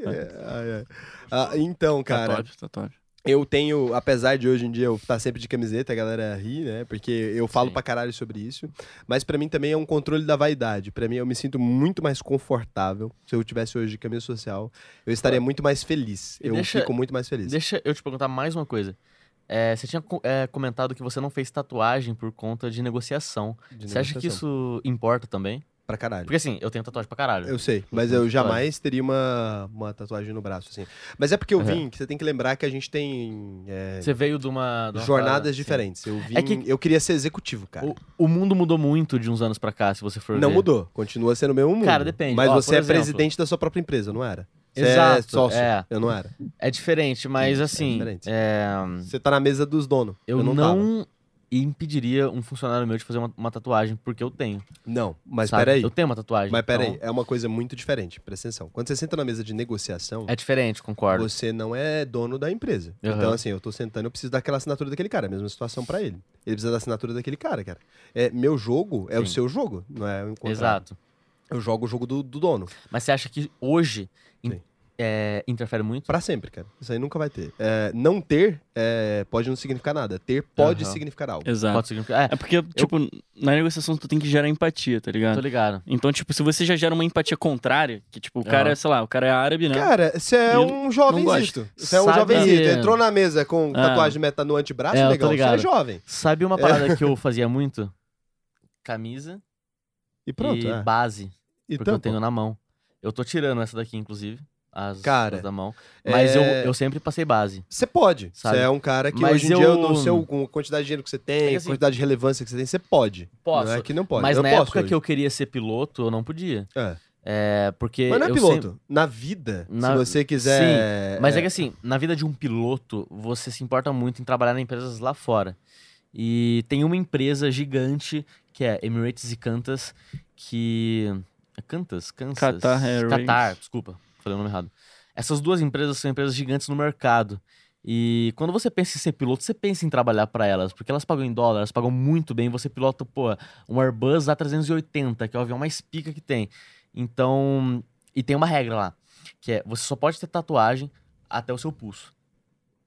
É, 0.06 0.44
ai. 0.46 0.86
Ah, 1.32 1.52
então, 1.58 2.04
Tá 2.04 2.16
cara, 2.16 2.36
top, 2.38 2.58
tá 2.58 2.70
top. 2.70 2.96
Eu 3.24 3.46
tenho, 3.46 3.94
apesar 3.94 4.36
de 4.36 4.48
hoje 4.48 4.66
em 4.66 4.72
dia 4.72 4.86
eu 4.86 4.96
estar 4.96 5.20
sempre 5.20 5.40
de 5.40 5.48
camiseta, 5.48 5.94
a 5.94 5.96
galera 5.96 6.36
ri, 6.36 6.62
né? 6.62 6.86
Porque 6.86 7.12
eu 7.12 7.48
falo 7.48 7.68
Sim. 7.68 7.74
pra 7.74 7.84
caralho 7.84 8.12
sobre 8.12 8.40
isso. 8.40 8.68
Mas 9.08 9.24
pra 9.24 9.38
mim 9.38 9.48
também 9.48 9.74
é 9.74 9.78
um 9.78 9.86
controle 9.86 10.26
da 10.26 10.36
vaidade. 10.36 10.92
Pra 10.92 11.08
mim 11.08 11.18
eu 11.18 11.26
me 11.26 11.36
sinto 11.36 11.60
muito 11.60 12.02
mais 12.02 12.20
confortável. 12.20 13.12
Se 13.28 13.36
eu 13.36 13.44
tivesse 13.44 13.78
hoje 13.78 13.92
de 13.92 13.98
camisa 14.00 14.22
social, 14.26 14.72
eu 15.06 15.14
estaria 15.14 15.40
muito 15.40 15.62
mais 15.62 15.84
feliz. 15.84 16.40
Eu 16.42 16.56
deixa- 16.56 16.80
fico 16.80 16.94
muito 16.94 17.14
mais 17.14 17.30
feliz. 17.30 17.52
Deixa 17.52 17.80
eu 17.86 17.94
te 17.94 18.02
perguntar 18.02 18.28
mais 18.28 18.56
uma 18.56 18.66
coisa. 18.66 18.98
É, 19.48 19.76
você 19.76 19.86
tinha 19.86 20.04
é, 20.24 20.48
comentado 20.48 20.96
que 20.96 21.04
você 21.04 21.20
não 21.20 21.30
fez 21.30 21.52
tatuagem 21.52 22.16
por 22.16 22.32
conta 22.32 22.72
de 22.72 22.82
negociação. 22.82 23.56
de 23.72 23.88
Você 23.88 24.00
acha 24.00 24.14
que 24.14 24.26
negociação. 24.26 24.78
isso 24.78 24.82
importa 24.84 25.28
também? 25.28 25.64
Pra 25.92 25.98
caralho. 25.98 26.26
Porque 26.26 26.36
assim, 26.38 26.58
eu 26.62 26.70
tenho 26.72 26.84
tatuagem 26.84 27.08
pra 27.08 27.16
caralho. 27.16 27.48
Eu 27.48 27.60
sei, 27.60 27.84
mas 27.92 28.12
Uhum, 28.12 28.18
eu 28.18 28.30
jamais 28.30 28.80
teria 28.80 29.02
uma, 29.02 29.70
uma 29.74 29.94
tatuagem 29.94 30.34
no 30.34 30.42
braço, 30.42 30.70
assim. 30.72 30.86
Mas 31.18 31.32
é 31.32 31.38
porque 31.38 31.54
eu 31.54 31.60
Uhum. 31.60 31.66
vim, 31.66 31.90
que 31.90 31.98
você 31.98 32.08
tem 32.08 32.18
que 32.18 32.24
lembrar 32.24 32.56
que 32.56 32.66
a 32.66 32.70
gente 32.70 32.90
tem 32.90 33.64
é, 33.68 34.00
Você 34.02 34.14
veio 34.14 34.40
de 34.40 34.48
uma. 34.48 34.92
de 34.92 35.00
uma 35.00 35.06
jornadas 35.06 35.32
parada, 35.32 35.50
assim. 35.50 35.58
diferentes. 35.58 36.06
Eu 36.06 36.20
vim, 36.20 36.36
É 36.38 36.42
que- 36.42 36.64
eu 36.66 36.78
queria 36.78 37.00
ser 37.00 37.14
executivo, 37.14 37.68
cara. 37.68 37.86
O, 37.88 37.96
o 38.18 38.28
mundo 38.28 38.56
mudou 38.56 38.78
muito 38.78 39.20
de 39.20 39.30
uns 39.30 39.42
anos 39.42 39.58
pra 39.58 39.72
cá, 39.72 39.94
se 39.94 40.02
você 40.02 40.20
for 40.20 40.38
Não 40.40 40.50
ver. 40.50 40.56
mudou, 40.56 40.90
continua 40.94 41.36
sendo 41.36 41.52
o 41.52 41.56
mesmo 41.56 41.76
mundo. 41.76 41.86
Cara, 41.86 42.04
depende. 42.06 42.36
Mas 42.36 42.50
Ó, 42.50 42.56
você 42.56 42.76
é 42.76 42.80
exemplo- 42.80 42.96
presidente 42.96 43.38
da 43.38 43.46
sua 43.46 43.58
própria 43.58 43.82
empresa, 43.82 44.12
não 44.14 44.24
era? 44.24 44.48
Você 44.74 44.84
Exato, 44.86 45.20
é 45.20 45.22
sócio, 45.24 45.60
é. 45.60 45.86
eu 45.90 46.00
não 46.00 46.10
era. 46.10 46.30
É 46.58 46.72
diferente, 46.72 47.28
mas 47.28 47.58
Sim, 47.58 47.62
é 47.62 47.66
assim. 47.66 47.92
diferente. 47.94 48.30
é, 48.30 48.68
Você 49.00 49.20
tá 49.20 49.32
na 49.32 49.40
mesa 49.42 49.66
dos 49.66 49.86
donos. 49.86 50.16
eu, 50.26 50.38
Eu, 50.38 50.44
não, 50.46 50.54
não, 50.54 51.06
impediria 51.52 52.30
um 52.30 52.41
funcionário 52.41 52.88
meu 52.88 52.98
de 52.98 53.03
fazer 53.03 53.19
uma, 53.19 53.32
uma 53.36 53.52
tatuagem, 53.52 53.98
porque 54.03 54.23
eu 54.23 54.32
tenho. 54.32 54.64
Não, 54.86 55.15
mas 55.26 55.49
sabe? 55.49 55.65
peraí. 55.65 55.82
Eu 55.82 55.90
tenho 55.90 56.06
uma 56.07 56.15
tatuagem. 56.15 56.52
Mas 56.52 56.61
peraí, 56.64 56.91
então 56.94 57.07
é 57.07 57.11
uma 57.11 57.26
coisa 57.26 57.49
muito 57.49 57.76
diferente, 57.76 58.19
presta 58.22 58.48
atenção. 58.48 58.69
Quando 58.72 58.88
você 58.88 58.95
senta 58.95 59.18
na 59.18 59.26
mesa 59.26 59.44
de 59.44 59.53
negociação, 59.53 60.26
É 60.30 60.36
diferente, 60.36 60.82
concordo. 60.82 61.28
você 61.28 61.52
não 61.52 61.76
é 61.76 62.06
dono 62.06 62.40
da 62.40 62.49
empresa. 62.49 62.95
Uhum. 63.03 63.11
Então, 63.11 63.34
assim, 63.34 63.49
eu 63.49 63.60
tô 63.60 63.72
sentando, 63.72 64.06
eu 64.07 64.11
preciso 64.11 64.32
daquela 64.32 64.57
assinatura 64.57 64.90
daquele 64.90 65.10
cara. 65.10 65.26
É 65.26 65.28
a 65.28 65.32
mesma 65.32 65.49
situação 65.49 65.86
pra 65.86 66.02
ele. 66.02 66.18
Ele 66.45 66.56
precisa 66.56 66.72
da 66.72 66.78
assinatura 66.78 67.14
daquele 67.14 67.38
cara, 67.38 67.64
cara. 67.64 67.80
É, 68.15 68.30
meu 68.30 68.57
jogo 68.57 69.07
é 69.10 69.19
o 69.19 69.26
Sim. 69.26 69.34
seu 69.34 69.49
jogo, 69.49 69.84
não 69.90 70.07
é 70.07 70.23
o. 70.26 70.36
Exato. 70.49 70.95
Eu 71.49 71.60
jogo 71.60 71.86
o 71.86 71.88
jogo 71.88 72.07
do, 72.07 72.23
do 72.23 72.40
dono. 72.40 72.65
Mas 72.90 73.03
você 73.03 73.11
acha 73.11 73.28
que 73.28 73.52
hoje 73.60 74.10
in- 74.41 74.52
Sim. 74.52 74.61
É, 75.02 75.44
interfere 75.48 75.84
muito? 75.84 76.06
Pra 76.06 76.22
sempre, 76.22 76.49
cara. 76.52 76.68
Isso 76.80 76.91
aí 76.91 76.99
nunca 76.99 77.18
vai 77.19 77.30
ter. 77.30 77.53
É, 77.60 77.91
não 77.94 78.22
ter 78.22 78.61
é, 78.76 79.26
pode 79.30 79.49
não 79.49 79.56
significar 79.56 79.94
nada. 79.94 80.18
Ter 80.19 80.44
pode 80.44 80.84
Aham. 80.84 80.94
significar 80.94 81.30
algo. 81.30 81.49
Exato. 81.49 81.73
Pode 81.76 81.88
significar. 81.88 82.22
É, 82.30 82.34
É 82.34 82.36
porque, 82.36 82.61
tipo, 82.76 82.98
na 83.36 83.52
negociação 83.53 83.98
tu 83.98 84.07
tem 84.07 84.19
que 84.19 84.28
gerar 84.28 84.48
empatia, 84.48 85.02
tá 85.02 85.11
ligado? 85.11 85.36
tô 85.36 85.41
ligado. 85.41 85.82
Então, 85.86 86.11
tipo, 86.11 86.34
se 86.34 86.41
você 86.44 86.65
já 86.65 86.76
gera 86.76 86.94
uma 86.95 87.03
empatia 87.03 87.36
contrária, 87.36 88.02
que, 88.11 88.19
tipo, 88.19 88.40
o 88.40 88.44
cara, 88.45 88.64
Aham. 88.69 88.72
é, 88.72 88.76
sei 88.76 88.90
lá, 88.90 89.02
o 89.03 89.07
cara 89.07 89.28
é 89.28 89.32
árabe, 89.32 89.68
né? 89.68 89.76
Cara, 89.76 90.11
você 90.19 90.36
é 90.36 90.56
Eu 90.56 90.61
um 90.72 90.91
jovenzito. 90.91 91.68
Você 91.76 91.95
é 91.95 92.02
um 92.02 92.06
Sabe- 92.06 92.19
jovenzito. 92.36 92.69
Entrou 92.69 92.95
na 92.98 93.10
mesa 93.11 93.44
com 93.44 93.72
Ah. 93.76 93.90
tatuagem 93.90 94.22
meta 94.22 94.45
no 94.45 94.56
antebraço, 94.56 94.95
É, 94.98 95.03
eu 95.06 95.10
legal. 95.10 95.30
Você 95.32 95.44
é 95.44 95.57
jovem. 95.57 96.02
Sabe 96.06 96.45
uma 96.45 96.57
parada 96.57 96.95
que 96.95 97.03
eu 97.03 97.15
fazia 97.15 97.49
muito? 97.49 97.91
Camisa 98.84 99.41
E 100.26 100.34
pronto, 100.34 100.65
e 100.65 100.68
é. 100.68 100.82
base, 100.82 101.32
E 101.69 101.78
porque 101.78 101.90
eu 101.90 101.94
tampa. 101.95 102.03
tenho 102.03 102.19
na 102.19 102.32
mão. 102.32 102.57
Eu 103.02 103.11
tô 103.11 103.23
tirando 103.23 103.61
essa 103.61 103.76
daqui, 103.76 103.98
inclusive. 103.98 104.40
As, 104.73 105.02
Cara, 105.02 105.35
as 105.38 105.41
da 105.43 105.52
mão. 105.52 105.73
Mas 106.06 106.34
eu, 106.35 106.41
é- 106.41 106.65
eu 106.65 106.73
sempre 106.73 106.99
passei 106.99 107.26
base. 107.26 107.64
Você 107.69 107.85
pode. 107.85 108.31
Sabe? 108.34 108.57
Você 108.57 108.64
é 108.64 108.69
um 108.69 108.80
cara 108.80 109.11
que 109.11 109.22
Mas 109.22 109.34
hoje 109.34 109.45
em 109.53 109.56
dia, 109.57 109.65
eu- 109.65 109.77
no 109.77 109.95
seu, 109.98 110.23
com 110.26 110.43
a 110.43 110.48
quantidade 110.48 110.84
de 110.84 110.88
dinheiro 110.88 111.03
que 111.03 111.10
você 111.10 111.18
tem, 111.19 111.53
É 111.53 111.57
assim- 111.57 111.68
quantidade 111.69 111.95
de 111.95 111.99
relevância 111.99 112.45
que 112.45 112.49
você 112.52 112.57
tem, 112.57 112.65
você 112.65 112.80
pode. 112.80 113.30
Posso. 113.43 113.68
Não 113.68 113.73
é 113.76 113.81
que 113.81 113.93
não 113.93 114.06
pode. 114.06 114.22
Mas 114.22 114.38
eu 114.38 114.43
na 114.43 114.49
posso 114.49 114.61
época 114.64 114.80
hoje. 114.80 114.88
que 114.88 114.93
eu 114.93 115.02
queria 115.02 115.30
ser 115.30 115.48
piloto, 115.48 116.03
eu 116.03 116.11
não 116.11 116.23
podia. 116.23 116.68
É. 116.76 116.95
É, 117.23 117.73
porque. 117.77 118.07
Mas 118.10 118.19
não 118.19 118.27
é 118.27 118.30
eu 118.30 118.34
piloto. 118.34 118.53
sempre- 118.69 118.80
Na 118.89 119.06
vida, 119.06 119.68
Na- 119.69 119.91
se 119.91 119.98
você 119.98 120.23
quiser... 120.23 121.19
Mas 121.22 121.35
é 121.38 121.41
que 121.41 121.48
assim, 121.48 121.73
na 121.84 121.98
vida 121.98 122.15
de 122.15 122.26
um 122.26 122.34
piloto, 122.34 123.06
você 123.11 123.52
se 123.52 123.64
importa 123.64 123.91
muito 123.93 124.22
em 124.22 124.26
trabalhar 124.26 124.57
em 124.57 124.64
empresas 124.64 124.99
lá 124.99 125.14
fora. 125.14 125.56
E 126.14 126.64
tem 126.68 126.84
uma 126.84 126.95
empresa 126.95 127.52
gigante, 127.52 128.26
que 128.52 128.64
é 128.64 128.80
Emirates 128.81 129.31
e 129.31 129.35
Qantas, 129.35 129.93
que... 130.35 131.14
É 131.57 131.61
Qantas? 131.61 132.10
Kansas? 132.11 132.39
Qatar 132.39 132.84
Airways. 132.84 133.19
Qatar, 133.22 133.56
desculpa, 133.56 133.95
falei 134.22 134.35
o 134.35 134.38
nome 134.38 134.49
errado. 134.49 134.72
Essas 135.15 135.41
duas 135.41 135.61
empresas 135.61 135.98
são 135.98 136.11
empresas 136.11 136.34
gigantes 136.35 136.68
no 136.68 136.76
mercado. 136.76 137.41
E 137.84 138.31
quando 138.35 138.53
você 138.53 138.69
pensa 138.69 138.98
em 138.98 139.02
ser 139.02 139.11
piloto, 139.14 139.43
você 139.43 139.53
pensa 139.53 139.85
em 139.85 139.89
trabalhar 139.89 140.27
para 140.27 140.45
elas, 140.45 140.72
porque 140.72 140.91
elas 140.91 141.03
pagam 141.03 141.26
em 141.26 141.34
dólar, 141.34 141.60
elas 141.60 141.72
pagam 141.72 141.89
muito 141.89 142.34
bem. 142.34 142.48
Você 142.49 142.69
pilota, 142.69 143.03
pô, 143.03 143.35
um 143.68 143.81
Airbus 143.81 144.26
A380, 144.27 145.27
que 145.27 145.35
é 145.35 145.39
o 145.39 145.41
avião 145.41 145.57
mais 145.57 145.81
pica 145.81 146.14
que 146.14 146.22
tem. 146.22 146.48
Então, 146.93 147.84
e 148.15 148.22
tem 148.22 148.35
uma 148.35 148.45
regra 148.45 148.76
lá, 148.76 148.93
que 149.39 149.53
é 149.53 149.64
você 149.65 149.84
só 149.84 149.95
pode 149.95 150.19
ter 150.19 150.27
tatuagem 150.27 150.91
até 151.30 151.52
o 151.52 151.57
seu 151.57 151.72
pulso. 151.72 152.14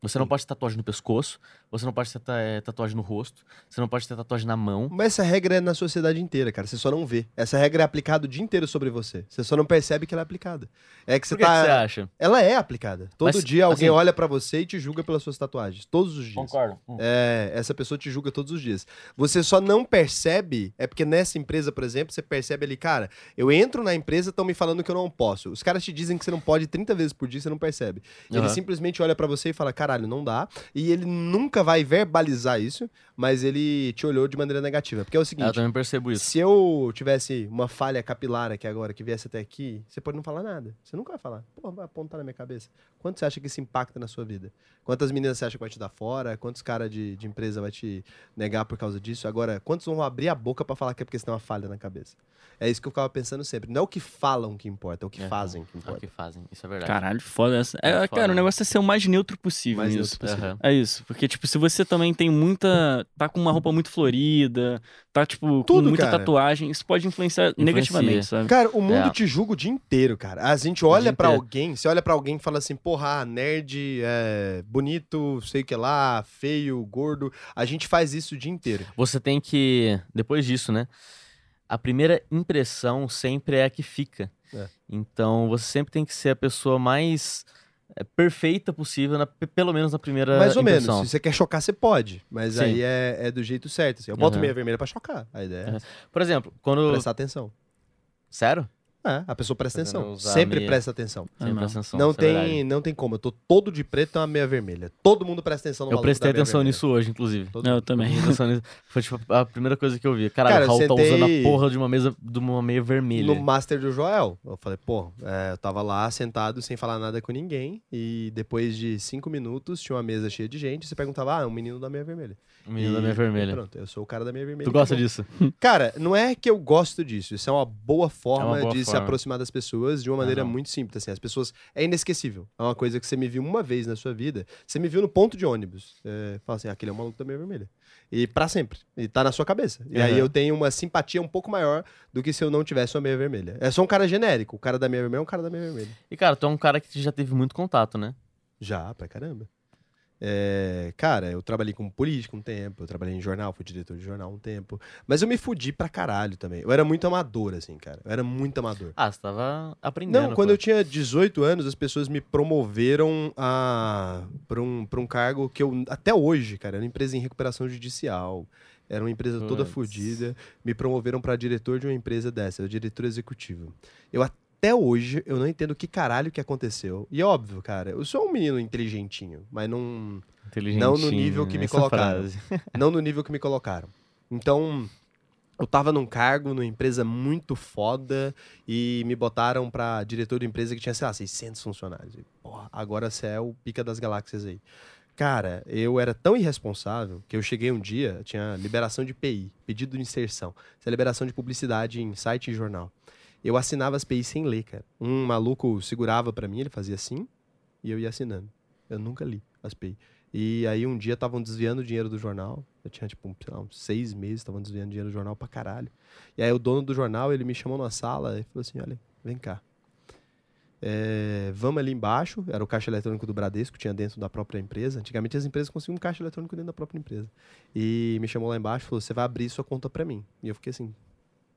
Você 0.01 0.19
não 0.19 0.27
Sim. 0.27 0.29
pode 0.29 0.43
ter 0.43 0.49
tatuagem 0.49 0.77
no 0.77 0.85
pescoço, 0.85 1.41
você 1.79 1.85
não 1.85 1.93
pode 1.93 2.13
ter 2.13 2.21
eh, 2.29 2.61
tatuagem 2.61 2.97
no 2.97 3.03
rosto, 3.03 3.45
você 3.69 3.81
não 3.81 3.89
pode 3.89 4.07
ter 4.07 4.15
tatuagem 4.17 4.47
na 4.47 4.57
mão. 4.57 4.89
Mas 4.91 5.09
essa 5.09 5.23
regra 5.23 5.57
é 5.57 5.61
na 5.61 5.75
sociedade 5.75 6.21
inteira, 6.21 6.53
cara. 6.53 6.67
Você 6.67 6.77
só 6.77 6.91
não 6.91 7.05
vê. 7.05 7.27
Essa 7.37 7.59
regra 7.59 7.83
é 7.83 7.85
aplicada 7.85 8.27
o 8.27 8.29
dia 8.29 8.43
inteiro 8.43 8.67
sobre 8.69 8.91
você. 8.91 9.25
Você 9.29 9.43
só 9.43 9.57
não 9.57 9.65
percebe 9.65 10.07
que 10.07 10.15
ela 10.15 10.23
é 10.23 10.25
aplicada. 10.25 10.69
É 11.07 11.19
que 11.19 11.27
você 11.27 11.35
Por 11.35 11.41
que, 11.41 11.45
tá... 11.45 11.61
que 11.61 11.67
você 11.67 11.71
acha? 11.71 12.09
Ela 12.19 12.41
é 12.43 12.55
aplicada. 12.57 13.11
Todo 13.19 13.35
Mas, 13.35 13.45
dia 13.45 13.65
alguém 13.65 13.89
assim- 13.89 13.97
olha 13.97 14.13
pra 14.13 14.27
você 14.27 14.61
e 14.61 14.67
te 14.67 14.79
julga 14.79 15.03
pelas 15.03 15.23
suas 15.23 15.37
tatuagens. 15.37 15.85
Todos 15.85 16.17
os 16.17 16.25
dias. 16.25 16.35
Concordo. 16.37 16.79
É, 17.01 17.51
essa 17.55 17.75
pessoa 17.75 17.99
te 17.99 18.11
julga 18.11 18.31
todos 18.31 18.53
os 18.53 18.61
dias. 18.63 18.87
Você 19.17 19.43
só 19.43 19.61
não 19.61 19.85
percebe, 19.85 20.73
é 20.79 20.87
porque 20.87 21.05
nessa 21.05 21.39
empresa, 21.39 21.73
por 21.73 21.83
exemplo, 21.83 22.15
você 22.15 22.23
percebe 22.23 22.65
ali, 22.67 22.77
cara, 22.77 23.11
eu 23.37 23.51
entro 23.51 23.83
na 23.83 23.95
empresa, 23.95 24.31
estão 24.31 24.45
me 24.45 24.55
falando 24.55 24.85
que 24.85 24.91
eu 24.91 24.95
não 24.95 25.11
posso. 25.11 25.51
Os 25.51 25.63
caras 25.63 25.83
te 25.83 25.93
dizem 25.93 26.17
que 26.17 26.25
você 26.25 26.31
não 26.31 26.41
pode 26.41 26.67
30 26.69 26.95
vezes 26.95 27.13
por 27.13 27.27
dia, 27.27 27.41
você 27.41 27.51
não 27.51 27.59
percebe. 27.59 28.01
Ele 28.31 28.39
Aham. 28.41 28.49
simplesmente 28.51 29.03
olha 29.03 29.15
pra 29.17 29.27
você 29.27 29.51
e 29.51 29.53
fala, 29.53 29.73
caralho, 29.73 30.07
não 30.07 30.23
dá. 30.23 30.47
E 30.73 30.93
ele 30.93 31.05
nunca 31.05 31.64
vai 31.65 31.83
verbalizar 31.83 32.61
isso, 32.61 32.89
mas 33.17 33.45
ele 33.45 33.93
te 33.93 34.07
olhou 34.07 34.27
de 34.27 34.37
maneira 34.37 34.61
negativa. 34.61 35.05
Porque 35.05 35.17
é 35.17 35.21
o 35.21 35.23
Eu 35.23 35.25
seguinte. 35.25 35.55
também 35.55 35.71
percebo 35.71 36.11
isso. 36.11 36.25
Se 36.25 36.39
eu 36.39 36.91
tivesse 36.95 37.47
uma 37.51 37.69
falha 37.69 38.03
capilar 38.03 38.51
aqui 38.51 38.67
agora, 38.67 38.93
que 38.93 39.05
viesse 39.05 39.27
até 39.29 39.39
aqui, 39.39 39.83
você 39.89 40.01
pode 40.01 40.17
não 40.17 40.23
falar 40.25 40.43
nada. 40.43 40.75
Você 40.83 40.97
nunca 40.97 41.13
vai 41.13 41.19
falar. 41.19 41.45
Pô, 41.61 41.71
vai 41.71 41.85
apontar 41.85 42.19
na 42.19 42.25
minha 42.25 42.35
cabeça. 42.35 42.69
Quanto 42.99 43.19
você 43.19 43.25
acha 43.25 43.39
que 43.41 43.47
isso 43.47 43.61
impacta 43.61 44.01
na 44.01 44.09
sua 44.09 44.25
vida? 44.25 44.53
Quantas 44.83 45.13
meninas 45.13 45.39
você 45.39 45.45
acha 45.45 45.57
que 45.57 45.61
vai 45.61 45.71
te 45.71 45.79
dar 45.79 45.89
fora? 45.89 46.37
Quantos 46.37 46.61
caras 46.63 46.91
de, 46.91 47.17
de 47.17 47.27
empresa 47.27 47.61
vai 47.61 47.71
te 47.71 48.05
negar 48.37 48.65
por 48.65 48.77
causa 48.77 48.99
disso? 49.01 49.29
Agora, 49.29 49.61
quantos 49.61 49.87
vão 49.87 50.03
abrir 50.03 50.29
a 50.29 50.35
boca 50.35 50.65
pra 50.65 50.75
falar 50.75 50.93
que 50.95 51.03
é 51.03 51.05
porque 51.07 51.19
você 51.19 51.25
tem 51.25 51.33
uma 51.33 51.41
falha 51.41 51.69
na 51.69 51.79
cabeça? 51.79 52.17
É 52.61 52.71
isso 52.71 52.81
que 52.81 52.87
eu 52.87 52.93
ficava 52.93 53.09
pensando 53.09 53.45
sempre. 53.45 53.71
Não 53.71 53.81
é 53.81 53.83
o 53.83 53.87
que 53.87 53.99
falam 53.99 54.57
que 54.57 54.69
importa, 54.69 55.05
é 55.05 55.07
o 55.07 55.11
que 55.11 55.23
É, 55.23 55.29
fazem 55.29 55.65
que 55.65 55.71
É 55.75 55.77
o 55.77 55.79
importa. 55.81 56.01
que 56.01 56.07
fazem, 56.07 56.45
isso 56.53 56.65
é 56.65 56.69
verdade. 56.69 56.91
Caralho, 56.93 57.21
foda 57.21 57.57
essa. 57.57 57.77
É, 57.83 57.91
cara, 57.93 58.07
foda. 58.07 58.33
o 58.33 58.35
negócio 58.35 58.63
é 58.63 58.65
ser 58.65 58.79
o 58.79 58.83
mais 58.83 59.05
neutro 59.07 59.37
possível 59.37 59.79
Mais 59.79 59.95
nisso. 59.95 60.13
neutro 60.13 60.19
possível. 60.21 60.51
Aham. 60.51 60.59
É 60.63 60.73
isso, 60.73 61.05
porque, 61.05 61.27
tipo, 61.27 61.47
se 61.49 61.59
você 61.59 61.85
também 61.85 62.15
tem 62.15 62.31
muita. 62.31 63.04
Tá 63.17 63.29
com 63.29 63.41
uma 63.41 63.53
roupa 63.53 63.71
muito 63.73 63.91
florida, 63.91 64.81
tá, 65.13 65.25
tipo, 65.27 65.63
Tudo, 65.65 65.85
com 65.85 65.89
muita 65.91 66.05
cara. 66.07 66.19
tatuagem, 66.19 66.71
isso 66.71 66.85
pode 66.85 67.07
influenciar 67.07 67.55
negativamente, 67.57 68.27
sabe? 68.27 68.49
Cara, 68.49 68.69
o 68.71 68.81
mundo 68.81 69.09
É. 69.09 69.11
te 69.11 69.27
julga 69.27 69.53
o 69.53 69.57
dia 69.57 69.71
inteiro, 69.71 70.17
cara. 70.17 70.43
A 70.51 70.57
gente 70.57 70.85
olha 70.85 71.11
inteiro. 71.11 71.33
alguém, 71.33 71.77
você 71.77 71.87
olha 71.89 72.03
pra 72.03 72.13
alguém 72.15 72.37
e 72.37 72.39
fala 72.39 72.59
assim, 72.59 72.77
porra, 72.77 73.21
ah, 73.21 73.25
nerd, 73.25 74.01
é, 74.03 74.63
bonito, 74.67 75.41
sei 75.43 75.63
o 75.63 75.65
que 75.65 75.77
lá, 75.77 76.23
feio, 76.27 76.85
gordo. 76.87 77.33
A 77.55 77.65
gente 77.65 77.87
faz 77.87 78.15
isso 78.15 78.35
o 78.35 78.39
dia 78.39 78.51
inteiro. 78.53 78.85
Você 78.97 79.19
tem 79.21 79.41
que, 79.41 80.01
depois 80.15 80.45
disso, 80.45 80.71
né? 80.73 80.87
A 81.69 81.79
primeira 81.79 82.23
impressão 82.31 83.09
sempre 83.09 83.57
é 83.57 83.65
a 83.65 83.71
que 83.71 83.83
fica. 83.83 84.31
É. 84.53 84.69
Então 84.89 85.49
você 85.49 85.65
sempre 85.65 85.91
tem 85.91 86.05
que 86.05 86.15
ser 86.15 86.29
a 86.31 86.37
pessoa 86.37 86.79
mais 86.79 87.45
perfeita 88.17 88.73
possível, 88.73 89.19
na- 89.19 89.27
pelo 89.27 89.73
menos 89.73 89.93
na 89.93 89.99
primeira 89.99 90.39
Mais 90.39 90.57
ou 90.57 90.63
impressão. 90.63 90.95
menos. 90.97 91.09
Se 91.09 91.13
você 91.13 91.21
quer 91.21 91.33
chocar, 91.33 91.61
você 91.63 91.73
pode. 91.73 92.23
Mas 92.31 92.55
Sim. 92.55 92.65
aí 92.65 92.83
é, 92.83 93.19
é 93.21 93.31
do 93.31 93.43
jeito 93.43 93.69
certo. 93.69 94.01
assim. 94.01 94.11
Eu 94.11 94.17
boto 94.17 94.35
Aham. 94.37 94.41
meia 94.41 94.55
vermelha 94.55 94.79
pra 94.79 94.87
chocar. 94.87 95.27
A 95.33 95.45
ideia 95.45 95.77
é. 95.77 95.79
Por 96.11 96.23
exemplo, 96.23 96.53
quando. 96.63 96.91
prestar 96.93 97.11
atenção. 97.13 97.53
Sério? 98.31 98.69
É, 99.07 99.23
a 99.27 99.35
pessoa 99.35 99.55
presta 99.57 99.83
atenção. 99.83 100.17
Sempre 100.17 100.61
meia. 100.61 100.69
presta 100.69 100.91
atenção. 100.91 101.27
Ah, 101.39 101.45
Sempre 101.45 101.53
não. 101.53 101.59
presta 101.61 101.79
atenção, 101.81 101.99
não, 102.01 102.11
é 102.11 102.13
verdade. 102.15 102.49
tem, 102.51 102.65
não 102.65 102.81
tem 102.81 102.95
como. 102.95 103.17
Eu 103.17 103.19
tô 103.19 103.31
todo 103.31 103.71
de 103.71 103.85
preto 103.85 104.17
e 104.17 104.19
uma 104.19 104.27
meia 104.27 104.47
vermelha. 104.47 104.91
Todo 105.03 105.27
mundo 105.27 105.43
presta 105.43 105.69
atenção 105.69 105.87
no 105.87 105.93
Eu 105.93 106.01
prestei 106.01 106.31
atenção 106.31 106.61
vermelha. 106.61 106.69
nisso 106.75 106.87
hoje, 106.89 107.11
inclusive. 107.11 107.51
Todo 107.51 107.67
Eu 107.69 107.75
mundo. 107.75 107.83
também. 107.83 108.07
Prestei 108.09 108.25
atenção 108.25 108.47
nisso. 108.49 108.63
Foi 108.89 109.03
tipo 109.03 109.21
a 109.29 109.45
primeira 109.45 109.77
coisa 109.77 109.99
que 109.99 110.07
eu 110.07 110.15
vi. 110.15 110.31
Caralho, 110.31 110.55
Cara, 110.55 110.65
o 110.65 110.69
Raul 110.69 110.83
eu 110.83 110.89
tá 110.89 110.95
usando 110.95 111.19
sentei- 111.19 111.41
a 111.41 111.43
porra 111.43 111.71
de 111.71 111.77
uma 111.77 111.89
mesa 111.89 112.17
de 112.23 112.39
uma 112.39 112.63
meia 112.63 112.83
vermelha. 112.83 113.27
No 113.27 113.35
Master 113.43 113.79
do 113.79 113.93
Joel. 113.93 114.39
Eu 114.45 114.57
falei, 114.61 114.79
pô, 114.85 115.13
é, 115.23 115.53
eu 115.53 115.59
tava 115.59 115.83
lá 115.83 116.11
sentado 116.11 116.63
sem 116.63 116.77
falar 116.77 116.99
nada 116.99 117.21
com 117.21 117.31
ninguém. 117.33 117.83
E 117.93 118.33
depois 118.35 118.77
de 118.77 118.99
cinco 118.99 119.29
minutos 119.29 119.83
tinha 119.83 119.97
uma 119.97 120.03
mesa 120.03 120.31
cheia 120.31 120.49
de 120.49 120.57
gente. 120.57 120.87
Você 120.87 120.95
perguntava, 120.95 121.39
ah, 121.39 121.43
é 121.43 121.47
um 121.47 121.51
menino 121.51 121.79
da 121.79 121.91
meia 121.91 122.05
vermelha. 122.05 122.37
O 122.67 122.71
menino 122.73 122.95
da 122.95 123.01
meia 123.03 123.11
e 123.13 123.15
vermelha. 123.15 123.53
Pronto, 123.53 123.77
eu 123.77 123.87
sou 123.87 124.03
o 124.03 124.07
cara 124.07 124.25
da 124.25 124.33
meia 124.33 124.47
vermelha. 124.47 124.65
Tu 124.65 124.73
gosta 124.73 124.95
acabou. 124.95 125.07
disso? 125.07 125.27
Cara, 125.61 125.93
não 125.99 126.17
é 126.17 126.35
que 126.35 126.49
eu 126.49 126.57
gosto 126.59 127.05
disso. 127.05 127.35
Isso 127.35 127.51
é 127.51 127.53
uma 127.53 127.67
boa 127.67 128.09
forma 128.09 128.59
boa 128.59 128.73
de 128.73 128.85
se 128.99 129.03
aproximar 129.03 129.39
das 129.39 129.51
pessoas 129.51 130.03
de 130.03 130.11
uma 130.11 130.19
maneira 130.19 130.43
Aham. 130.43 130.51
muito 130.51 130.69
simples. 130.69 131.03
Assim, 131.03 131.11
as 131.11 131.19
pessoas. 131.19 131.53
É 131.75 131.85
inesquecível. 131.85 132.47
É 132.59 132.63
uma 132.63 132.75
coisa 132.75 132.99
que 132.99 133.07
você 133.07 133.17
me 133.17 133.29
viu 133.29 133.43
uma 133.43 133.63
vez 133.63 133.87
na 133.87 133.97
sua 133.97 134.13
vida. 134.15 134.47
Você 134.67 134.79
me 134.79 134.89
viu 134.89 135.03
no 135.03 135.09
ponto 135.09 135.37
de 135.37 135.45
ônibus. 135.45 135.97
É, 136.05 136.41
fala 136.45 136.57
assim, 136.57 136.69
aquele 136.69 136.91
é 136.91 136.93
o 136.93 136.97
maluco 136.97 137.19
da 137.19 137.25
meia 137.25 137.39
vermelha. 137.39 137.69
E 138.11 138.27
pra 138.27 138.49
sempre. 138.49 138.79
E 138.97 139.09
tá 139.09 139.25
na 139.25 139.33
sua 139.33 139.45
cabeça. 139.45 139.85
E 139.91 140.01
aí 140.01 140.13
Aham. 140.13 140.21
eu 140.21 140.29
tenho 140.29 140.55
uma 140.55 140.71
simpatia 140.71 141.21
um 141.21 141.29
pouco 141.29 141.51
maior 141.51 141.85
do 142.13 142.23
que 142.23 142.33
se 142.33 142.43
eu 142.45 142.51
não 142.51 142.63
tivesse 142.65 142.97
uma 142.97 143.01
meia 143.01 143.17
vermelha. 143.17 143.57
É 143.61 143.71
só 143.71 143.83
um 143.83 143.87
cara 143.87 144.07
genérico. 144.07 144.57
O 144.57 144.59
cara 144.59 144.79
da 144.79 144.89
meia 144.89 145.03
vermelha 145.03 145.19
é 145.19 145.23
um 145.23 145.27
cara 145.27 145.43
da 145.43 145.51
meia 145.51 145.65
vermelha. 145.65 145.89
E 146.11 146.17
cara, 146.17 146.37
tu 146.37 146.47
é 146.47 146.49
um 146.49 146.57
cara 146.57 146.81
que 146.81 147.01
já 147.01 147.11
teve 147.13 147.35
muito 147.35 147.55
contato, 147.55 147.99
né? 147.99 148.15
Já, 148.61 148.95
pra 148.95 149.09
caramba. 149.09 149.49
É, 150.27 150.95
cara, 150.97 151.31
eu 151.31 151.43
trabalhei 151.43 151.75
com 151.75 151.91
política 151.91 152.35
um 152.35 152.41
tempo, 152.41 152.83
eu 152.83 152.87
trabalhei 152.87 153.15
em 153.15 153.21
jornal, 153.21 153.53
fui 153.53 153.63
diretor 153.63 153.95
de 153.95 154.03
jornal 154.03 154.33
um 154.33 154.39
tempo. 154.39 154.81
Mas 155.07 155.21
eu 155.21 155.29
me 155.29 155.37
fudi 155.37 155.71
pra 155.71 155.87
caralho 155.87 156.35
também. 156.35 156.63
Eu 156.63 156.73
era 156.73 156.83
muito 156.83 157.07
amador, 157.07 157.53
assim, 157.53 157.77
cara. 157.77 158.01
Eu 158.03 158.11
era 158.11 158.25
muito 158.25 158.57
amador. 158.57 158.91
Ah, 158.97 159.13
você 159.13 159.21
tava 159.21 159.77
aprendendo. 159.83 160.29
Não, 160.29 160.35
quando 160.35 160.49
pô. 160.49 160.55
eu 160.55 160.59
tinha 160.59 160.83
18 160.83 161.43
anos, 161.43 161.67
as 161.67 161.75
pessoas 161.75 162.09
me 162.09 162.23
promoveram 162.23 163.35
a 163.37 164.23
para 164.49 164.63
um, 164.63 164.87
pra 164.87 164.99
um 164.99 165.07
cargo 165.07 165.51
que 165.51 165.63
eu 165.63 165.85
até 165.91 166.15
hoje, 166.15 166.57
cara, 166.57 166.77
era 166.77 166.83
uma 166.83 166.89
empresa 166.89 167.15
em 167.19 167.21
recuperação 167.21 167.69
judicial. 167.69 168.47
Era 168.89 169.05
uma 169.05 169.11
empresa 169.11 169.41
toda 169.41 169.65
Puts. 169.65 169.75
fodida. 169.75 170.35
Me 170.65 170.73
promoveram 170.73 171.21
pra 171.21 171.37
diretor 171.37 171.79
de 171.79 171.87
uma 171.87 171.93
empresa 171.93 172.33
dessa, 172.33 172.63
eu 172.63 172.65
era 172.65 172.71
diretor 172.71 173.05
executivo. 173.05 173.75
Eu 174.11 174.23
até 174.23 174.44
hoje 174.73 175.23
eu 175.27 175.37
não 175.37 175.47
entendo 175.47 175.75
que 175.75 175.87
caralho 175.87 176.31
que 176.31 176.41
aconteceu. 176.41 177.09
E 177.11 177.21
é 177.21 177.25
óbvio, 177.25 177.61
cara, 177.61 177.91
eu 177.91 178.05
sou 178.05 178.29
um 178.29 178.33
menino 178.33 178.59
inteligentinho, 178.59 179.45
mas 179.51 179.69
não 179.69 180.23
não 180.77 180.97
no 180.97 181.11
nível 181.11 181.47
que 181.47 181.59
me 181.59 181.67
colocaram. 181.67 182.25
não 182.79 182.91
no 182.91 183.01
nível 183.01 183.25
que 183.25 183.33
me 183.33 183.39
colocaram. 183.39 183.89
Então, 184.31 184.89
eu 185.59 185.67
tava 185.67 185.93
num 185.93 186.07
cargo, 186.07 186.51
numa 186.51 186.65
empresa 186.65 187.05
muito 187.05 187.55
foda, 187.55 188.35
e 188.67 189.03
me 189.07 189.15
botaram 189.15 189.71
pra 189.71 190.05
diretor 190.05 190.39
de 190.41 190.47
empresa 190.47 190.75
que 190.75 190.81
tinha, 190.81 190.95
sei 190.95 191.07
lá, 191.07 191.13
600 191.13 191.63
funcionários. 191.63 192.15
E, 192.15 192.25
porra, 192.43 192.69
agora 192.73 193.11
você 193.11 193.27
é 193.27 193.41
o 193.41 193.55
pica 193.65 193.83
das 193.83 193.99
galáxias 193.99 194.45
aí. 194.45 194.61
Cara, 195.17 195.63
eu 195.67 196.01
era 196.01 196.13
tão 196.13 196.37
irresponsável 196.37 197.23
que 197.29 197.37
eu 197.37 197.43
cheguei 197.43 197.71
um 197.71 197.79
dia, 197.79 198.21
tinha 198.25 198.57
liberação 198.57 199.05
de 199.05 199.15
PI, 199.15 199.53
pedido 199.65 199.97
de 199.97 200.03
inserção, 200.03 200.53
essa 200.81 200.89
é 200.89 200.91
liberação 200.91 201.25
de 201.25 201.33
publicidade 201.33 202.03
em 202.03 202.17
site 202.17 202.51
e 202.51 202.55
jornal. 202.55 202.91
Eu 203.45 203.57
assinava 203.59 203.95
as 203.95 204.05
PI 204.05 204.25
sem 204.25 204.45
ler, 204.45 204.65
cara. 204.65 204.85
Um 204.99 205.27
maluco 205.27 205.81
segurava 205.83 206.33
pra 206.33 206.49
mim, 206.49 206.61
ele 206.61 206.71
fazia 206.71 206.95
assim, 206.95 207.29
e 207.83 207.91
eu 207.91 207.99
ia 207.99 208.09
assinando. 208.09 208.49
Eu 208.89 208.99
nunca 208.99 209.25
li 209.25 209.43
as 209.63 209.75
PI. 209.75 209.99
E 210.33 210.67
aí 210.67 210.87
um 210.87 210.97
dia 210.97 211.15
estavam 211.15 211.41
desviando 211.41 211.85
dinheiro 211.85 212.09
do 212.09 212.19
jornal. 212.19 212.65
Eu 212.83 212.91
tinha, 212.91 213.07
tipo, 213.07 213.37
sei 213.45 213.55
lá, 213.55 213.61
uns 213.61 213.79
seis 213.79 214.13
meses, 214.15 214.41
estavam 214.41 214.61
desviando 214.61 214.89
dinheiro 214.89 215.11
do 215.11 215.13
jornal 215.13 215.37
pra 215.37 215.47
caralho. 215.47 215.91
E 216.37 216.43
aí 216.43 216.51
o 216.51 216.59
dono 216.59 216.83
do 216.83 216.95
jornal, 216.95 217.33
ele 217.33 217.45
me 217.45 217.55
chamou 217.55 217.79
numa 217.79 217.91
sala 217.91 218.41
e 218.41 218.43
falou 218.45 218.61
assim, 218.63 218.81
olha, 218.81 218.99
vem 219.23 219.37
cá. 219.37 219.61
É, 220.83 221.53
vamos 221.55 221.79
ali 221.79 221.93
embaixo, 221.93 222.45
era 222.49 222.63
o 222.63 222.67
caixa 222.67 222.91
eletrônico 222.91 223.27
do 223.27 223.33
Bradesco, 223.33 223.79
tinha 223.79 223.95
dentro 223.95 224.21
da 224.21 224.29
própria 224.29 224.59
empresa. 224.59 224.99
Antigamente 224.99 225.37
as 225.37 225.45
empresas 225.45 225.71
conseguiam 225.71 225.97
um 225.97 225.99
caixa 225.99 226.23
eletrônico 226.23 226.57
dentro 226.57 226.67
da 226.67 226.73
própria 226.73 226.99
empresa. 226.99 227.31
E 227.75 228.19
me 228.21 228.27
chamou 228.27 228.49
lá 228.49 228.57
embaixo 228.57 228.87
e 228.87 228.89
falou, 228.89 229.01
você 229.01 229.15
vai 229.15 229.25
abrir 229.25 229.49
sua 229.49 229.65
conta 229.65 229.89
pra 229.89 230.05
mim. 230.05 230.25
E 230.43 230.49
eu 230.49 230.55
fiquei 230.55 230.71
assim, 230.71 230.95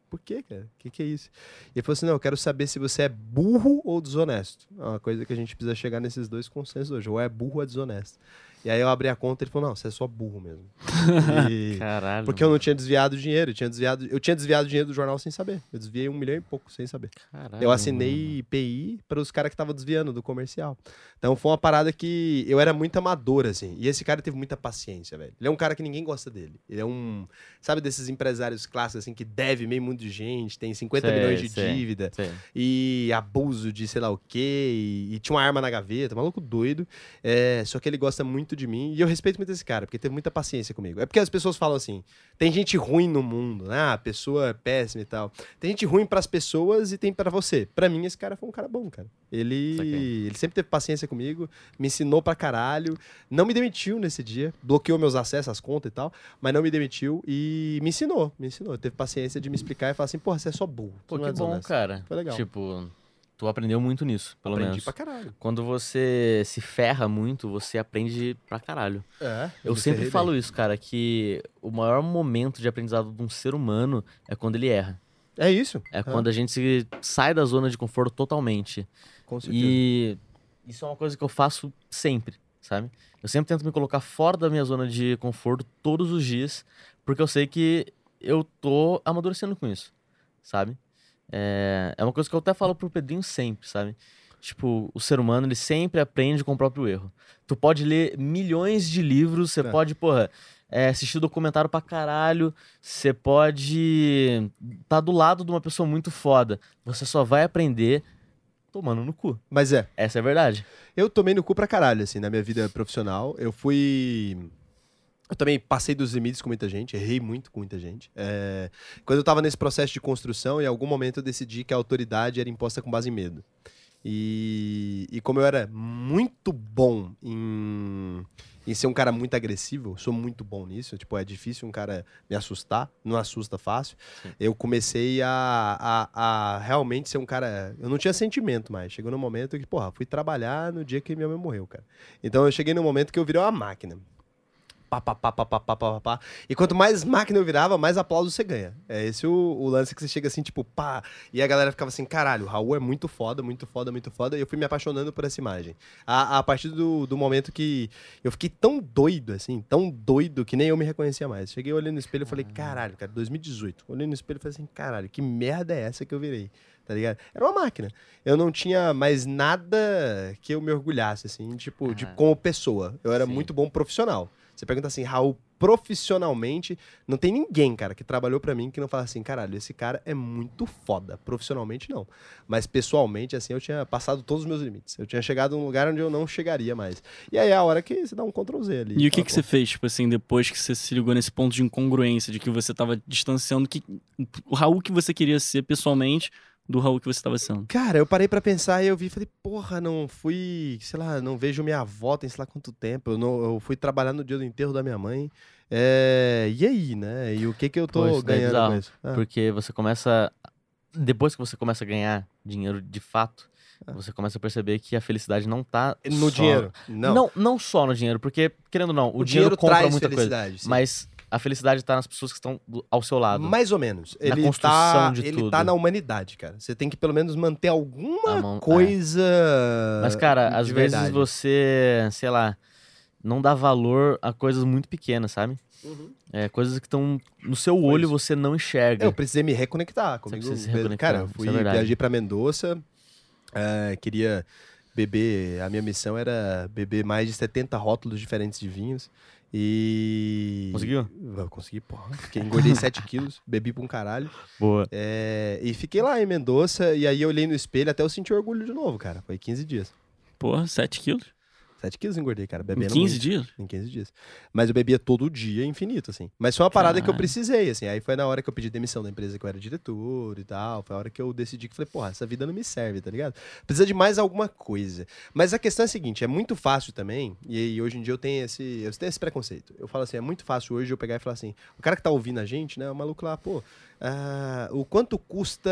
por 0.10 0.20
quê, 0.20 0.42
cara? 0.44 0.62
O 0.62 0.80
que, 0.80 0.90
que 0.90 1.04
é 1.04 1.06
isso? 1.06 1.30
E 1.68 1.80
ele 1.80 1.84
falou 1.84 1.94
assim, 1.94 2.06
não, 2.06 2.14
eu 2.14 2.20
quero 2.20 2.38
saber 2.38 2.68
se 2.68 2.80
você 2.80 3.04
é 3.04 3.10
burro 3.10 3.82
ou 3.84 4.02
desonesto. 4.02 4.68
É 4.78 4.84
uma 4.84 5.00
coisa 5.00 5.26
que 5.26 5.34
a 5.34 5.36
gente 5.36 5.56
precisa 5.56 5.76
chegar 5.76 6.00
nesses 6.00 6.28
dois 6.28 6.48
consensos 6.48 6.92
hoje, 6.92 7.10
ou 7.10 7.20
é 7.20 7.28
burro 7.28 7.56
ou 7.56 7.64
é 7.64 7.66
desonesto. 7.66 8.20
E 8.66 8.70
aí 8.70 8.82
eu 8.82 8.90
abri 8.90 9.08
a 9.08 9.16
conta 9.16 9.44
e 9.44 9.46
ele 9.46 9.52
falou, 9.52 9.70
não, 9.70 9.76
você 9.76 9.88
é 9.88 9.92
só 9.92 10.06
burro 10.08 10.42
mesmo. 10.42 10.66
E- 11.50 11.78
Caralho. 11.78 12.26
Porque 12.26 12.44
eu 12.44 12.50
não 12.50 12.60
tinha 12.60 12.76
desviado 12.76 13.16
dinheiro, 13.18 13.52
eu 13.52 13.56
tinha 13.56 13.70
desviado, 13.70 14.06
eu 14.08 14.20
tinha 14.20 14.36
desviado 14.36 14.68
dinheiro 14.68 14.88
do 14.88 14.94
jornal 14.94 15.18
sem 15.18 15.32
saber. 15.32 15.62
Eu 15.72 15.80
desviei 15.80 16.10
um 16.10 16.14
milhão 16.14 16.36
e 16.36 16.42
pouco 16.42 16.72
sem 16.72 16.86
saber. 16.88 17.10
Caralho, 17.32 17.64
Eu 17.64 17.72
assinei 17.72 18.40
IPI 18.40 19.00
para 19.08 19.20
os 19.20 19.32
caras 19.32 19.50
que 19.50 19.54
estavam 19.54 19.74
desviando 19.74 20.12
do 20.12 20.22
comercial. 20.22 20.78
Então 21.18 21.36
foi 21.36 21.52
uma 21.52 21.58
parada 21.58 21.92
que 21.94 22.46
eu 22.48 22.60
era 22.60 22.74
muito 22.74 22.98
amador, 22.98 23.46
assim. 23.46 23.76
E 23.80 23.88
esse 23.88 24.04
cara 24.04 24.22
teve 24.22 24.36
muita 24.38 24.56
paciência, 24.58 25.18
velho. 25.18 25.34
Ele 25.40 25.48
é 25.48 25.52
um 25.52 25.56
cara 25.56 25.74
que 25.76 25.82
ninguém 25.82 26.04
gosta 26.04 26.30
dele. 26.30 26.60
Ele 26.70 26.82
é 26.82 26.86
um. 26.86 27.26
Sabe 27.62 27.82
desses 27.82 28.08
empresários 28.10 28.66
clássicos, 28.66 29.04
assim, 29.04 29.14
que 29.14 29.24
deve 29.26 29.66
meio 29.66 29.82
mundo 29.82 29.98
de 30.00 30.10
gente, 30.10 30.60
tem 30.60 30.74
50 30.74 31.08
Sei, 31.08 31.18
milhões 31.18 31.42
de 31.42 31.50
sei. 31.50 31.74
dívida 31.74 32.12
Sei. 32.14 32.30
e 32.56 33.12
abuso 33.14 33.72
de 33.74 33.88
sei 33.88 34.02
lá 34.02 34.10
o 34.10 34.18
quê, 34.28 34.72
e, 35.10 35.16
e 35.16 35.20
tinha 35.20 35.36
uma 35.36 35.42
arma 35.42 35.60
na 35.62 35.70
gaveta, 35.70 36.16
maluco 36.16 36.40
doido. 36.40 36.88
É, 37.24 37.64
só 37.66 37.80
que 37.80 37.90
ele 37.90 37.98
gosta 37.98 38.24
muito 38.24 38.47
de 38.56 38.68
mim 38.68 38.94
e 38.94 39.02
eu 39.02 39.08
respeito 39.08 39.38
muito 39.38 39.52
esse 39.52 39.64
cara, 39.64 39.86
porque 39.86 39.98
teve 40.00 40.14
muita 40.14 40.30
paciência 40.32 40.74
comigo. 40.74 41.00
É 41.00 41.06
porque 41.06 41.20
as 41.20 41.30
pessoas 41.30 41.58
falam 41.58 41.76
assim: 41.76 42.04
tem 42.38 42.52
gente 42.52 42.78
ruim 42.78 43.08
no 43.08 43.22
mundo, 43.24 43.66
né? 43.66 43.78
Ah, 43.78 43.94
a 43.94 43.98
pessoa 43.98 44.50
é 44.50 44.54
péssima 44.54 45.02
e 45.02 45.06
tal. 45.06 45.32
Tem 45.60 45.72
gente 45.72 45.86
ruim 45.86 46.06
pras 46.06 46.28
pessoas 46.28 46.92
e 46.92 46.98
tem 46.98 47.14
pra 47.14 47.30
você. 47.30 47.68
Pra 47.76 47.90
mim, 47.90 48.06
esse 48.06 48.18
cara 48.18 48.36
foi 48.36 48.48
um 48.50 48.52
cara 48.52 48.68
bom, 48.68 48.90
cara. 48.90 49.08
Ele, 49.32 49.78
ele 50.28 50.38
sempre 50.38 50.56
teve 50.56 50.68
paciência 50.68 51.08
comigo, 51.08 51.50
me 51.78 51.88
ensinou 51.88 52.22
pra 52.22 52.34
caralho, 52.34 52.98
não 53.30 53.46
me 53.46 53.54
demitiu 53.54 54.00
nesse 54.00 54.24
dia, 54.24 54.54
bloqueou 54.64 54.98
meus 54.98 55.16
acessos 55.16 55.50
às 55.50 55.60
contas 55.60 55.92
e 55.92 55.94
tal, 55.94 56.14
mas 56.42 56.54
não 56.54 56.62
me 56.62 56.72
demitiu 56.72 57.22
e 57.28 57.80
me 57.82 57.90
ensinou, 57.90 58.32
me 58.40 58.48
ensinou. 58.48 58.78
Teve 58.78 58.96
paciência 58.96 59.42
de 59.42 59.50
me 59.50 59.56
explicar 59.56 59.92
e 59.92 59.94
falar 59.94 60.06
assim: 60.06 60.20
porra, 60.20 60.40
você 60.40 60.50
é 60.50 60.52
só 60.52 60.66
burro. 60.66 60.94
Pô, 61.06 61.18
que 61.18 61.24
é 61.24 61.28
bom, 61.28 61.34
desonesto." 61.34 61.68
cara. 61.68 62.04
Foi 62.08 62.18
legal. 62.18 62.36
Tipo, 62.36 62.90
tu 63.38 63.48
aprendeu 63.48 63.80
muito 63.80 64.04
nisso, 64.04 64.36
pelo 64.42 64.56
Aprendi 64.56 64.72
menos. 64.72 64.84
pra 64.84 64.94
caralho. 64.94 65.34
Quando 65.40 65.64
você 65.64 66.42
se 66.46 66.60
ferra 66.60 67.08
muito, 67.08 67.48
você 67.50 67.78
aprende 67.78 68.36
pra 68.48 68.60
caralho. 68.60 69.04
É, 69.22 69.50
Eu 69.64 69.76
sempre 69.76 70.10
falo 70.10 70.32
bem. 70.32 70.40
isso, 70.40 70.52
cara, 70.52 70.76
que 70.76 71.42
o 71.62 71.70
maior 71.70 72.02
momento 72.02 72.60
de 72.62 72.68
aprendizado 72.68 73.12
de 73.12 73.22
um 73.22 73.30
ser 73.30 73.54
humano 73.54 74.04
é 74.28 74.36
quando 74.36 74.56
ele 74.56 74.68
erra. 74.68 75.00
É 75.38 75.52
isso. 75.52 75.82
É 75.92 76.02
quando 76.02 76.28
a 76.28 76.32
gente 76.32 76.52
se 76.52 76.88
sai 77.00 77.32
da 77.34 77.46
zona 77.46 77.70
de 77.70 77.78
conforto 77.78 78.12
totalmente. 78.12 78.88
Com 79.28 79.40
certeza. 79.40 79.64
E 79.66 80.18
isso 80.68 80.84
é 80.84 80.88
uma 80.88 80.96
coisa 80.98 81.16
que 81.16 81.24
eu 81.24 81.30
faço 81.30 81.72
sempre, 81.92 82.36
sabe? 82.60 82.90
Eu 83.22 83.30
sempre 83.30 83.48
tento 83.50 83.64
me 83.64 83.72
colocar 83.72 84.00
fora 84.00 84.36
da 84.36 84.50
minha 84.50 84.64
zona 84.66 84.88
de 84.88 85.16
conforto 85.18 85.64
todos 85.84 86.12
os 86.12 86.26
dias, 86.26 86.66
porque 87.06 87.22
eu 87.22 87.28
sei 87.28 87.46
que 87.46 87.86
eu 88.20 88.44
tô 88.60 89.00
amadurecendo 89.06 89.56
com 89.56 89.68
isso, 89.68 89.94
sabe? 90.42 90.76
É, 91.32 91.94
é 91.98 92.04
uma 92.04 92.14
coisa 92.14 92.30
que 92.30 92.36
eu 92.36 92.40
até 92.40 92.54
falo 92.54 92.74
pro 92.76 92.90
Pedrinho 92.90 93.22
sempre, 93.24 93.68
sabe? 93.68 93.96
Tipo, 94.40 94.90
o 94.94 95.00
ser 95.00 95.20
humano, 95.20 95.48
ele 95.48 95.56
sempre 95.56 96.00
aprende 96.00 96.44
com 96.44 96.54
o 96.54 96.58
próprio 96.58 96.88
erro. 96.88 97.12
Tu 97.46 97.56
pode 97.56 97.84
ler 97.84 98.18
milhões 98.18 98.90
de 98.90 99.02
livros, 99.02 99.52
você 99.52 99.62
É. 99.62 99.64
pode, 99.64 99.96
porra, 99.96 100.30
é, 100.70 100.90
assistir 100.90 101.20
documentário 101.20 101.70
pra 101.70 101.82
caralho, 101.82 102.54
você 102.82 103.14
pode 103.14 104.52
tá 104.88 105.00
do 105.00 105.12
lado 105.12 105.44
de 105.44 105.52
uma 105.52 105.62
pessoa 105.62 105.88
muito 105.88 106.12
foda. 106.12 106.60
Você 106.86 107.06
só 107.06 107.24
vai 107.24 107.44
aprender 107.44 108.04
tomando 108.72 109.04
no 109.04 109.12
cu. 109.14 109.40
Mas 109.50 109.74
é, 109.74 109.88
Essa 109.98 110.20
é 110.20 110.22
a 110.22 110.24
verdade. 110.24 110.66
eu 110.96 111.10
tomei 111.10 111.34
no 111.34 111.42
cu 111.44 111.56
pra 111.56 111.68
caralho, 111.68 112.04
assim, 112.04 112.20
na 112.20 112.30
minha 112.30 112.44
vida 112.44 112.70
profissional. 112.70 113.36
Eu 113.40 113.52
fui. 113.52 114.38
Eu 115.30 115.36
também 115.36 115.60
passei 115.60 115.94
dos 115.94 116.14
limites 116.14 116.42
com 116.42 116.50
muita 116.50 116.70
gente, 116.70 116.96
errei 116.96 117.20
muito 117.20 117.52
com 117.52 117.60
muita 117.60 117.78
gente. 117.78 118.10
É, 118.16 118.70
Quando 119.06 119.18
eu 119.20 119.24
tava 119.24 119.42
nesse 119.42 119.58
processo 119.58 119.92
de 119.92 120.00
construção, 120.00 120.62
em 120.62 120.66
algum 120.66 120.86
momento 120.86 121.18
eu 121.18 121.24
decidi 121.24 121.64
que 121.64 121.74
a 121.74 121.78
autoridade 121.78 122.40
era 122.40 122.50
imposta 122.50 122.82
com 122.82 122.90
base 122.90 123.10
em 123.10 123.12
medo. 123.12 123.44
E, 124.06 125.06
e 125.12 125.20
como 125.20 125.42
eu 125.42 125.46
era 125.46 125.68
muito 125.68 126.54
bom 126.54 127.12
em, 127.22 128.24
em 128.66 128.74
ser 128.74 128.88
um 128.88 128.94
cara 128.94 129.12
muito 129.12 129.34
agressivo, 129.34 129.98
sou 129.98 130.14
muito 130.14 130.46
bom 130.46 130.66
nisso, 130.66 130.98
tipo, 130.98 131.18
é 131.18 131.26
difícil 131.26 131.68
um 131.68 131.72
cara 131.72 132.06
me 132.30 132.36
assustar, 132.36 132.90
não 133.04 133.18
assusta 133.18 133.58
fácil. 133.58 133.98
Sim. 134.24 134.32
Eu 134.40 134.56
comecei 134.56 135.22
a, 135.22 135.30
a, 135.78 136.10
a 136.56 136.60
realmente 136.60 137.10
ser 137.10 137.18
um 137.18 137.26
cara. 137.26 137.76
Eu 137.80 137.90
não 137.90 137.98
tinha 137.98 138.14
sentimento 138.14 138.72
mais. 138.72 138.94
Chegou 138.94 139.12
no 139.12 139.18
momento 139.18 139.60
que, 139.60 139.66
porra, 139.66 139.92
fui 139.92 140.06
trabalhar 140.06 140.72
no 140.72 140.86
dia 140.86 141.02
que 141.02 141.14
minha 141.14 141.28
mãe 141.28 141.38
morreu, 141.38 141.68
cara. 141.68 141.84
Então 142.24 142.46
eu 142.46 142.52
cheguei 142.52 142.74
no 142.74 142.84
momento 142.84 143.12
que 143.12 143.20
eu 143.20 143.26
virei 143.26 143.42
uma 143.42 143.52
máquina. 143.52 143.98
Pá, 144.90 145.02
pá, 145.02 145.14
pá, 145.14 145.32
pá, 145.32 145.46
pá, 145.46 145.60
pá, 145.60 145.76
pá, 145.76 146.02
pá. 146.02 146.20
E 146.50 146.56
quanto 146.56 146.74
mais 146.74 147.04
máquina 147.04 147.38
eu 147.40 147.44
virava, 147.44 147.78
mais 147.78 147.98
aplauso 147.98 148.32
você 148.32 148.44
ganha. 148.44 148.74
É 148.88 149.06
esse 149.06 149.28
o, 149.28 149.32
o 149.34 149.68
lance 149.68 149.94
que 149.94 150.02
você 150.02 150.08
chega 150.08 150.28
assim, 150.28 150.42
tipo, 150.42 150.64
pá. 150.64 151.04
E 151.34 151.42
a 151.42 151.48
galera 151.48 151.72
ficava 151.72 151.90
assim, 151.90 152.06
caralho, 152.06 152.46
o 152.46 152.48
Raul 152.48 152.76
é 152.76 152.80
muito 152.80 153.08
foda, 153.08 153.44
muito 153.44 153.68
foda, 153.68 153.92
muito 153.92 154.10
foda. 154.10 154.38
E 154.38 154.42
eu 154.42 154.48
fui 154.48 154.58
me 154.58 154.66
apaixonando 154.66 155.12
por 155.12 155.26
essa 155.26 155.40
imagem. 155.42 155.76
A, 156.06 156.38
a 156.38 156.44
partir 156.44 156.70
do, 156.70 157.06
do 157.06 157.18
momento 157.18 157.52
que 157.52 157.90
eu 158.24 158.32
fiquei 158.32 158.50
tão 158.50 158.80
doido, 158.80 159.34
assim, 159.34 159.62
tão 159.68 159.90
doido, 159.90 160.46
que 160.46 160.56
nem 160.56 160.70
eu 160.70 160.78
me 160.78 160.86
reconhecia 160.86 161.28
mais. 161.28 161.52
Cheguei 161.52 161.74
olhando 161.74 161.94
no 161.94 162.00
espelho 162.00 162.24
e 162.24 162.26
falei, 162.26 162.46
caralho, 162.46 162.96
cara, 162.96 163.12
2018. 163.12 163.84
Olhei 163.88 164.08
no 164.08 164.14
espelho 164.14 164.38
e 164.38 164.42
falei 164.42 164.54
assim, 164.56 164.68
caralho, 164.74 165.10
que 165.10 165.22
merda 165.22 165.74
é 165.74 165.82
essa 165.82 166.06
que 166.06 166.16
eu 166.16 166.20
virei? 166.20 166.50
Tá 166.86 166.94
ligado? 166.94 167.18
Era 167.36 167.44
uma 167.44 167.54
máquina. 167.64 167.90
Eu 168.24 168.38
não 168.38 168.50
tinha 168.50 168.94
mais 168.94 169.26
nada 169.26 170.34
que 170.42 170.54
eu 170.56 170.62
me 170.62 170.72
orgulhasse, 170.72 171.28
assim, 171.28 171.56
tipo, 171.58 171.94
de, 171.94 172.06
Ah. 172.06 172.14
como 172.16 172.34
pessoa. 172.36 172.98
Eu 173.04 173.12
era 173.12 173.26
Sim. 173.26 173.34
muito 173.34 173.54
bom 173.54 173.70
profissional. 173.70 174.32
Você 174.58 174.66
pergunta 174.66 174.88
assim, 174.88 175.04
Raul, 175.04 175.38
profissionalmente, 175.60 176.78
não 177.08 177.18
tem 177.18 177.32
ninguém, 177.32 177.76
cara, 177.76 177.94
que 177.94 178.04
trabalhou 178.04 178.40
pra 178.40 178.56
mim 178.56 178.72
que 178.72 178.80
não 178.80 178.88
fala 178.88 179.04
assim, 179.04 179.22
caralho, 179.22 179.56
esse 179.56 179.74
cara 179.74 180.02
é 180.04 180.14
muito 180.14 180.66
foda. 180.66 181.18
Profissionalmente, 181.24 181.90
não. 181.90 182.08
Mas 182.48 182.66
pessoalmente, 182.66 183.36
assim, 183.36 183.54
eu 183.54 183.62
tinha 183.62 183.86
passado 183.86 184.24
todos 184.24 184.44
os 184.44 184.50
meus 184.50 184.62
limites. 184.62 184.98
Eu 184.98 185.06
tinha 185.06 185.22
chegado 185.22 185.56
num 185.56 185.66
lugar 185.66 185.88
onde 185.88 186.00
eu 186.00 186.10
não 186.10 186.26
chegaria 186.26 186.76
mais. 186.76 187.04
E 187.32 187.38
aí 187.38 187.50
é 187.50 187.56
a 187.56 187.64
hora 187.64 187.82
que 187.82 188.06
você 188.06 188.16
dá 188.16 188.24
um 188.24 188.32
Ctrl 188.32 188.64
Z 188.64 188.82
ali. 188.82 188.96
E 188.98 189.08
o 189.08 189.12
que, 189.12 189.24
que 189.24 189.32
você 189.32 189.44
fez, 189.44 189.70
tipo 189.70 189.86
assim, 189.86 190.10
depois 190.10 190.50
que 190.50 190.60
você 190.60 190.74
se 190.74 190.94
ligou 190.96 191.14
nesse 191.14 191.32
ponto 191.32 191.54
de 191.54 191.62
incongruência, 191.62 192.34
de 192.34 192.40
que 192.40 192.50
você 192.50 192.74
tava 192.74 193.00
distanciando 193.08 193.70
que, 193.70 193.84
o 194.46 194.56
Raul 194.56 194.82
que 194.82 194.92
você 194.92 195.14
queria 195.14 195.40
ser 195.40 195.62
pessoalmente 195.62 196.32
do 196.70 196.80
Raul 196.80 197.00
que 197.00 197.06
você 197.08 197.22
tava 197.22 197.38
sendo? 197.38 197.66
Cara, 197.68 197.98
eu 197.98 198.06
parei 198.06 198.28
pra 198.28 198.42
pensar 198.42 198.84
e 198.84 198.88
eu 198.88 198.98
vi 198.98 199.06
e 199.06 199.10
falei, 199.10 199.28
porra, 199.42 199.80
não 199.80 200.08
fui, 200.08 200.78
sei 200.82 201.00
lá, 201.00 201.22
não 201.22 201.38
vejo 201.38 201.64
minha 201.64 201.80
avó 201.80 202.18
tem 202.18 202.30
sei 202.30 202.38
lá 202.40 202.46
quanto 202.46 202.72
tempo. 202.72 203.12
Eu, 203.12 203.18
não, 203.18 203.42
eu 203.44 203.60
fui 203.60 203.76
trabalhar 203.76 204.14
no 204.14 204.24
dia 204.24 204.38
do 204.38 204.44
enterro 204.44 204.74
da 204.74 204.84
minha 204.84 204.98
mãe. 204.98 205.32
É, 205.70 206.52
e 206.56 206.66
aí, 206.66 206.96
né? 206.96 207.36
E 207.36 207.46
o 207.48 207.54
que 207.54 207.70
que 207.70 207.80
eu 207.80 207.88
tô 207.88 208.02
Pô, 208.08 208.20
é 208.20 208.22
ganhando 208.22 208.70
com 208.72 208.78
isso? 208.78 208.92
Ah, 209.04 209.14
Porque 209.14 209.52
você 209.52 209.72
começa. 209.74 210.32
Depois 210.94 211.36
que 211.36 211.40
você 211.40 211.56
começa 211.58 211.84
a 211.84 211.88
ganhar 211.88 212.28
dinheiro 212.46 212.82
de 212.82 213.00
fato, 213.00 213.50
você 213.88 214.12
começa 214.12 214.38
a 214.38 214.42
perceber 214.42 214.80
que 214.80 214.96
a 214.96 215.02
felicidade 215.02 215.48
não 215.48 215.64
tá 215.64 215.96
No 216.06 216.30
só- 216.30 216.36
dinheiro. 216.36 216.72
Não. 216.88 217.14
Não. 217.14 217.32
não, 217.36 217.60
só 217.60 217.86
no 217.86 217.94
dinheiro, 217.94 218.20
porque, 218.20 218.52
querendo 218.72 218.90
ou 218.90 218.96
não, 218.96 219.10
o, 219.10 219.20
o, 219.20 219.26
dinheiro, 219.26 219.56
compra 219.58 219.78
traz 219.80 219.92
muita 219.92 220.10
coisa. 220.10 220.50
sim. 220.58 220.68
Mas 220.70 221.08
a 221.30 221.38
felicidade 221.40 221.84
tá 221.84 221.96
nas 221.96 222.08
pessoas 222.08 222.32
que 222.32 222.38
estão 222.38 222.60
ao 222.90 223.02
seu 223.04 223.20
lado. 223.20 223.44
Mais 223.44 223.72
ou 223.72 223.80
menos. 223.80 224.18
Na 224.20 224.28
Ele 224.28 224.44
construção 224.44 224.72
tá, 224.72 225.12
de 225.12 225.22
ele 225.22 225.38
tudo. 225.38 225.52
tá 225.52 225.64
na 225.64 225.74
humanidade, 225.74 226.38
cara. 226.38 226.56
Você 226.58 226.74
tem 226.74 226.90
que 226.90 226.96
pelo 226.96 227.14
menos 227.14 227.36
manter 227.36 227.68
alguma 227.68 228.42
mão- 228.42 228.58
é. 228.58 228.60
coisa. 228.60 229.22
Mas, 230.02 230.16
cara, 230.16 230.50
às 230.50 230.70
vezes 230.70 230.92
verdade. 230.94 231.12
você, 231.12 232.08
sei 232.12 232.30
lá, 232.30 232.56
não 233.24 233.42
dá 233.42 233.54
valor 233.54 234.18
a 234.22 234.32
coisas 234.32 234.64
muito 234.64 234.88
pequenas, 234.88 235.32
sabe? 235.34 235.58
Uhum. 235.84 236.10
É, 236.32 236.50
coisas 236.50 236.80
que 236.80 236.88
estão 236.88 237.20
no 237.44 237.56
seu 237.56 237.78
olho 237.82 238.08
você 238.10 238.36
não 238.36 238.56
enxerga. 238.56 239.06
Eu 239.06 239.14
precisei 239.14 239.44
me 239.44 239.54
reconectar 239.54 240.20
comigo. 240.20 240.42
precisa 240.42 240.62
se 240.70 240.76
reconectar, 240.76 241.12
Cara, 241.12 241.24
eu 241.24 241.26
isso 241.26 241.34
fui, 241.36 241.48
é 241.50 241.72
viajei 241.72 241.96
pra 241.96 242.10
Mendoza, 242.10 242.82
eh, 243.54 243.98
queria 244.02 244.46
beber, 244.96 245.62
a 245.62 245.70
minha 245.70 245.82
missão 245.82 246.18
era 246.18 246.68
beber 246.74 247.06
mais 247.06 247.28
de 247.28 247.34
70 247.34 247.78
rótulos 247.78 248.20
diferentes 248.20 248.60
de 248.60 248.68
vinhos. 248.68 249.10
E. 249.54 250.70
Conseguiu? 250.74 251.08
Eu 251.38 251.50
consegui, 251.50 251.80
porra. 251.80 252.14
Fiquei, 252.18 252.42
engordei 252.42 252.74
7 252.76 253.02
quilos, 253.04 253.42
bebi 253.48 253.72
pra 253.72 253.84
um 253.84 253.88
caralho. 253.88 254.30
Boa. 254.60 254.88
Eh, 254.92 255.60
e 255.64 255.74
fiquei 255.74 256.02
lá 256.02 256.22
em 256.22 256.26
Mendoza, 256.26 256.94
e 256.96 257.08
aí 257.08 257.22
eu 257.22 257.30
olhei 257.30 257.48
no 257.48 257.54
espelho 257.54 257.90
até 257.90 258.04
eu 258.04 258.10
senti 258.10 258.34
orgulho 258.34 258.66
de 258.66 258.74
novo, 258.74 258.98
cara. 258.98 259.22
Foi 259.26 259.38
15 259.38 259.64
dias. 259.64 259.94
Porra, 260.38 260.68
7 260.68 261.00
quilos? 261.00 261.37
7 261.82 261.98
quilos 261.98 262.18
eu 262.18 262.22
engordei, 262.22 262.48
cara, 262.48 262.64
Em 262.64 262.66
bebendo 262.66 262.94
15 262.94 263.14
muito. 263.14 263.22
dias? 263.22 263.48
Em 263.60 263.68
15 263.68 263.90
dias. 263.90 264.14
Mas 264.52 264.70
eu 264.70 264.74
bebia 264.74 264.98
todo 264.98 265.30
dia, 265.30 265.66
infinito, 265.66 266.12
assim. 266.12 266.30
Mas 266.40 266.56
foi 266.58 266.64
uma 266.64 266.70
parada 266.72 266.96
que 267.00 267.04
eu 267.04 267.14
Caralho. 267.14 267.18
precisei, 267.18 267.70
assim. 267.70 267.88
Aí 267.88 268.00
foi 268.02 268.16
na 268.16 268.26
hora 268.28 268.42
que 268.42 268.50
eu 268.50 268.54
pedi 268.54 268.70
demissão 268.70 269.04
da 269.04 269.10
empresa 269.10 269.38
que 269.38 269.46
eu 269.46 269.50
era 269.50 269.60
diretor 269.60 270.40
e 270.40 270.44
tal. 270.44 270.84
Foi 270.84 270.96
a 270.96 271.00
hora 271.00 271.10
que 271.10 271.22
eu 271.22 271.32
decidi 271.34 271.68
que 271.68 271.76
falei, 271.76 271.90
porra, 271.92 272.10
essa 272.10 272.26
vida 272.26 272.46
não 272.46 272.54
me 272.54 272.64
serve, 272.64 273.00
tá 273.02 273.12
ligado? 273.12 273.36
Precisa 273.66 273.86
de 273.86 273.94
mais 273.94 274.18
alguma 274.18 274.48
coisa. 274.48 275.06
Mas 275.34 275.54
a 275.54 275.60
questão 275.60 275.84
é 275.84 275.86
a 275.86 275.88
seguinte, 275.88 276.24
é 276.24 276.28
muito 276.28 276.56
fácil 276.56 276.92
também, 276.94 277.38
e, 277.48 277.58
aí 277.58 277.82
hoje 277.82 277.98
em 277.98 278.02
dia 278.02 278.14
eu 278.14 278.18
tenho 278.18 278.46
esse, 278.46 278.64
eu 278.84 278.92
tenho 278.92 279.10
esse 279.10 279.20
preconceito. 279.20 279.74
Eu 279.78 279.88
falo 279.88 280.04
assim, 280.04 280.18
é 280.18 280.22
muito 280.22 280.44
fácil 280.44 280.76
hoje 280.76 280.92
eu 280.92 280.98
pegar 280.98 281.16
e 281.16 281.20
falar 281.20 281.34
assim, 281.36 281.54
o 281.78 281.82
cara 281.82 281.96
que 281.96 282.02
tá 282.02 282.10
ouvindo 282.10 282.40
a 282.40 282.46
gente, 282.46 282.80
né, 282.80 282.90
o 282.90 282.96
maluco 282.96 283.24
lá, 283.26 283.38
pô, 283.38 283.64
ah, 284.00 284.68
o 284.72 284.86
quanto 284.86 285.18
custa 285.18 285.72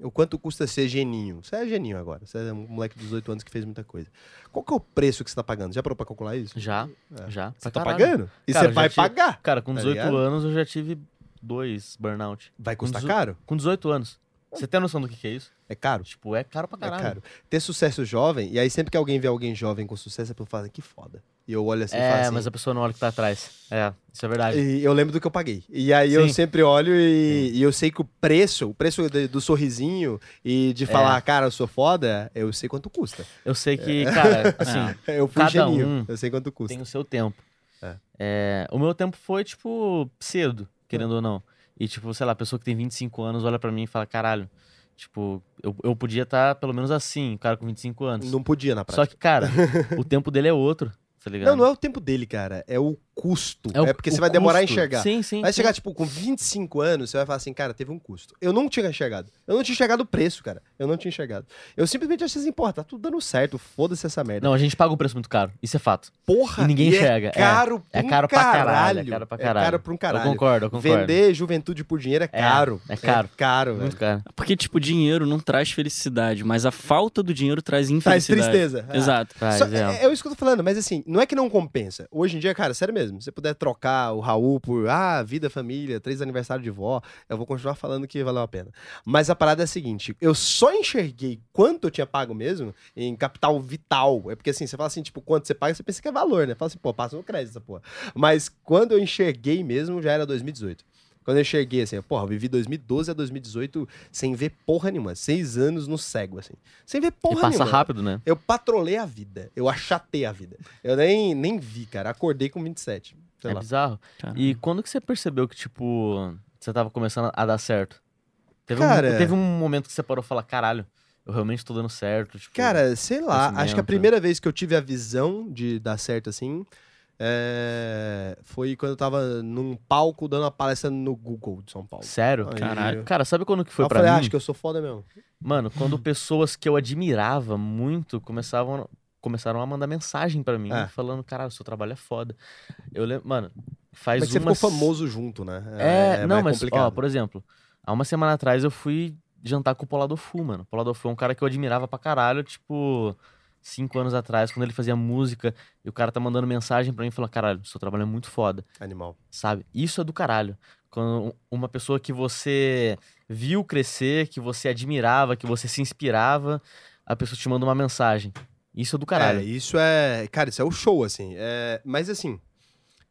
o 0.00 0.10
quanto 0.10 0.38
custa 0.38 0.66
ser 0.66 0.88
geninho? 0.88 1.40
Você 1.42 1.56
é 1.56 1.66
geninho 1.66 1.98
agora, 1.98 2.26
você 2.26 2.38
é 2.38 2.52
um 2.52 2.66
moleque 2.66 2.96
de 2.98 3.04
18 3.04 3.32
anos 3.32 3.44
que 3.44 3.50
fez 3.50 3.64
muita 3.64 3.84
coisa. 3.84 4.08
Qual 4.52 4.64
que 4.64 4.72
é 4.72 4.76
o 4.76 4.80
preço 4.80 5.22
que 5.24 5.30
você 5.30 5.36
tá 5.36 5.44
pagando? 5.44 5.72
Já 5.74 5.82
parou 5.82 5.96
pra 5.96 6.06
calcular 6.06 6.36
isso? 6.36 6.58
Já, 6.58 6.88
É. 7.26 7.30
já. 7.30 7.52
Você 7.58 7.70
tá 7.70 7.80
caralho. 7.82 7.98
pagando? 7.98 8.30
E 8.46 8.52
Cara, 8.52 8.68
você 8.68 8.72
vai 8.74 8.88
tive- 8.88 8.96
pagar. 8.96 9.40
Cara, 9.42 9.60
com 9.62 9.72
Tá 9.74 9.80
18 9.80 9.94
ligado? 9.96 10.16
anos 10.16 10.44
eu 10.44 10.52
já 10.52 10.64
tive 10.64 10.98
dois 11.42 11.96
burnout. 12.00 12.52
Vai 12.58 12.74
custar 12.76 13.00
dezo- 13.02 13.12
caro? 13.12 13.36
Com 13.46 13.56
18 13.56 13.90
anos. 13.90 14.18
Você 14.50 14.66
tem 14.66 14.80
noção 14.80 14.98
do 15.00 15.06
que, 15.08 15.14
que 15.16 15.26
é 15.26 15.32
isso? 15.32 15.52
É 15.68 15.74
caro? 15.74 16.02
Tipo, 16.02 16.34
é 16.34 16.42
caro 16.42 16.66
pra 16.66 16.78
caralho. 16.78 17.00
É 17.00 17.02
caro. 17.02 17.22
Ter 17.50 17.60
sucesso 17.60 18.02
jovem, 18.04 18.50
e 18.50 18.58
aí 18.58 18.70
sempre 18.70 18.90
que 18.90 18.96
alguém 18.96 19.20
vê 19.20 19.28
alguém 19.28 19.54
jovem 19.54 19.86
com 19.86 19.94
sucesso, 19.94 20.32
a 20.32 20.34
pessoa 20.34 20.46
fala, 20.48 20.68
que 20.70 20.80
foda. 20.80 21.22
E 21.48 21.52
eu 21.54 21.64
olho 21.64 21.82
assim 21.82 21.96
e 21.96 21.98
É, 21.98 22.20
assim. 22.20 22.34
mas 22.34 22.46
a 22.46 22.50
pessoa 22.50 22.74
não 22.74 22.82
olha 22.82 22.90
o 22.90 22.94
que 22.94 23.00
tá 23.00 23.08
atrás. 23.08 23.50
É, 23.70 23.90
isso 24.12 24.24
é 24.26 24.28
verdade. 24.28 24.58
E 24.60 24.84
eu 24.84 24.92
lembro 24.92 25.14
do 25.14 25.18
que 25.20 25.26
eu 25.26 25.30
paguei. 25.30 25.64
E 25.70 25.94
aí 25.94 26.12
eu 26.12 26.26
Sim. 26.28 26.34
sempre 26.34 26.62
olho 26.62 26.94
e, 26.94 27.52
e 27.54 27.62
eu 27.62 27.72
sei 27.72 27.90
que 27.90 28.02
o 28.02 28.04
preço, 28.04 28.68
o 28.68 28.74
preço 28.74 29.08
de- 29.08 29.26
do 29.28 29.40
sorrisinho 29.40 30.20
e 30.44 30.74
de 30.74 30.84
falar, 30.84 31.18
cara, 31.22 31.46
eu 31.46 31.50
sou 31.50 31.66
foda, 31.66 32.30
eu 32.34 32.52
sei 32.52 32.68
quanto 32.68 32.90
custa. 32.90 33.24
Eu 33.46 33.54
sei 33.54 33.78
que, 33.78 34.04
cara, 34.04 34.54
assim, 34.60 34.94
Eu 35.06 35.26
fui 35.26 35.42
Cada 35.42 35.50
geninho, 35.50 35.86
um 35.88 36.04
eu 36.06 36.16
sei 36.18 36.30
quanto 36.30 36.52
custa. 36.52 36.74
tem 36.74 36.82
o 36.82 36.86
seu 36.86 37.02
tempo. 37.02 37.42
É. 37.80 37.94
É, 38.18 38.66
o 38.70 38.78
meu 38.78 38.92
tempo 38.92 39.16
foi, 39.16 39.42
tipo, 39.42 40.10
cedo, 40.20 40.68
querendo 40.86 41.12
ou 41.14 41.22
não. 41.22 41.42
E, 41.80 41.88
tipo, 41.88 42.12
sei 42.12 42.26
lá, 42.26 42.32
a 42.32 42.36
pessoa 42.36 42.58
que 42.58 42.64
tem 42.66 42.76
25 42.76 43.22
anos 43.22 43.42
olha 43.44 43.58
pra 43.58 43.72
mim 43.72 43.84
e 43.84 43.86
fala, 43.86 44.04
caralho, 44.04 44.50
tipo, 44.96 45.42
eu, 45.62 45.74
eu 45.82 45.96
podia 45.96 46.24
estar 46.24 46.56
pelo 46.56 46.74
menos 46.74 46.90
assim, 46.90 47.32
um 47.32 47.38
cara 47.38 47.56
com 47.56 47.64
25 47.64 48.04
anos. 48.04 48.30
Não 48.30 48.42
podia 48.42 48.74
na 48.74 48.84
prática. 48.84 49.02
Só 49.02 49.06
que, 49.10 49.16
cara, 49.16 49.48
o 49.96 50.04
tempo 50.04 50.30
dele 50.30 50.48
é 50.48 50.52
outro, 50.52 50.92
tá 51.28 51.32
ligado? 51.32 51.48
Não, 51.50 51.56
não 51.56 51.64
é 51.66 51.70
o 51.70 51.76
tempo 51.76 52.00
dele, 52.00 52.26
cara. 52.26 52.64
É 52.66 52.78
o 52.78 52.96
custo. 53.20 53.68
É, 53.74 53.80
o- 53.80 53.94
porque 53.94 54.10
o 54.10 54.12
você 54.12 54.20
vai 54.20 54.30
demorar 54.30 54.58
a 54.58 54.62
custo. 54.62 54.74
enxergar. 54.74 55.02
Sim, 55.02 55.22
sim. 55.22 55.40
Vai 55.40 55.52
sim. 55.52 55.56
chegar, 55.56 55.72
tipo, 55.72 55.92
com 55.92 56.04
25 56.04 56.80
anos, 56.80 57.10
você 57.10 57.16
vai 57.16 57.26
falar 57.26 57.36
assim, 57.36 57.52
cara, 57.52 57.74
teve 57.74 57.90
um 57.90 57.98
custo. 57.98 58.34
Eu 58.40 58.52
não 58.52 58.68
tinha 58.68 58.88
enxergado. 58.88 59.28
Eu 59.46 59.56
não 59.56 59.62
tinha 59.62 59.72
enxergado 59.74 60.02
o 60.02 60.06
preço, 60.06 60.42
cara. 60.44 60.62
Eu 60.78 60.86
não 60.86 60.96
tinha 60.96 61.08
enxergado. 61.08 61.44
Eu 61.76 61.86
simplesmente 61.86 62.22
achei 62.22 62.40
assim, 62.40 62.52
porra, 62.52 62.72
tá 62.72 62.84
tudo 62.84 63.02
dando 63.02 63.20
certo, 63.20 63.58
foda-se 63.58 64.06
essa 64.06 64.22
merda. 64.22 64.46
Não, 64.46 64.54
a 64.54 64.58
gente 64.58 64.76
paga 64.76 64.92
um 64.92 64.96
preço 64.96 65.14
muito 65.16 65.28
caro. 65.28 65.50
Isso 65.62 65.76
é 65.76 65.80
fato. 65.80 66.12
Porra, 66.24 66.62
E 66.62 66.66
ninguém 66.68 66.86
e 66.90 66.96
enxerga, 66.96 67.26
É 67.28 67.30
é. 67.30 67.32
caro 67.32 67.82
É 67.92 67.98
pra 67.98 68.06
um 68.06 68.10
caro 68.10 68.28
pra 68.28 68.38
caralho, 68.38 68.64
caralho. 68.64 69.00
é 69.00 69.04
caro 69.10 69.26
pra 69.26 69.34
É 69.36 69.40
caralho. 69.42 69.64
caro 69.66 69.80
pra 69.80 69.90
um 69.92 69.94
Eu 69.94 69.98
caralho. 69.98 70.30
concordo, 70.30 70.66
eu 70.66 70.70
concordo. 70.70 70.98
Vender 70.98 71.34
juventude 71.34 71.82
por 71.84 71.98
dinheiro 71.98 72.24
é 72.24 72.28
É, 72.32 72.40
caro. 72.40 72.80
é 72.88 72.96
caro. 72.96 73.28
É 73.32 73.36
caro, 73.36 73.70
velho. 73.72 73.82
Muito 73.82 73.96
caro. 73.96 74.22
Porque, 74.36 74.56
tipo, 74.56 74.78
dinheiro 74.78 75.26
não 75.26 75.40
traz 75.40 75.70
felicidade, 75.72 76.44
mas 76.44 76.64
a 76.64 76.70
falta 76.70 77.22
do 77.22 77.34
dinheiro 77.34 77.60
traz 77.62 77.88
Traz 77.88 77.90
infelicidade. 77.90 78.40
tristeza. 78.50 78.86
Ah. 78.88 78.96
Exato. 78.96 79.34
Traz, 79.38 79.56
Só- 79.56 79.66
é. 79.66 80.02
é, 80.02 80.04
é 80.04 80.12
isso 80.12 80.22
que 80.22 80.28
eu 80.28 80.32
tô 80.32 80.38
falando, 80.38 80.62
mas 80.62 80.76
assim, 80.76 81.02
não 81.06 81.20
é 81.20 81.26
que 81.26 81.34
não 81.34 81.48
compensa. 81.48 82.06
Hoje 82.10 82.36
em 82.36 82.40
dia, 82.40 82.54
cara, 82.54 82.74
sério 82.74 82.92
mesmo, 82.92 83.07
se 83.08 83.24
você 83.24 83.32
puder 83.32 83.54
trocar 83.54 84.12
o 84.12 84.20
Raul 84.20 84.60
por, 84.60 84.88
ah, 84.88 85.22
vida, 85.22 85.50
família, 85.50 86.00
três 86.00 86.20
aniversários 86.22 86.64
de 86.64 86.70
vó, 86.70 87.00
eu 87.28 87.36
vou 87.36 87.46
continuar 87.46 87.74
falando 87.74 88.06
que 88.06 88.22
valeu 88.22 88.42
a 88.42 88.48
pena. 88.48 88.70
Mas 89.04 89.30
a 89.30 89.36
parada 89.36 89.62
é 89.62 89.64
a 89.64 89.66
seguinte, 89.66 90.16
eu 90.20 90.34
só 90.34 90.72
enxerguei 90.72 91.40
quanto 91.52 91.86
eu 91.86 91.90
tinha 91.90 92.06
pago 92.06 92.34
mesmo 92.34 92.74
em 92.96 93.14
capital 93.16 93.58
vital. 93.60 94.30
É 94.30 94.36
porque 94.36 94.50
assim, 94.50 94.66
você 94.66 94.76
fala 94.76 94.86
assim, 94.86 95.02
tipo, 95.02 95.20
quanto 95.20 95.46
você 95.46 95.54
paga, 95.54 95.74
você 95.74 95.82
pensa 95.82 96.02
que 96.02 96.08
é 96.08 96.12
valor, 96.12 96.46
né? 96.46 96.54
Fala 96.54 96.68
assim, 96.68 96.78
pô, 96.78 96.92
passa 96.92 97.16
no 97.16 97.22
crédito 97.22 97.50
essa 97.50 97.60
porra. 97.60 97.82
Mas 98.14 98.48
quando 98.62 98.92
eu 98.92 98.98
enxerguei 98.98 99.62
mesmo, 99.64 100.02
já 100.02 100.12
era 100.12 100.26
2018. 100.26 100.84
Quando 101.28 101.36
eu 101.36 101.42
enxerguei, 101.42 101.82
assim, 101.82 102.00
porra, 102.00 102.22
eu 102.24 102.28
vivi 102.28 102.48
2012 102.48 103.10
a 103.10 103.12
2018 103.12 103.86
sem 104.10 104.34
ver 104.34 104.50
porra 104.64 104.90
nenhuma. 104.90 105.14
Seis 105.14 105.58
anos 105.58 105.86
no 105.86 105.98
cego, 105.98 106.38
assim. 106.38 106.54
Sem 106.86 107.02
ver 107.02 107.10
porra 107.12 107.34
E 107.36 107.40
passa 107.42 107.58
nenhuma. 107.58 107.70
rápido, 107.70 108.02
né? 108.02 108.18
Eu 108.24 108.34
patrolei 108.34 108.96
a 108.96 109.04
vida. 109.04 109.50
Eu 109.54 109.68
achatei 109.68 110.24
a 110.24 110.32
vida. 110.32 110.56
Eu 110.82 110.96
nem, 110.96 111.34
nem 111.34 111.58
vi, 111.58 111.84
cara. 111.84 112.08
Acordei 112.08 112.48
com 112.48 112.62
27. 112.64 113.14
Sei 113.42 113.50
é 113.50 113.52
lá. 113.52 113.60
bizarro. 113.60 114.00
Caralho. 114.18 114.40
E 114.40 114.54
quando 114.54 114.82
que 114.82 114.88
você 114.88 115.02
percebeu 115.02 115.46
que, 115.46 115.54
tipo, 115.54 116.34
você 116.58 116.72
tava 116.72 116.88
começando 116.88 117.30
a 117.34 117.44
dar 117.44 117.58
certo? 117.58 118.00
Teve, 118.64 118.80
Cara- 118.80 119.10
um, 119.14 119.18
teve 119.18 119.32
um 119.34 119.58
momento 119.58 119.86
que 119.86 119.92
você 119.92 120.02
parou 120.02 120.24
e 120.24 120.26
falou, 120.26 120.42
caralho, 120.42 120.86
eu 121.26 121.32
realmente 121.34 121.62
tô 121.62 121.74
dando 121.74 121.90
certo. 121.90 122.38
Tipo, 122.38 122.54
Cara, 122.56 122.96
sei 122.96 123.20
lá. 123.20 123.48
Acho 123.48 123.52
que 123.52 123.58
a 123.58 123.62
crescimento. 123.64 123.84
primeira 123.84 124.18
vez 124.18 124.40
que 124.40 124.48
eu 124.48 124.52
tive 124.54 124.74
a 124.74 124.80
visão 124.80 125.46
de 125.52 125.78
dar 125.78 125.98
certo 125.98 126.30
assim 126.30 126.64
é, 127.20 128.38
foi 128.42 128.76
quando 128.76 128.90
eu 128.90 128.96
tava 128.96 129.42
num 129.42 129.76
palco 129.76 130.28
dando 130.28 130.42
uma 130.44 130.50
palestra 130.50 130.88
no 130.90 131.14
Google 131.16 131.62
de 131.62 131.72
São 131.72 131.84
Paulo. 131.86 132.04
sério? 132.04 132.48
Aí 132.52 132.58
Caralho. 132.58 133.04
Cara, 133.04 133.24
sabe 133.24 133.44
quando 133.44 133.64
que 133.64 133.72
foi 133.72 133.84
eu 133.84 133.88
pra 133.88 133.98
falei, 133.98 134.10
ah, 134.10 134.14
mim? 134.14 134.20
acho 134.20 134.30
que 134.30 134.36
eu 134.36 134.40
sou 134.40 134.54
foda 134.54 134.80
mesmo. 134.80 135.04
Mano, 135.40 135.70
quando 135.70 135.98
pessoas 136.00 136.54
que 136.56 136.68
eu 136.68 136.76
admirava 136.76 137.58
muito 137.58 138.20
começavam, 138.20 138.88
começaram 139.20 139.60
a 139.60 139.66
mandar 139.66 139.86
mensagem 139.86 140.42
pra 140.42 140.58
mim, 140.58 140.72
É. 140.72 140.86
falando, 140.88 141.22
caralho, 141.24 141.50
seu 141.50 141.64
trabalho 141.64 141.92
é 141.92 141.96
foda. 141.96 142.36
Eu 142.94 143.04
lembro, 143.04 143.28
mano, 143.28 143.50
faz 143.92 144.20
Mas 144.20 144.30
você 144.30 144.38
umas... 144.38 144.56
ficou 144.58 144.70
famoso 144.70 145.06
junto, 145.08 145.44
né? 145.44 145.64
É, 145.78 146.26
não, 146.26 146.36
mais 146.36 146.44
mas, 146.44 146.56
ó, 146.56 146.60
complicado. 146.60 146.92
por 146.92 147.04
exemplo, 147.04 147.44
há 147.84 147.92
uma 147.92 148.04
semana 148.04 148.32
atrás 148.34 148.62
eu 148.64 148.70
fui 148.70 149.14
jantar 149.42 149.74
com 149.74 149.84
o 149.84 149.88
Poladofu, 149.88 150.42
mano. 150.44 150.62
O 150.62 150.66
Poladofu 150.66 151.08
é 151.08 151.10
um 151.12 151.16
cara 151.16 151.34
que 151.34 151.42
eu 151.42 151.46
admirava 151.46 151.86
pra 151.88 151.98
caralho, 151.98 152.42
tipo, 152.42 153.16
cinco 153.60 153.98
anos 153.98 154.14
atrás, 154.14 154.50
quando 154.52 154.64
ele 154.64 154.72
fazia 154.72 154.94
música, 154.96 155.54
e 155.84 155.88
o 155.88 155.92
cara 155.92 156.10
tá 156.12 156.18
mandando 156.20 156.46
mensagem 156.46 156.92
pra 156.92 157.04
mim 157.04 157.10
falando, 157.10 157.30
caralho, 157.30 157.60
seu 157.64 157.78
trabalho 157.80 158.02
é 158.02 158.06
muito 158.06 158.30
foda, 158.30 158.64
Animal. 158.80 159.16
sabe? 159.30 159.64
Isso 159.74 160.00
é 160.00 160.04
do 160.04 160.12
caralho. 160.12 160.56
Quando 160.90 161.26
um- 161.26 161.32
uma 161.50 161.68
pessoa 161.68 162.00
que 162.00 162.12
você 162.12 162.96
viu 163.28 163.62
crescer, 163.62 164.28
que 164.28 164.40
você 164.40 164.68
admirava, 164.68 165.36
que 165.36 165.46
você 165.46 165.68
se 165.68 165.82
inspirava, 165.82 166.62
a 167.04 167.14
pessoa 167.14 167.36
te 167.38 167.48
manda 167.48 167.64
uma 167.66 167.74
mensagem. 167.74 168.32
Isso 168.74 168.96
é 168.96 168.98
do 168.98 169.04
caralho. 169.06 169.40
É, 169.40 169.44
isso 169.44 169.76
é. 169.78 170.26
Cara, 170.30 170.48
isso 170.48 170.62
é 170.62 170.64
o 170.64 170.70
show, 170.70 171.02
assim. 171.04 171.34
É, 171.36 171.80
mas 171.84 172.08
assim. 172.08 172.38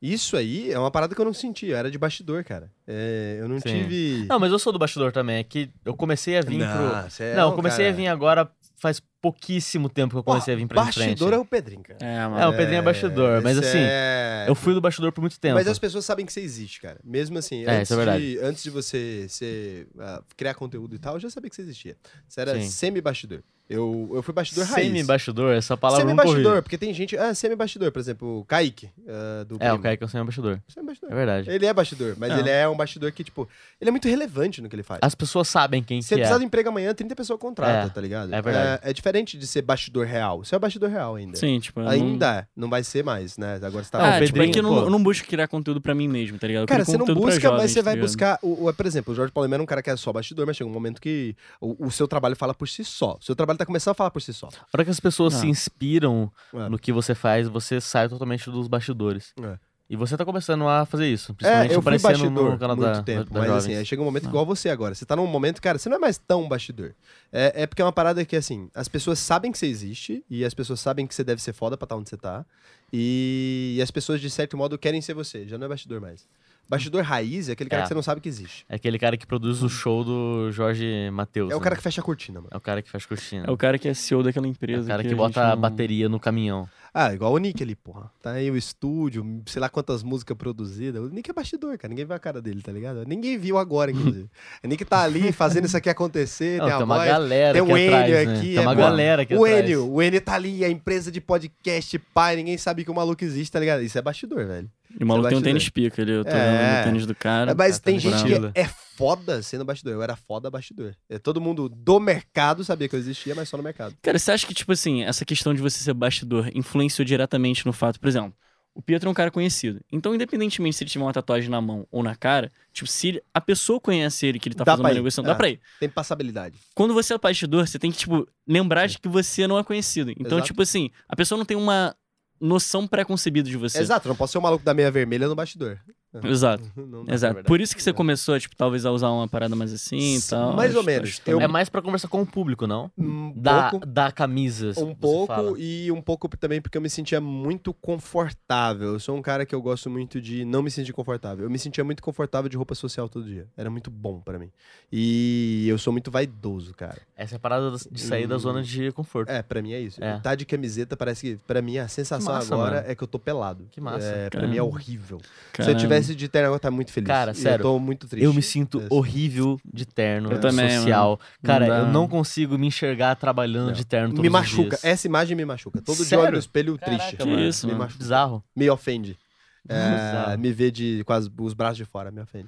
Isso 0.01 0.37
aí 0.37 0.71
é 0.71 0.77
uma 0.77 0.91
parada 0.91 1.15
que 1.15 1.19
eu 1.19 1.25
não 1.25 1.33
senti. 1.33 1.67
Eu 1.67 1.77
era 1.77 1.89
de 1.89 1.97
bastidor, 1.97 2.43
cara. 2.43 2.71
É, 2.87 3.37
eu 3.39 3.49
não 3.49 3.59
Sim. 3.59 3.69
tive. 3.69 4.27
Não, 4.29 4.39
mas 4.39 4.51
eu 4.51 4.59
sou 4.59 4.71
do 4.71 4.77
bastidor 4.79 5.11
também, 5.11 5.37
é 5.37 5.43
que 5.43 5.71
eu 5.83 5.95
comecei 5.95 6.37
a 6.37 6.41
vir 6.41 6.59
pro... 6.59 7.09
você 7.09 7.23
é 7.23 7.35
Não, 7.35 7.47
um 7.47 7.51
eu 7.51 7.55
comecei 7.55 7.85
cara- 7.85 7.95
a 7.95 7.97
vir 7.97 8.07
agora 8.07 8.51
faz 8.77 9.01
pouquíssimo 9.31 9.89
tempo 9.89 10.13
que 10.13 10.19
eu 10.19 10.23
comecei 10.23 10.53
a 10.53 10.57
vir 10.57 10.67
pra 10.67 10.83
frente. 10.85 10.99
Bastidor 11.09 11.33
é 11.33 11.37
o 11.37 11.45
Pedrinho, 11.45 11.83
cara. 11.83 11.99
É, 12.01 12.27
mano. 12.27 12.39
É, 12.39 12.47
o 12.47 12.55
Pedrinho 12.55 12.79
é 12.79 12.81
bastidor, 12.81 13.41
mas 13.41 13.57
assim, 13.57 13.79
é- 13.79 14.45
Eu 14.47 14.55
fui 14.55 14.73
do 14.73 14.79
bastidor 14.81 15.11
por 15.11 15.21
muito 15.21 15.39
tempo. 15.39 15.55
Mas 15.55 15.67
as 15.67 15.77
pessoas 15.79 16.05
sabem 16.05 16.25
que 16.25 16.31
você 16.31 16.39
existe, 16.41 16.79
cara. 16.81 16.99
Mesmo 17.03 17.37
assim, 17.37 17.65
É, 17.65 17.79
antes, 17.79 17.91
é 17.91 18.17
de, 18.17 18.39
antes 18.39 18.63
de 18.63 18.69
você 18.69 19.25
ser, 19.29 19.87
ah, 19.99 20.21
criar 20.35 20.53
conteúdo 20.53 20.95
e 20.95 20.99
tal, 20.99 21.15
eu 21.15 21.19
já 21.19 21.29
sabia 21.29 21.49
que 21.49 21.55
você 21.55 21.61
existia. 21.63 21.97
Você 22.27 22.41
era 22.41 22.61
semi-bastidor. 22.61 23.41
Eu, 23.69 24.09
eu 24.13 24.23
fui 24.23 24.33
bastidor 24.33 24.63
raiz. 24.65 24.87
Semi-bastidor, 24.87 25.53
essa 25.53 25.75
palavra 25.75 26.05
não 26.05 26.15
Semi-bastidor, 26.15 26.63
porque 26.63 26.77
tem 26.77 26.93
gente... 26.93 27.17
Ah, 27.17 27.35
semi-bastidor, 27.35 27.91
por 27.91 27.99
exemplo, 27.99 28.39
o 28.39 28.45
Kaique, 28.45 28.89
ah, 29.05 29.43
do 29.43 29.55
É, 29.55 29.67
o 29.67 29.73
Primo. 29.73 29.83
Kaique 29.83 30.03
é 30.03 30.05
um 30.05 30.09
semi-bastidor. 30.09 30.61
Semi-bastidor. 30.69 31.11
É 31.11 31.15
verdade. 31.15 31.49
Ele 31.49 31.65
é 31.65 31.73
bastidor, 31.73 32.15
mas 32.17 32.31
É. 32.31 32.39
ele 32.39 32.49
é 32.49 32.65
um 32.69 32.77
bastidor 32.77 33.11
que, 33.11 33.25
tipo, 33.25 33.45
ele 33.81 33.89
é 33.89 33.91
muito 33.91 34.07
relevante 34.07 34.61
no 34.61 34.69
que 34.69 34.75
ele 34.77 34.83
faz. 34.83 34.99
As 35.03 35.13
pessoas 35.13 35.49
sabem 35.49 35.83
quem 35.83 36.01
Se 36.01 36.07
que 36.07 36.13
ele 36.13 36.21
precisar 36.21 36.37
é. 36.37 36.39
de 36.39 36.45
emprego 36.45 36.69
amanhã, 36.69 36.93
30 36.93 37.13
pessoas 37.13 37.37
contratam, 37.37 37.87
É, 37.87 37.89
tá 37.89 37.99
ligado? 37.99 38.33
é 38.33 38.41
verdade. 38.41 38.81
É, 38.85 38.89
é 38.89 38.93
diferente. 38.93 39.16
Diferente 39.17 39.37
de 39.37 39.47
ser 39.47 39.61
bastidor 39.61 40.05
real. 40.05 40.43
Você 40.43 40.55
é 40.55 40.59
bastidor 40.59 40.89
real 40.89 41.15
ainda. 41.15 41.35
Sim, 41.37 41.59
tipo, 41.59 41.79
eu 41.79 41.83
não- 41.85 41.91
Ainda 41.91 42.35
é, 42.39 42.47
não 42.55 42.69
vai 42.69 42.83
ser 42.83 43.03
mais, 43.03 43.37
né? 43.37 43.55
Agora 43.61 43.83
você 43.83 43.89
tá 43.91 43.97
Ah, 44.17 44.21
o 44.21 44.25
tipo, 44.25 44.41
é 44.41 44.47
que 44.47 44.59
eu 44.59 44.63
não, 44.63 44.77
eu 44.83 44.89
não 44.89 45.01
busco 45.01 45.27
criar 45.27 45.47
conteúdo 45.47 45.81
pra 45.81 45.93
mim 45.95 46.07
mesmo, 46.07 46.37
tá 46.37 46.47
ligado? 46.47 46.63
Eu 46.63 46.67
Cara, 46.67 46.85
você 46.85 46.97
não 46.97 47.05
busca, 47.05 47.25
mas 47.25 47.41
jovens, 47.41 47.71
você 47.71 47.81
vai 47.81 47.93
tá 47.93 47.95
ligado? 47.95 48.07
buscar. 48.07 48.39
O, 48.41 48.67
o- 48.67 48.73
por 48.73 48.85
exemplo, 48.85 49.13
o 49.13 49.15
Jorge 49.15 49.31
Paulo 49.31 49.53
é 49.53 49.57
um 49.61 49.65
cara 49.65 49.81
que 49.81 49.89
é 49.89 49.95
só 49.95 50.11
bastidor, 50.13 50.45
mas 50.45 50.55
chega 50.55 50.69
um 50.69 50.73
momento 50.73 51.01
que 51.01 51.35
o, 51.59 51.87
o 51.87 51.91
seu 51.91 52.07
trabalho 52.07 52.35
fala 52.35 52.53
por 52.53 52.67
si 52.67 52.83
só. 52.83 53.17
O 53.19 53.23
seu 53.23 53.35
trabalho 53.35 53.57
tá 53.57 53.65
começando 53.65 53.91
a 53.91 53.95
falar 53.95 54.11
por 54.11 54.21
si 54.21 54.33
só. 54.33 54.47
A 54.47 54.67
hora 54.73 54.83
que 54.85 54.91
as 54.91 54.99
pessoas 54.99 55.33
Ah. 55.35 55.39
se 55.39 55.47
inspiram 55.47 56.31
É. 56.53 56.69
no 56.69 56.77
que 56.77 56.91
você 56.91 57.13
faz, 57.15 57.47
você 57.47 57.81
sai 57.81 58.07
totalmente 58.09 58.49
dos 58.49 58.67
bastidores. 58.67 59.33
É. 59.41 59.57
E 59.89 59.95
você 59.95 60.17
tá 60.17 60.25
começando 60.25 60.67
a 60.67 60.85
fazer 60.85 61.07
isso. 61.07 61.31
É, 61.31 61.35
Principalmente 61.35 61.73
eu 61.73 61.81
fui 61.81 61.97
bastidor 61.99 62.51
no 62.51 62.59
canal 62.59 62.75
muito 62.75 62.91
da, 62.91 63.03
tempo, 63.03 63.31
da, 63.33 63.39
mas 63.39 63.49
da 63.49 63.55
assim, 63.55 63.67
aí 63.69 63.73
Jovens. 63.75 63.87
chega 63.87 64.01
um 64.01 64.05
momento 64.05 64.25
Ah. 64.25 64.29
igual 64.29 64.45
você 64.45 64.69
agora. 64.69 64.93
Você 64.93 65.05
tá 65.05 65.15
num 65.15 65.25
momento, 65.25 65.61
cara, 65.61 65.77
você 65.77 65.87
não 65.87 65.95
é 65.95 65.99
mais 65.99 66.17
tão 66.17 66.45
bastidor. 66.47 66.93
É, 67.31 67.63
é 67.63 67.67
porque 67.67 67.81
é 67.81 67.85
uma 67.85 67.93
parada 67.93 68.25
que, 68.25 68.35
assim, 68.35 68.69
as 68.75 68.89
pessoas 68.89 69.17
sabem 69.17 69.49
que 69.49 69.57
você 69.57 69.65
existe 69.67 70.25
e 70.29 70.43
as 70.43 70.53
pessoas 70.53 70.81
sabem 70.81 71.07
que 71.07 71.15
você 71.15 71.23
deve 71.23 71.41
ser 71.41 71.53
foda 71.53 71.77
pra 71.77 71.85
estar 71.85 71.95
onde 71.95 72.09
você 72.09 72.17
tá. 72.17 72.45
E, 72.91 73.75
e 73.77 73.81
as 73.81 73.91
pessoas, 73.91 74.19
de 74.19 74.29
certo 74.29 74.57
modo, 74.57 74.77
querem 74.77 75.01
ser 75.01 75.13
você. 75.13 75.47
Já 75.47 75.57
não 75.57 75.65
é 75.65 75.69
bastidor 75.69 76.01
mais. 76.01 76.27
Bastidor 76.69 77.01
raiz 77.01 77.47
é 77.47 77.53
aquele 77.53 77.69
cara 77.69 77.81
É. 77.81 77.83
que 77.83 77.87
você 77.87 77.93
não 77.93 78.01
sabe 78.03 78.19
que 78.19 78.27
existe. 78.27 78.65
É 78.67 78.75
aquele 78.75 78.99
cara 78.99 79.15
que 79.15 79.25
produz 79.25 79.63
o 79.63 79.69
show 79.69 80.03
do 80.03 80.51
Jorge 80.51 81.09
Matheus. 81.13 81.49
É 81.49 81.55
o 81.55 81.59
né? 81.59 81.63
cara 81.63 81.77
que 81.77 81.81
fecha 81.81 82.01
a 82.01 82.03
cortina, 82.03 82.41
mano. 82.41 82.49
É 82.51 82.57
o 82.57 82.59
cara 82.59 82.81
que 82.81 82.89
faz 82.91 83.05
cortina. 83.05 83.45
É 83.47 83.51
o 83.51 83.55
cara 83.55 83.77
que 83.79 83.87
é 83.87 83.93
CEO 83.93 84.21
daquela 84.21 84.45
É 84.45 84.49
empresa. 84.49 84.83
o 84.83 84.87
cara 84.87 85.01
que, 85.01 85.13
a 85.13 85.15
bota 85.15 85.41
a 85.45 85.49
não- 85.55 85.61
bateria 85.61 86.09
no 86.09 86.19
caminhão. 86.19 86.67
Ah, 86.99 87.13
igual 87.13 87.31
o 87.31 87.37
Nick 87.37 87.61
ali, 87.61 87.75
porra. 87.75 88.09
Tá 88.23 88.31
aí 88.31 88.49
o 88.49 88.57
estúdio, 88.57 89.43
sei 89.45 89.59
lá 89.61 89.69
quantas 89.69 90.01
músicas 90.01 90.35
produzidas. 90.35 90.99
O 90.99 91.09
Nick 91.09 91.29
é 91.29 91.33
bastidor, 91.33 91.77
cara. 91.77 91.89
Ninguém 91.89 92.05
vê 92.05 92.13
a 92.15 92.19
cara 92.19 92.41
dele, 92.41 92.61
tá 92.63 92.71
ligado? 92.71 93.03
Ninguém 93.05 93.37
viu 93.37 93.57
agora, 93.59 93.91
inclusive. 93.91 94.27
o 94.63 94.67
Nick 94.67 94.83
tá 94.83 95.03
ali 95.03 95.31
fazendo 95.31 95.65
isso 95.65 95.77
aqui 95.77 95.89
acontecer, 95.91 96.57
Não, 96.57 96.65
tem 96.65 96.73
a 96.73 96.77
tem 96.77 96.85
uma 96.85 96.95
voz. 96.97 97.07
galera 97.07 97.53
tem 97.53 97.61
aqui 97.61 97.71
o 97.71 97.77
Enio 97.77 97.95
atrás, 97.95 98.11
né? 98.27 98.33
aqui, 98.37 98.47
Tem 98.47 98.57
é 98.57 98.61
uma 98.61 98.73
galera 98.73 99.21
aqui 99.21 99.35
O 99.35 99.45
atrás. 99.45 99.63
Enio, 99.65 99.91
o 99.93 100.01
Enio 100.01 100.21
tá 100.21 100.33
ali, 100.33 100.65
a 100.65 100.69
empresa 100.69 101.11
de 101.11 101.21
podcast, 101.21 101.99
pai, 102.15 102.35
ninguém 102.37 102.57
sabe 102.57 102.83
que 102.83 102.89
o 102.89 102.95
maluco 102.95 103.23
existe, 103.23 103.51
tá 103.51 103.59
ligado? 103.59 103.83
Isso 103.83 103.97
é 103.97 104.01
bastidor, 104.01 104.47
velho. 104.47 104.67
E 104.99 105.03
o 105.03 105.07
maluco 105.07 105.29
tem 105.29 105.37
um 105.37 105.41
tênis 105.41 105.69
pica 105.69 106.01
ali. 106.01 106.11
Eu 106.11 106.25
tô 106.25 106.31
É. 106.31 106.33
vendo 106.73 106.81
o 106.81 106.83
tênis 106.85 107.05
do 107.05 107.13
cara. 107.13 107.53
Mas 107.53 107.77
tá 107.77 107.85
tem 107.91 107.99
gente 107.99 108.23
que 108.23 108.33
é 108.59 108.67
foda 108.97 109.41
sendo 109.43 109.63
bastidor. 109.63 109.93
Eu 109.93 110.01
era 110.03 110.15
foda 110.15 110.49
bastidor. 110.49 110.95
É, 111.07 111.19
todo 111.19 111.39
mundo 111.39 111.69
do 111.69 111.99
mercado 111.99 112.63
sabia 112.63 112.89
que 112.89 112.95
eu 112.95 112.99
existia, 112.99 113.35
mas 113.35 113.47
só 113.47 113.55
no 113.55 113.63
mercado. 113.63 113.95
Cara, 114.01 114.17
você 114.17 114.31
acha 114.31 114.45
que, 114.47 114.53
tipo 114.53 114.71
assim, 114.71 115.03
essa 115.03 115.23
questão 115.23 115.53
de 115.53 115.61
você 115.61 115.77
ser 115.79 115.93
bastidor 115.93 116.49
influenciou 116.53 117.05
diretamente 117.05 117.65
no 117.65 117.71
fato, 117.71 117.99
por 117.99 118.07
exemplo, 118.09 118.33
o 118.73 118.81
Pietro 118.81 119.07
é 119.07 119.11
um 119.11 119.13
cara 119.13 119.31
conhecido. 119.31 119.79
Então, 119.91 120.13
independentemente 120.13 120.75
se 120.75 120.83
ele 120.83 120.89
tiver 120.89 121.03
uma 121.05 121.13
tatuagem 121.13 121.49
na 121.49 121.59
mão 121.61 121.87
ou 121.91 122.03
na 122.03 122.15
cara, 122.15 122.51
tipo, 122.71 122.87
se 122.87 123.07
ele- 123.07 123.23
a 123.33 123.41
pessoa 123.41 123.79
conhece 123.79 124.25
ele, 124.27 124.39
que 124.39 124.47
ele 124.49 124.55
tá 124.55 124.63
Dá 124.63 124.73
fazendo 124.73 124.85
uma 124.85 124.91
ir. 124.91 124.95
negociação, 124.95 125.23
É. 125.23 125.27
dá 125.27 125.35
pra 125.35 125.49
ir. 125.49 125.59
Tem 125.79 125.89
passabilidade. 125.89 126.57
Quando 126.75 126.93
você 126.93 127.13
é 127.13 127.17
bastidor, 127.17 127.67
você 127.67 127.79
tem 127.79 127.91
que, 127.91 127.97
tipo, 127.97 128.27
lembrar 128.47 128.87
de 128.87 128.99
que 128.99 129.07
você 129.07 129.47
não 129.47 129.57
é 129.57 129.63
conhecido. 129.63 130.11
Então, 130.11 130.37
Exato. 130.37 130.47
tipo 130.47 130.61
assim, 130.61 130.91
a 131.09 131.15
pessoa 131.15 131.37
não 131.37 131.45
tem 131.45 131.57
uma 131.57 131.95
noção 132.39 132.87
pré-concebida 132.87 133.49
de 133.49 133.57
você. 133.57 133.79
Exato, 133.79 134.07
não 134.07 134.15
posso 134.15 134.33
ser 134.33 134.37
o 134.37 134.41
maluco 134.41 134.63
da 134.63 134.73
meia 134.73 134.91
vermelha 134.91 135.27
no 135.27 135.33
bastidor. 135.33 135.79
Exato. 136.23 136.63
Não 136.75 137.05
dá. 137.05 137.13
Exato. 137.13 137.33
verdade. 137.35 137.47
Por 137.47 137.61
isso 137.61 137.75
que 137.75 137.81
você 137.83 137.91
começou, 137.93 138.39
tipo, 138.39 138.55
talvez 138.55 138.85
a 138.85 138.91
usar 138.91 139.09
uma 139.09 139.27
parada 139.27 139.55
mais 139.55 139.73
assim 139.73 140.15
e 140.17 140.21
tal. 140.21 140.53
Mais 140.53 140.73
ou 140.73 140.79
Acho- 140.81 140.85
menos. 140.87 141.09
acho 141.09 141.21
Eu- 141.25 141.41
É 141.41 141.47
mais 141.47 141.69
pra 141.69 141.81
conversar 141.81 142.07
com 142.07 142.21
o 142.21 142.25
público, 142.25 142.65
não? 142.67 142.91
Um 142.97 143.33
Da, 143.35 143.69
pouco. 143.71 143.85
da 143.85 144.11
camisa. 144.11 144.71
Um 144.77 144.93
pouco 144.95 145.27
fala. 145.33 145.53
e 145.59 145.91
um 145.91 146.01
pouco 146.01 146.27
também 146.37 146.61
porque 146.61 146.77
eu 146.77 146.81
me 146.81 146.89
sentia 146.89 147.19
muito 147.21 147.73
confortável. 147.73 148.93
Eu 148.93 148.99
sou 148.99 149.15
um 149.17 149.21
cara 149.21 149.45
que 149.45 149.53
eu 149.53 149.61
gosto 149.61 149.89
muito 149.89 150.21
de 150.21 150.43
não 150.45 150.61
me 150.63 150.71
sentir 150.71 150.93
confortável. 150.93 151.45
Eu 151.45 151.49
me 151.49 151.59
sentia 151.59 151.83
muito 151.83 152.01
confortável 152.01 152.49
de 152.49 152.57
roupa 152.57 152.73
social 152.75 153.07
todo 153.09 153.25
dia. 153.25 153.47
Era 153.57 153.69
muito 153.69 153.89
bom 153.91 154.19
pra 154.19 154.39
mim. 154.39 154.49
E 154.91 155.65
eu 155.67 155.77
sou 155.77 155.91
muito 155.91 156.09
vaidoso, 156.09 156.73
cara. 156.73 156.97
Essa 157.15 157.35
é 157.35 157.37
a 157.37 157.39
parada 157.39 157.71
de 157.91 158.01
sair 158.01 158.25
da 158.27 158.35
Hum. 158.35 158.39
zona 158.39 158.63
de 158.63 158.91
conforto. 158.91 159.29
É, 159.29 159.41
pra 159.43 159.61
mim 159.61 159.73
é 159.73 159.79
isso. 159.79 160.03
É. 160.03 160.19
Tá 160.19 160.33
de 160.35 160.45
camiseta 160.45 160.95
parece 160.95 161.21
que 161.35 161.39
pra 161.45 161.61
mim 161.61 161.77
a 161.77 161.87
sensação 161.87 162.33
massa, 162.33 162.53
agora 162.53 162.75
mano. 162.77 162.87
é 162.87 162.95
que 162.95 163.03
eu 163.03 163.07
tô 163.07 163.19
pelado. 163.19 163.67
Que 163.71 163.81
massa. 163.81 164.05
É, 164.05 164.29
pra 164.29 164.41
mim 164.47 164.53
é 164.53 164.57
Caramba. 164.57 164.73
horrível. 164.75 165.17
Se 165.19 165.61
eu 165.61 165.65
Caramba. 165.65 165.79
Tivesse 166.07 166.15
de 166.15 166.27
terno 166.29 166.47
agora 166.47 166.59
tá 166.59 166.71
muito 166.71 166.91
feliz. 166.91 167.07
Cara, 167.07 167.31
E 167.31 167.35
sério, 167.35 167.59
Eu 167.63 167.63
tô 167.73 167.79
muito 167.79 168.07
triste. 168.07 168.23
Eu 168.25 168.33
me 168.33 168.41
sinto 168.41 168.79
É. 168.81 168.87
horrível 168.89 169.59
de 169.73 169.85
terno 169.85 170.31
Eu 170.31 170.39
também, 170.39 170.69
social. 170.77 171.19
Cara, 171.43 171.67
Não 171.67 171.75
eu 171.77 171.87
não 171.87 172.07
consigo 172.07 172.57
me 172.57 172.67
enxergar 172.67 173.15
trabalhando 173.15 173.67
Não. 173.67 173.73
de 173.73 173.85
terno 173.85 174.09
todos 174.09 174.21
Me 174.21 174.27
os 174.27 174.33
machuca. 174.33 174.69
dias. 174.69 174.83
Essa 174.85 175.07
imagem 175.07 175.35
me 175.35 175.45
machuca. 175.45 175.81
Todo 175.81 176.05
dia 176.05 176.15
eu 176.17 176.21
olho 176.21 176.31
no 176.33 176.37
espelho 176.39 176.77
Caraca, 176.77 176.97
triste. 176.97 177.17
Que 177.17 177.25
mano. 177.29 177.41
isso, 177.41 177.65
me 177.67 177.73
mano. 177.73 177.83
machuca. 177.85 178.03
Bizarro. 178.03 178.43
Me 178.55 178.69
ofende. 178.69 179.17
É, 179.69 179.91
Bizarro. 179.91 180.39
me 180.39 180.53
ver 180.53 180.71
de, 180.71 181.03
com 181.05 181.11
as- 181.11 181.29
os 181.39 181.53
braços 181.53 181.77
de 181.77 181.83
fora, 181.83 182.09
me 182.09 182.21
ofende. 182.21 182.47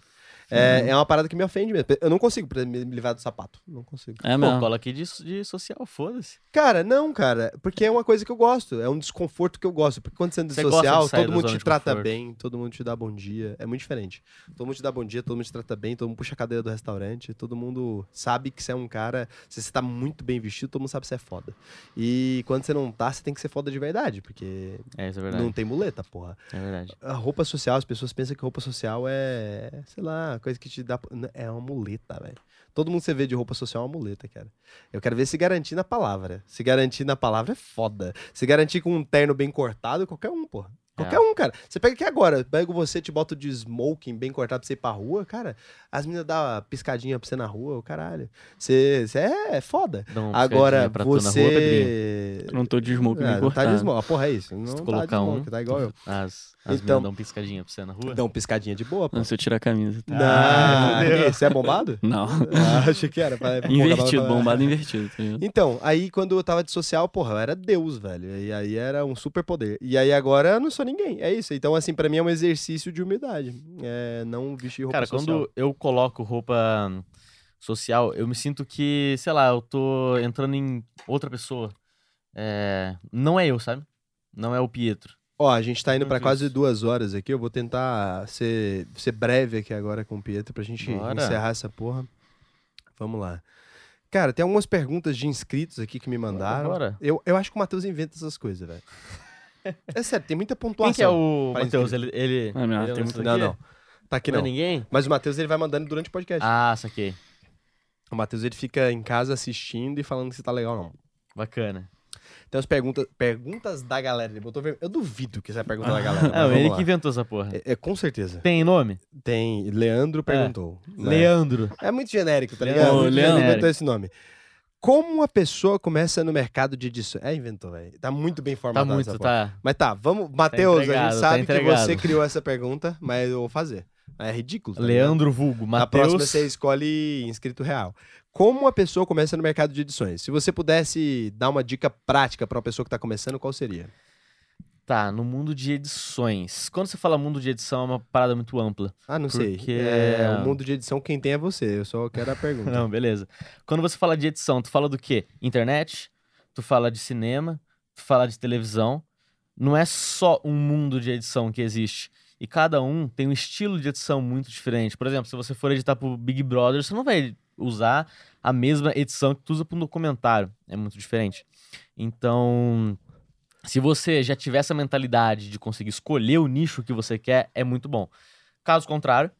É, 0.51 0.89
é 0.89 0.95
uma 0.95 1.05
parada 1.05 1.27
que 1.30 1.35
me 1.35 1.43
ofende 1.43 1.71
mesmo. 1.73 1.85
Eu 2.01 2.09
não 2.09 2.17
consigo 2.17 2.47
me 2.65 2.84
livrar 2.84 3.13
do 3.13 3.21
sapato. 3.21 3.59
Não 3.67 3.84
consigo. 3.84 4.17
É 4.23 4.31
Pô, 4.31 4.38
mesmo. 4.39 4.59
cola 4.59 4.76
aqui 4.76 4.91
de, 4.91 5.03
de 5.23 5.43
social, 5.45 5.85
foda-se. 5.85 6.39
Cara, 6.51 6.84
não, 6.84 7.13
cara. 7.13 7.53
Porque 7.61 7.85
é 7.85 7.91
uma 7.91 8.03
coisa 8.03 8.26
que 8.26 8.31
eu 8.31 8.35
gosto. 8.35 8.81
É 8.81 8.89
um 8.89 8.97
desconforto 8.97 9.59
que 9.59 9.67
eu 9.67 9.71
gosto. 9.71 10.01
Porque 10.01 10.17
quando 10.17 10.34
você 10.34 10.41
anda 10.41 10.53
Você 10.53 10.61
de 10.63 10.67
de 10.69 10.73
social, 10.76 11.07
sair 11.07 11.21
todo 11.26 11.34
mundo 11.34 11.47
te 11.47 11.57
de 11.57 11.63
trata 11.63 11.91
conforto. 11.91 12.03
bem, 12.03 12.34
todo 12.34 12.57
mundo 12.57 12.71
te 12.71 12.84
dá 12.84 12.95
bom 12.95 13.13
dia. 13.13 13.55
É 13.59 13.65
muito 13.65 13.81
diferente. 13.81 14.23
Todo 14.55 14.65
mundo 14.65 14.76
te 14.76 14.81
dá 14.84 14.91
bom 14.91 15.05
dia, 15.05 15.21
todo 15.21 15.35
mundo 15.35 15.45
te 15.45 15.51
trata 15.51 15.76
bem, 15.76 15.95
todo 15.95 16.07
mundo 16.09 16.17
puxa 16.17 16.34
a 16.34 16.38
cadeira 16.38 16.63
do 16.63 16.69
restaurante, 16.69 17.34
todo 17.34 17.55
mundo 17.55 18.05
sabe 18.11 18.49
que 18.51 18.63
você 18.63 18.71
é 18.71 18.76
um 18.76 18.88
cara. 18.88 19.27
Se 19.47 19.61
você 19.61 19.71
tá 19.71 19.81
muito 19.81 20.23
bem 20.23 20.39
vestido, 20.39 20.69
todo 20.69 20.81
mundo 20.81 20.89
sabe 20.89 21.01
que 21.01 21.07
você 21.07 21.15
é 21.15 21.19
foda. 21.19 21.53
E 21.95 22.43
quando 22.47 22.63
você 22.63 22.73
não 22.73 22.91
tá, 22.91 23.11
você 23.11 23.21
tem 23.23 23.34
que 23.34 23.41
ser 23.41 23.49
foda 23.49 23.69
de 23.71 23.77
verdade. 23.80 24.21
Porque 24.21 24.80
É, 24.97 25.09
isso 25.09 25.19
é 25.19 25.21
verdade. 25.21 25.43
não 25.43 25.51
tem 25.51 25.65
muleta, 25.65 26.03
porra. 26.03 26.38
É 26.51 26.59
verdade. 26.59 26.95
A 27.01 27.13
roupa 27.13 27.43
social, 27.43 27.76
as 27.77 27.85
pessoas 27.85 28.11
pensam 28.13 28.35
que 28.35 28.41
roupa 28.41 28.61
social 28.61 29.05
é, 29.07 29.81
sei 29.88 30.03
lá, 30.03 30.39
coisa 30.40 30.60
que 30.60 30.70
te 30.70 30.82
dá. 30.84 30.99
É 31.34 31.49
uma 31.49 31.61
muleta, 31.61 32.20
velho. 32.22 32.38
Todo 32.74 32.90
mundo 32.91 32.99
que 33.02 33.06
você 33.06 33.14
vê 33.14 33.26
de 33.28 33.36
roupa 33.36 33.53
social 33.53 33.84
é 33.84 33.86
uma 33.88 33.91
muleta, 33.98 34.28
cara. 34.28 34.48
Eu 34.94 35.02
quero 35.02 35.16
ver 35.16 35.26
se 35.26 35.38
garantir 35.38 35.76
na 35.76 35.84
palavra. 35.84 36.44
Se 36.48 36.64
garantir 36.64 37.03
na 37.03 37.16
palavra 37.16 37.52
é 37.53 37.56
foda. 37.56 38.14
Se 38.34 38.45
garantir 38.45 38.82
com 38.82 38.95
um 38.95 39.03
terno 39.03 39.34
bem 39.34 39.52
cortado, 39.52 40.06
qualquer 40.07 40.30
um, 40.30 40.48
porra. 40.48 40.72
Qualquer 40.95 41.16
É. 41.16 41.20
um, 41.20 41.34
cara. 41.34 41.53
Você 41.68 41.80
pega 41.80 41.94
aqui 41.94 42.03
agora, 42.03 42.44
pego 42.44 42.74
você, 42.74 43.02
te 43.02 43.10
boto 43.10 43.34
de 43.34 43.48
smoking 43.49 44.18
bem 44.18 44.32
cortado 44.34 44.60
pra 44.60 44.68
você 44.68 44.74
ir 44.74 44.76
pra 44.76 44.91
rua, 44.91 45.26
cara. 45.26 45.56
As 45.90 46.06
meninas 46.06 46.26
dão 46.26 46.36
uma 46.38 46.61
piscadinha 46.61 47.18
pra 47.18 47.28
você 47.28 47.38
na 47.38 47.45
rua, 47.45 47.78
o 47.78 47.82
caralho. 47.84 48.30
Você, 48.57 49.06
você 49.07 49.20
é, 49.20 49.56
é 49.56 49.61
foda. 49.61 50.06
Uma 50.14 50.38
Agora, 50.38 50.91
rua, 51.02 51.22
você. 51.22 52.45
Eu 52.48 52.53
não 52.53 52.66
tô 52.66 52.80
de 52.82 52.94
smoke 52.95 53.22
É, 53.22 53.26
nem 53.26 53.32
não 53.36 53.40
tá 53.49 53.64
cortado. 53.64 53.74
de 53.74 53.80
smoke. 53.80 54.07
Porra, 54.10 54.28
é 54.28 54.32
isso. 54.32 54.56
Não 54.56 54.66
Se 54.66 54.74
tu 54.76 54.80
tá 54.80 54.84
colocar 54.86 55.18
de 55.18 55.24
um- 55.24 55.34
smoke, 55.36 55.49
tá 55.52 55.61
igual 55.61 55.80
eu. 55.80 55.94
As, 56.06 56.53
as 56.65 56.81
Então- 56.81 57.02
dão 57.02 57.15
piscadinha 57.15 57.64
pra 57.64 57.72
você 57.73 57.86
na 57.86 57.94
rua. 57.94 58.14
Dá 58.14 58.23
um 58.23 58.30
piscadinha 58.30 58.76
de 58.76 58.84
boa, 58.84 59.07
pô. 59.10 59.15
Não, 59.18 59.23
se 59.23 59.34
eu 59.34 59.38
tirar 59.38 59.56
a 59.56 59.60
camisa. 59.60 60.02
tá? 60.03 60.99
Fudeu. 61.03 61.26
que? 61.26 61.34
Você 61.34 61.45
é 61.45 61.49
bombado? 61.49 61.98
Não. 62.03 62.26
Ah, 62.26 62.90
achei 62.90 63.07
que 63.10 63.22
era. 63.22 63.38
pra- 63.38 63.61
pra 63.61 63.72
Invertido, 63.72 64.23
pra- 64.23 64.34
bombado 64.36 64.61
invertido. 64.64 65.07
Tá? 65.10 65.15
Então, 65.41 65.80
aí 65.81 66.10
quando 66.11 66.38
eu 66.38 66.44
tava 66.44 66.64
de 66.64 66.72
social, 66.72 67.07
porra, 67.07 67.34
eu 67.34 67.38
era 67.40 67.56
Deus, 67.56 67.98
velho. 67.98 68.38
E 68.38 68.52
aí 68.52 68.76
era 68.76 69.06
um 69.06 69.15
super 69.15 69.44
poder. 69.44 69.77
E 69.81 69.98
aí 69.98 70.11
agora 70.11 70.49
eu 70.49 70.60
não 70.60 70.69
sou 70.69 70.84
ninguém. 70.86 71.22
É 71.22 71.34
isso. 71.34 71.53
Então, 71.53 71.73
assim, 71.76 71.94
pra 71.94 72.10
mim 72.10 72.18
é 72.18 72.23
um 72.23 72.30
exercício 72.30 72.91
de 72.91 73.02
humildade. 73.02 73.53
É 73.81 74.23
não 74.26 74.56
vestir 74.57 74.84
roupa 74.84 74.94
Cara, 74.98 75.06
social. 75.07 75.26
quando 75.40 75.52
eu 75.56 75.73
coloco 75.73 76.23
roupa 76.23 76.91
social, 77.60 78.14
eu 78.14 78.27
me 78.27 78.36
sinto 78.36 78.65
que, 78.65 79.15
sei 79.18 79.34
lá, 79.34 79.48
eu 79.49 79.61
tô 79.61 80.18
entrando 80.19 80.56
em 80.56 80.84
outra 81.07 81.30
pessoa. 81.30 81.72
É, 82.36 82.95
Não 83.11 83.40
é 83.40 83.48
eu, 83.48 83.60
sabe? 83.60 83.84
Não 84.36 84.53
é 84.53 84.60
o 84.60 84.68
Pietro. 84.69 85.18
Ó, 85.41 85.49
a 85.49 85.61
gente 85.61 85.82
tá 85.84 85.95
indo 85.95 86.06
pra 86.06 86.16
Muito 86.16 86.24
quase 86.24 86.49
duas 86.49 86.84
horas 86.84 87.14
aqui. 87.14 87.34
Eu 87.34 87.40
vou 87.40 87.49
tentar 87.49 88.28
ser, 88.28 88.86
ser 88.98 89.14
breve 89.14 89.60
aqui 89.60 89.74
agora 89.74 90.03
com 90.03 90.18
o 90.18 90.22
Pietro 90.22 90.53
pra 90.53 90.64
gente 90.64 90.91
Bora. 90.94 91.24
encerrar 91.24 91.49
essa 91.49 91.70
porra. 91.70 92.06
Vamos 92.98 93.22
lá. 93.22 93.41
Cara, 94.11 94.34
tem 94.34 94.44
algumas 94.44 94.66
perguntas 94.66 95.16
de 95.16 95.28
inscritos 95.28 95.80
aqui 95.80 95.98
que 95.99 96.10
me 96.10 96.18
mandaram. 96.18 96.70
Bora. 96.70 96.98
Eu, 96.99 97.22
eu 97.26 97.38
acho 97.38 97.49
que 97.52 97.56
o 97.56 97.60
Matheus 97.60 97.86
inventa 97.86 98.16
essas 98.18 98.38
coisas, 98.38 98.68
velho. 98.68 98.84
É 99.94 100.02
sério, 100.02 100.26
tem 100.26 100.38
muita 100.38 100.56
Quem 100.56 100.61
pontuação. 100.70 100.94
que 100.95 101.02
é 101.03 101.07
o 101.07 101.52
Matheus? 101.53 101.91
Ele, 101.91 102.10
ele, 102.14 102.52
Ah, 102.56 102.66
não, 102.66 102.84
ele 102.84 102.94
tem 102.94 103.03
muito- 103.03 103.22
Não, 103.22 103.38
não. 103.38 103.57
Tá 104.10 104.16
aqui 104.18 104.32
Não 104.32 104.40
não. 104.40 104.45
é 104.48 104.49
ninguém? 104.49 104.88
Mas 104.90 105.06
o 105.06 105.10
Matheus 105.10 105.38
ele 105.38 105.49
vai 105.49 105.57
mandando 105.57 105.88
durante 105.88 106.07
o 106.07 106.11
podcast. 106.11 106.41
Ah, 106.44 106.74
saquei. 106.78 107.14
O 108.10 108.16
Matheus 108.16 108.44
ele 108.44 108.56
fica 108.56 108.90
em 108.91 109.03
casa 109.03 109.34
assistindo 109.34 109.99
e 109.99 110.03
falando 110.03 110.32
se 110.34 110.41
tá 110.41 110.52
legal 110.52 110.78
ou 110.78 110.84
não. 110.86 110.94
Bacana. 111.36 111.90
Tem 112.49 112.57
as 112.57 112.65
perguntas, 112.65 113.05
perguntas 113.17 113.84
da 113.84 114.01
galera. 114.01 114.31
Ele 114.31 114.39
botou 114.39 114.61
ver- 114.61 114.77
Eu 114.81 114.89
duvido 114.89 115.41
que 115.41 115.51
essa 115.51 115.59
é 115.59 115.61
a 115.61 115.65
pergunta 115.65 115.91
da 115.91 116.01
galera. 116.01 116.30
vamos 116.30 116.57
ele 116.57 116.69
lá. 116.69 116.76
que 116.76 116.81
inventou 116.81 117.11
essa 117.11 117.23
porra. 117.23 117.49
É, 117.53 117.73
é, 117.73 117.76
com 117.76 117.95
certeza. 117.95 118.39
Tem 118.39 118.63
nome? 118.63 118.99
Tem. 119.23 119.69
Leandro 119.69 120.23
perguntou. 120.23 120.80
né? 120.88 121.09
Leandro. 121.09 121.69
É 121.81 121.91
muito 121.91 122.09
genérico, 122.11 122.55
tá 122.55 122.65
Leandro. 122.65 122.81
ligado? 122.84 122.99
Leandro. 123.01 123.13
genérico, 123.38 123.49
inventou 123.51 123.69
esse 123.69 123.84
nome. 123.84 124.09
Como 124.81 125.21
a 125.21 125.27
pessoa 125.27 125.77
começa 125.77 126.23
no 126.23 126.31
mercado 126.31 126.77
de 126.77 126.88
edição? 126.88 127.19
É, 127.23 127.35
inventou, 127.35 127.69
velho. 127.71 127.91
Tá 127.99 128.09
muito 128.09 128.41
bem 128.41 128.55
Tá 128.55 128.61
formatado 128.61 128.99
essa 129.01 129.09
muito, 129.11 129.21
tá. 129.21 129.53
Mas 129.61 129.76
tá, 129.76 129.93
vamos. 129.93 130.30
Matheus, 130.34 130.80
a 130.80 130.84
entregado, 130.84 131.11
gente 131.11 131.21
tá 131.21 131.27
sabe 131.30 131.45
que 131.45 131.51
entregado. 131.51 131.85
você 131.85 131.95
criou 131.97 132.23
essa 132.23 132.41
pergunta, 132.41 132.97
mas 133.01 133.30
eu 133.30 133.39
vou 133.39 133.49
fazer. 133.49 133.85
É 134.17 134.31
ridículo. 134.31 134.76
tá? 134.77 134.81
Leandro 134.81 135.31
Vulgo. 135.31 135.67
Na 135.67 135.85
próxima 135.85 136.13
Matheus. 136.13 136.30
você 136.30 136.45
escolhe 136.45 137.23
inscrito 137.27 137.61
real. 137.61 137.93
Como 138.31 138.68
a 138.68 138.72
pessoa 138.72 139.06
começa 139.06 139.35
no 139.35 139.43
mercado 139.43 139.73
de 139.73 139.81
edições? 139.81 140.22
Se 140.22 140.31
você 140.31 140.51
pudesse 140.51 141.31
dar 141.35 141.49
uma 141.49 141.64
dica 141.64 141.89
prática 141.89 142.45
para 142.47 142.57
uma 142.57 142.61
pessoa 142.61 142.84
que 142.84 142.88
está 142.88 142.99
começando, 142.99 143.39
qual 143.39 143.51
seria? 143.51 143.89
Tá, 144.85 145.11
no 145.11 145.23
mundo 145.23 145.53
de 145.53 145.73
edições. 145.73 146.68
Quando 146.69 146.88
você 146.88 146.97
fala 146.97 147.18
mundo 147.18 147.39
de 147.39 147.49
edição, 147.49 147.81
é 147.81 147.85
uma 147.85 147.99
parada 147.99 148.35
muito 148.35 148.60
ampla. 148.60 148.93
Ah, 149.07 149.19
não 149.19 149.30
sei. 149.30 149.56
Porque- 149.57 149.72
É, 149.73 150.38
o 150.41 150.45
mundo 150.45 150.64
de 150.64 150.73
edição, 150.73 150.99
quem 150.99 151.19
tem 151.19 151.34
é 151.34 151.38
você. 151.38 151.80
Eu 151.80 151.85
só 151.85 152.10
quero 152.10 152.31
a 152.31 152.35
pergunta. 152.35 152.72
Não, 152.72 152.89
beleza. 152.89 153.27
Quando 153.68 153.81
você 153.81 153.95
fala 153.97 154.18
de 154.18 154.27
edição, 154.27 154.61
tu 154.61 154.69
fala 154.69 154.89
do 154.89 154.97
quê? 154.97 155.27
Internet? 155.41 156.11
tu 156.51 156.64
fala 156.64 156.91
de 156.91 156.97
cinema, 156.97 157.61
tu 157.95 158.01
fala 158.01 158.27
de 158.27 158.38
televisão. 158.38 159.01
Não 159.56 159.77
é 159.77 159.85
só 159.85 160.41
um 160.43 160.53
mundo 160.53 160.99
de 160.99 161.10
edição 161.11 161.51
que 161.53 161.61
existe. 161.61 162.11
E 162.39 162.45
cada 162.47 162.81
um 162.81 163.07
tem 163.07 163.27
um 163.27 163.31
estilo 163.31 163.80
de 163.80 163.88
edição 163.88 164.22
muito 164.22 164.49
diferente. 164.49 164.97
Por 164.97 165.07
exemplo, 165.07 165.30
se 165.30 165.35
você 165.38 165.53
for 165.53 165.72
editar 165.72 165.95
pro 165.95 166.18
Big 166.18 166.41
Brother, 166.43 166.84
você 166.84 166.93
não 166.93 167.03
vai 167.03 167.34
usar 167.60 168.10
a 168.41 168.53
mesma 168.53 168.91
edição 168.95 169.36
que 169.36 169.41
tu 169.44 169.53
usa 169.53 169.65
para 169.65 169.76
um 169.76 169.80
documentário. 169.80 170.52
É 170.68 170.76
muito 170.76 170.98
diferente. 170.98 171.45
Então, 171.98 172.98
se 173.64 173.80
você 173.80 174.23
já 174.23 174.36
tiver 174.36 174.60
essa 174.60 174.73
mentalidade 174.73 175.49
de 175.49 175.60
conseguir 175.60 175.90
escolher 175.90 176.38
o 176.38 176.48
nicho 176.48 176.84
que 176.84 176.94
você 176.94 177.18
quer, 177.18 177.49
é 177.53 177.64
muito 177.64 177.90
bom. 177.90 178.07
Caso 178.64 178.88
contrário, 178.88 179.31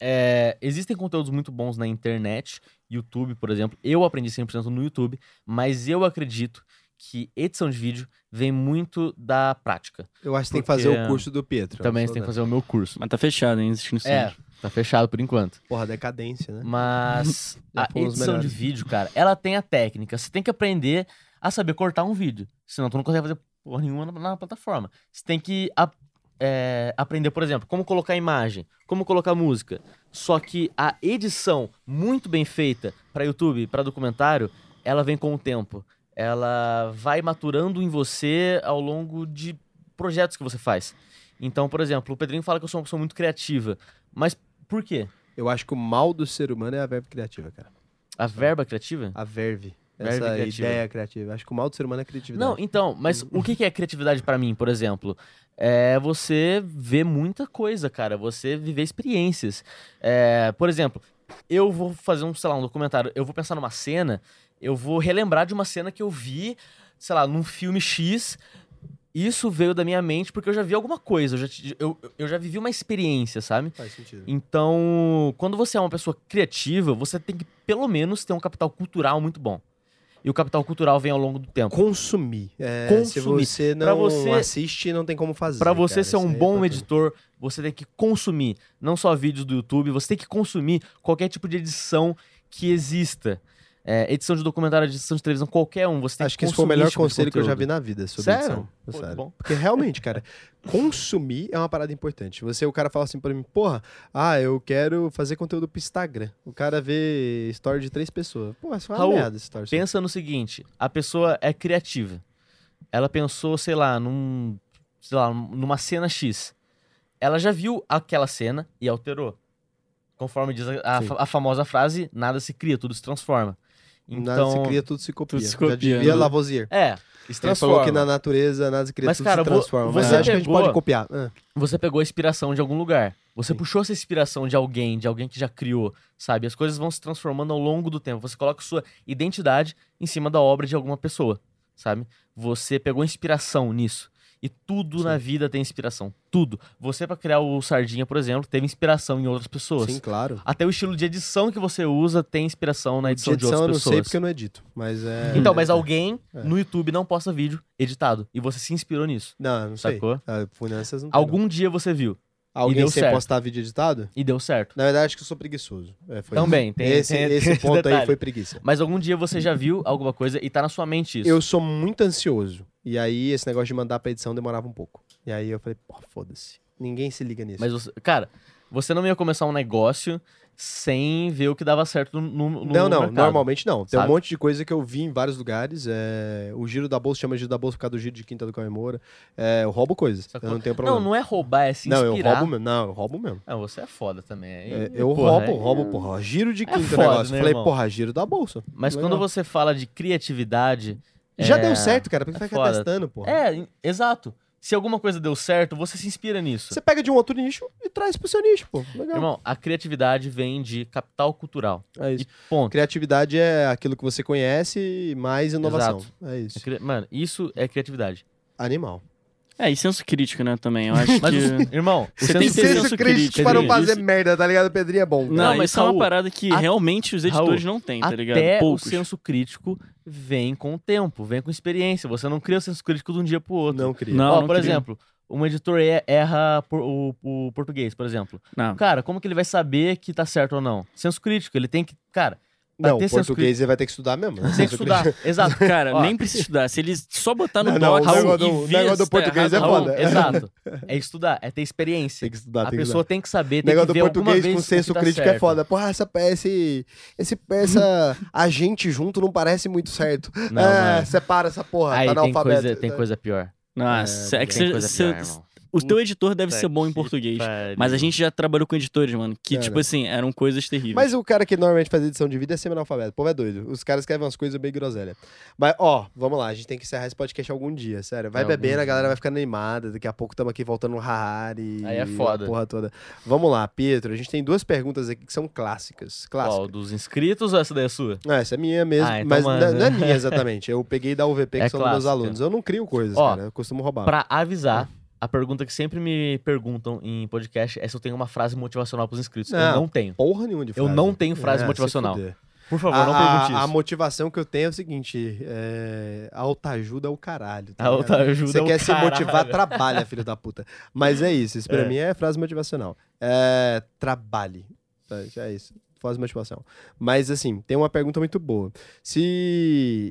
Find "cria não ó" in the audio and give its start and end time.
233.94-234.40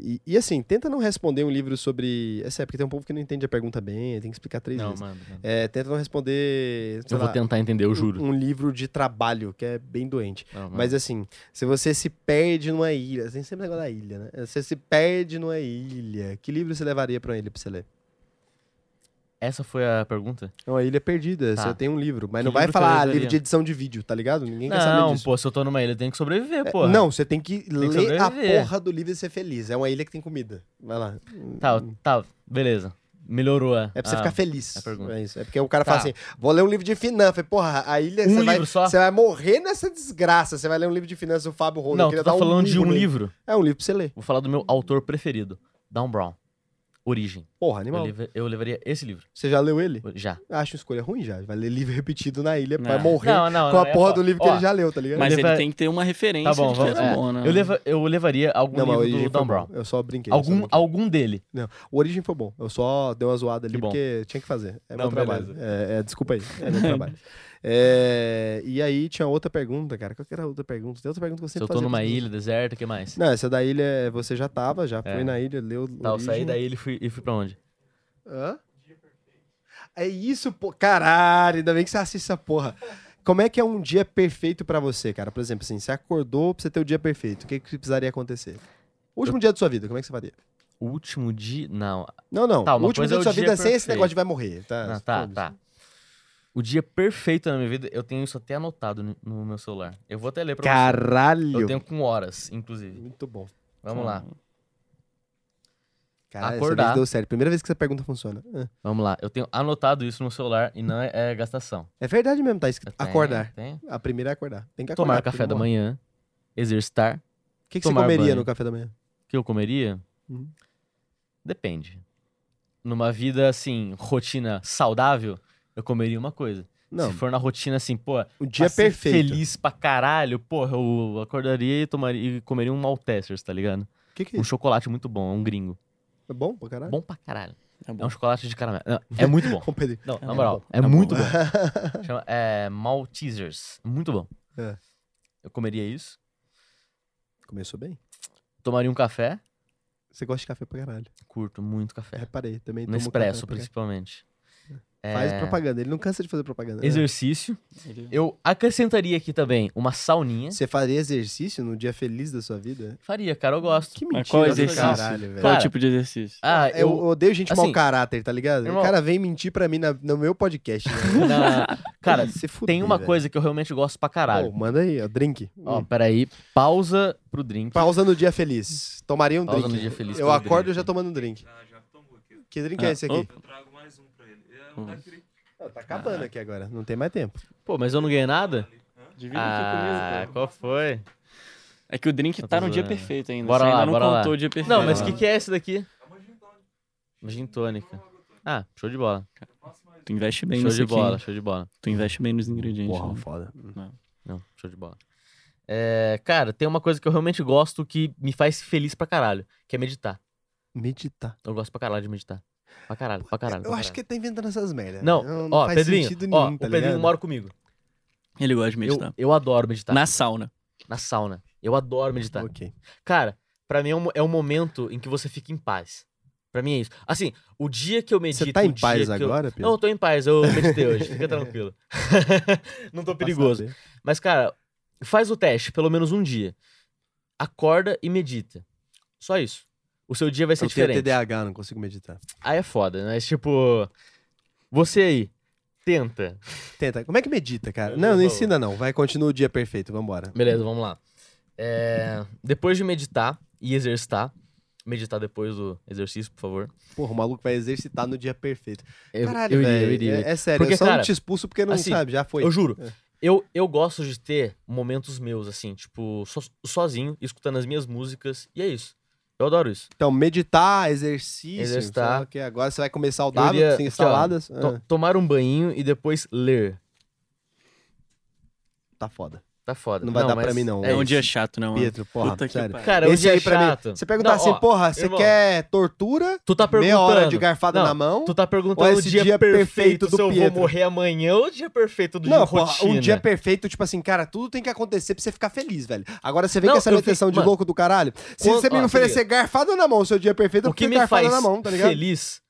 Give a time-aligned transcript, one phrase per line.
[0.04, 2.42] E, e, assim, tenta não responder um livro sobre.
[2.44, 4.60] É sério, porque tem um povo que não entende a pergunta bem, tem que explicar
[4.60, 5.02] três Não, vezes.
[5.02, 5.16] mano.
[5.30, 5.40] mano.
[5.44, 7.02] É, tenta não responder.
[7.10, 8.24] Eu vou lá, tentar entender, eu juro.
[8.24, 10.46] Um, livro de trabalho, que é bem doente.
[10.54, 10.70] Não.
[10.70, 14.46] Mas assim, se você se perde numa ilha, tem sempre negócio da ilha, né?
[14.46, 17.86] Você se perde numa ilha, que livro você levaria pra uma ilha pra você ler?
[19.46, 20.52] Essa foi a pergunta?
[20.66, 21.64] É uma ilha perdida, Tá.
[21.64, 22.30] você tem um livro.
[22.32, 24.46] Mas Que não vai livro que falar ah, livro de edição de vídeo, tá ligado?
[24.46, 26.72] Ninguém quer saber Não, pô, se eu tô numa ilha, eu tenho que sobreviver, É,
[26.72, 26.88] pô.
[26.88, 27.88] não, você tem que que ler
[28.20, 28.62] a sobreviver.
[28.62, 29.70] porra do livro e ser feliz.
[29.70, 30.64] É uma ilha que tem comida.
[30.82, 31.16] Vai lá.
[31.60, 32.94] Tá, tá, beleza.
[33.26, 33.90] Melhorou a.
[33.96, 34.76] É pra você a- ficar feliz.
[34.76, 35.14] a pergunta.
[35.14, 35.40] É isso.
[35.40, 35.92] É porque o cara Tá.
[35.92, 37.44] fala assim: vou ler um livro de finanças.
[37.50, 38.26] Porra, a ilha.
[38.28, 38.86] Um você vai, livro só?
[38.88, 40.58] Você vai morrer nessa desgraça.
[40.58, 41.98] Você vai ler um livro de finanças do Fábio Ronda.
[42.00, 43.00] Não, eu queria tá falando de murro um nele.
[43.00, 43.32] livro.
[43.48, 44.12] É um livro pra você ler.
[44.14, 45.58] Vou falar do meu autor preferido,
[45.90, 46.34] Dan Brown.
[47.06, 47.46] Origem.
[47.60, 48.06] Porra, Eu, animal.
[48.06, 49.26] leva- eu levaria esse livro.
[49.34, 50.02] Você já leu ele?
[50.16, 50.38] Já.
[50.50, 51.42] Acho escolha ruim já.
[51.42, 53.04] Vai ler livro repetido na ilha, vai Não.
[53.04, 54.90] morrer Não, não, com não, a é porra do livro que Ó, ele já leu,
[54.92, 55.20] tá ligado?
[55.20, 56.94] Mas leva- ele tem que ter uma referência Tá bom, de vamos.
[56.94, 57.14] que é é.
[57.16, 57.44] bom, né?
[57.46, 59.68] eu, leva, eu levaria algum Não, mas livro do foi Dan Brown.
[59.74, 60.32] Eu só brinquei.
[60.32, 60.80] eu só Algum, brinquei.
[60.80, 61.44] algum dele.
[61.54, 62.54] Não, o Origem foi bom.
[62.58, 63.88] Eu só dei uma zoada ali Que bom.
[63.90, 64.82] porque tinha que fazer.
[64.88, 65.46] É meu Não, trabalho.
[65.48, 65.66] beleza.
[65.66, 66.42] É, é, desculpa aí.
[66.62, 67.14] É meu trabalho.
[67.66, 70.14] É, e aí tinha outra pergunta, cara.
[70.14, 71.02] Qual que era a outra pergunta?
[71.02, 73.16] Tem outra pergunta que eu Se sempre eu tô numa ilha deserta, o que mais?
[73.16, 75.14] Não, essa da ilha é- você já tava, já É.
[75.16, 77.58] foi na ilha, leu Tá, eu saí da ilha e fui, e fui pra onde?
[78.28, 78.58] Hã?
[79.96, 80.74] É isso, pô.
[80.74, 82.76] Caralho, ainda bem que você assiste essa porra.
[83.24, 85.32] Como é que é um dia perfeito pra você, cara?
[85.32, 87.44] Por exemplo, assim, você acordou pra você ter o dia perfeito.
[87.44, 88.58] O que, que precisaria acontecer?
[89.16, 90.34] O último dia da sua vida, como é que você faria?
[90.80, 91.68] O último dia.
[91.72, 92.06] Não.
[92.30, 92.64] Não, não.
[92.66, 94.66] Tá, o último dia é da sua dia vida sem esse negócio de vai morrer.
[94.66, 95.54] Tá, Não, tá, tá.
[96.54, 99.98] O dia perfeito na minha vida, eu tenho isso até anotado no, no meu celular.
[100.08, 100.70] Eu vou até ler pra você.
[100.70, 101.62] Caralho.
[101.62, 103.00] Eu tenho com horas, inclusive.
[103.00, 103.48] Muito bom.
[103.82, 104.24] Vamos lá.
[106.30, 106.86] Caralho, Acordar.
[106.86, 107.28] essa deu certo.
[107.28, 108.44] Primeira vez que essa pergunta funciona.
[108.56, 108.68] Ah.
[108.82, 109.16] Vamos lá.
[109.22, 111.88] Eu tenho anotado isso no celular e não é, é gastação.
[112.00, 112.96] É verdade mesmo, tá escrito.
[112.98, 113.52] tenho- Acordar.
[113.54, 113.80] tenho.
[113.88, 114.68] A primeira é acordar.
[114.76, 115.12] Tem que acordar.
[115.14, 115.98] Tomar café da manhã.
[116.58, 117.18] Exercitar.
[117.18, 117.22] O
[117.70, 118.36] que, que você comeria banho.
[118.38, 118.86] no café da manhã?
[118.86, 120.00] O que eu comeria?
[120.28, 120.48] Uhum.
[121.46, 122.00] Depende.
[122.84, 125.38] Numa vida, assim, rotina saudável,
[125.76, 126.68] eu comeria uma coisa.
[126.92, 129.30] Não, Se for na rotina, assim, pô, o dia pra ser perfeito.
[129.30, 133.82] feliz pra caralho, porra, eu acordaria e, tomaria, e comeria um Maltesers, tá ligado?
[133.82, 135.78] O que, que é Um chocolate muito bom, é um gringo.
[136.30, 136.92] É bom pra caralho?
[136.92, 137.56] Bom pra caralho.
[137.88, 138.06] É É bom.
[138.06, 138.84] um chocolate de caramelo.
[138.86, 139.60] Não, é muito bom.
[140.06, 140.90] Não, É na moral, é, é bom.
[140.90, 141.22] muito bom.
[142.06, 143.80] Chama, é Maltesers.
[143.84, 144.28] Muito bom.
[144.56, 144.78] É.
[145.44, 146.20] Eu comeria isso.
[147.48, 147.98] Começou bem.
[148.62, 149.40] Tomaria um café.
[150.12, 151.06] Você gosta de café pra caralho.
[151.28, 152.18] Curto muito café.
[152.18, 154.26] Reparei, também No expresso, café principalmente.
[155.06, 155.82] Faz É, propaganda.
[155.82, 156.80] Ele não cansa de fazer propaganda.
[156.82, 156.88] né?
[156.88, 157.58] Exercício.
[157.86, 160.50] Ele- Eu acrescentaria aqui também uma sauninha.
[160.50, 162.98] Você faria exercício no dia feliz da sua vida?
[163.02, 163.94] Faria, cara, eu gosto.
[163.96, 164.82] Que Mas mentira qual do exercício?
[164.82, 165.42] caralho, velho.
[165.42, 166.38] Qual é tipo de exercício?
[166.42, 167.04] Ah, eu, eu.
[167.04, 168.66] odeio gente mau assim, caráter, tá ligado?
[168.66, 170.88] irmão- o cara vem mentir pra mim na- no meu podcast.
[170.88, 170.94] Né?
[171.28, 173.06] na- Cara, Se fuder, tem uma velho.
[173.06, 174.54] coisa que eu realmente gosto pra caralho.
[174.54, 175.50] Pô, manda aí, ó, drink.
[175.66, 175.84] Ó, Hum.
[175.84, 176.30] peraí.
[176.54, 177.74] Pausa pro drink.
[177.74, 179.04] Pausa no dia feliz.
[179.06, 179.74] Tomaria um Pausa drink.
[179.76, 180.76] no dia feliz eu acordo drink.
[180.78, 181.44] já tomando um drink.
[181.46, 182.42] Ah, já tomou aqui.
[182.50, 183.28] Que drink Ah, é esse aqui?
[184.76, 186.68] Não, tá acabando aqui agora.
[186.68, 187.40] Não tem mais tempo.
[187.64, 188.68] Pô, mas eu não ganhei nada?
[189.18, 191.00] Divide Ah, qual foi?
[191.88, 193.48] É que o drink tá tô no dia perfeito ainda.
[193.48, 194.18] Bora Você ainda lá, não bora lá.
[194.20, 194.70] contou o dia perfeito.
[194.70, 195.12] Não, mas o lá.
[195.12, 195.86] que, que é esse daqui?
[197.22, 198.02] Uma gin tônica.
[198.44, 199.26] Ah, show de bola.
[200.04, 201.20] Tu investe bem Show nisso de aqui, bola, hein?
[201.20, 201.70] show de bola.
[201.82, 202.98] Tu investe bem nos ingredientes.
[202.98, 203.20] Porra, né?
[203.20, 203.54] foda.
[204.26, 204.98] Não, show de bola.
[205.66, 209.46] É, cara, tem uma coisa que eu realmente gosto que me faz feliz pra caralho,
[209.66, 210.20] que é meditar.
[210.76, 211.38] Meditar.
[211.46, 212.44] Eu gosto pra caralho de meditar.
[212.88, 213.64] Pra caralho, pra caralho.
[213.64, 214.14] Eu pra acho que caralho.
[214.16, 215.02] ele tá inventando essas merdas.
[215.04, 217.50] Não, ó, faz Pedrinho, sentido ó, nenhum, tá o Pedrinho mora comigo.
[218.40, 219.14] Ele gosta de Eu, meditar.
[219.18, 219.94] eu adoro meditar.
[219.94, 220.52] Na sauna.
[220.88, 221.42] Na sauna.
[221.62, 222.44] Eu adoro meditar.
[222.44, 222.74] Ok.
[223.06, 223.38] Cara,
[223.68, 226.06] pra mim é um, é um momento em que você fica em paz.
[226.52, 226.92] Pra mim é isso.
[227.08, 228.46] Assim, o dia que eu medito.
[228.46, 229.62] Você tá em paz que eu- agora, Pedro?
[229.64, 231.74] Não, eu tô em paz, eu meditei hoje, fica tranquilo.
[232.94, 233.66] Não tô Pra perigoso.
[234.04, 234.54] Mas, cara,
[235.04, 236.56] faz o teste, pelo menos um dia.
[237.40, 238.64] Acorda e medita.
[239.20, 239.66] Só isso.
[240.08, 241.04] O seu dia vai ser Eu tenho diferente.
[241.04, 242.20] TDAH, não consigo meditar.
[242.42, 243.14] Aí é foda, né?
[243.14, 243.90] Mas, tipo,
[244.72, 245.32] você aí,
[245.86, 246.38] Tenta.
[246.80, 247.04] Tenta.
[247.04, 247.94] Como é que medita, cara?
[247.94, 248.76] Eu Não, não ensina não.
[248.78, 249.92] Vai, continua o dia perfeito.
[249.92, 250.32] Vambora.
[250.34, 250.98] Beleza, vamos lá.
[251.58, 254.34] É, Depois de meditar e exercitar,
[254.86, 256.70] meditar depois do exercício, por favor.
[256.96, 258.84] Porra, o maluco vai exercitar no dia perfeito.
[259.14, 259.86] Eu, Caralho, eu iria, velho.
[259.86, 260.16] eu iria.
[260.26, 262.24] É, é sério, Porque, eu só cara, não te expulso porque não assim, sabe, já
[262.24, 262.44] foi.
[262.44, 262.78] Eu juro.
[262.80, 262.92] É.
[263.22, 268.48] Eu, eu gosto de ter momentos meus, assim, tipo, so- sozinho, escutando as minhas músicas,
[268.56, 268.96] e é isso.
[269.40, 269.90] Eu adoro isso.
[269.96, 271.62] Então, meditar, exercício.
[271.62, 272.26] Exercitar.
[272.28, 274.50] que agora você vai comer saudável, iria- sem saladas.
[274.52, 276.80] Ah, tomar um banho e depois ler.
[278.98, 279.44] tá foda.
[279.66, 280.06] Tá foda.
[280.06, 280.84] Não vai dar pra mas mim, não.
[280.84, 281.06] É, um isso.
[281.06, 281.76] dia chato, não.
[281.76, 282.76] Pietro, porra, Puta que sério.
[282.84, 283.90] Cara, é um Esse dia aí pra chato.
[283.90, 283.96] mim.
[283.96, 286.38] Você perguntar Não, assim, ó, porra, você irmão, quer tortura?
[286.46, 286.94] Tu tá perguntando.
[286.98, 288.26] Meia hora de garfada Não, na mão?
[288.26, 290.84] Tu tá Ou perguntando o esse dia, dia perfeito, perfeito do se eu vou morrer
[290.84, 292.92] amanhã ou o dia perfeito do Não, dia porra, rotina.
[292.92, 296.04] um dia perfeito, tipo assim, cara, tudo tem que acontecer pra você ficar feliz, velho.
[296.22, 298.14] Agora você vem Não, com essa fico- de mano, louco do caralho.
[298.38, 300.74] Se quando- você me ó, oferecer garfada na mão, o seu dia perfeito, eu O
[300.90, 301.88] me garfada faz na mão, tá ligado?
[301.88, 302.42] feliz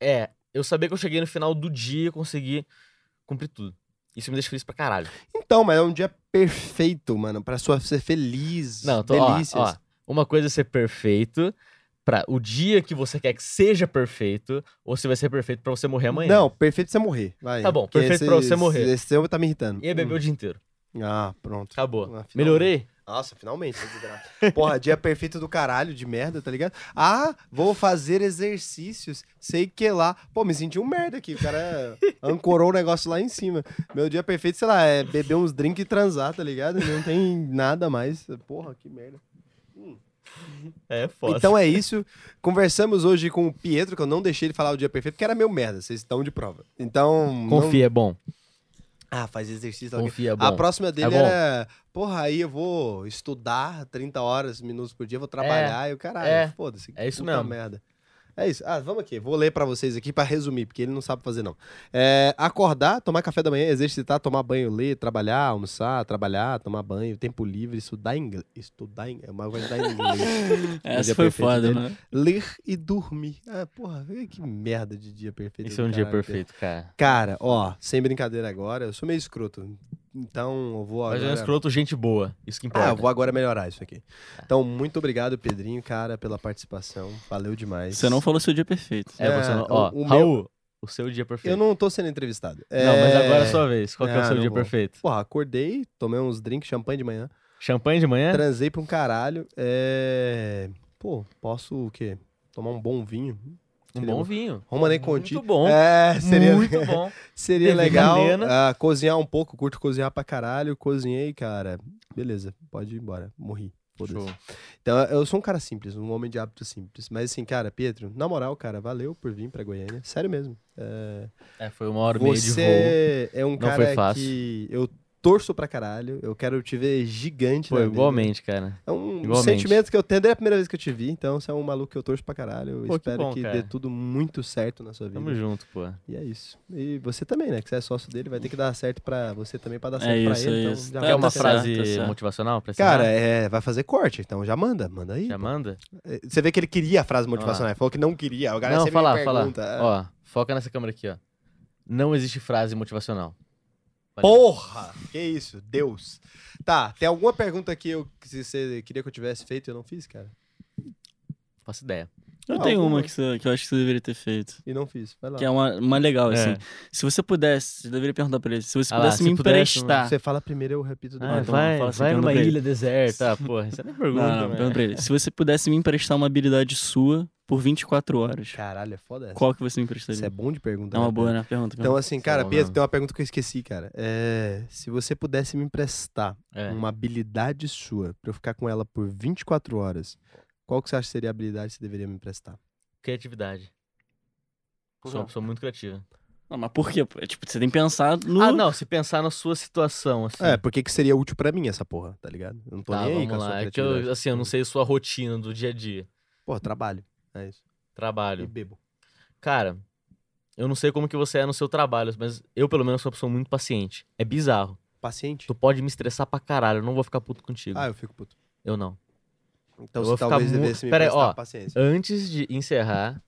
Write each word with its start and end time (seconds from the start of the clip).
é 0.00 0.30
eu 0.54 0.64
saber 0.64 0.88
que 0.88 0.94
eu 0.94 0.98
cheguei 0.98 1.20
no 1.20 1.26
final 1.26 1.54
do 1.54 1.68
dia 1.68 2.08
e 2.08 2.10
consegui 2.10 2.64
cumprir 3.26 3.48
tudo. 3.48 3.74
Isso 4.18 4.32
me 4.32 4.34
deixa 4.34 4.50
feliz 4.50 4.64
pra 4.64 4.74
caralho. 4.74 5.08
Então, 5.32 5.62
mas 5.62 5.78
é 5.78 5.80
um 5.80 5.92
dia 5.92 6.12
perfeito, 6.32 7.16
mano, 7.16 7.40
pra 7.40 7.56
sua 7.56 7.78
ser 7.78 8.00
feliz, 8.00 8.82
Não, 8.82 9.00
tô, 9.04 9.14
ó, 9.14 9.32
delícias. 9.32 9.62
ó, 9.62 9.76
uma 10.08 10.26
coisa 10.26 10.48
é 10.48 10.50
ser 10.50 10.64
perfeito 10.64 11.54
pra 12.04 12.24
o 12.26 12.40
dia 12.40 12.82
que 12.82 12.96
você 12.96 13.20
quer 13.20 13.32
que 13.32 13.42
seja 13.42 13.86
perfeito, 13.86 14.64
ou 14.84 14.96
se 14.96 15.06
vai 15.06 15.14
ser 15.14 15.30
perfeito 15.30 15.62
pra 15.62 15.70
você 15.70 15.86
morrer 15.86 16.08
amanhã. 16.08 16.34
Não, 16.34 16.50
perfeito 16.50 16.90
você 16.90 16.98
morrer, 16.98 17.32
vai. 17.40 17.62
Tá 17.62 17.70
bom, 17.70 17.86
Porque 17.86 18.00
perfeito 18.08 18.28
pra 18.28 18.36
você 18.36 18.56
morrer. 18.56 18.88
Esse 18.88 19.06
seu 19.06 19.28
tá 19.28 19.38
me 19.38 19.46
irritando. 19.46 19.84
Ia 19.84 19.94
beber 19.94 20.14
o 20.14 20.18
dia 20.18 20.32
inteiro. 20.32 20.60
Hum. 20.92 21.00
Ah, 21.04 21.32
pronto. 21.40 21.74
Acabou. 21.74 22.16
Ah. 22.16 22.26
Melhorei? 22.34 22.88
Nossa, 23.08 23.34
finalmente. 23.34 23.78
Porra, 24.54 24.78
dia 24.78 24.94
perfeito 24.94 25.40
do 25.40 25.48
caralho, 25.48 25.94
de 25.94 26.04
merda, 26.04 26.42
tá 26.42 26.50
ligado? 26.50 26.72
Ah, 26.94 27.34
vou 27.50 27.72
fazer 27.72 28.20
exercícios, 28.20 29.24
sei 29.40 29.66
que 29.66 29.90
lá. 29.90 30.14
Pô, 30.34 30.44
me 30.44 30.52
senti 30.52 30.78
um 30.78 30.86
merda 30.86 31.16
aqui. 31.16 31.32
O 31.34 31.38
cara 31.38 31.96
ancorou 32.22 32.68
o 32.68 32.72
negócio 32.72 33.08
lá 33.10 33.18
em 33.18 33.28
cima. 33.30 33.64
Meu 33.94 34.10
dia 34.10 34.22
perfeito, 34.22 34.58
sei 34.58 34.68
lá, 34.68 34.82
é 34.82 35.02
beber 35.02 35.36
uns 35.36 35.54
drinks 35.54 35.82
e 35.82 35.86
transar, 35.86 36.34
tá 36.34 36.44
ligado? 36.44 36.78
Não 36.84 37.02
tem 37.02 37.34
nada 37.48 37.88
mais. 37.88 38.26
Porra, 38.46 38.74
que 38.74 38.90
merda. 38.90 39.18
É 40.88 41.08
foda. 41.08 41.38
Então 41.38 41.56
é 41.56 41.66
isso. 41.66 42.04
Conversamos 42.42 43.04
hoje 43.06 43.30
com 43.30 43.46
o 43.46 43.52
Pietro, 43.52 43.96
que 43.96 44.02
eu 44.02 44.06
não 44.06 44.20
deixei 44.20 44.46
ele 44.48 44.52
falar 44.54 44.72
o 44.72 44.76
dia 44.76 44.88
perfeito, 44.88 45.14
porque 45.14 45.24
era 45.24 45.34
meu 45.34 45.48
merda. 45.48 45.80
Vocês 45.80 46.00
estão 46.00 46.22
de 46.22 46.30
prova. 46.30 46.62
Então. 46.78 47.32
não- 47.34 47.48
Confia, 47.48 47.86
é 47.86 47.88
bom. 47.88 48.14
Ah, 49.10 49.26
faz 49.26 49.48
exercício. 49.48 49.98
Confia, 49.98 50.32
é 50.32 50.36
bom. 50.36 50.44
A 50.44 50.52
próxima 50.52 50.92
dele 50.92 51.14
É 51.14 51.18
era, 51.18 51.68
porra, 51.92 52.22
aí 52.22 52.40
eu 52.40 52.48
vou 52.48 53.06
estudar 53.06 53.86
30 53.86 54.20
horas, 54.20 54.60
minutos 54.60 54.92
por 54.92 55.06
dia, 55.06 55.18
vou 55.18 55.28
trabalhar 55.28 55.88
e 55.90 55.94
o 55.94 55.98
caralho, 55.98 56.28
é. 56.28 56.52
foda-se. 56.56 56.92
É 56.94 57.08
isso 57.08 57.24
mesmo. 57.24 57.44
merda. 57.44 57.82
É 58.38 58.48
isso. 58.48 58.62
Ah, 58.64 58.78
vamos 58.78 59.02
aqui. 59.02 59.18
Vou 59.18 59.34
ler 59.34 59.50
pra 59.50 59.64
vocês 59.64 59.96
aqui 59.96 60.12
pra 60.12 60.22
resumir, 60.22 60.64
porque 60.64 60.82
ele 60.82 60.92
não 60.92 61.00
sabe 61.00 61.24
fazer 61.24 61.42
não. 61.42 61.56
É, 61.92 62.32
acordar, 62.38 63.00
tomar 63.00 63.20
café 63.20 63.42
da 63.42 63.50
manhã, 63.50 63.66
exercitar, 63.66 64.20
tomar 64.20 64.44
banho, 64.44 64.70
ler, 64.70 64.94
trabalhar, 64.94 65.46
almoçar, 65.46 66.04
trabalhar, 66.04 66.60
tomar 66.60 66.84
banho, 66.84 67.16
tempo 67.16 67.44
livre, 67.44 67.78
estudar 67.78 68.16
inglês. 68.16 68.44
Estudar 68.54 69.10
inglês. 69.10 69.28
É 69.28 69.32
uma 69.32 69.50
coisa 69.50 69.68
da 69.68 69.76
inglês. 69.76 70.20
Essa 70.84 71.02
dia 71.02 71.14
foi 71.16 71.32
foda, 71.32 71.62
dele. 71.62 71.74
mano. 71.74 71.96
ler 72.12 72.44
e 72.64 72.76
dormir. 72.76 73.38
Ah, 73.48 73.66
porra, 73.66 74.06
que 74.30 74.40
merda 74.40 74.96
de 74.96 75.12
dia 75.12 75.32
perfeito. 75.32 75.72
Isso 75.72 75.80
é 75.80 75.84
um 75.84 75.90
dia 75.90 76.06
perfeito, 76.06 76.54
cara. 76.60 76.94
Cara, 76.96 77.36
ó, 77.40 77.74
sem 77.80 78.00
brincadeira 78.00 78.48
agora, 78.48 78.84
eu 78.84 78.92
sou 78.92 79.04
meio 79.04 79.18
escroto. 79.18 79.76
Então 80.20 80.72
eu 80.78 80.84
vou 80.84 81.02
Mas 81.04 81.14
agora. 81.16 81.28
é 81.28 81.30
um 81.30 81.34
escroto, 81.34 81.70
gente 81.70 81.94
boa. 81.94 82.34
Isso 82.46 82.60
que 82.60 82.66
importa. 82.66 82.88
Ah, 82.88 82.90
eu 82.92 82.96
vou 82.96 83.08
agora 83.08 83.30
melhorar 83.32 83.68
isso 83.68 83.82
aqui. 83.82 84.02
Então, 84.44 84.64
muito 84.64 84.98
obrigado, 84.98 85.38
Pedrinho, 85.38 85.82
cara, 85.82 86.18
pela 86.18 86.38
participação. 86.38 87.12
Valeu 87.30 87.54
demais. 87.54 87.96
Você 87.98 88.08
não 88.08 88.20
falou 88.20 88.40
seu 88.40 88.52
dia 88.52 88.64
perfeito. 88.64 89.12
É, 89.18 89.30
você 89.30 89.52
É, 89.52 89.54
não... 89.54 89.66
Ó, 89.70 89.90
o- 89.90 90.00
o 90.00 90.04
Raul, 90.04 90.50
o 90.82 90.86
seu 90.88 91.10
dia 91.10 91.24
perfeito. 91.24 91.52
Eu 91.52 91.56
não 91.56 91.74
tô 91.76 91.88
sendo 91.90 92.08
entrevistado. 92.08 92.64
Não, 92.70 92.96
mas 92.98 93.12
É, 93.14 93.16
agora 93.16 93.44
é 93.44 93.48
a 93.48 93.50
sua 93.50 93.66
vez. 93.66 93.94
Qual 93.96 94.08
que 94.08 94.14
é 94.14 94.18
o 94.18 94.20
Ah, 94.20 94.24
seu 94.24 94.38
dia 94.38 94.48
vou. 94.50 94.56
perfeito? 94.58 95.00
Porra, 95.00 95.20
acordei, 95.20 95.84
tomei 95.98 96.18
uns 96.20 96.40
drinks, 96.40 96.68
champanhe 96.68 96.96
de 96.98 97.04
manhã, 97.04 97.28
Champanhe 97.60 97.98
de 98.00 98.06
manhã? 98.06 98.32
transei 98.32 98.70
pra 98.70 98.80
um 98.80 98.86
caralho. 98.86 99.46
É... 99.56 100.70
Pô, 100.98 101.24
posso 101.40 101.86
o 101.86 101.90
quê? 101.90 102.16
Tomar 102.52 102.70
um 102.70 102.80
bom 102.80 103.04
vinho? 103.04 103.38
Um 103.94 104.02
bom 104.02 104.22
vinho. 104.22 104.62
Romanei 104.66 104.98
Conti. 104.98 105.34
Muito 105.34 105.46
bom. 105.46 105.66
É, 105.68 106.20
seria, 106.20 106.54
Muito 106.54 106.78
bom. 106.86 107.10
seria 107.34 107.68
TV 107.68 107.80
legal 107.82 108.18
ah, 108.48 108.74
cozinhar 108.78 109.18
um 109.18 109.24
pouco. 109.26 109.56
Curto 109.56 109.80
cozinhar 109.80 110.10
pra 110.10 110.22
caralho. 110.22 110.76
Cozinhei, 110.76 111.32
cara. 111.32 111.78
Beleza, 112.14 112.54
pode 112.70 112.94
ir 112.94 112.98
embora. 113.00 113.32
Morri. 113.38 113.72
Show. 114.06 114.30
Então, 114.80 114.96
eu 115.06 115.26
sou 115.26 115.40
um 115.40 115.42
cara 115.42 115.58
simples, 115.58 115.96
um 115.96 116.12
homem 116.12 116.30
de 116.30 116.38
hábitos 116.38 116.68
simples. 116.68 117.08
Mas 117.10 117.32
assim, 117.32 117.44
cara, 117.44 117.68
Pietro, 117.68 118.12
na 118.14 118.28
moral, 118.28 118.54
cara, 118.54 118.80
valeu 118.80 119.12
por 119.12 119.32
vir 119.32 119.50
pra 119.50 119.64
Goiânia. 119.64 120.00
Sério 120.04 120.30
mesmo. 120.30 120.56
É, 120.76 121.28
É, 121.58 121.68
foi 121.70 121.88
uma 121.88 121.98
hora 121.98 122.16
e 122.16 122.22
meia 122.22 122.34
de 122.36 122.40
voo. 122.46 122.54
você 122.54 123.28
é 123.34 123.44
um 123.44 123.50
Não 123.50 123.58
cara 123.58 123.74
foi 123.74 123.94
fácil. 123.94 124.22
que 124.22 124.68
eu 124.70 124.88
torço 125.30 125.54
pra 125.54 125.68
caralho. 125.68 126.18
Eu 126.22 126.34
quero 126.34 126.62
te 126.62 126.76
ver 126.76 127.04
gigante 127.06 127.68
Foi 127.68 127.80
na 127.80 127.84
vida. 127.86 127.94
igualmente, 127.96 128.42
cara. 128.42 128.78
É 128.86 128.92
um 128.92 129.22
Igualmente. 129.22 129.44
sentimento 129.44 129.90
que 129.90 129.96
eu 129.96 130.02
tenho 130.02 130.20
desde 130.20 130.32
a 130.32 130.36
primeira 130.36 130.56
vez 130.56 130.66
que 130.68 130.74
eu 130.74 130.78
te 130.78 130.90
vi. 130.92 131.10
Então, 131.10 131.40
você 131.40 131.50
é 131.50 131.54
um 131.54 131.62
maluco 131.62 131.92
que 131.92 131.98
eu 131.98 132.02
torço 132.02 132.22
pra 132.24 132.34
caralho. 132.34 132.70
Eu 132.70 132.80
Pô, 132.86 132.92
que 132.98 133.08
espero 133.08 133.18
bom, 133.18 133.32
que 133.34 133.42
dê 133.42 133.62
tudo 133.62 133.88
muito 133.90 134.42
certo 134.42 134.82
na 134.82 134.92
sua 134.92 135.08
vida. 135.08 135.18
Tamo 135.20 135.34
junto, 135.34 135.66
pô. 135.72 135.88
E 136.08 136.16
é 136.16 136.22
isso. 136.24 136.58
E 136.72 136.98
você 136.98 137.24
também, 137.24 137.50
né? 137.50 137.60
Que 137.62 137.68
você 137.68 137.76
é 137.76 137.80
sócio 137.80 138.10
dele, 138.10 138.28
vai 138.28 138.40
ter 138.40 138.48
que 138.48 138.56
dar 138.56 138.72
certo 138.74 139.02
pra 139.02 139.32
você 139.32 139.58
também, 139.58 139.78
pra 139.78 139.90
dar 139.90 140.00
certo 140.00 140.12
É 140.18 140.24
pra 140.24 140.32
isso, 140.32 140.48
ele. 140.48 140.56
é 140.56 140.60
então, 140.62 140.72
isso. 140.72 140.86
já 140.92 140.92
Tá- 140.92 141.00
Quer 141.00 141.06
vai 141.06 141.14
uma 141.16 141.30
frase 141.30 141.76
tá 141.76 141.84
certo. 141.84 142.06
motivacional 142.06 142.62
pra 142.62 142.70
ensinar? 142.72 142.86
Cara, 142.90 143.04
é, 143.06 143.48
vai 143.48 143.60
fazer 143.60 143.82
corte, 143.84 144.20
então 144.20 144.44
já 144.44 144.56
manda, 144.56 144.88
manda 144.88 145.14
aí. 145.14 145.26
Já 145.28 145.38
manda? 145.38 145.76
É, 146.04 146.20
Você 146.26 146.40
vê 146.42 146.50
que 146.52 146.60
ele 146.60 146.66
queria 146.66 147.00
a 147.00 147.04
frase 147.04 147.28
motivacional, 147.28 147.70
ele 147.70 147.78
falou 147.78 147.90
que 147.90 147.98
não 147.98 148.14
queria. 148.14 148.54
O 148.56 148.60
cara 148.60 148.74
Não, 148.74 148.80
sempre 148.80 148.92
fala, 148.94 149.14
me 149.16 149.24
fala. 149.24 149.38
pergunta. 149.40 149.62
é. 149.62 149.80
Ó, 149.80 150.04
foca 150.24 150.54
nessa 150.54 150.70
câmera 150.70 150.90
aqui, 150.90 151.08
ó. 151.08 151.16
Não 151.90 152.14
existe 152.14 152.38
frase 152.38 152.74
motivacional. 152.74 153.34
Porra! 154.22 154.94
Que 155.10 155.20
isso, 155.20 155.60
Deus. 155.60 156.20
Tá, 156.64 156.92
tem 156.92 157.08
alguma 157.08 157.32
pergunta 157.32 157.74
que, 157.74 157.88
eu, 157.88 158.08
que 158.20 158.28
você 158.42 158.82
queria 158.82 159.02
que 159.02 159.08
eu 159.08 159.12
tivesse 159.12 159.44
feito 159.44 159.68
e 159.68 159.70
eu 159.70 159.74
não 159.74 159.82
fiz, 159.82 160.06
cara? 160.06 160.30
Faço 161.62 161.84
ideia. 161.84 162.10
Eu 162.48 162.56
Ah, 162.56 162.60
tenho 162.60 162.78
alguma. 162.80 162.96
uma 162.96 163.02
que, 163.02 163.10
você- 163.10 163.38
que 163.38 163.46
eu 163.46 163.52
acho 163.52 163.62
que 163.64 163.68
você 163.68 163.76
deveria 163.76 164.00
ter 164.00 164.14
feito. 164.14 164.54
E 164.66 164.72
não 164.72 164.86
fiz. 164.86 165.14
Vai 165.20 165.30
lá. 165.30 165.38
Que 165.38 165.44
é 165.44 165.50
uma, 165.50 165.74
uma 165.76 165.98
legal, 165.98 166.30
assim. 166.30 166.50
É. 166.50 166.58
Se 166.90 167.04
você 167.04 167.22
pudesse, 167.22 167.82
você 167.82 167.90
deveria 167.90 168.14
perguntar 168.14 168.40
pra 168.40 168.54
ele. 168.54 168.62
Se 168.62 168.72
você 168.82 168.94
Ah 168.94 168.96
lá, 168.98 169.04
pudesse 169.04 169.18
se 169.22 169.30
me 169.30 169.36
pudesse, 169.36 169.78
emprestar. 169.80 170.08
Você 170.08 170.18
fala 170.18 170.40
primeiro, 170.40 170.74
eu 170.74 170.82
repito 170.82 171.16
Ah, 171.16 171.18
depois. 171.18 171.42
então 171.42 171.52
vai 171.54 171.78
fala 171.78 171.90
assim, 171.90 171.98
vai 171.98 172.08
pergunta 172.12 172.32
numa 172.32 172.42
ilha 172.42 172.60
deserta. 172.62 173.32
Ah, 173.32 173.36
porra, 173.36 173.70
você 173.70 173.82
nem 173.82 173.94
pergunta, 173.94 174.22
Não, 174.26 174.40
não, 174.40 174.48
pergunta 174.56 174.72
pra 174.72 174.82
ele. 174.82 174.96
Se 175.00 175.10
você 175.10 175.30
pudesse 175.30 175.68
me 175.68 175.76
emprestar 175.76 176.16
uma 176.16 176.26
habilidade 176.26 176.74
sua 176.74 177.28
por 177.46 177.60
24 177.60 178.18
horas, 178.18 178.52
Caralho, 178.52 178.92
é 178.94 178.96
foda 178.98 179.26
essa. 179.26 179.34
qual 179.34 179.54
que 179.54 179.60
você 179.62 179.80
me 179.80 179.84
emprestaria? 179.84 180.16
Isso 180.16 180.24
é 180.24 180.28
bom 180.30 180.52
de 180.52 180.60
pergunta. 180.60 180.96
É 180.96 181.00
uma 181.00 181.06
né, 181.06 181.12
boa, 181.12 181.26
Pedro? 181.28 181.40
né? 181.42 181.46
Pergunta. 181.48 181.76
Então, 181.78 181.96
assim, 181.96 182.20
cara, 182.20 182.44
bom 182.44 182.50
Pietro, 182.50 182.64
mesmo. 182.66 182.74
tem 182.74 182.82
uma 182.82 182.88
pergunta 182.88 183.14
que 183.14 183.20
eu 183.20 183.24
esqueci, 183.24 183.62
cara. 183.62 183.90
É, 183.94 184.64
se 184.68 184.90
você 184.90 185.14
pudesse 185.16 185.56
me 185.56 185.64
emprestar 185.64 186.36
É. 186.54 186.70
uma 186.70 186.88
habilidade 186.90 187.66
sua 187.68 188.14
pra 188.20 188.30
eu 188.30 188.34
ficar 188.34 188.52
com 188.54 188.68
ela 188.68 188.84
por 188.84 189.08
24 189.08 189.78
horas, 189.78 190.18
qual 190.68 190.82
que 190.82 190.90
você 190.90 190.96
acha 190.96 191.06
que 191.06 191.12
seria 191.12 191.30
a 191.30 191.32
habilidade 191.32 191.68
que 191.68 191.78
você 191.78 191.80
deveria 191.80 192.06
me 192.06 192.14
emprestar? 192.14 192.60
Criatividade. 193.00 193.72
Por 195.00 195.10
Sou 195.10 195.20
uma 195.22 195.26
pessoa 195.26 195.42
muito 195.42 195.60
criativa. 195.60 196.04
Não, 196.50 196.58
mas 196.58 196.70
por 196.72 196.90
quê? 196.90 197.06
pô? 197.06 197.18
Tipo, 197.26 197.50
você 197.50 197.58
tem 197.58 197.70
pensado 197.70 198.28
no. 198.28 198.42
Ah, 198.42 198.52
não, 198.52 198.70
se 198.70 198.84
pensar 198.84 199.22
na 199.22 199.30
sua 199.30 199.56
situação, 199.56 200.26
assim. 200.26 200.44
É, 200.44 200.58
por 200.58 200.70
que 200.70 200.82
que 200.82 200.92
seria 200.92 201.16
útil 201.16 201.34
pra 201.34 201.50
mim 201.52 201.68
essa 201.68 201.86
porra, 201.86 202.18
tá 202.20 202.28
ligado? 202.28 202.60
Eu 202.70 202.76
não 202.76 202.84
tô 202.84 202.92
tá, 202.92 203.06
nem 203.06 203.20
aí 203.20 203.26
com 203.26 203.36
a 203.36 203.38
sua 203.38 203.48
lá. 203.48 203.60
É 203.60 203.64
que 203.64 203.70
criatividade. 203.70 204.06
eu, 204.06 204.12
assim, 204.12 204.28
eu 204.28 204.36
não 204.36 204.44
sei 204.44 204.60
a 204.60 204.64
sua 204.66 204.84
rotina 204.84 205.38
do 205.38 205.54
dia 205.54 205.70
a 205.70 205.72
dia. 205.72 206.06
Porra, 206.44 206.60
trabalho. 206.60 207.02
É 207.32 207.48
isso. 207.48 207.62
E 207.64 207.94
Trabalho. 207.94 208.46
bebo. 208.46 208.78
Cara, 209.40 209.78
eu 210.54 210.68
não 210.68 210.74
sei 210.74 210.92
como 210.92 211.08
que 211.08 211.16
você 211.16 211.38
é 211.38 211.46
no 211.46 211.54
seu 211.54 211.66
trabalho, 211.68 212.14
mas 212.18 212.42
eu, 212.54 212.68
pelo 212.68 212.84
menos, 212.84 213.00
sou 213.00 213.08
uma 213.08 213.14
pessoa 213.14 213.30
muito 213.32 213.48
paciente. 213.48 214.06
É 214.18 214.24
bizarro. 214.24 214.78
Paciente? 215.00 215.46
Tu 215.46 215.54
pode 215.54 215.80
me 215.80 215.88
estressar 215.88 216.26
pra 216.26 216.38
caralho, 216.38 216.80
eu 216.80 216.82
não 216.82 216.94
vou 216.94 217.04
ficar 217.04 217.22
puto 217.22 217.42
contigo. 217.42 217.78
Ah, 217.78 217.86
eu 217.86 217.94
fico 217.94 218.12
puto. 218.12 218.36
Eu 218.62 218.76
não. 218.76 218.98
Então 219.84 220.02
Eu 220.02 220.04
você 220.04 220.08
vou 220.08 220.16
ficar 220.16 220.28
talvez 220.30 220.52
mu- 220.52 220.58
devesse 220.60 220.84
me 220.86 220.90
Pera 220.90 221.04
aí, 221.04 221.08
emprestar 221.08 221.30
ó, 221.30 221.34
paciência. 221.34 221.80
Antes 221.80 222.30
de 222.30 222.46
encerrar. 222.50 223.22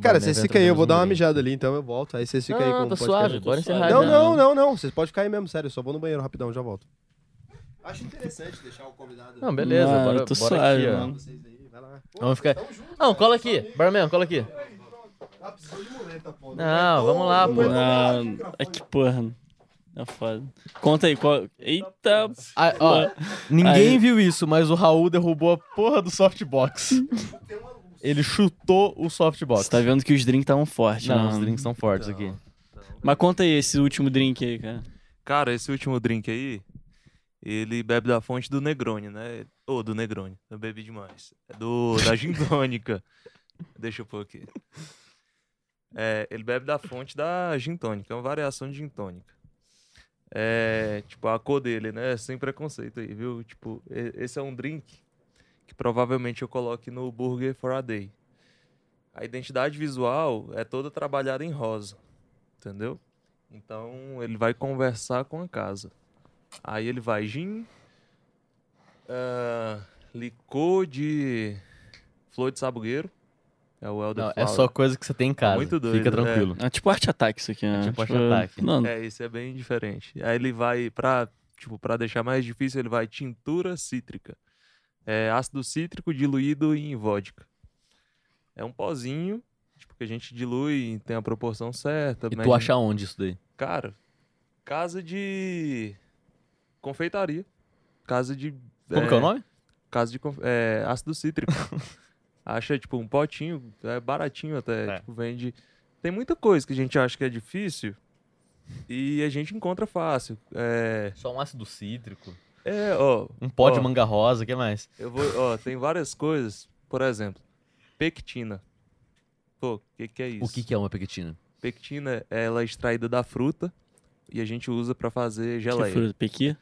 Cara, 0.00 0.20
vocês 0.20 0.40
ficam 0.40 0.60
aí, 0.60 0.66
eu 0.66 0.74
vou 0.74 0.86
dar 0.86 0.96
uma 0.96 1.04
um 1.04 1.06
mijada 1.06 1.40
ali, 1.40 1.52
então 1.52 1.74
eu 1.74 1.82
volto. 1.82 2.16
Aí 2.16 2.26
vocês 2.26 2.46
ficam 2.46 2.62
aí 2.62 2.70
Não, 2.70 2.82
com 2.82 2.88
tá 2.88 2.94
o 2.94 2.98
podcast. 2.98 3.28
suave, 3.28 3.40
bora 3.40 3.60
encerrar. 3.60 3.90
Não, 3.90 4.06
não, 4.06 4.36
não, 4.36 4.54
não. 4.54 4.76
Vocês 4.76 4.92
podem 4.92 5.08
ficar 5.08 5.22
aí 5.22 5.28
mesmo, 5.28 5.46
sério. 5.48 5.66
Eu 5.66 5.70
só 5.70 5.82
vou 5.82 5.92
no 5.92 5.98
banheiro 5.98 6.22
rapidão, 6.22 6.52
já 6.52 6.62
volto. 6.62 6.86
Acho 7.82 8.04
interessante 8.04 8.62
deixar 8.62 8.86
o 8.86 8.92
convidado. 8.92 9.34
Não, 9.40 9.54
beleza, 9.54 9.90
Ah, 9.90 10.04
bora, 10.04 10.18
eu 10.18 10.24
tô 10.24 10.34
bora 10.34 10.48
suave, 10.56 10.86
aqui, 10.86 10.94
ó. 10.94 10.98
mano. 11.00 11.14
Vocês 11.18 11.44
aí, 11.44 11.68
vai 11.70 11.80
lá. 11.80 12.00
Vamos 12.20 12.38
ficar... 12.38 12.56
Não, 12.98 13.14
cola 13.14 13.36
aqui. 13.36 13.72
Barman, 13.76 14.08
cola 14.08 14.24
aqui. 14.24 14.44
Ah, 15.42 15.52
precisou 15.52 15.82
de 15.82 15.90
muleta, 15.90 16.32
pô. 16.32 16.54
Não, 16.54 17.04
vamos 17.06 17.26
lá, 17.26 17.48
pô. 17.48 17.62
Não, 17.62 18.36
é 18.58 18.64
que 18.66 18.82
porra. 18.84 19.24
É 19.96 20.04
foda. 20.04 20.42
Conta 20.80 21.06
aí, 21.08 21.16
qual. 21.16 21.48
Eita. 21.58 22.30
Ah, 22.56 22.74
ó, 22.78 23.10
ninguém 23.50 23.72
Aí- 23.72 23.98
viu 23.98 24.20
isso, 24.20 24.46
mas 24.46 24.70
o 24.70 24.74
Raul 24.74 25.10
derrubou 25.10 25.52
a 25.52 25.58
porra 25.58 26.00
do 26.00 26.10
softbox. 26.10 27.02
Ele 28.00 28.22
chutou 28.22 28.94
o 28.96 29.10
softbox. 29.10 29.64
Você 29.64 29.70
tá 29.70 29.80
vendo 29.80 30.04
que 30.04 30.14
os 30.14 30.24
drinks 30.24 30.44
estavam 30.44 30.64
fortes, 30.64 31.06
Não, 31.08 31.24
né? 31.26 31.32
os 31.32 31.38
drinks 31.38 31.62
são 31.62 31.74
fortes 31.74 32.08
Então, 32.08 32.28
aqui. 32.30 32.38
Mas 33.02 33.16
conta 33.16 33.42
aí 33.42 33.50
esse 33.50 33.78
último 33.78 34.08
drink 34.08 34.44
aí, 34.44 34.58
cara. 34.58 34.82
Cara, 35.24 35.52
esse 35.52 35.70
último 35.70 35.98
drink 36.00 36.30
aí, 36.30 36.62
ele 37.42 37.82
bebe 37.82 38.08
da 38.08 38.20
fonte 38.20 38.48
do 38.48 38.60
Negroni, 38.60 39.10
né? 39.10 39.44
Ou 39.66 39.82
do 39.82 39.94
Negroni, 39.94 40.38
eu 40.48 40.58
bebi 40.58 40.82
demais. 40.82 41.34
É 41.48 41.56
do, 41.56 41.96
da 42.04 42.14
gin 42.16 42.32
tônica. 42.32 43.02
Deixa 43.78 44.02
eu 44.02 44.06
pôr 44.06 44.22
aqui. 44.22 44.44
É, 45.94 46.26
ele 46.30 46.44
bebe 46.44 46.64
da 46.64 46.78
fonte 46.78 47.16
da 47.16 47.56
gin 47.58 47.76
tônica, 47.76 48.12
é 48.12 48.16
uma 48.16 48.22
variação 48.22 48.70
de 48.70 48.78
gin 48.78 48.88
tônica. 48.88 49.26
É, 50.32 51.02
tipo, 51.08 51.26
a 51.28 51.38
cor 51.38 51.60
dele, 51.60 51.90
né? 51.92 52.16
Sem 52.16 52.38
preconceito 52.38 53.00
aí, 53.00 53.12
viu? 53.12 53.42
Tipo, 53.42 53.82
esse 53.88 54.38
é 54.38 54.42
um 54.42 54.54
drink 54.54 55.02
que 55.66 55.74
provavelmente 55.74 56.42
eu 56.42 56.48
coloque 56.48 56.90
no 56.90 57.10
Burger 57.10 57.54
for 57.54 57.72
a 57.72 57.80
Day. 57.80 58.10
A 59.14 59.24
identidade 59.24 59.76
visual 59.76 60.48
é 60.54 60.64
toda 60.64 60.90
trabalhada 60.90 61.44
em 61.44 61.50
rosa, 61.50 61.96
entendeu? 62.58 62.98
Então 63.50 64.22
ele 64.22 64.36
vai 64.36 64.54
conversar 64.54 65.24
com 65.24 65.42
a 65.42 65.48
casa. 65.48 65.90
Aí 66.62 66.86
ele 66.86 67.00
vai 67.00 67.26
gin, 67.26 67.66
ah, 69.08 69.80
licor 70.14 70.86
de 70.86 71.56
flor 72.30 72.52
de 72.52 72.58
sabugueiro, 72.58 73.10
é 73.80 73.88
o 73.88 73.94
Não, 73.98 74.08
elderflower. 74.08 74.34
é 74.36 74.46
só 74.46 74.68
coisa 74.68 74.98
que 74.98 75.04
você 75.06 75.14
tem 75.14 75.30
em 75.30 75.34
casa. 75.34 75.56
muito 75.56 75.78
doido, 75.80 75.96
Fica 75.98 76.08
é. 76.08 76.12
tranquilo. 76.12 76.56
É 76.58 76.68
tipo 76.70 76.90
arte 76.90 77.08
ataque 77.10 77.40
isso 77.40 77.50
aqui, 77.52 77.66
né? 77.66 77.82
tipo 77.82 78.00
arte 78.02 78.12
ataque. 78.16 78.62
Não, 78.62 78.84
É, 78.86 79.04
esse 79.04 79.22
é 79.22 79.28
bem 79.28 79.54
diferente. 79.54 80.12
Aí 80.22 80.34
ele 80.36 80.52
vai 80.52 80.90
pra, 80.90 81.28
tipo, 81.56 81.78
para 81.78 81.96
deixar 81.96 82.22
mais 82.22 82.44
difícil, 82.44 82.80
ele 82.80 82.88
vai 82.88 83.06
tintura 83.06 83.76
cítrica. 83.76 84.36
É 85.06 85.30
ácido 85.30 85.64
cítrico 85.64 86.12
diluído 86.12 86.74
em 86.76 86.94
vodka. 86.94 87.46
É 88.54 88.62
um 88.64 88.70
pozinho, 88.72 89.42
tipo, 89.78 89.94
que 89.94 90.04
a 90.04 90.06
gente 90.06 90.34
dilui, 90.34 91.00
tem 91.06 91.16
a 91.16 91.22
proporção 91.22 91.72
certa. 91.72 92.26
E 92.26 92.36
mede- 92.36 92.42
tu 92.42 92.52
acha 92.52 92.76
onde 92.76 93.04
isso 93.04 93.18
daí? 93.18 93.38
Cara, 93.56 93.94
casa 94.64 95.02
de 95.02 95.96
confeitaria. 96.82 97.44
Casa 98.06 98.36
de. 98.36 98.54
Como 98.88 99.08
que 99.08 99.14
é 99.14 99.16
o 99.16 99.20
nome? 99.20 99.44
Casa 99.90 100.12
de 100.12 100.20
é, 100.42 100.84
ácido 100.86 101.14
cítrico. 101.14 101.50
Acha, 102.44 102.78
tipo, 102.78 102.96
um 102.96 103.06
potinho, 103.06 103.72
é 103.82 104.00
baratinho 104.00 104.56
até. 104.56 104.86
É. 104.86 104.98
Tipo, 104.98 105.12
vende. 105.12 105.54
Tem 106.02 106.10
muita 106.10 106.34
coisa 106.34 106.66
que 106.66 106.72
a 106.72 106.76
gente 106.76 106.98
acha 106.98 107.16
que 107.16 107.24
é 107.24 107.28
difícil 107.28 107.94
e 108.88 109.22
a 109.22 109.28
gente 109.28 109.54
encontra 109.54 109.86
fácil. 109.86 110.38
É, 110.54 111.12
Só 111.14 111.34
um 111.34 111.40
ácido 111.40 111.66
cítrico. 111.66 112.34
é 112.64 112.94
ó. 112.96 113.28
Um 113.40 113.48
pó 113.50 113.70
de 113.70 113.78
ó, 113.78 113.82
manga 113.82 114.04
rosa, 114.04 114.44
o 114.44 114.46
que 114.46 114.54
mais? 114.54 114.88
Eu 114.98 115.10
vou, 115.10 115.24
ó, 115.38 115.56
tem 115.58 115.76
várias 115.76 116.14
coisas. 116.14 116.68
Por 116.88 117.02
exemplo, 117.02 117.42
pectina. 117.98 118.62
Pô, 119.60 119.74
o 119.74 119.82
que, 119.96 120.08
que 120.08 120.22
é 120.22 120.28
isso? 120.28 120.44
O 120.44 120.48
que, 120.48 120.64
que 120.64 120.72
é 120.72 120.78
uma 120.78 120.88
pequitina? 120.88 121.36
Pectina, 121.60 122.24
ela 122.30 122.62
é 122.62 122.64
extraída 122.64 123.08
da 123.08 123.22
fruta 123.22 123.72
e 124.32 124.40
a 124.40 124.44
gente 124.44 124.70
usa 124.70 124.94
pra 124.94 125.10
fazer 125.10 125.58
que 125.58 125.64
geleia. 125.64 125.92
fruta? 125.92 126.14
Pequi? 126.18 126.56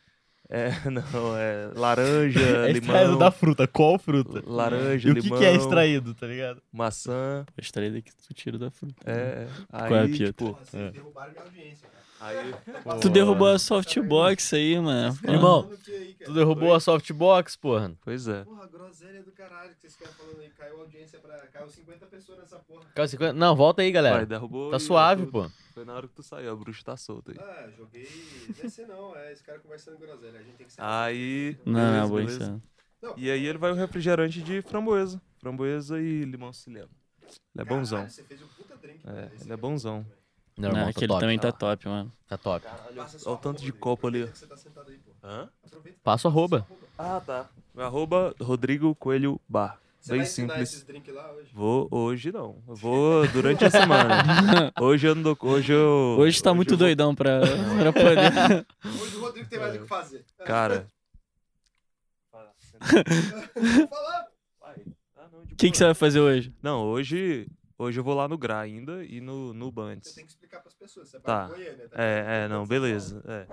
É, 0.50 0.70
não, 0.90 1.36
é 1.36 1.70
laranja, 1.74 2.40
É 2.68 2.72
limão. 2.72 2.94
extraído 2.96 3.18
da 3.18 3.30
fruta. 3.30 3.66
Qual 3.68 3.98
fruta? 3.98 4.42
Laranja, 4.46 5.08
E 5.08 5.12
o 5.12 5.14
que, 5.14 5.20
limão, 5.20 5.38
que 5.38 5.44
é 5.44 5.54
extraído, 5.54 6.14
tá 6.14 6.26
ligado? 6.26 6.62
maçã. 6.72 7.44
Extraído 7.56 7.98
aqui 7.98 8.10
tu 8.26 8.32
tira 8.34 8.58
da 8.58 8.70
fruta. 8.70 8.94
É, 9.04 9.46
aí, 9.70 9.88
Qual 9.88 10.00
é, 10.00 10.06
Pietro? 10.08 10.46
tipo, 10.46 10.58
Vocês 10.64 10.92
derrubaram 10.92 11.32
minha 11.32 11.44
audiência, 11.44 11.88
cara. 11.88 11.98
Aí, 12.20 12.54
Tu 13.00 13.08
derrubou 13.08 13.48
a 13.48 13.58
softbox 13.58 14.52
aí, 14.54 14.78
mano. 14.78 15.18
Irmão, 15.24 15.62
Falando 15.64 15.78
que 15.82 15.90
aí, 15.92 16.14
cara. 16.14 16.24
Tu 16.30 16.34
derrubou 16.34 16.74
a 16.74 16.80
softbox, 16.80 17.56
porra. 17.56 17.92
Pois 18.02 18.26
é. 18.28 18.44
Porra, 18.44 18.66
groselha 18.66 19.22
do 19.22 19.32
caralho 19.32 19.74
que 19.74 19.80
vocês 19.80 19.96
ficam 19.96 20.12
falando 20.12 20.40
aí. 20.40 20.50
Caiu 20.50 20.76
a 20.76 20.80
audiência 20.80 21.18
pra. 21.18 21.36
Caiu 21.46 21.68
50 21.68 22.06
pessoas 22.06 22.38
nessa 22.38 22.58
porra. 22.58 22.84
Cara, 22.94 23.08
50 23.08 23.32
Não, 23.34 23.54
volta 23.56 23.82
aí, 23.82 23.88
Vai, 23.88 23.92
galera. 23.92 24.26
derrubou. 24.26 24.70
Tá 24.70 24.78
suave, 24.78 25.26
pô. 25.26 25.50
Foi 25.74 25.84
na 25.84 25.94
hora 25.94 26.08
que 26.08 26.14
tu 26.14 26.22
saiu, 26.22 26.50
a 26.52 26.56
bruxa 26.56 26.82
tá 26.84 26.96
solta 26.96 27.30
aí. 27.32 27.38
Ah, 27.40 27.68
joguei. 27.76 28.08
Deve 28.48 28.68
ser 28.70 28.86
não, 28.88 29.14
é 29.16 29.32
esse 29.32 29.42
cara 29.44 29.58
conversando 29.60 29.98
groselha. 29.98 30.40
A 30.40 30.42
gente 30.42 30.56
tem 30.56 30.66
que 30.66 30.72
ser. 30.72 30.80
Aí. 30.82 31.56
Não, 31.64 31.74
beleza, 31.74 32.00
não, 32.00 32.08
boa 32.08 32.20
beleza. 32.20 32.44
isso. 32.44 33.14
E 33.16 33.30
aí 33.30 33.46
ele 33.46 33.58
vai 33.58 33.70
o 33.70 33.74
refrigerante 33.74 34.42
de 34.42 34.60
framboesa. 34.62 35.22
Framboesa 35.38 36.00
e 36.00 36.24
limão 36.24 36.52
siciliano. 36.52 36.90
Ele 37.54 37.62
é 37.62 37.64
bonzão. 37.64 38.08
Você 38.08 38.24
fez 38.24 38.42
um 38.42 38.46
puta 38.48 38.76
drink. 38.76 39.00
É, 39.06 39.30
ele 39.40 39.52
é 39.52 39.56
bonzão. 39.56 40.04
Não, 40.58 40.70
Não, 40.70 40.76
irmão, 40.78 40.84
tá 40.84 40.90
aquele 40.90 41.06
top. 41.08 41.20
também 41.20 41.38
tá 41.38 41.52
top, 41.52 41.88
mano. 41.88 42.12
Tá 42.26 42.36
top. 42.36 42.66
Passa 42.96 43.28
Olha 43.28 43.34
o 43.34 43.38
tanto 43.40 43.62
de 43.62 43.72
copo 43.72 44.06
ali. 44.08 44.24
ó. 44.24 44.26
Você 44.26 44.46
tá 44.46 44.56
sentado 44.56 44.90
aí, 44.90 44.98
pô. 44.98 45.12
Hã? 45.22 45.48
Passa 46.02 46.26
o 46.28 46.30
arroba. 46.30 46.66
Ah, 46.98 47.22
tá. 47.24 47.48
Meu 47.74 47.86
arroba 47.86 48.34
Rodrigo 48.40 48.92
Coelho 48.96 49.40
Bar. 49.48 49.78
Você 50.00 50.10
Bem 50.12 50.18
vai 50.20 50.26
simples. 50.26 50.62
esses 50.62 50.84
drinks 50.84 51.14
lá 51.14 51.30
hoje? 51.32 51.50
Vou 51.52 51.88
hoje 51.90 52.32
não. 52.32 52.60
Eu 52.66 52.74
vou 52.74 53.26
durante 53.28 53.64
a 53.64 53.70
semana. 53.70 54.72
Hoje 54.80 55.06
eu 55.08 55.14
não 55.14 55.22
dou. 55.22 55.36
Hoje 55.40 55.72
eu. 55.72 56.16
Hoje 56.18 56.40
tá 56.42 56.54
muito 56.54 56.72
eu 56.74 56.78
vou- 56.78 56.86
doidão 56.86 57.14
pra, 57.14 57.40
pra 57.40 57.92
poder. 57.92 58.66
Hoje 58.84 59.16
o 59.16 59.20
Rodrigo 59.20 59.48
tem 59.48 59.58
mais 59.58 59.74
o 59.76 59.80
que 59.80 59.86
fazer. 59.86 60.24
Cara. 60.44 60.86
O 65.50 65.56
que, 65.58 65.72
que 65.72 65.76
você 65.76 65.84
vai 65.86 65.94
fazer 65.94 66.20
hoje? 66.20 66.54
Não, 66.62 66.84
hoje. 66.86 67.48
Hoje 67.78 68.00
eu 68.00 68.04
vou 68.04 68.14
lá 68.14 68.26
no 68.26 68.36
GRA 68.36 68.58
ainda 68.60 69.04
e 69.04 69.20
no, 69.20 69.54
no 69.54 69.66
Você 69.66 69.72
Bantes. 69.72 70.12
tem 70.14 70.24
que 70.24 70.30
explicar 70.32 70.60
pras 70.60 70.74
pessoas. 70.74 71.08
Você 71.08 71.16
é 71.16 71.20
Tá. 71.20 71.46
Goiânia, 71.46 71.88
tá? 71.88 72.02
É, 72.02 72.44
é, 72.44 72.48
não, 72.48 72.66
beleza. 72.66 73.22
É. 73.26 73.46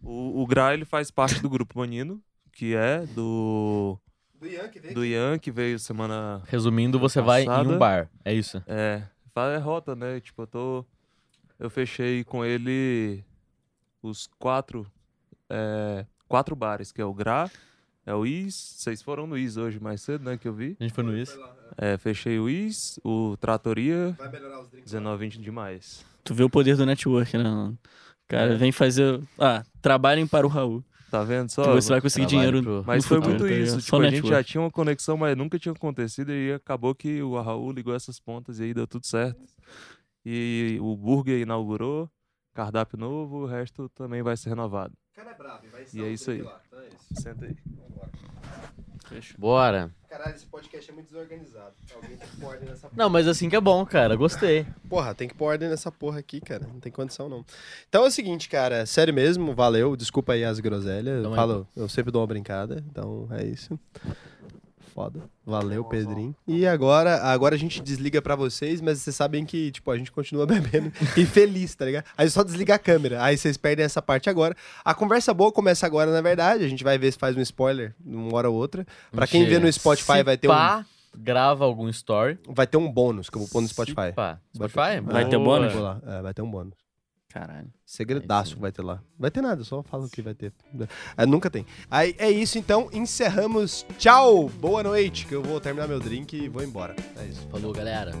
O, 0.00 0.40
o 0.42 0.46
GRA 0.46 0.72
ele 0.74 0.84
faz 0.84 1.10
parte 1.10 1.40
do 1.42 1.50
grupo 1.50 1.78
Manino, 1.78 2.22
que 2.52 2.74
é 2.76 3.04
do. 3.06 3.98
Do 4.38 4.46
Ian 4.46 4.68
que 4.68 4.80
veio 4.80 4.94
Do 4.94 5.04
Ian, 5.04 5.38
que 5.38 5.50
veio 5.50 5.78
semana. 5.78 6.42
Resumindo, 6.46 6.98
você 6.98 7.20
vai 7.20 7.42
em 7.42 7.46
Passada. 7.46 7.68
um 7.68 7.78
bar. 7.78 8.08
É 8.24 8.32
isso. 8.32 8.62
É. 8.66 9.02
Faz 9.34 9.62
rota, 9.62 9.96
né? 9.96 10.20
Tipo, 10.20 10.42
eu 10.42 10.46
tô. 10.46 10.86
Eu 11.58 11.70
fechei 11.70 12.22
com 12.24 12.44
ele 12.44 13.24
os 14.02 14.26
quatro. 14.38 14.86
é, 15.50 16.06
quatro 16.28 16.54
bares, 16.56 16.90
que 16.92 17.00
é 17.00 17.04
o 17.04 17.12
GRA, 17.12 17.50
é 18.06 18.14
o 18.14 18.24
IS. 18.26 18.54
Vocês 18.78 19.00
foram 19.02 19.26
no 19.26 19.36
IS 19.36 19.56
hoje 19.56 19.78
mais 19.80 20.00
cedo, 20.02 20.24
né? 20.24 20.36
Que 20.36 20.48
eu 20.48 20.52
vi. 20.54 20.76
A 20.78 20.82
gente 20.84 20.92
foi 20.94 21.04
no 21.04 21.12
lá, 21.12 21.54
é. 21.78 21.94
É, 21.94 21.98
fechei 21.98 22.38
o 22.38 22.48
IS, 22.50 22.98
o 23.04 23.36
Tratoria, 23.38 24.14
Vai 24.18 24.30
melhorar 24.30 24.60
os 24.60 24.68
drinks. 24.68 24.90
19, 24.92 25.24
20 25.26 25.38
demais. 25.42 26.04
Tu 26.24 26.34
vê 26.34 26.44
o 26.44 26.50
poder 26.50 26.76
do 26.76 26.84
network, 26.86 27.36
né? 27.36 27.44
mano? 27.44 27.78
Cara, 28.28 28.52
É. 28.54 28.56
vem 28.56 28.72
fazer. 28.72 29.20
Ah, 29.38 29.64
trabalhem 29.80 30.26
para 30.26 30.46
o 30.46 30.50
Raul. 30.50 30.84
Tá 31.10 31.22
vendo 31.22 31.50
só? 31.50 31.62
Que 31.64 31.68
você 31.82 31.90
vai 31.90 32.00
conseguir 32.00 32.26
Trabalho 32.26 32.50
dinheiro. 32.52 32.66
pro- 32.80 32.84
Mas 32.86 33.04
no 33.04 33.08
foi 33.08 33.16
futuro, 33.18 33.38
muito 33.38 33.50
tá 33.54 33.60
isso. 33.60 33.80
Só 33.82 33.84
Tipo, 33.84 33.96
a 33.96 34.04
gente 34.04 34.14
já 34.16 34.22
network. 34.22 34.44
tinha 34.50 34.60
uma 34.62 34.70
conexão, 34.70 35.16
mas 35.18 35.36
nunca 35.36 35.58
tinha 35.58 35.72
acontecido. 35.72 36.32
E 36.32 36.54
acabou 36.54 36.94
que 36.94 37.20
o 37.22 37.38
Raul 37.40 37.70
ligou 37.72 37.94
essas 37.94 38.18
pontas 38.18 38.60
e 38.60 38.62
aí 38.62 38.72
deu 38.74 38.86
tudo 38.86 39.06
certo. 39.06 39.38
E 40.24 40.78
o 40.80 40.96
Burger 40.96 41.40
inaugurou, 41.40 42.08
cardápio 42.54 42.98
novo, 42.98 43.38
o 43.42 43.46
resto 43.46 43.88
também 43.90 44.22
vai 44.22 44.36
ser 44.36 44.50
renovado. 44.50 44.94
O 45.12 45.16
cara 45.16 45.30
é 45.30 45.34
bravo, 45.34 45.62
vai 45.70 45.80
E 45.82 45.84
ensinar 45.84 46.04
é 46.04 46.08
isso 46.10 46.30
aí. 46.30 46.42
lá. 46.42 46.60
Então 46.66 46.80
é 46.80 46.88
isso. 46.88 47.22
Senta 47.22 47.44
aí. 47.44 47.56
Vambora. 47.66 48.10
Bora. 49.38 49.90
Caralho, 50.08 50.34
esse 50.34 50.46
podcast 50.46 50.90
é 50.90 50.94
muito 50.94 51.08
desorganizado. 51.08 51.74
Alguém 51.94 52.16
tem 52.16 52.28
que 52.28 52.36
pôr 52.38 52.46
ordem 52.48 52.68
nessa 52.68 52.88
porra. 52.88 52.92
Não, 53.02 53.10
mas 53.10 53.28
assim 53.28 53.48
que 53.50 53.56
é 53.56 53.60
bom, 53.60 53.84
cara. 53.84 54.16
Gostei. 54.16 54.66
Porra, 54.88 55.14
tem 55.14 55.28
que 55.28 55.34
pôr 55.34 55.46
ordem 55.46 55.68
nessa 55.68 55.92
porra 55.92 56.18
aqui, 56.18 56.40
cara. 56.40 56.66
Não 56.66 56.80
tem 56.80 56.90
condição, 56.90 57.28
não. 57.28 57.44
Então 57.88 58.04
é 58.04 58.08
o 58.08 58.10
seguinte, 58.10 58.48
cara. 58.48 58.86
Sério 58.86 59.12
mesmo, 59.12 59.54
valeu. 59.54 59.94
Desculpa 59.96 60.32
aí 60.32 60.44
as 60.44 60.60
groselhas. 60.60 61.16
Eu 61.16 61.22
Tamo 61.24 61.34
aí, 61.34 61.36
falo, 61.36 61.68
eu 61.76 61.88
sempre 61.90 62.10
dou 62.10 62.22
uma 62.22 62.26
brincada. 62.26 62.82
Então 62.90 63.28
é 63.32 63.44
isso. 63.44 63.78
Foda. 64.94 65.20
Valeu, 65.44 65.84
Pedrinho. 65.84 66.34
E 66.46 66.66
agora, 66.66 67.16
agora 67.22 67.54
a 67.54 67.58
gente 67.58 67.80
desliga 67.80 68.20
pra 68.20 68.36
vocês, 68.36 68.80
mas 68.80 68.98
vocês 69.00 69.16
sabem 69.16 69.44
que, 69.44 69.70
tipo, 69.72 69.90
a 69.90 69.96
gente 69.96 70.12
continua 70.12 70.44
bebendo 70.46 70.92
e 71.16 71.24
feliz, 71.24 71.74
tá 71.74 71.84
ligado? 71.86 72.04
Aí 72.16 72.28
só 72.28 72.42
desliga 72.42 72.74
a 72.74 72.78
câmera. 72.78 73.22
Aí 73.22 73.36
vocês 73.38 73.56
perdem 73.56 73.84
essa 73.84 74.02
parte 74.02 74.28
agora. 74.28 74.54
A 74.84 74.92
conversa 74.94 75.32
boa 75.32 75.50
começa 75.50 75.86
agora, 75.86 76.10
na 76.12 76.20
verdade. 76.20 76.64
A 76.64 76.68
gente 76.68 76.84
vai 76.84 76.98
ver 76.98 77.10
se 77.12 77.18
faz 77.18 77.36
um 77.36 77.40
spoiler 77.40 77.94
uma 78.04 78.34
hora 78.36 78.50
ou 78.50 78.56
outra. 78.56 78.86
Pra 79.10 79.26
quem 79.26 79.46
vê 79.46 79.58
no 79.58 79.72
Spotify, 79.72 80.18
Se 80.18 80.22
vai 80.24 80.36
ter 80.36 80.48
um, 80.48 80.50
pá, 80.50 80.84
grava 81.16 81.64
algum 81.64 81.88
story. 81.88 82.38
vai 82.48 82.66
ter 82.66 82.76
um 82.76 82.90
bônus 82.90 83.30
que 83.30 83.36
eu 83.36 83.40
vou 83.40 83.48
pôr 83.48 83.60
no 83.62 83.68
Se 83.68 83.72
Spotify. 83.74 84.12
pá. 84.14 84.38
Vai 84.54 84.68
Spotify? 84.68 85.00
Vai 85.04 85.24
ter 85.28 85.38
Boa. 85.38 85.58
bônus? 85.58 85.72
Vou 85.72 85.82
lá. 85.82 86.00
É, 86.06 86.22
vai 86.22 86.34
ter 86.34 86.42
um 86.42 86.50
bônus. 86.50 86.74
Caralho. 87.32 87.72
Segredaço 87.86 88.56
que 88.56 88.60
vai 88.60 88.70
ter 88.70 88.82
lá. 88.82 89.02
Vai 89.18 89.30
ter 89.30 89.40
nada, 89.40 89.64
só 89.64 89.82
falo 89.82 90.06
que 90.08 90.20
vai 90.20 90.34
ter. 90.34 90.52
É, 91.16 91.24
nunca 91.24 91.48
tem. 91.48 91.64
Aí 91.90 92.14
é 92.18 92.30
isso, 92.30 92.58
então. 92.58 92.90
Encerramos. 92.92 93.86
Tchau! 93.96 94.50
Boa 94.50 94.82
noite, 94.82 95.26
que 95.26 95.34
eu 95.34 95.42
vou 95.42 95.58
terminar 95.58 95.88
meu 95.88 95.98
drink 95.98 96.36
e 96.36 96.48
vou 96.48 96.62
embora. 96.62 96.94
É 97.16 97.24
isso. 97.24 97.48
Falou, 97.48 97.72
galera. 97.72 98.12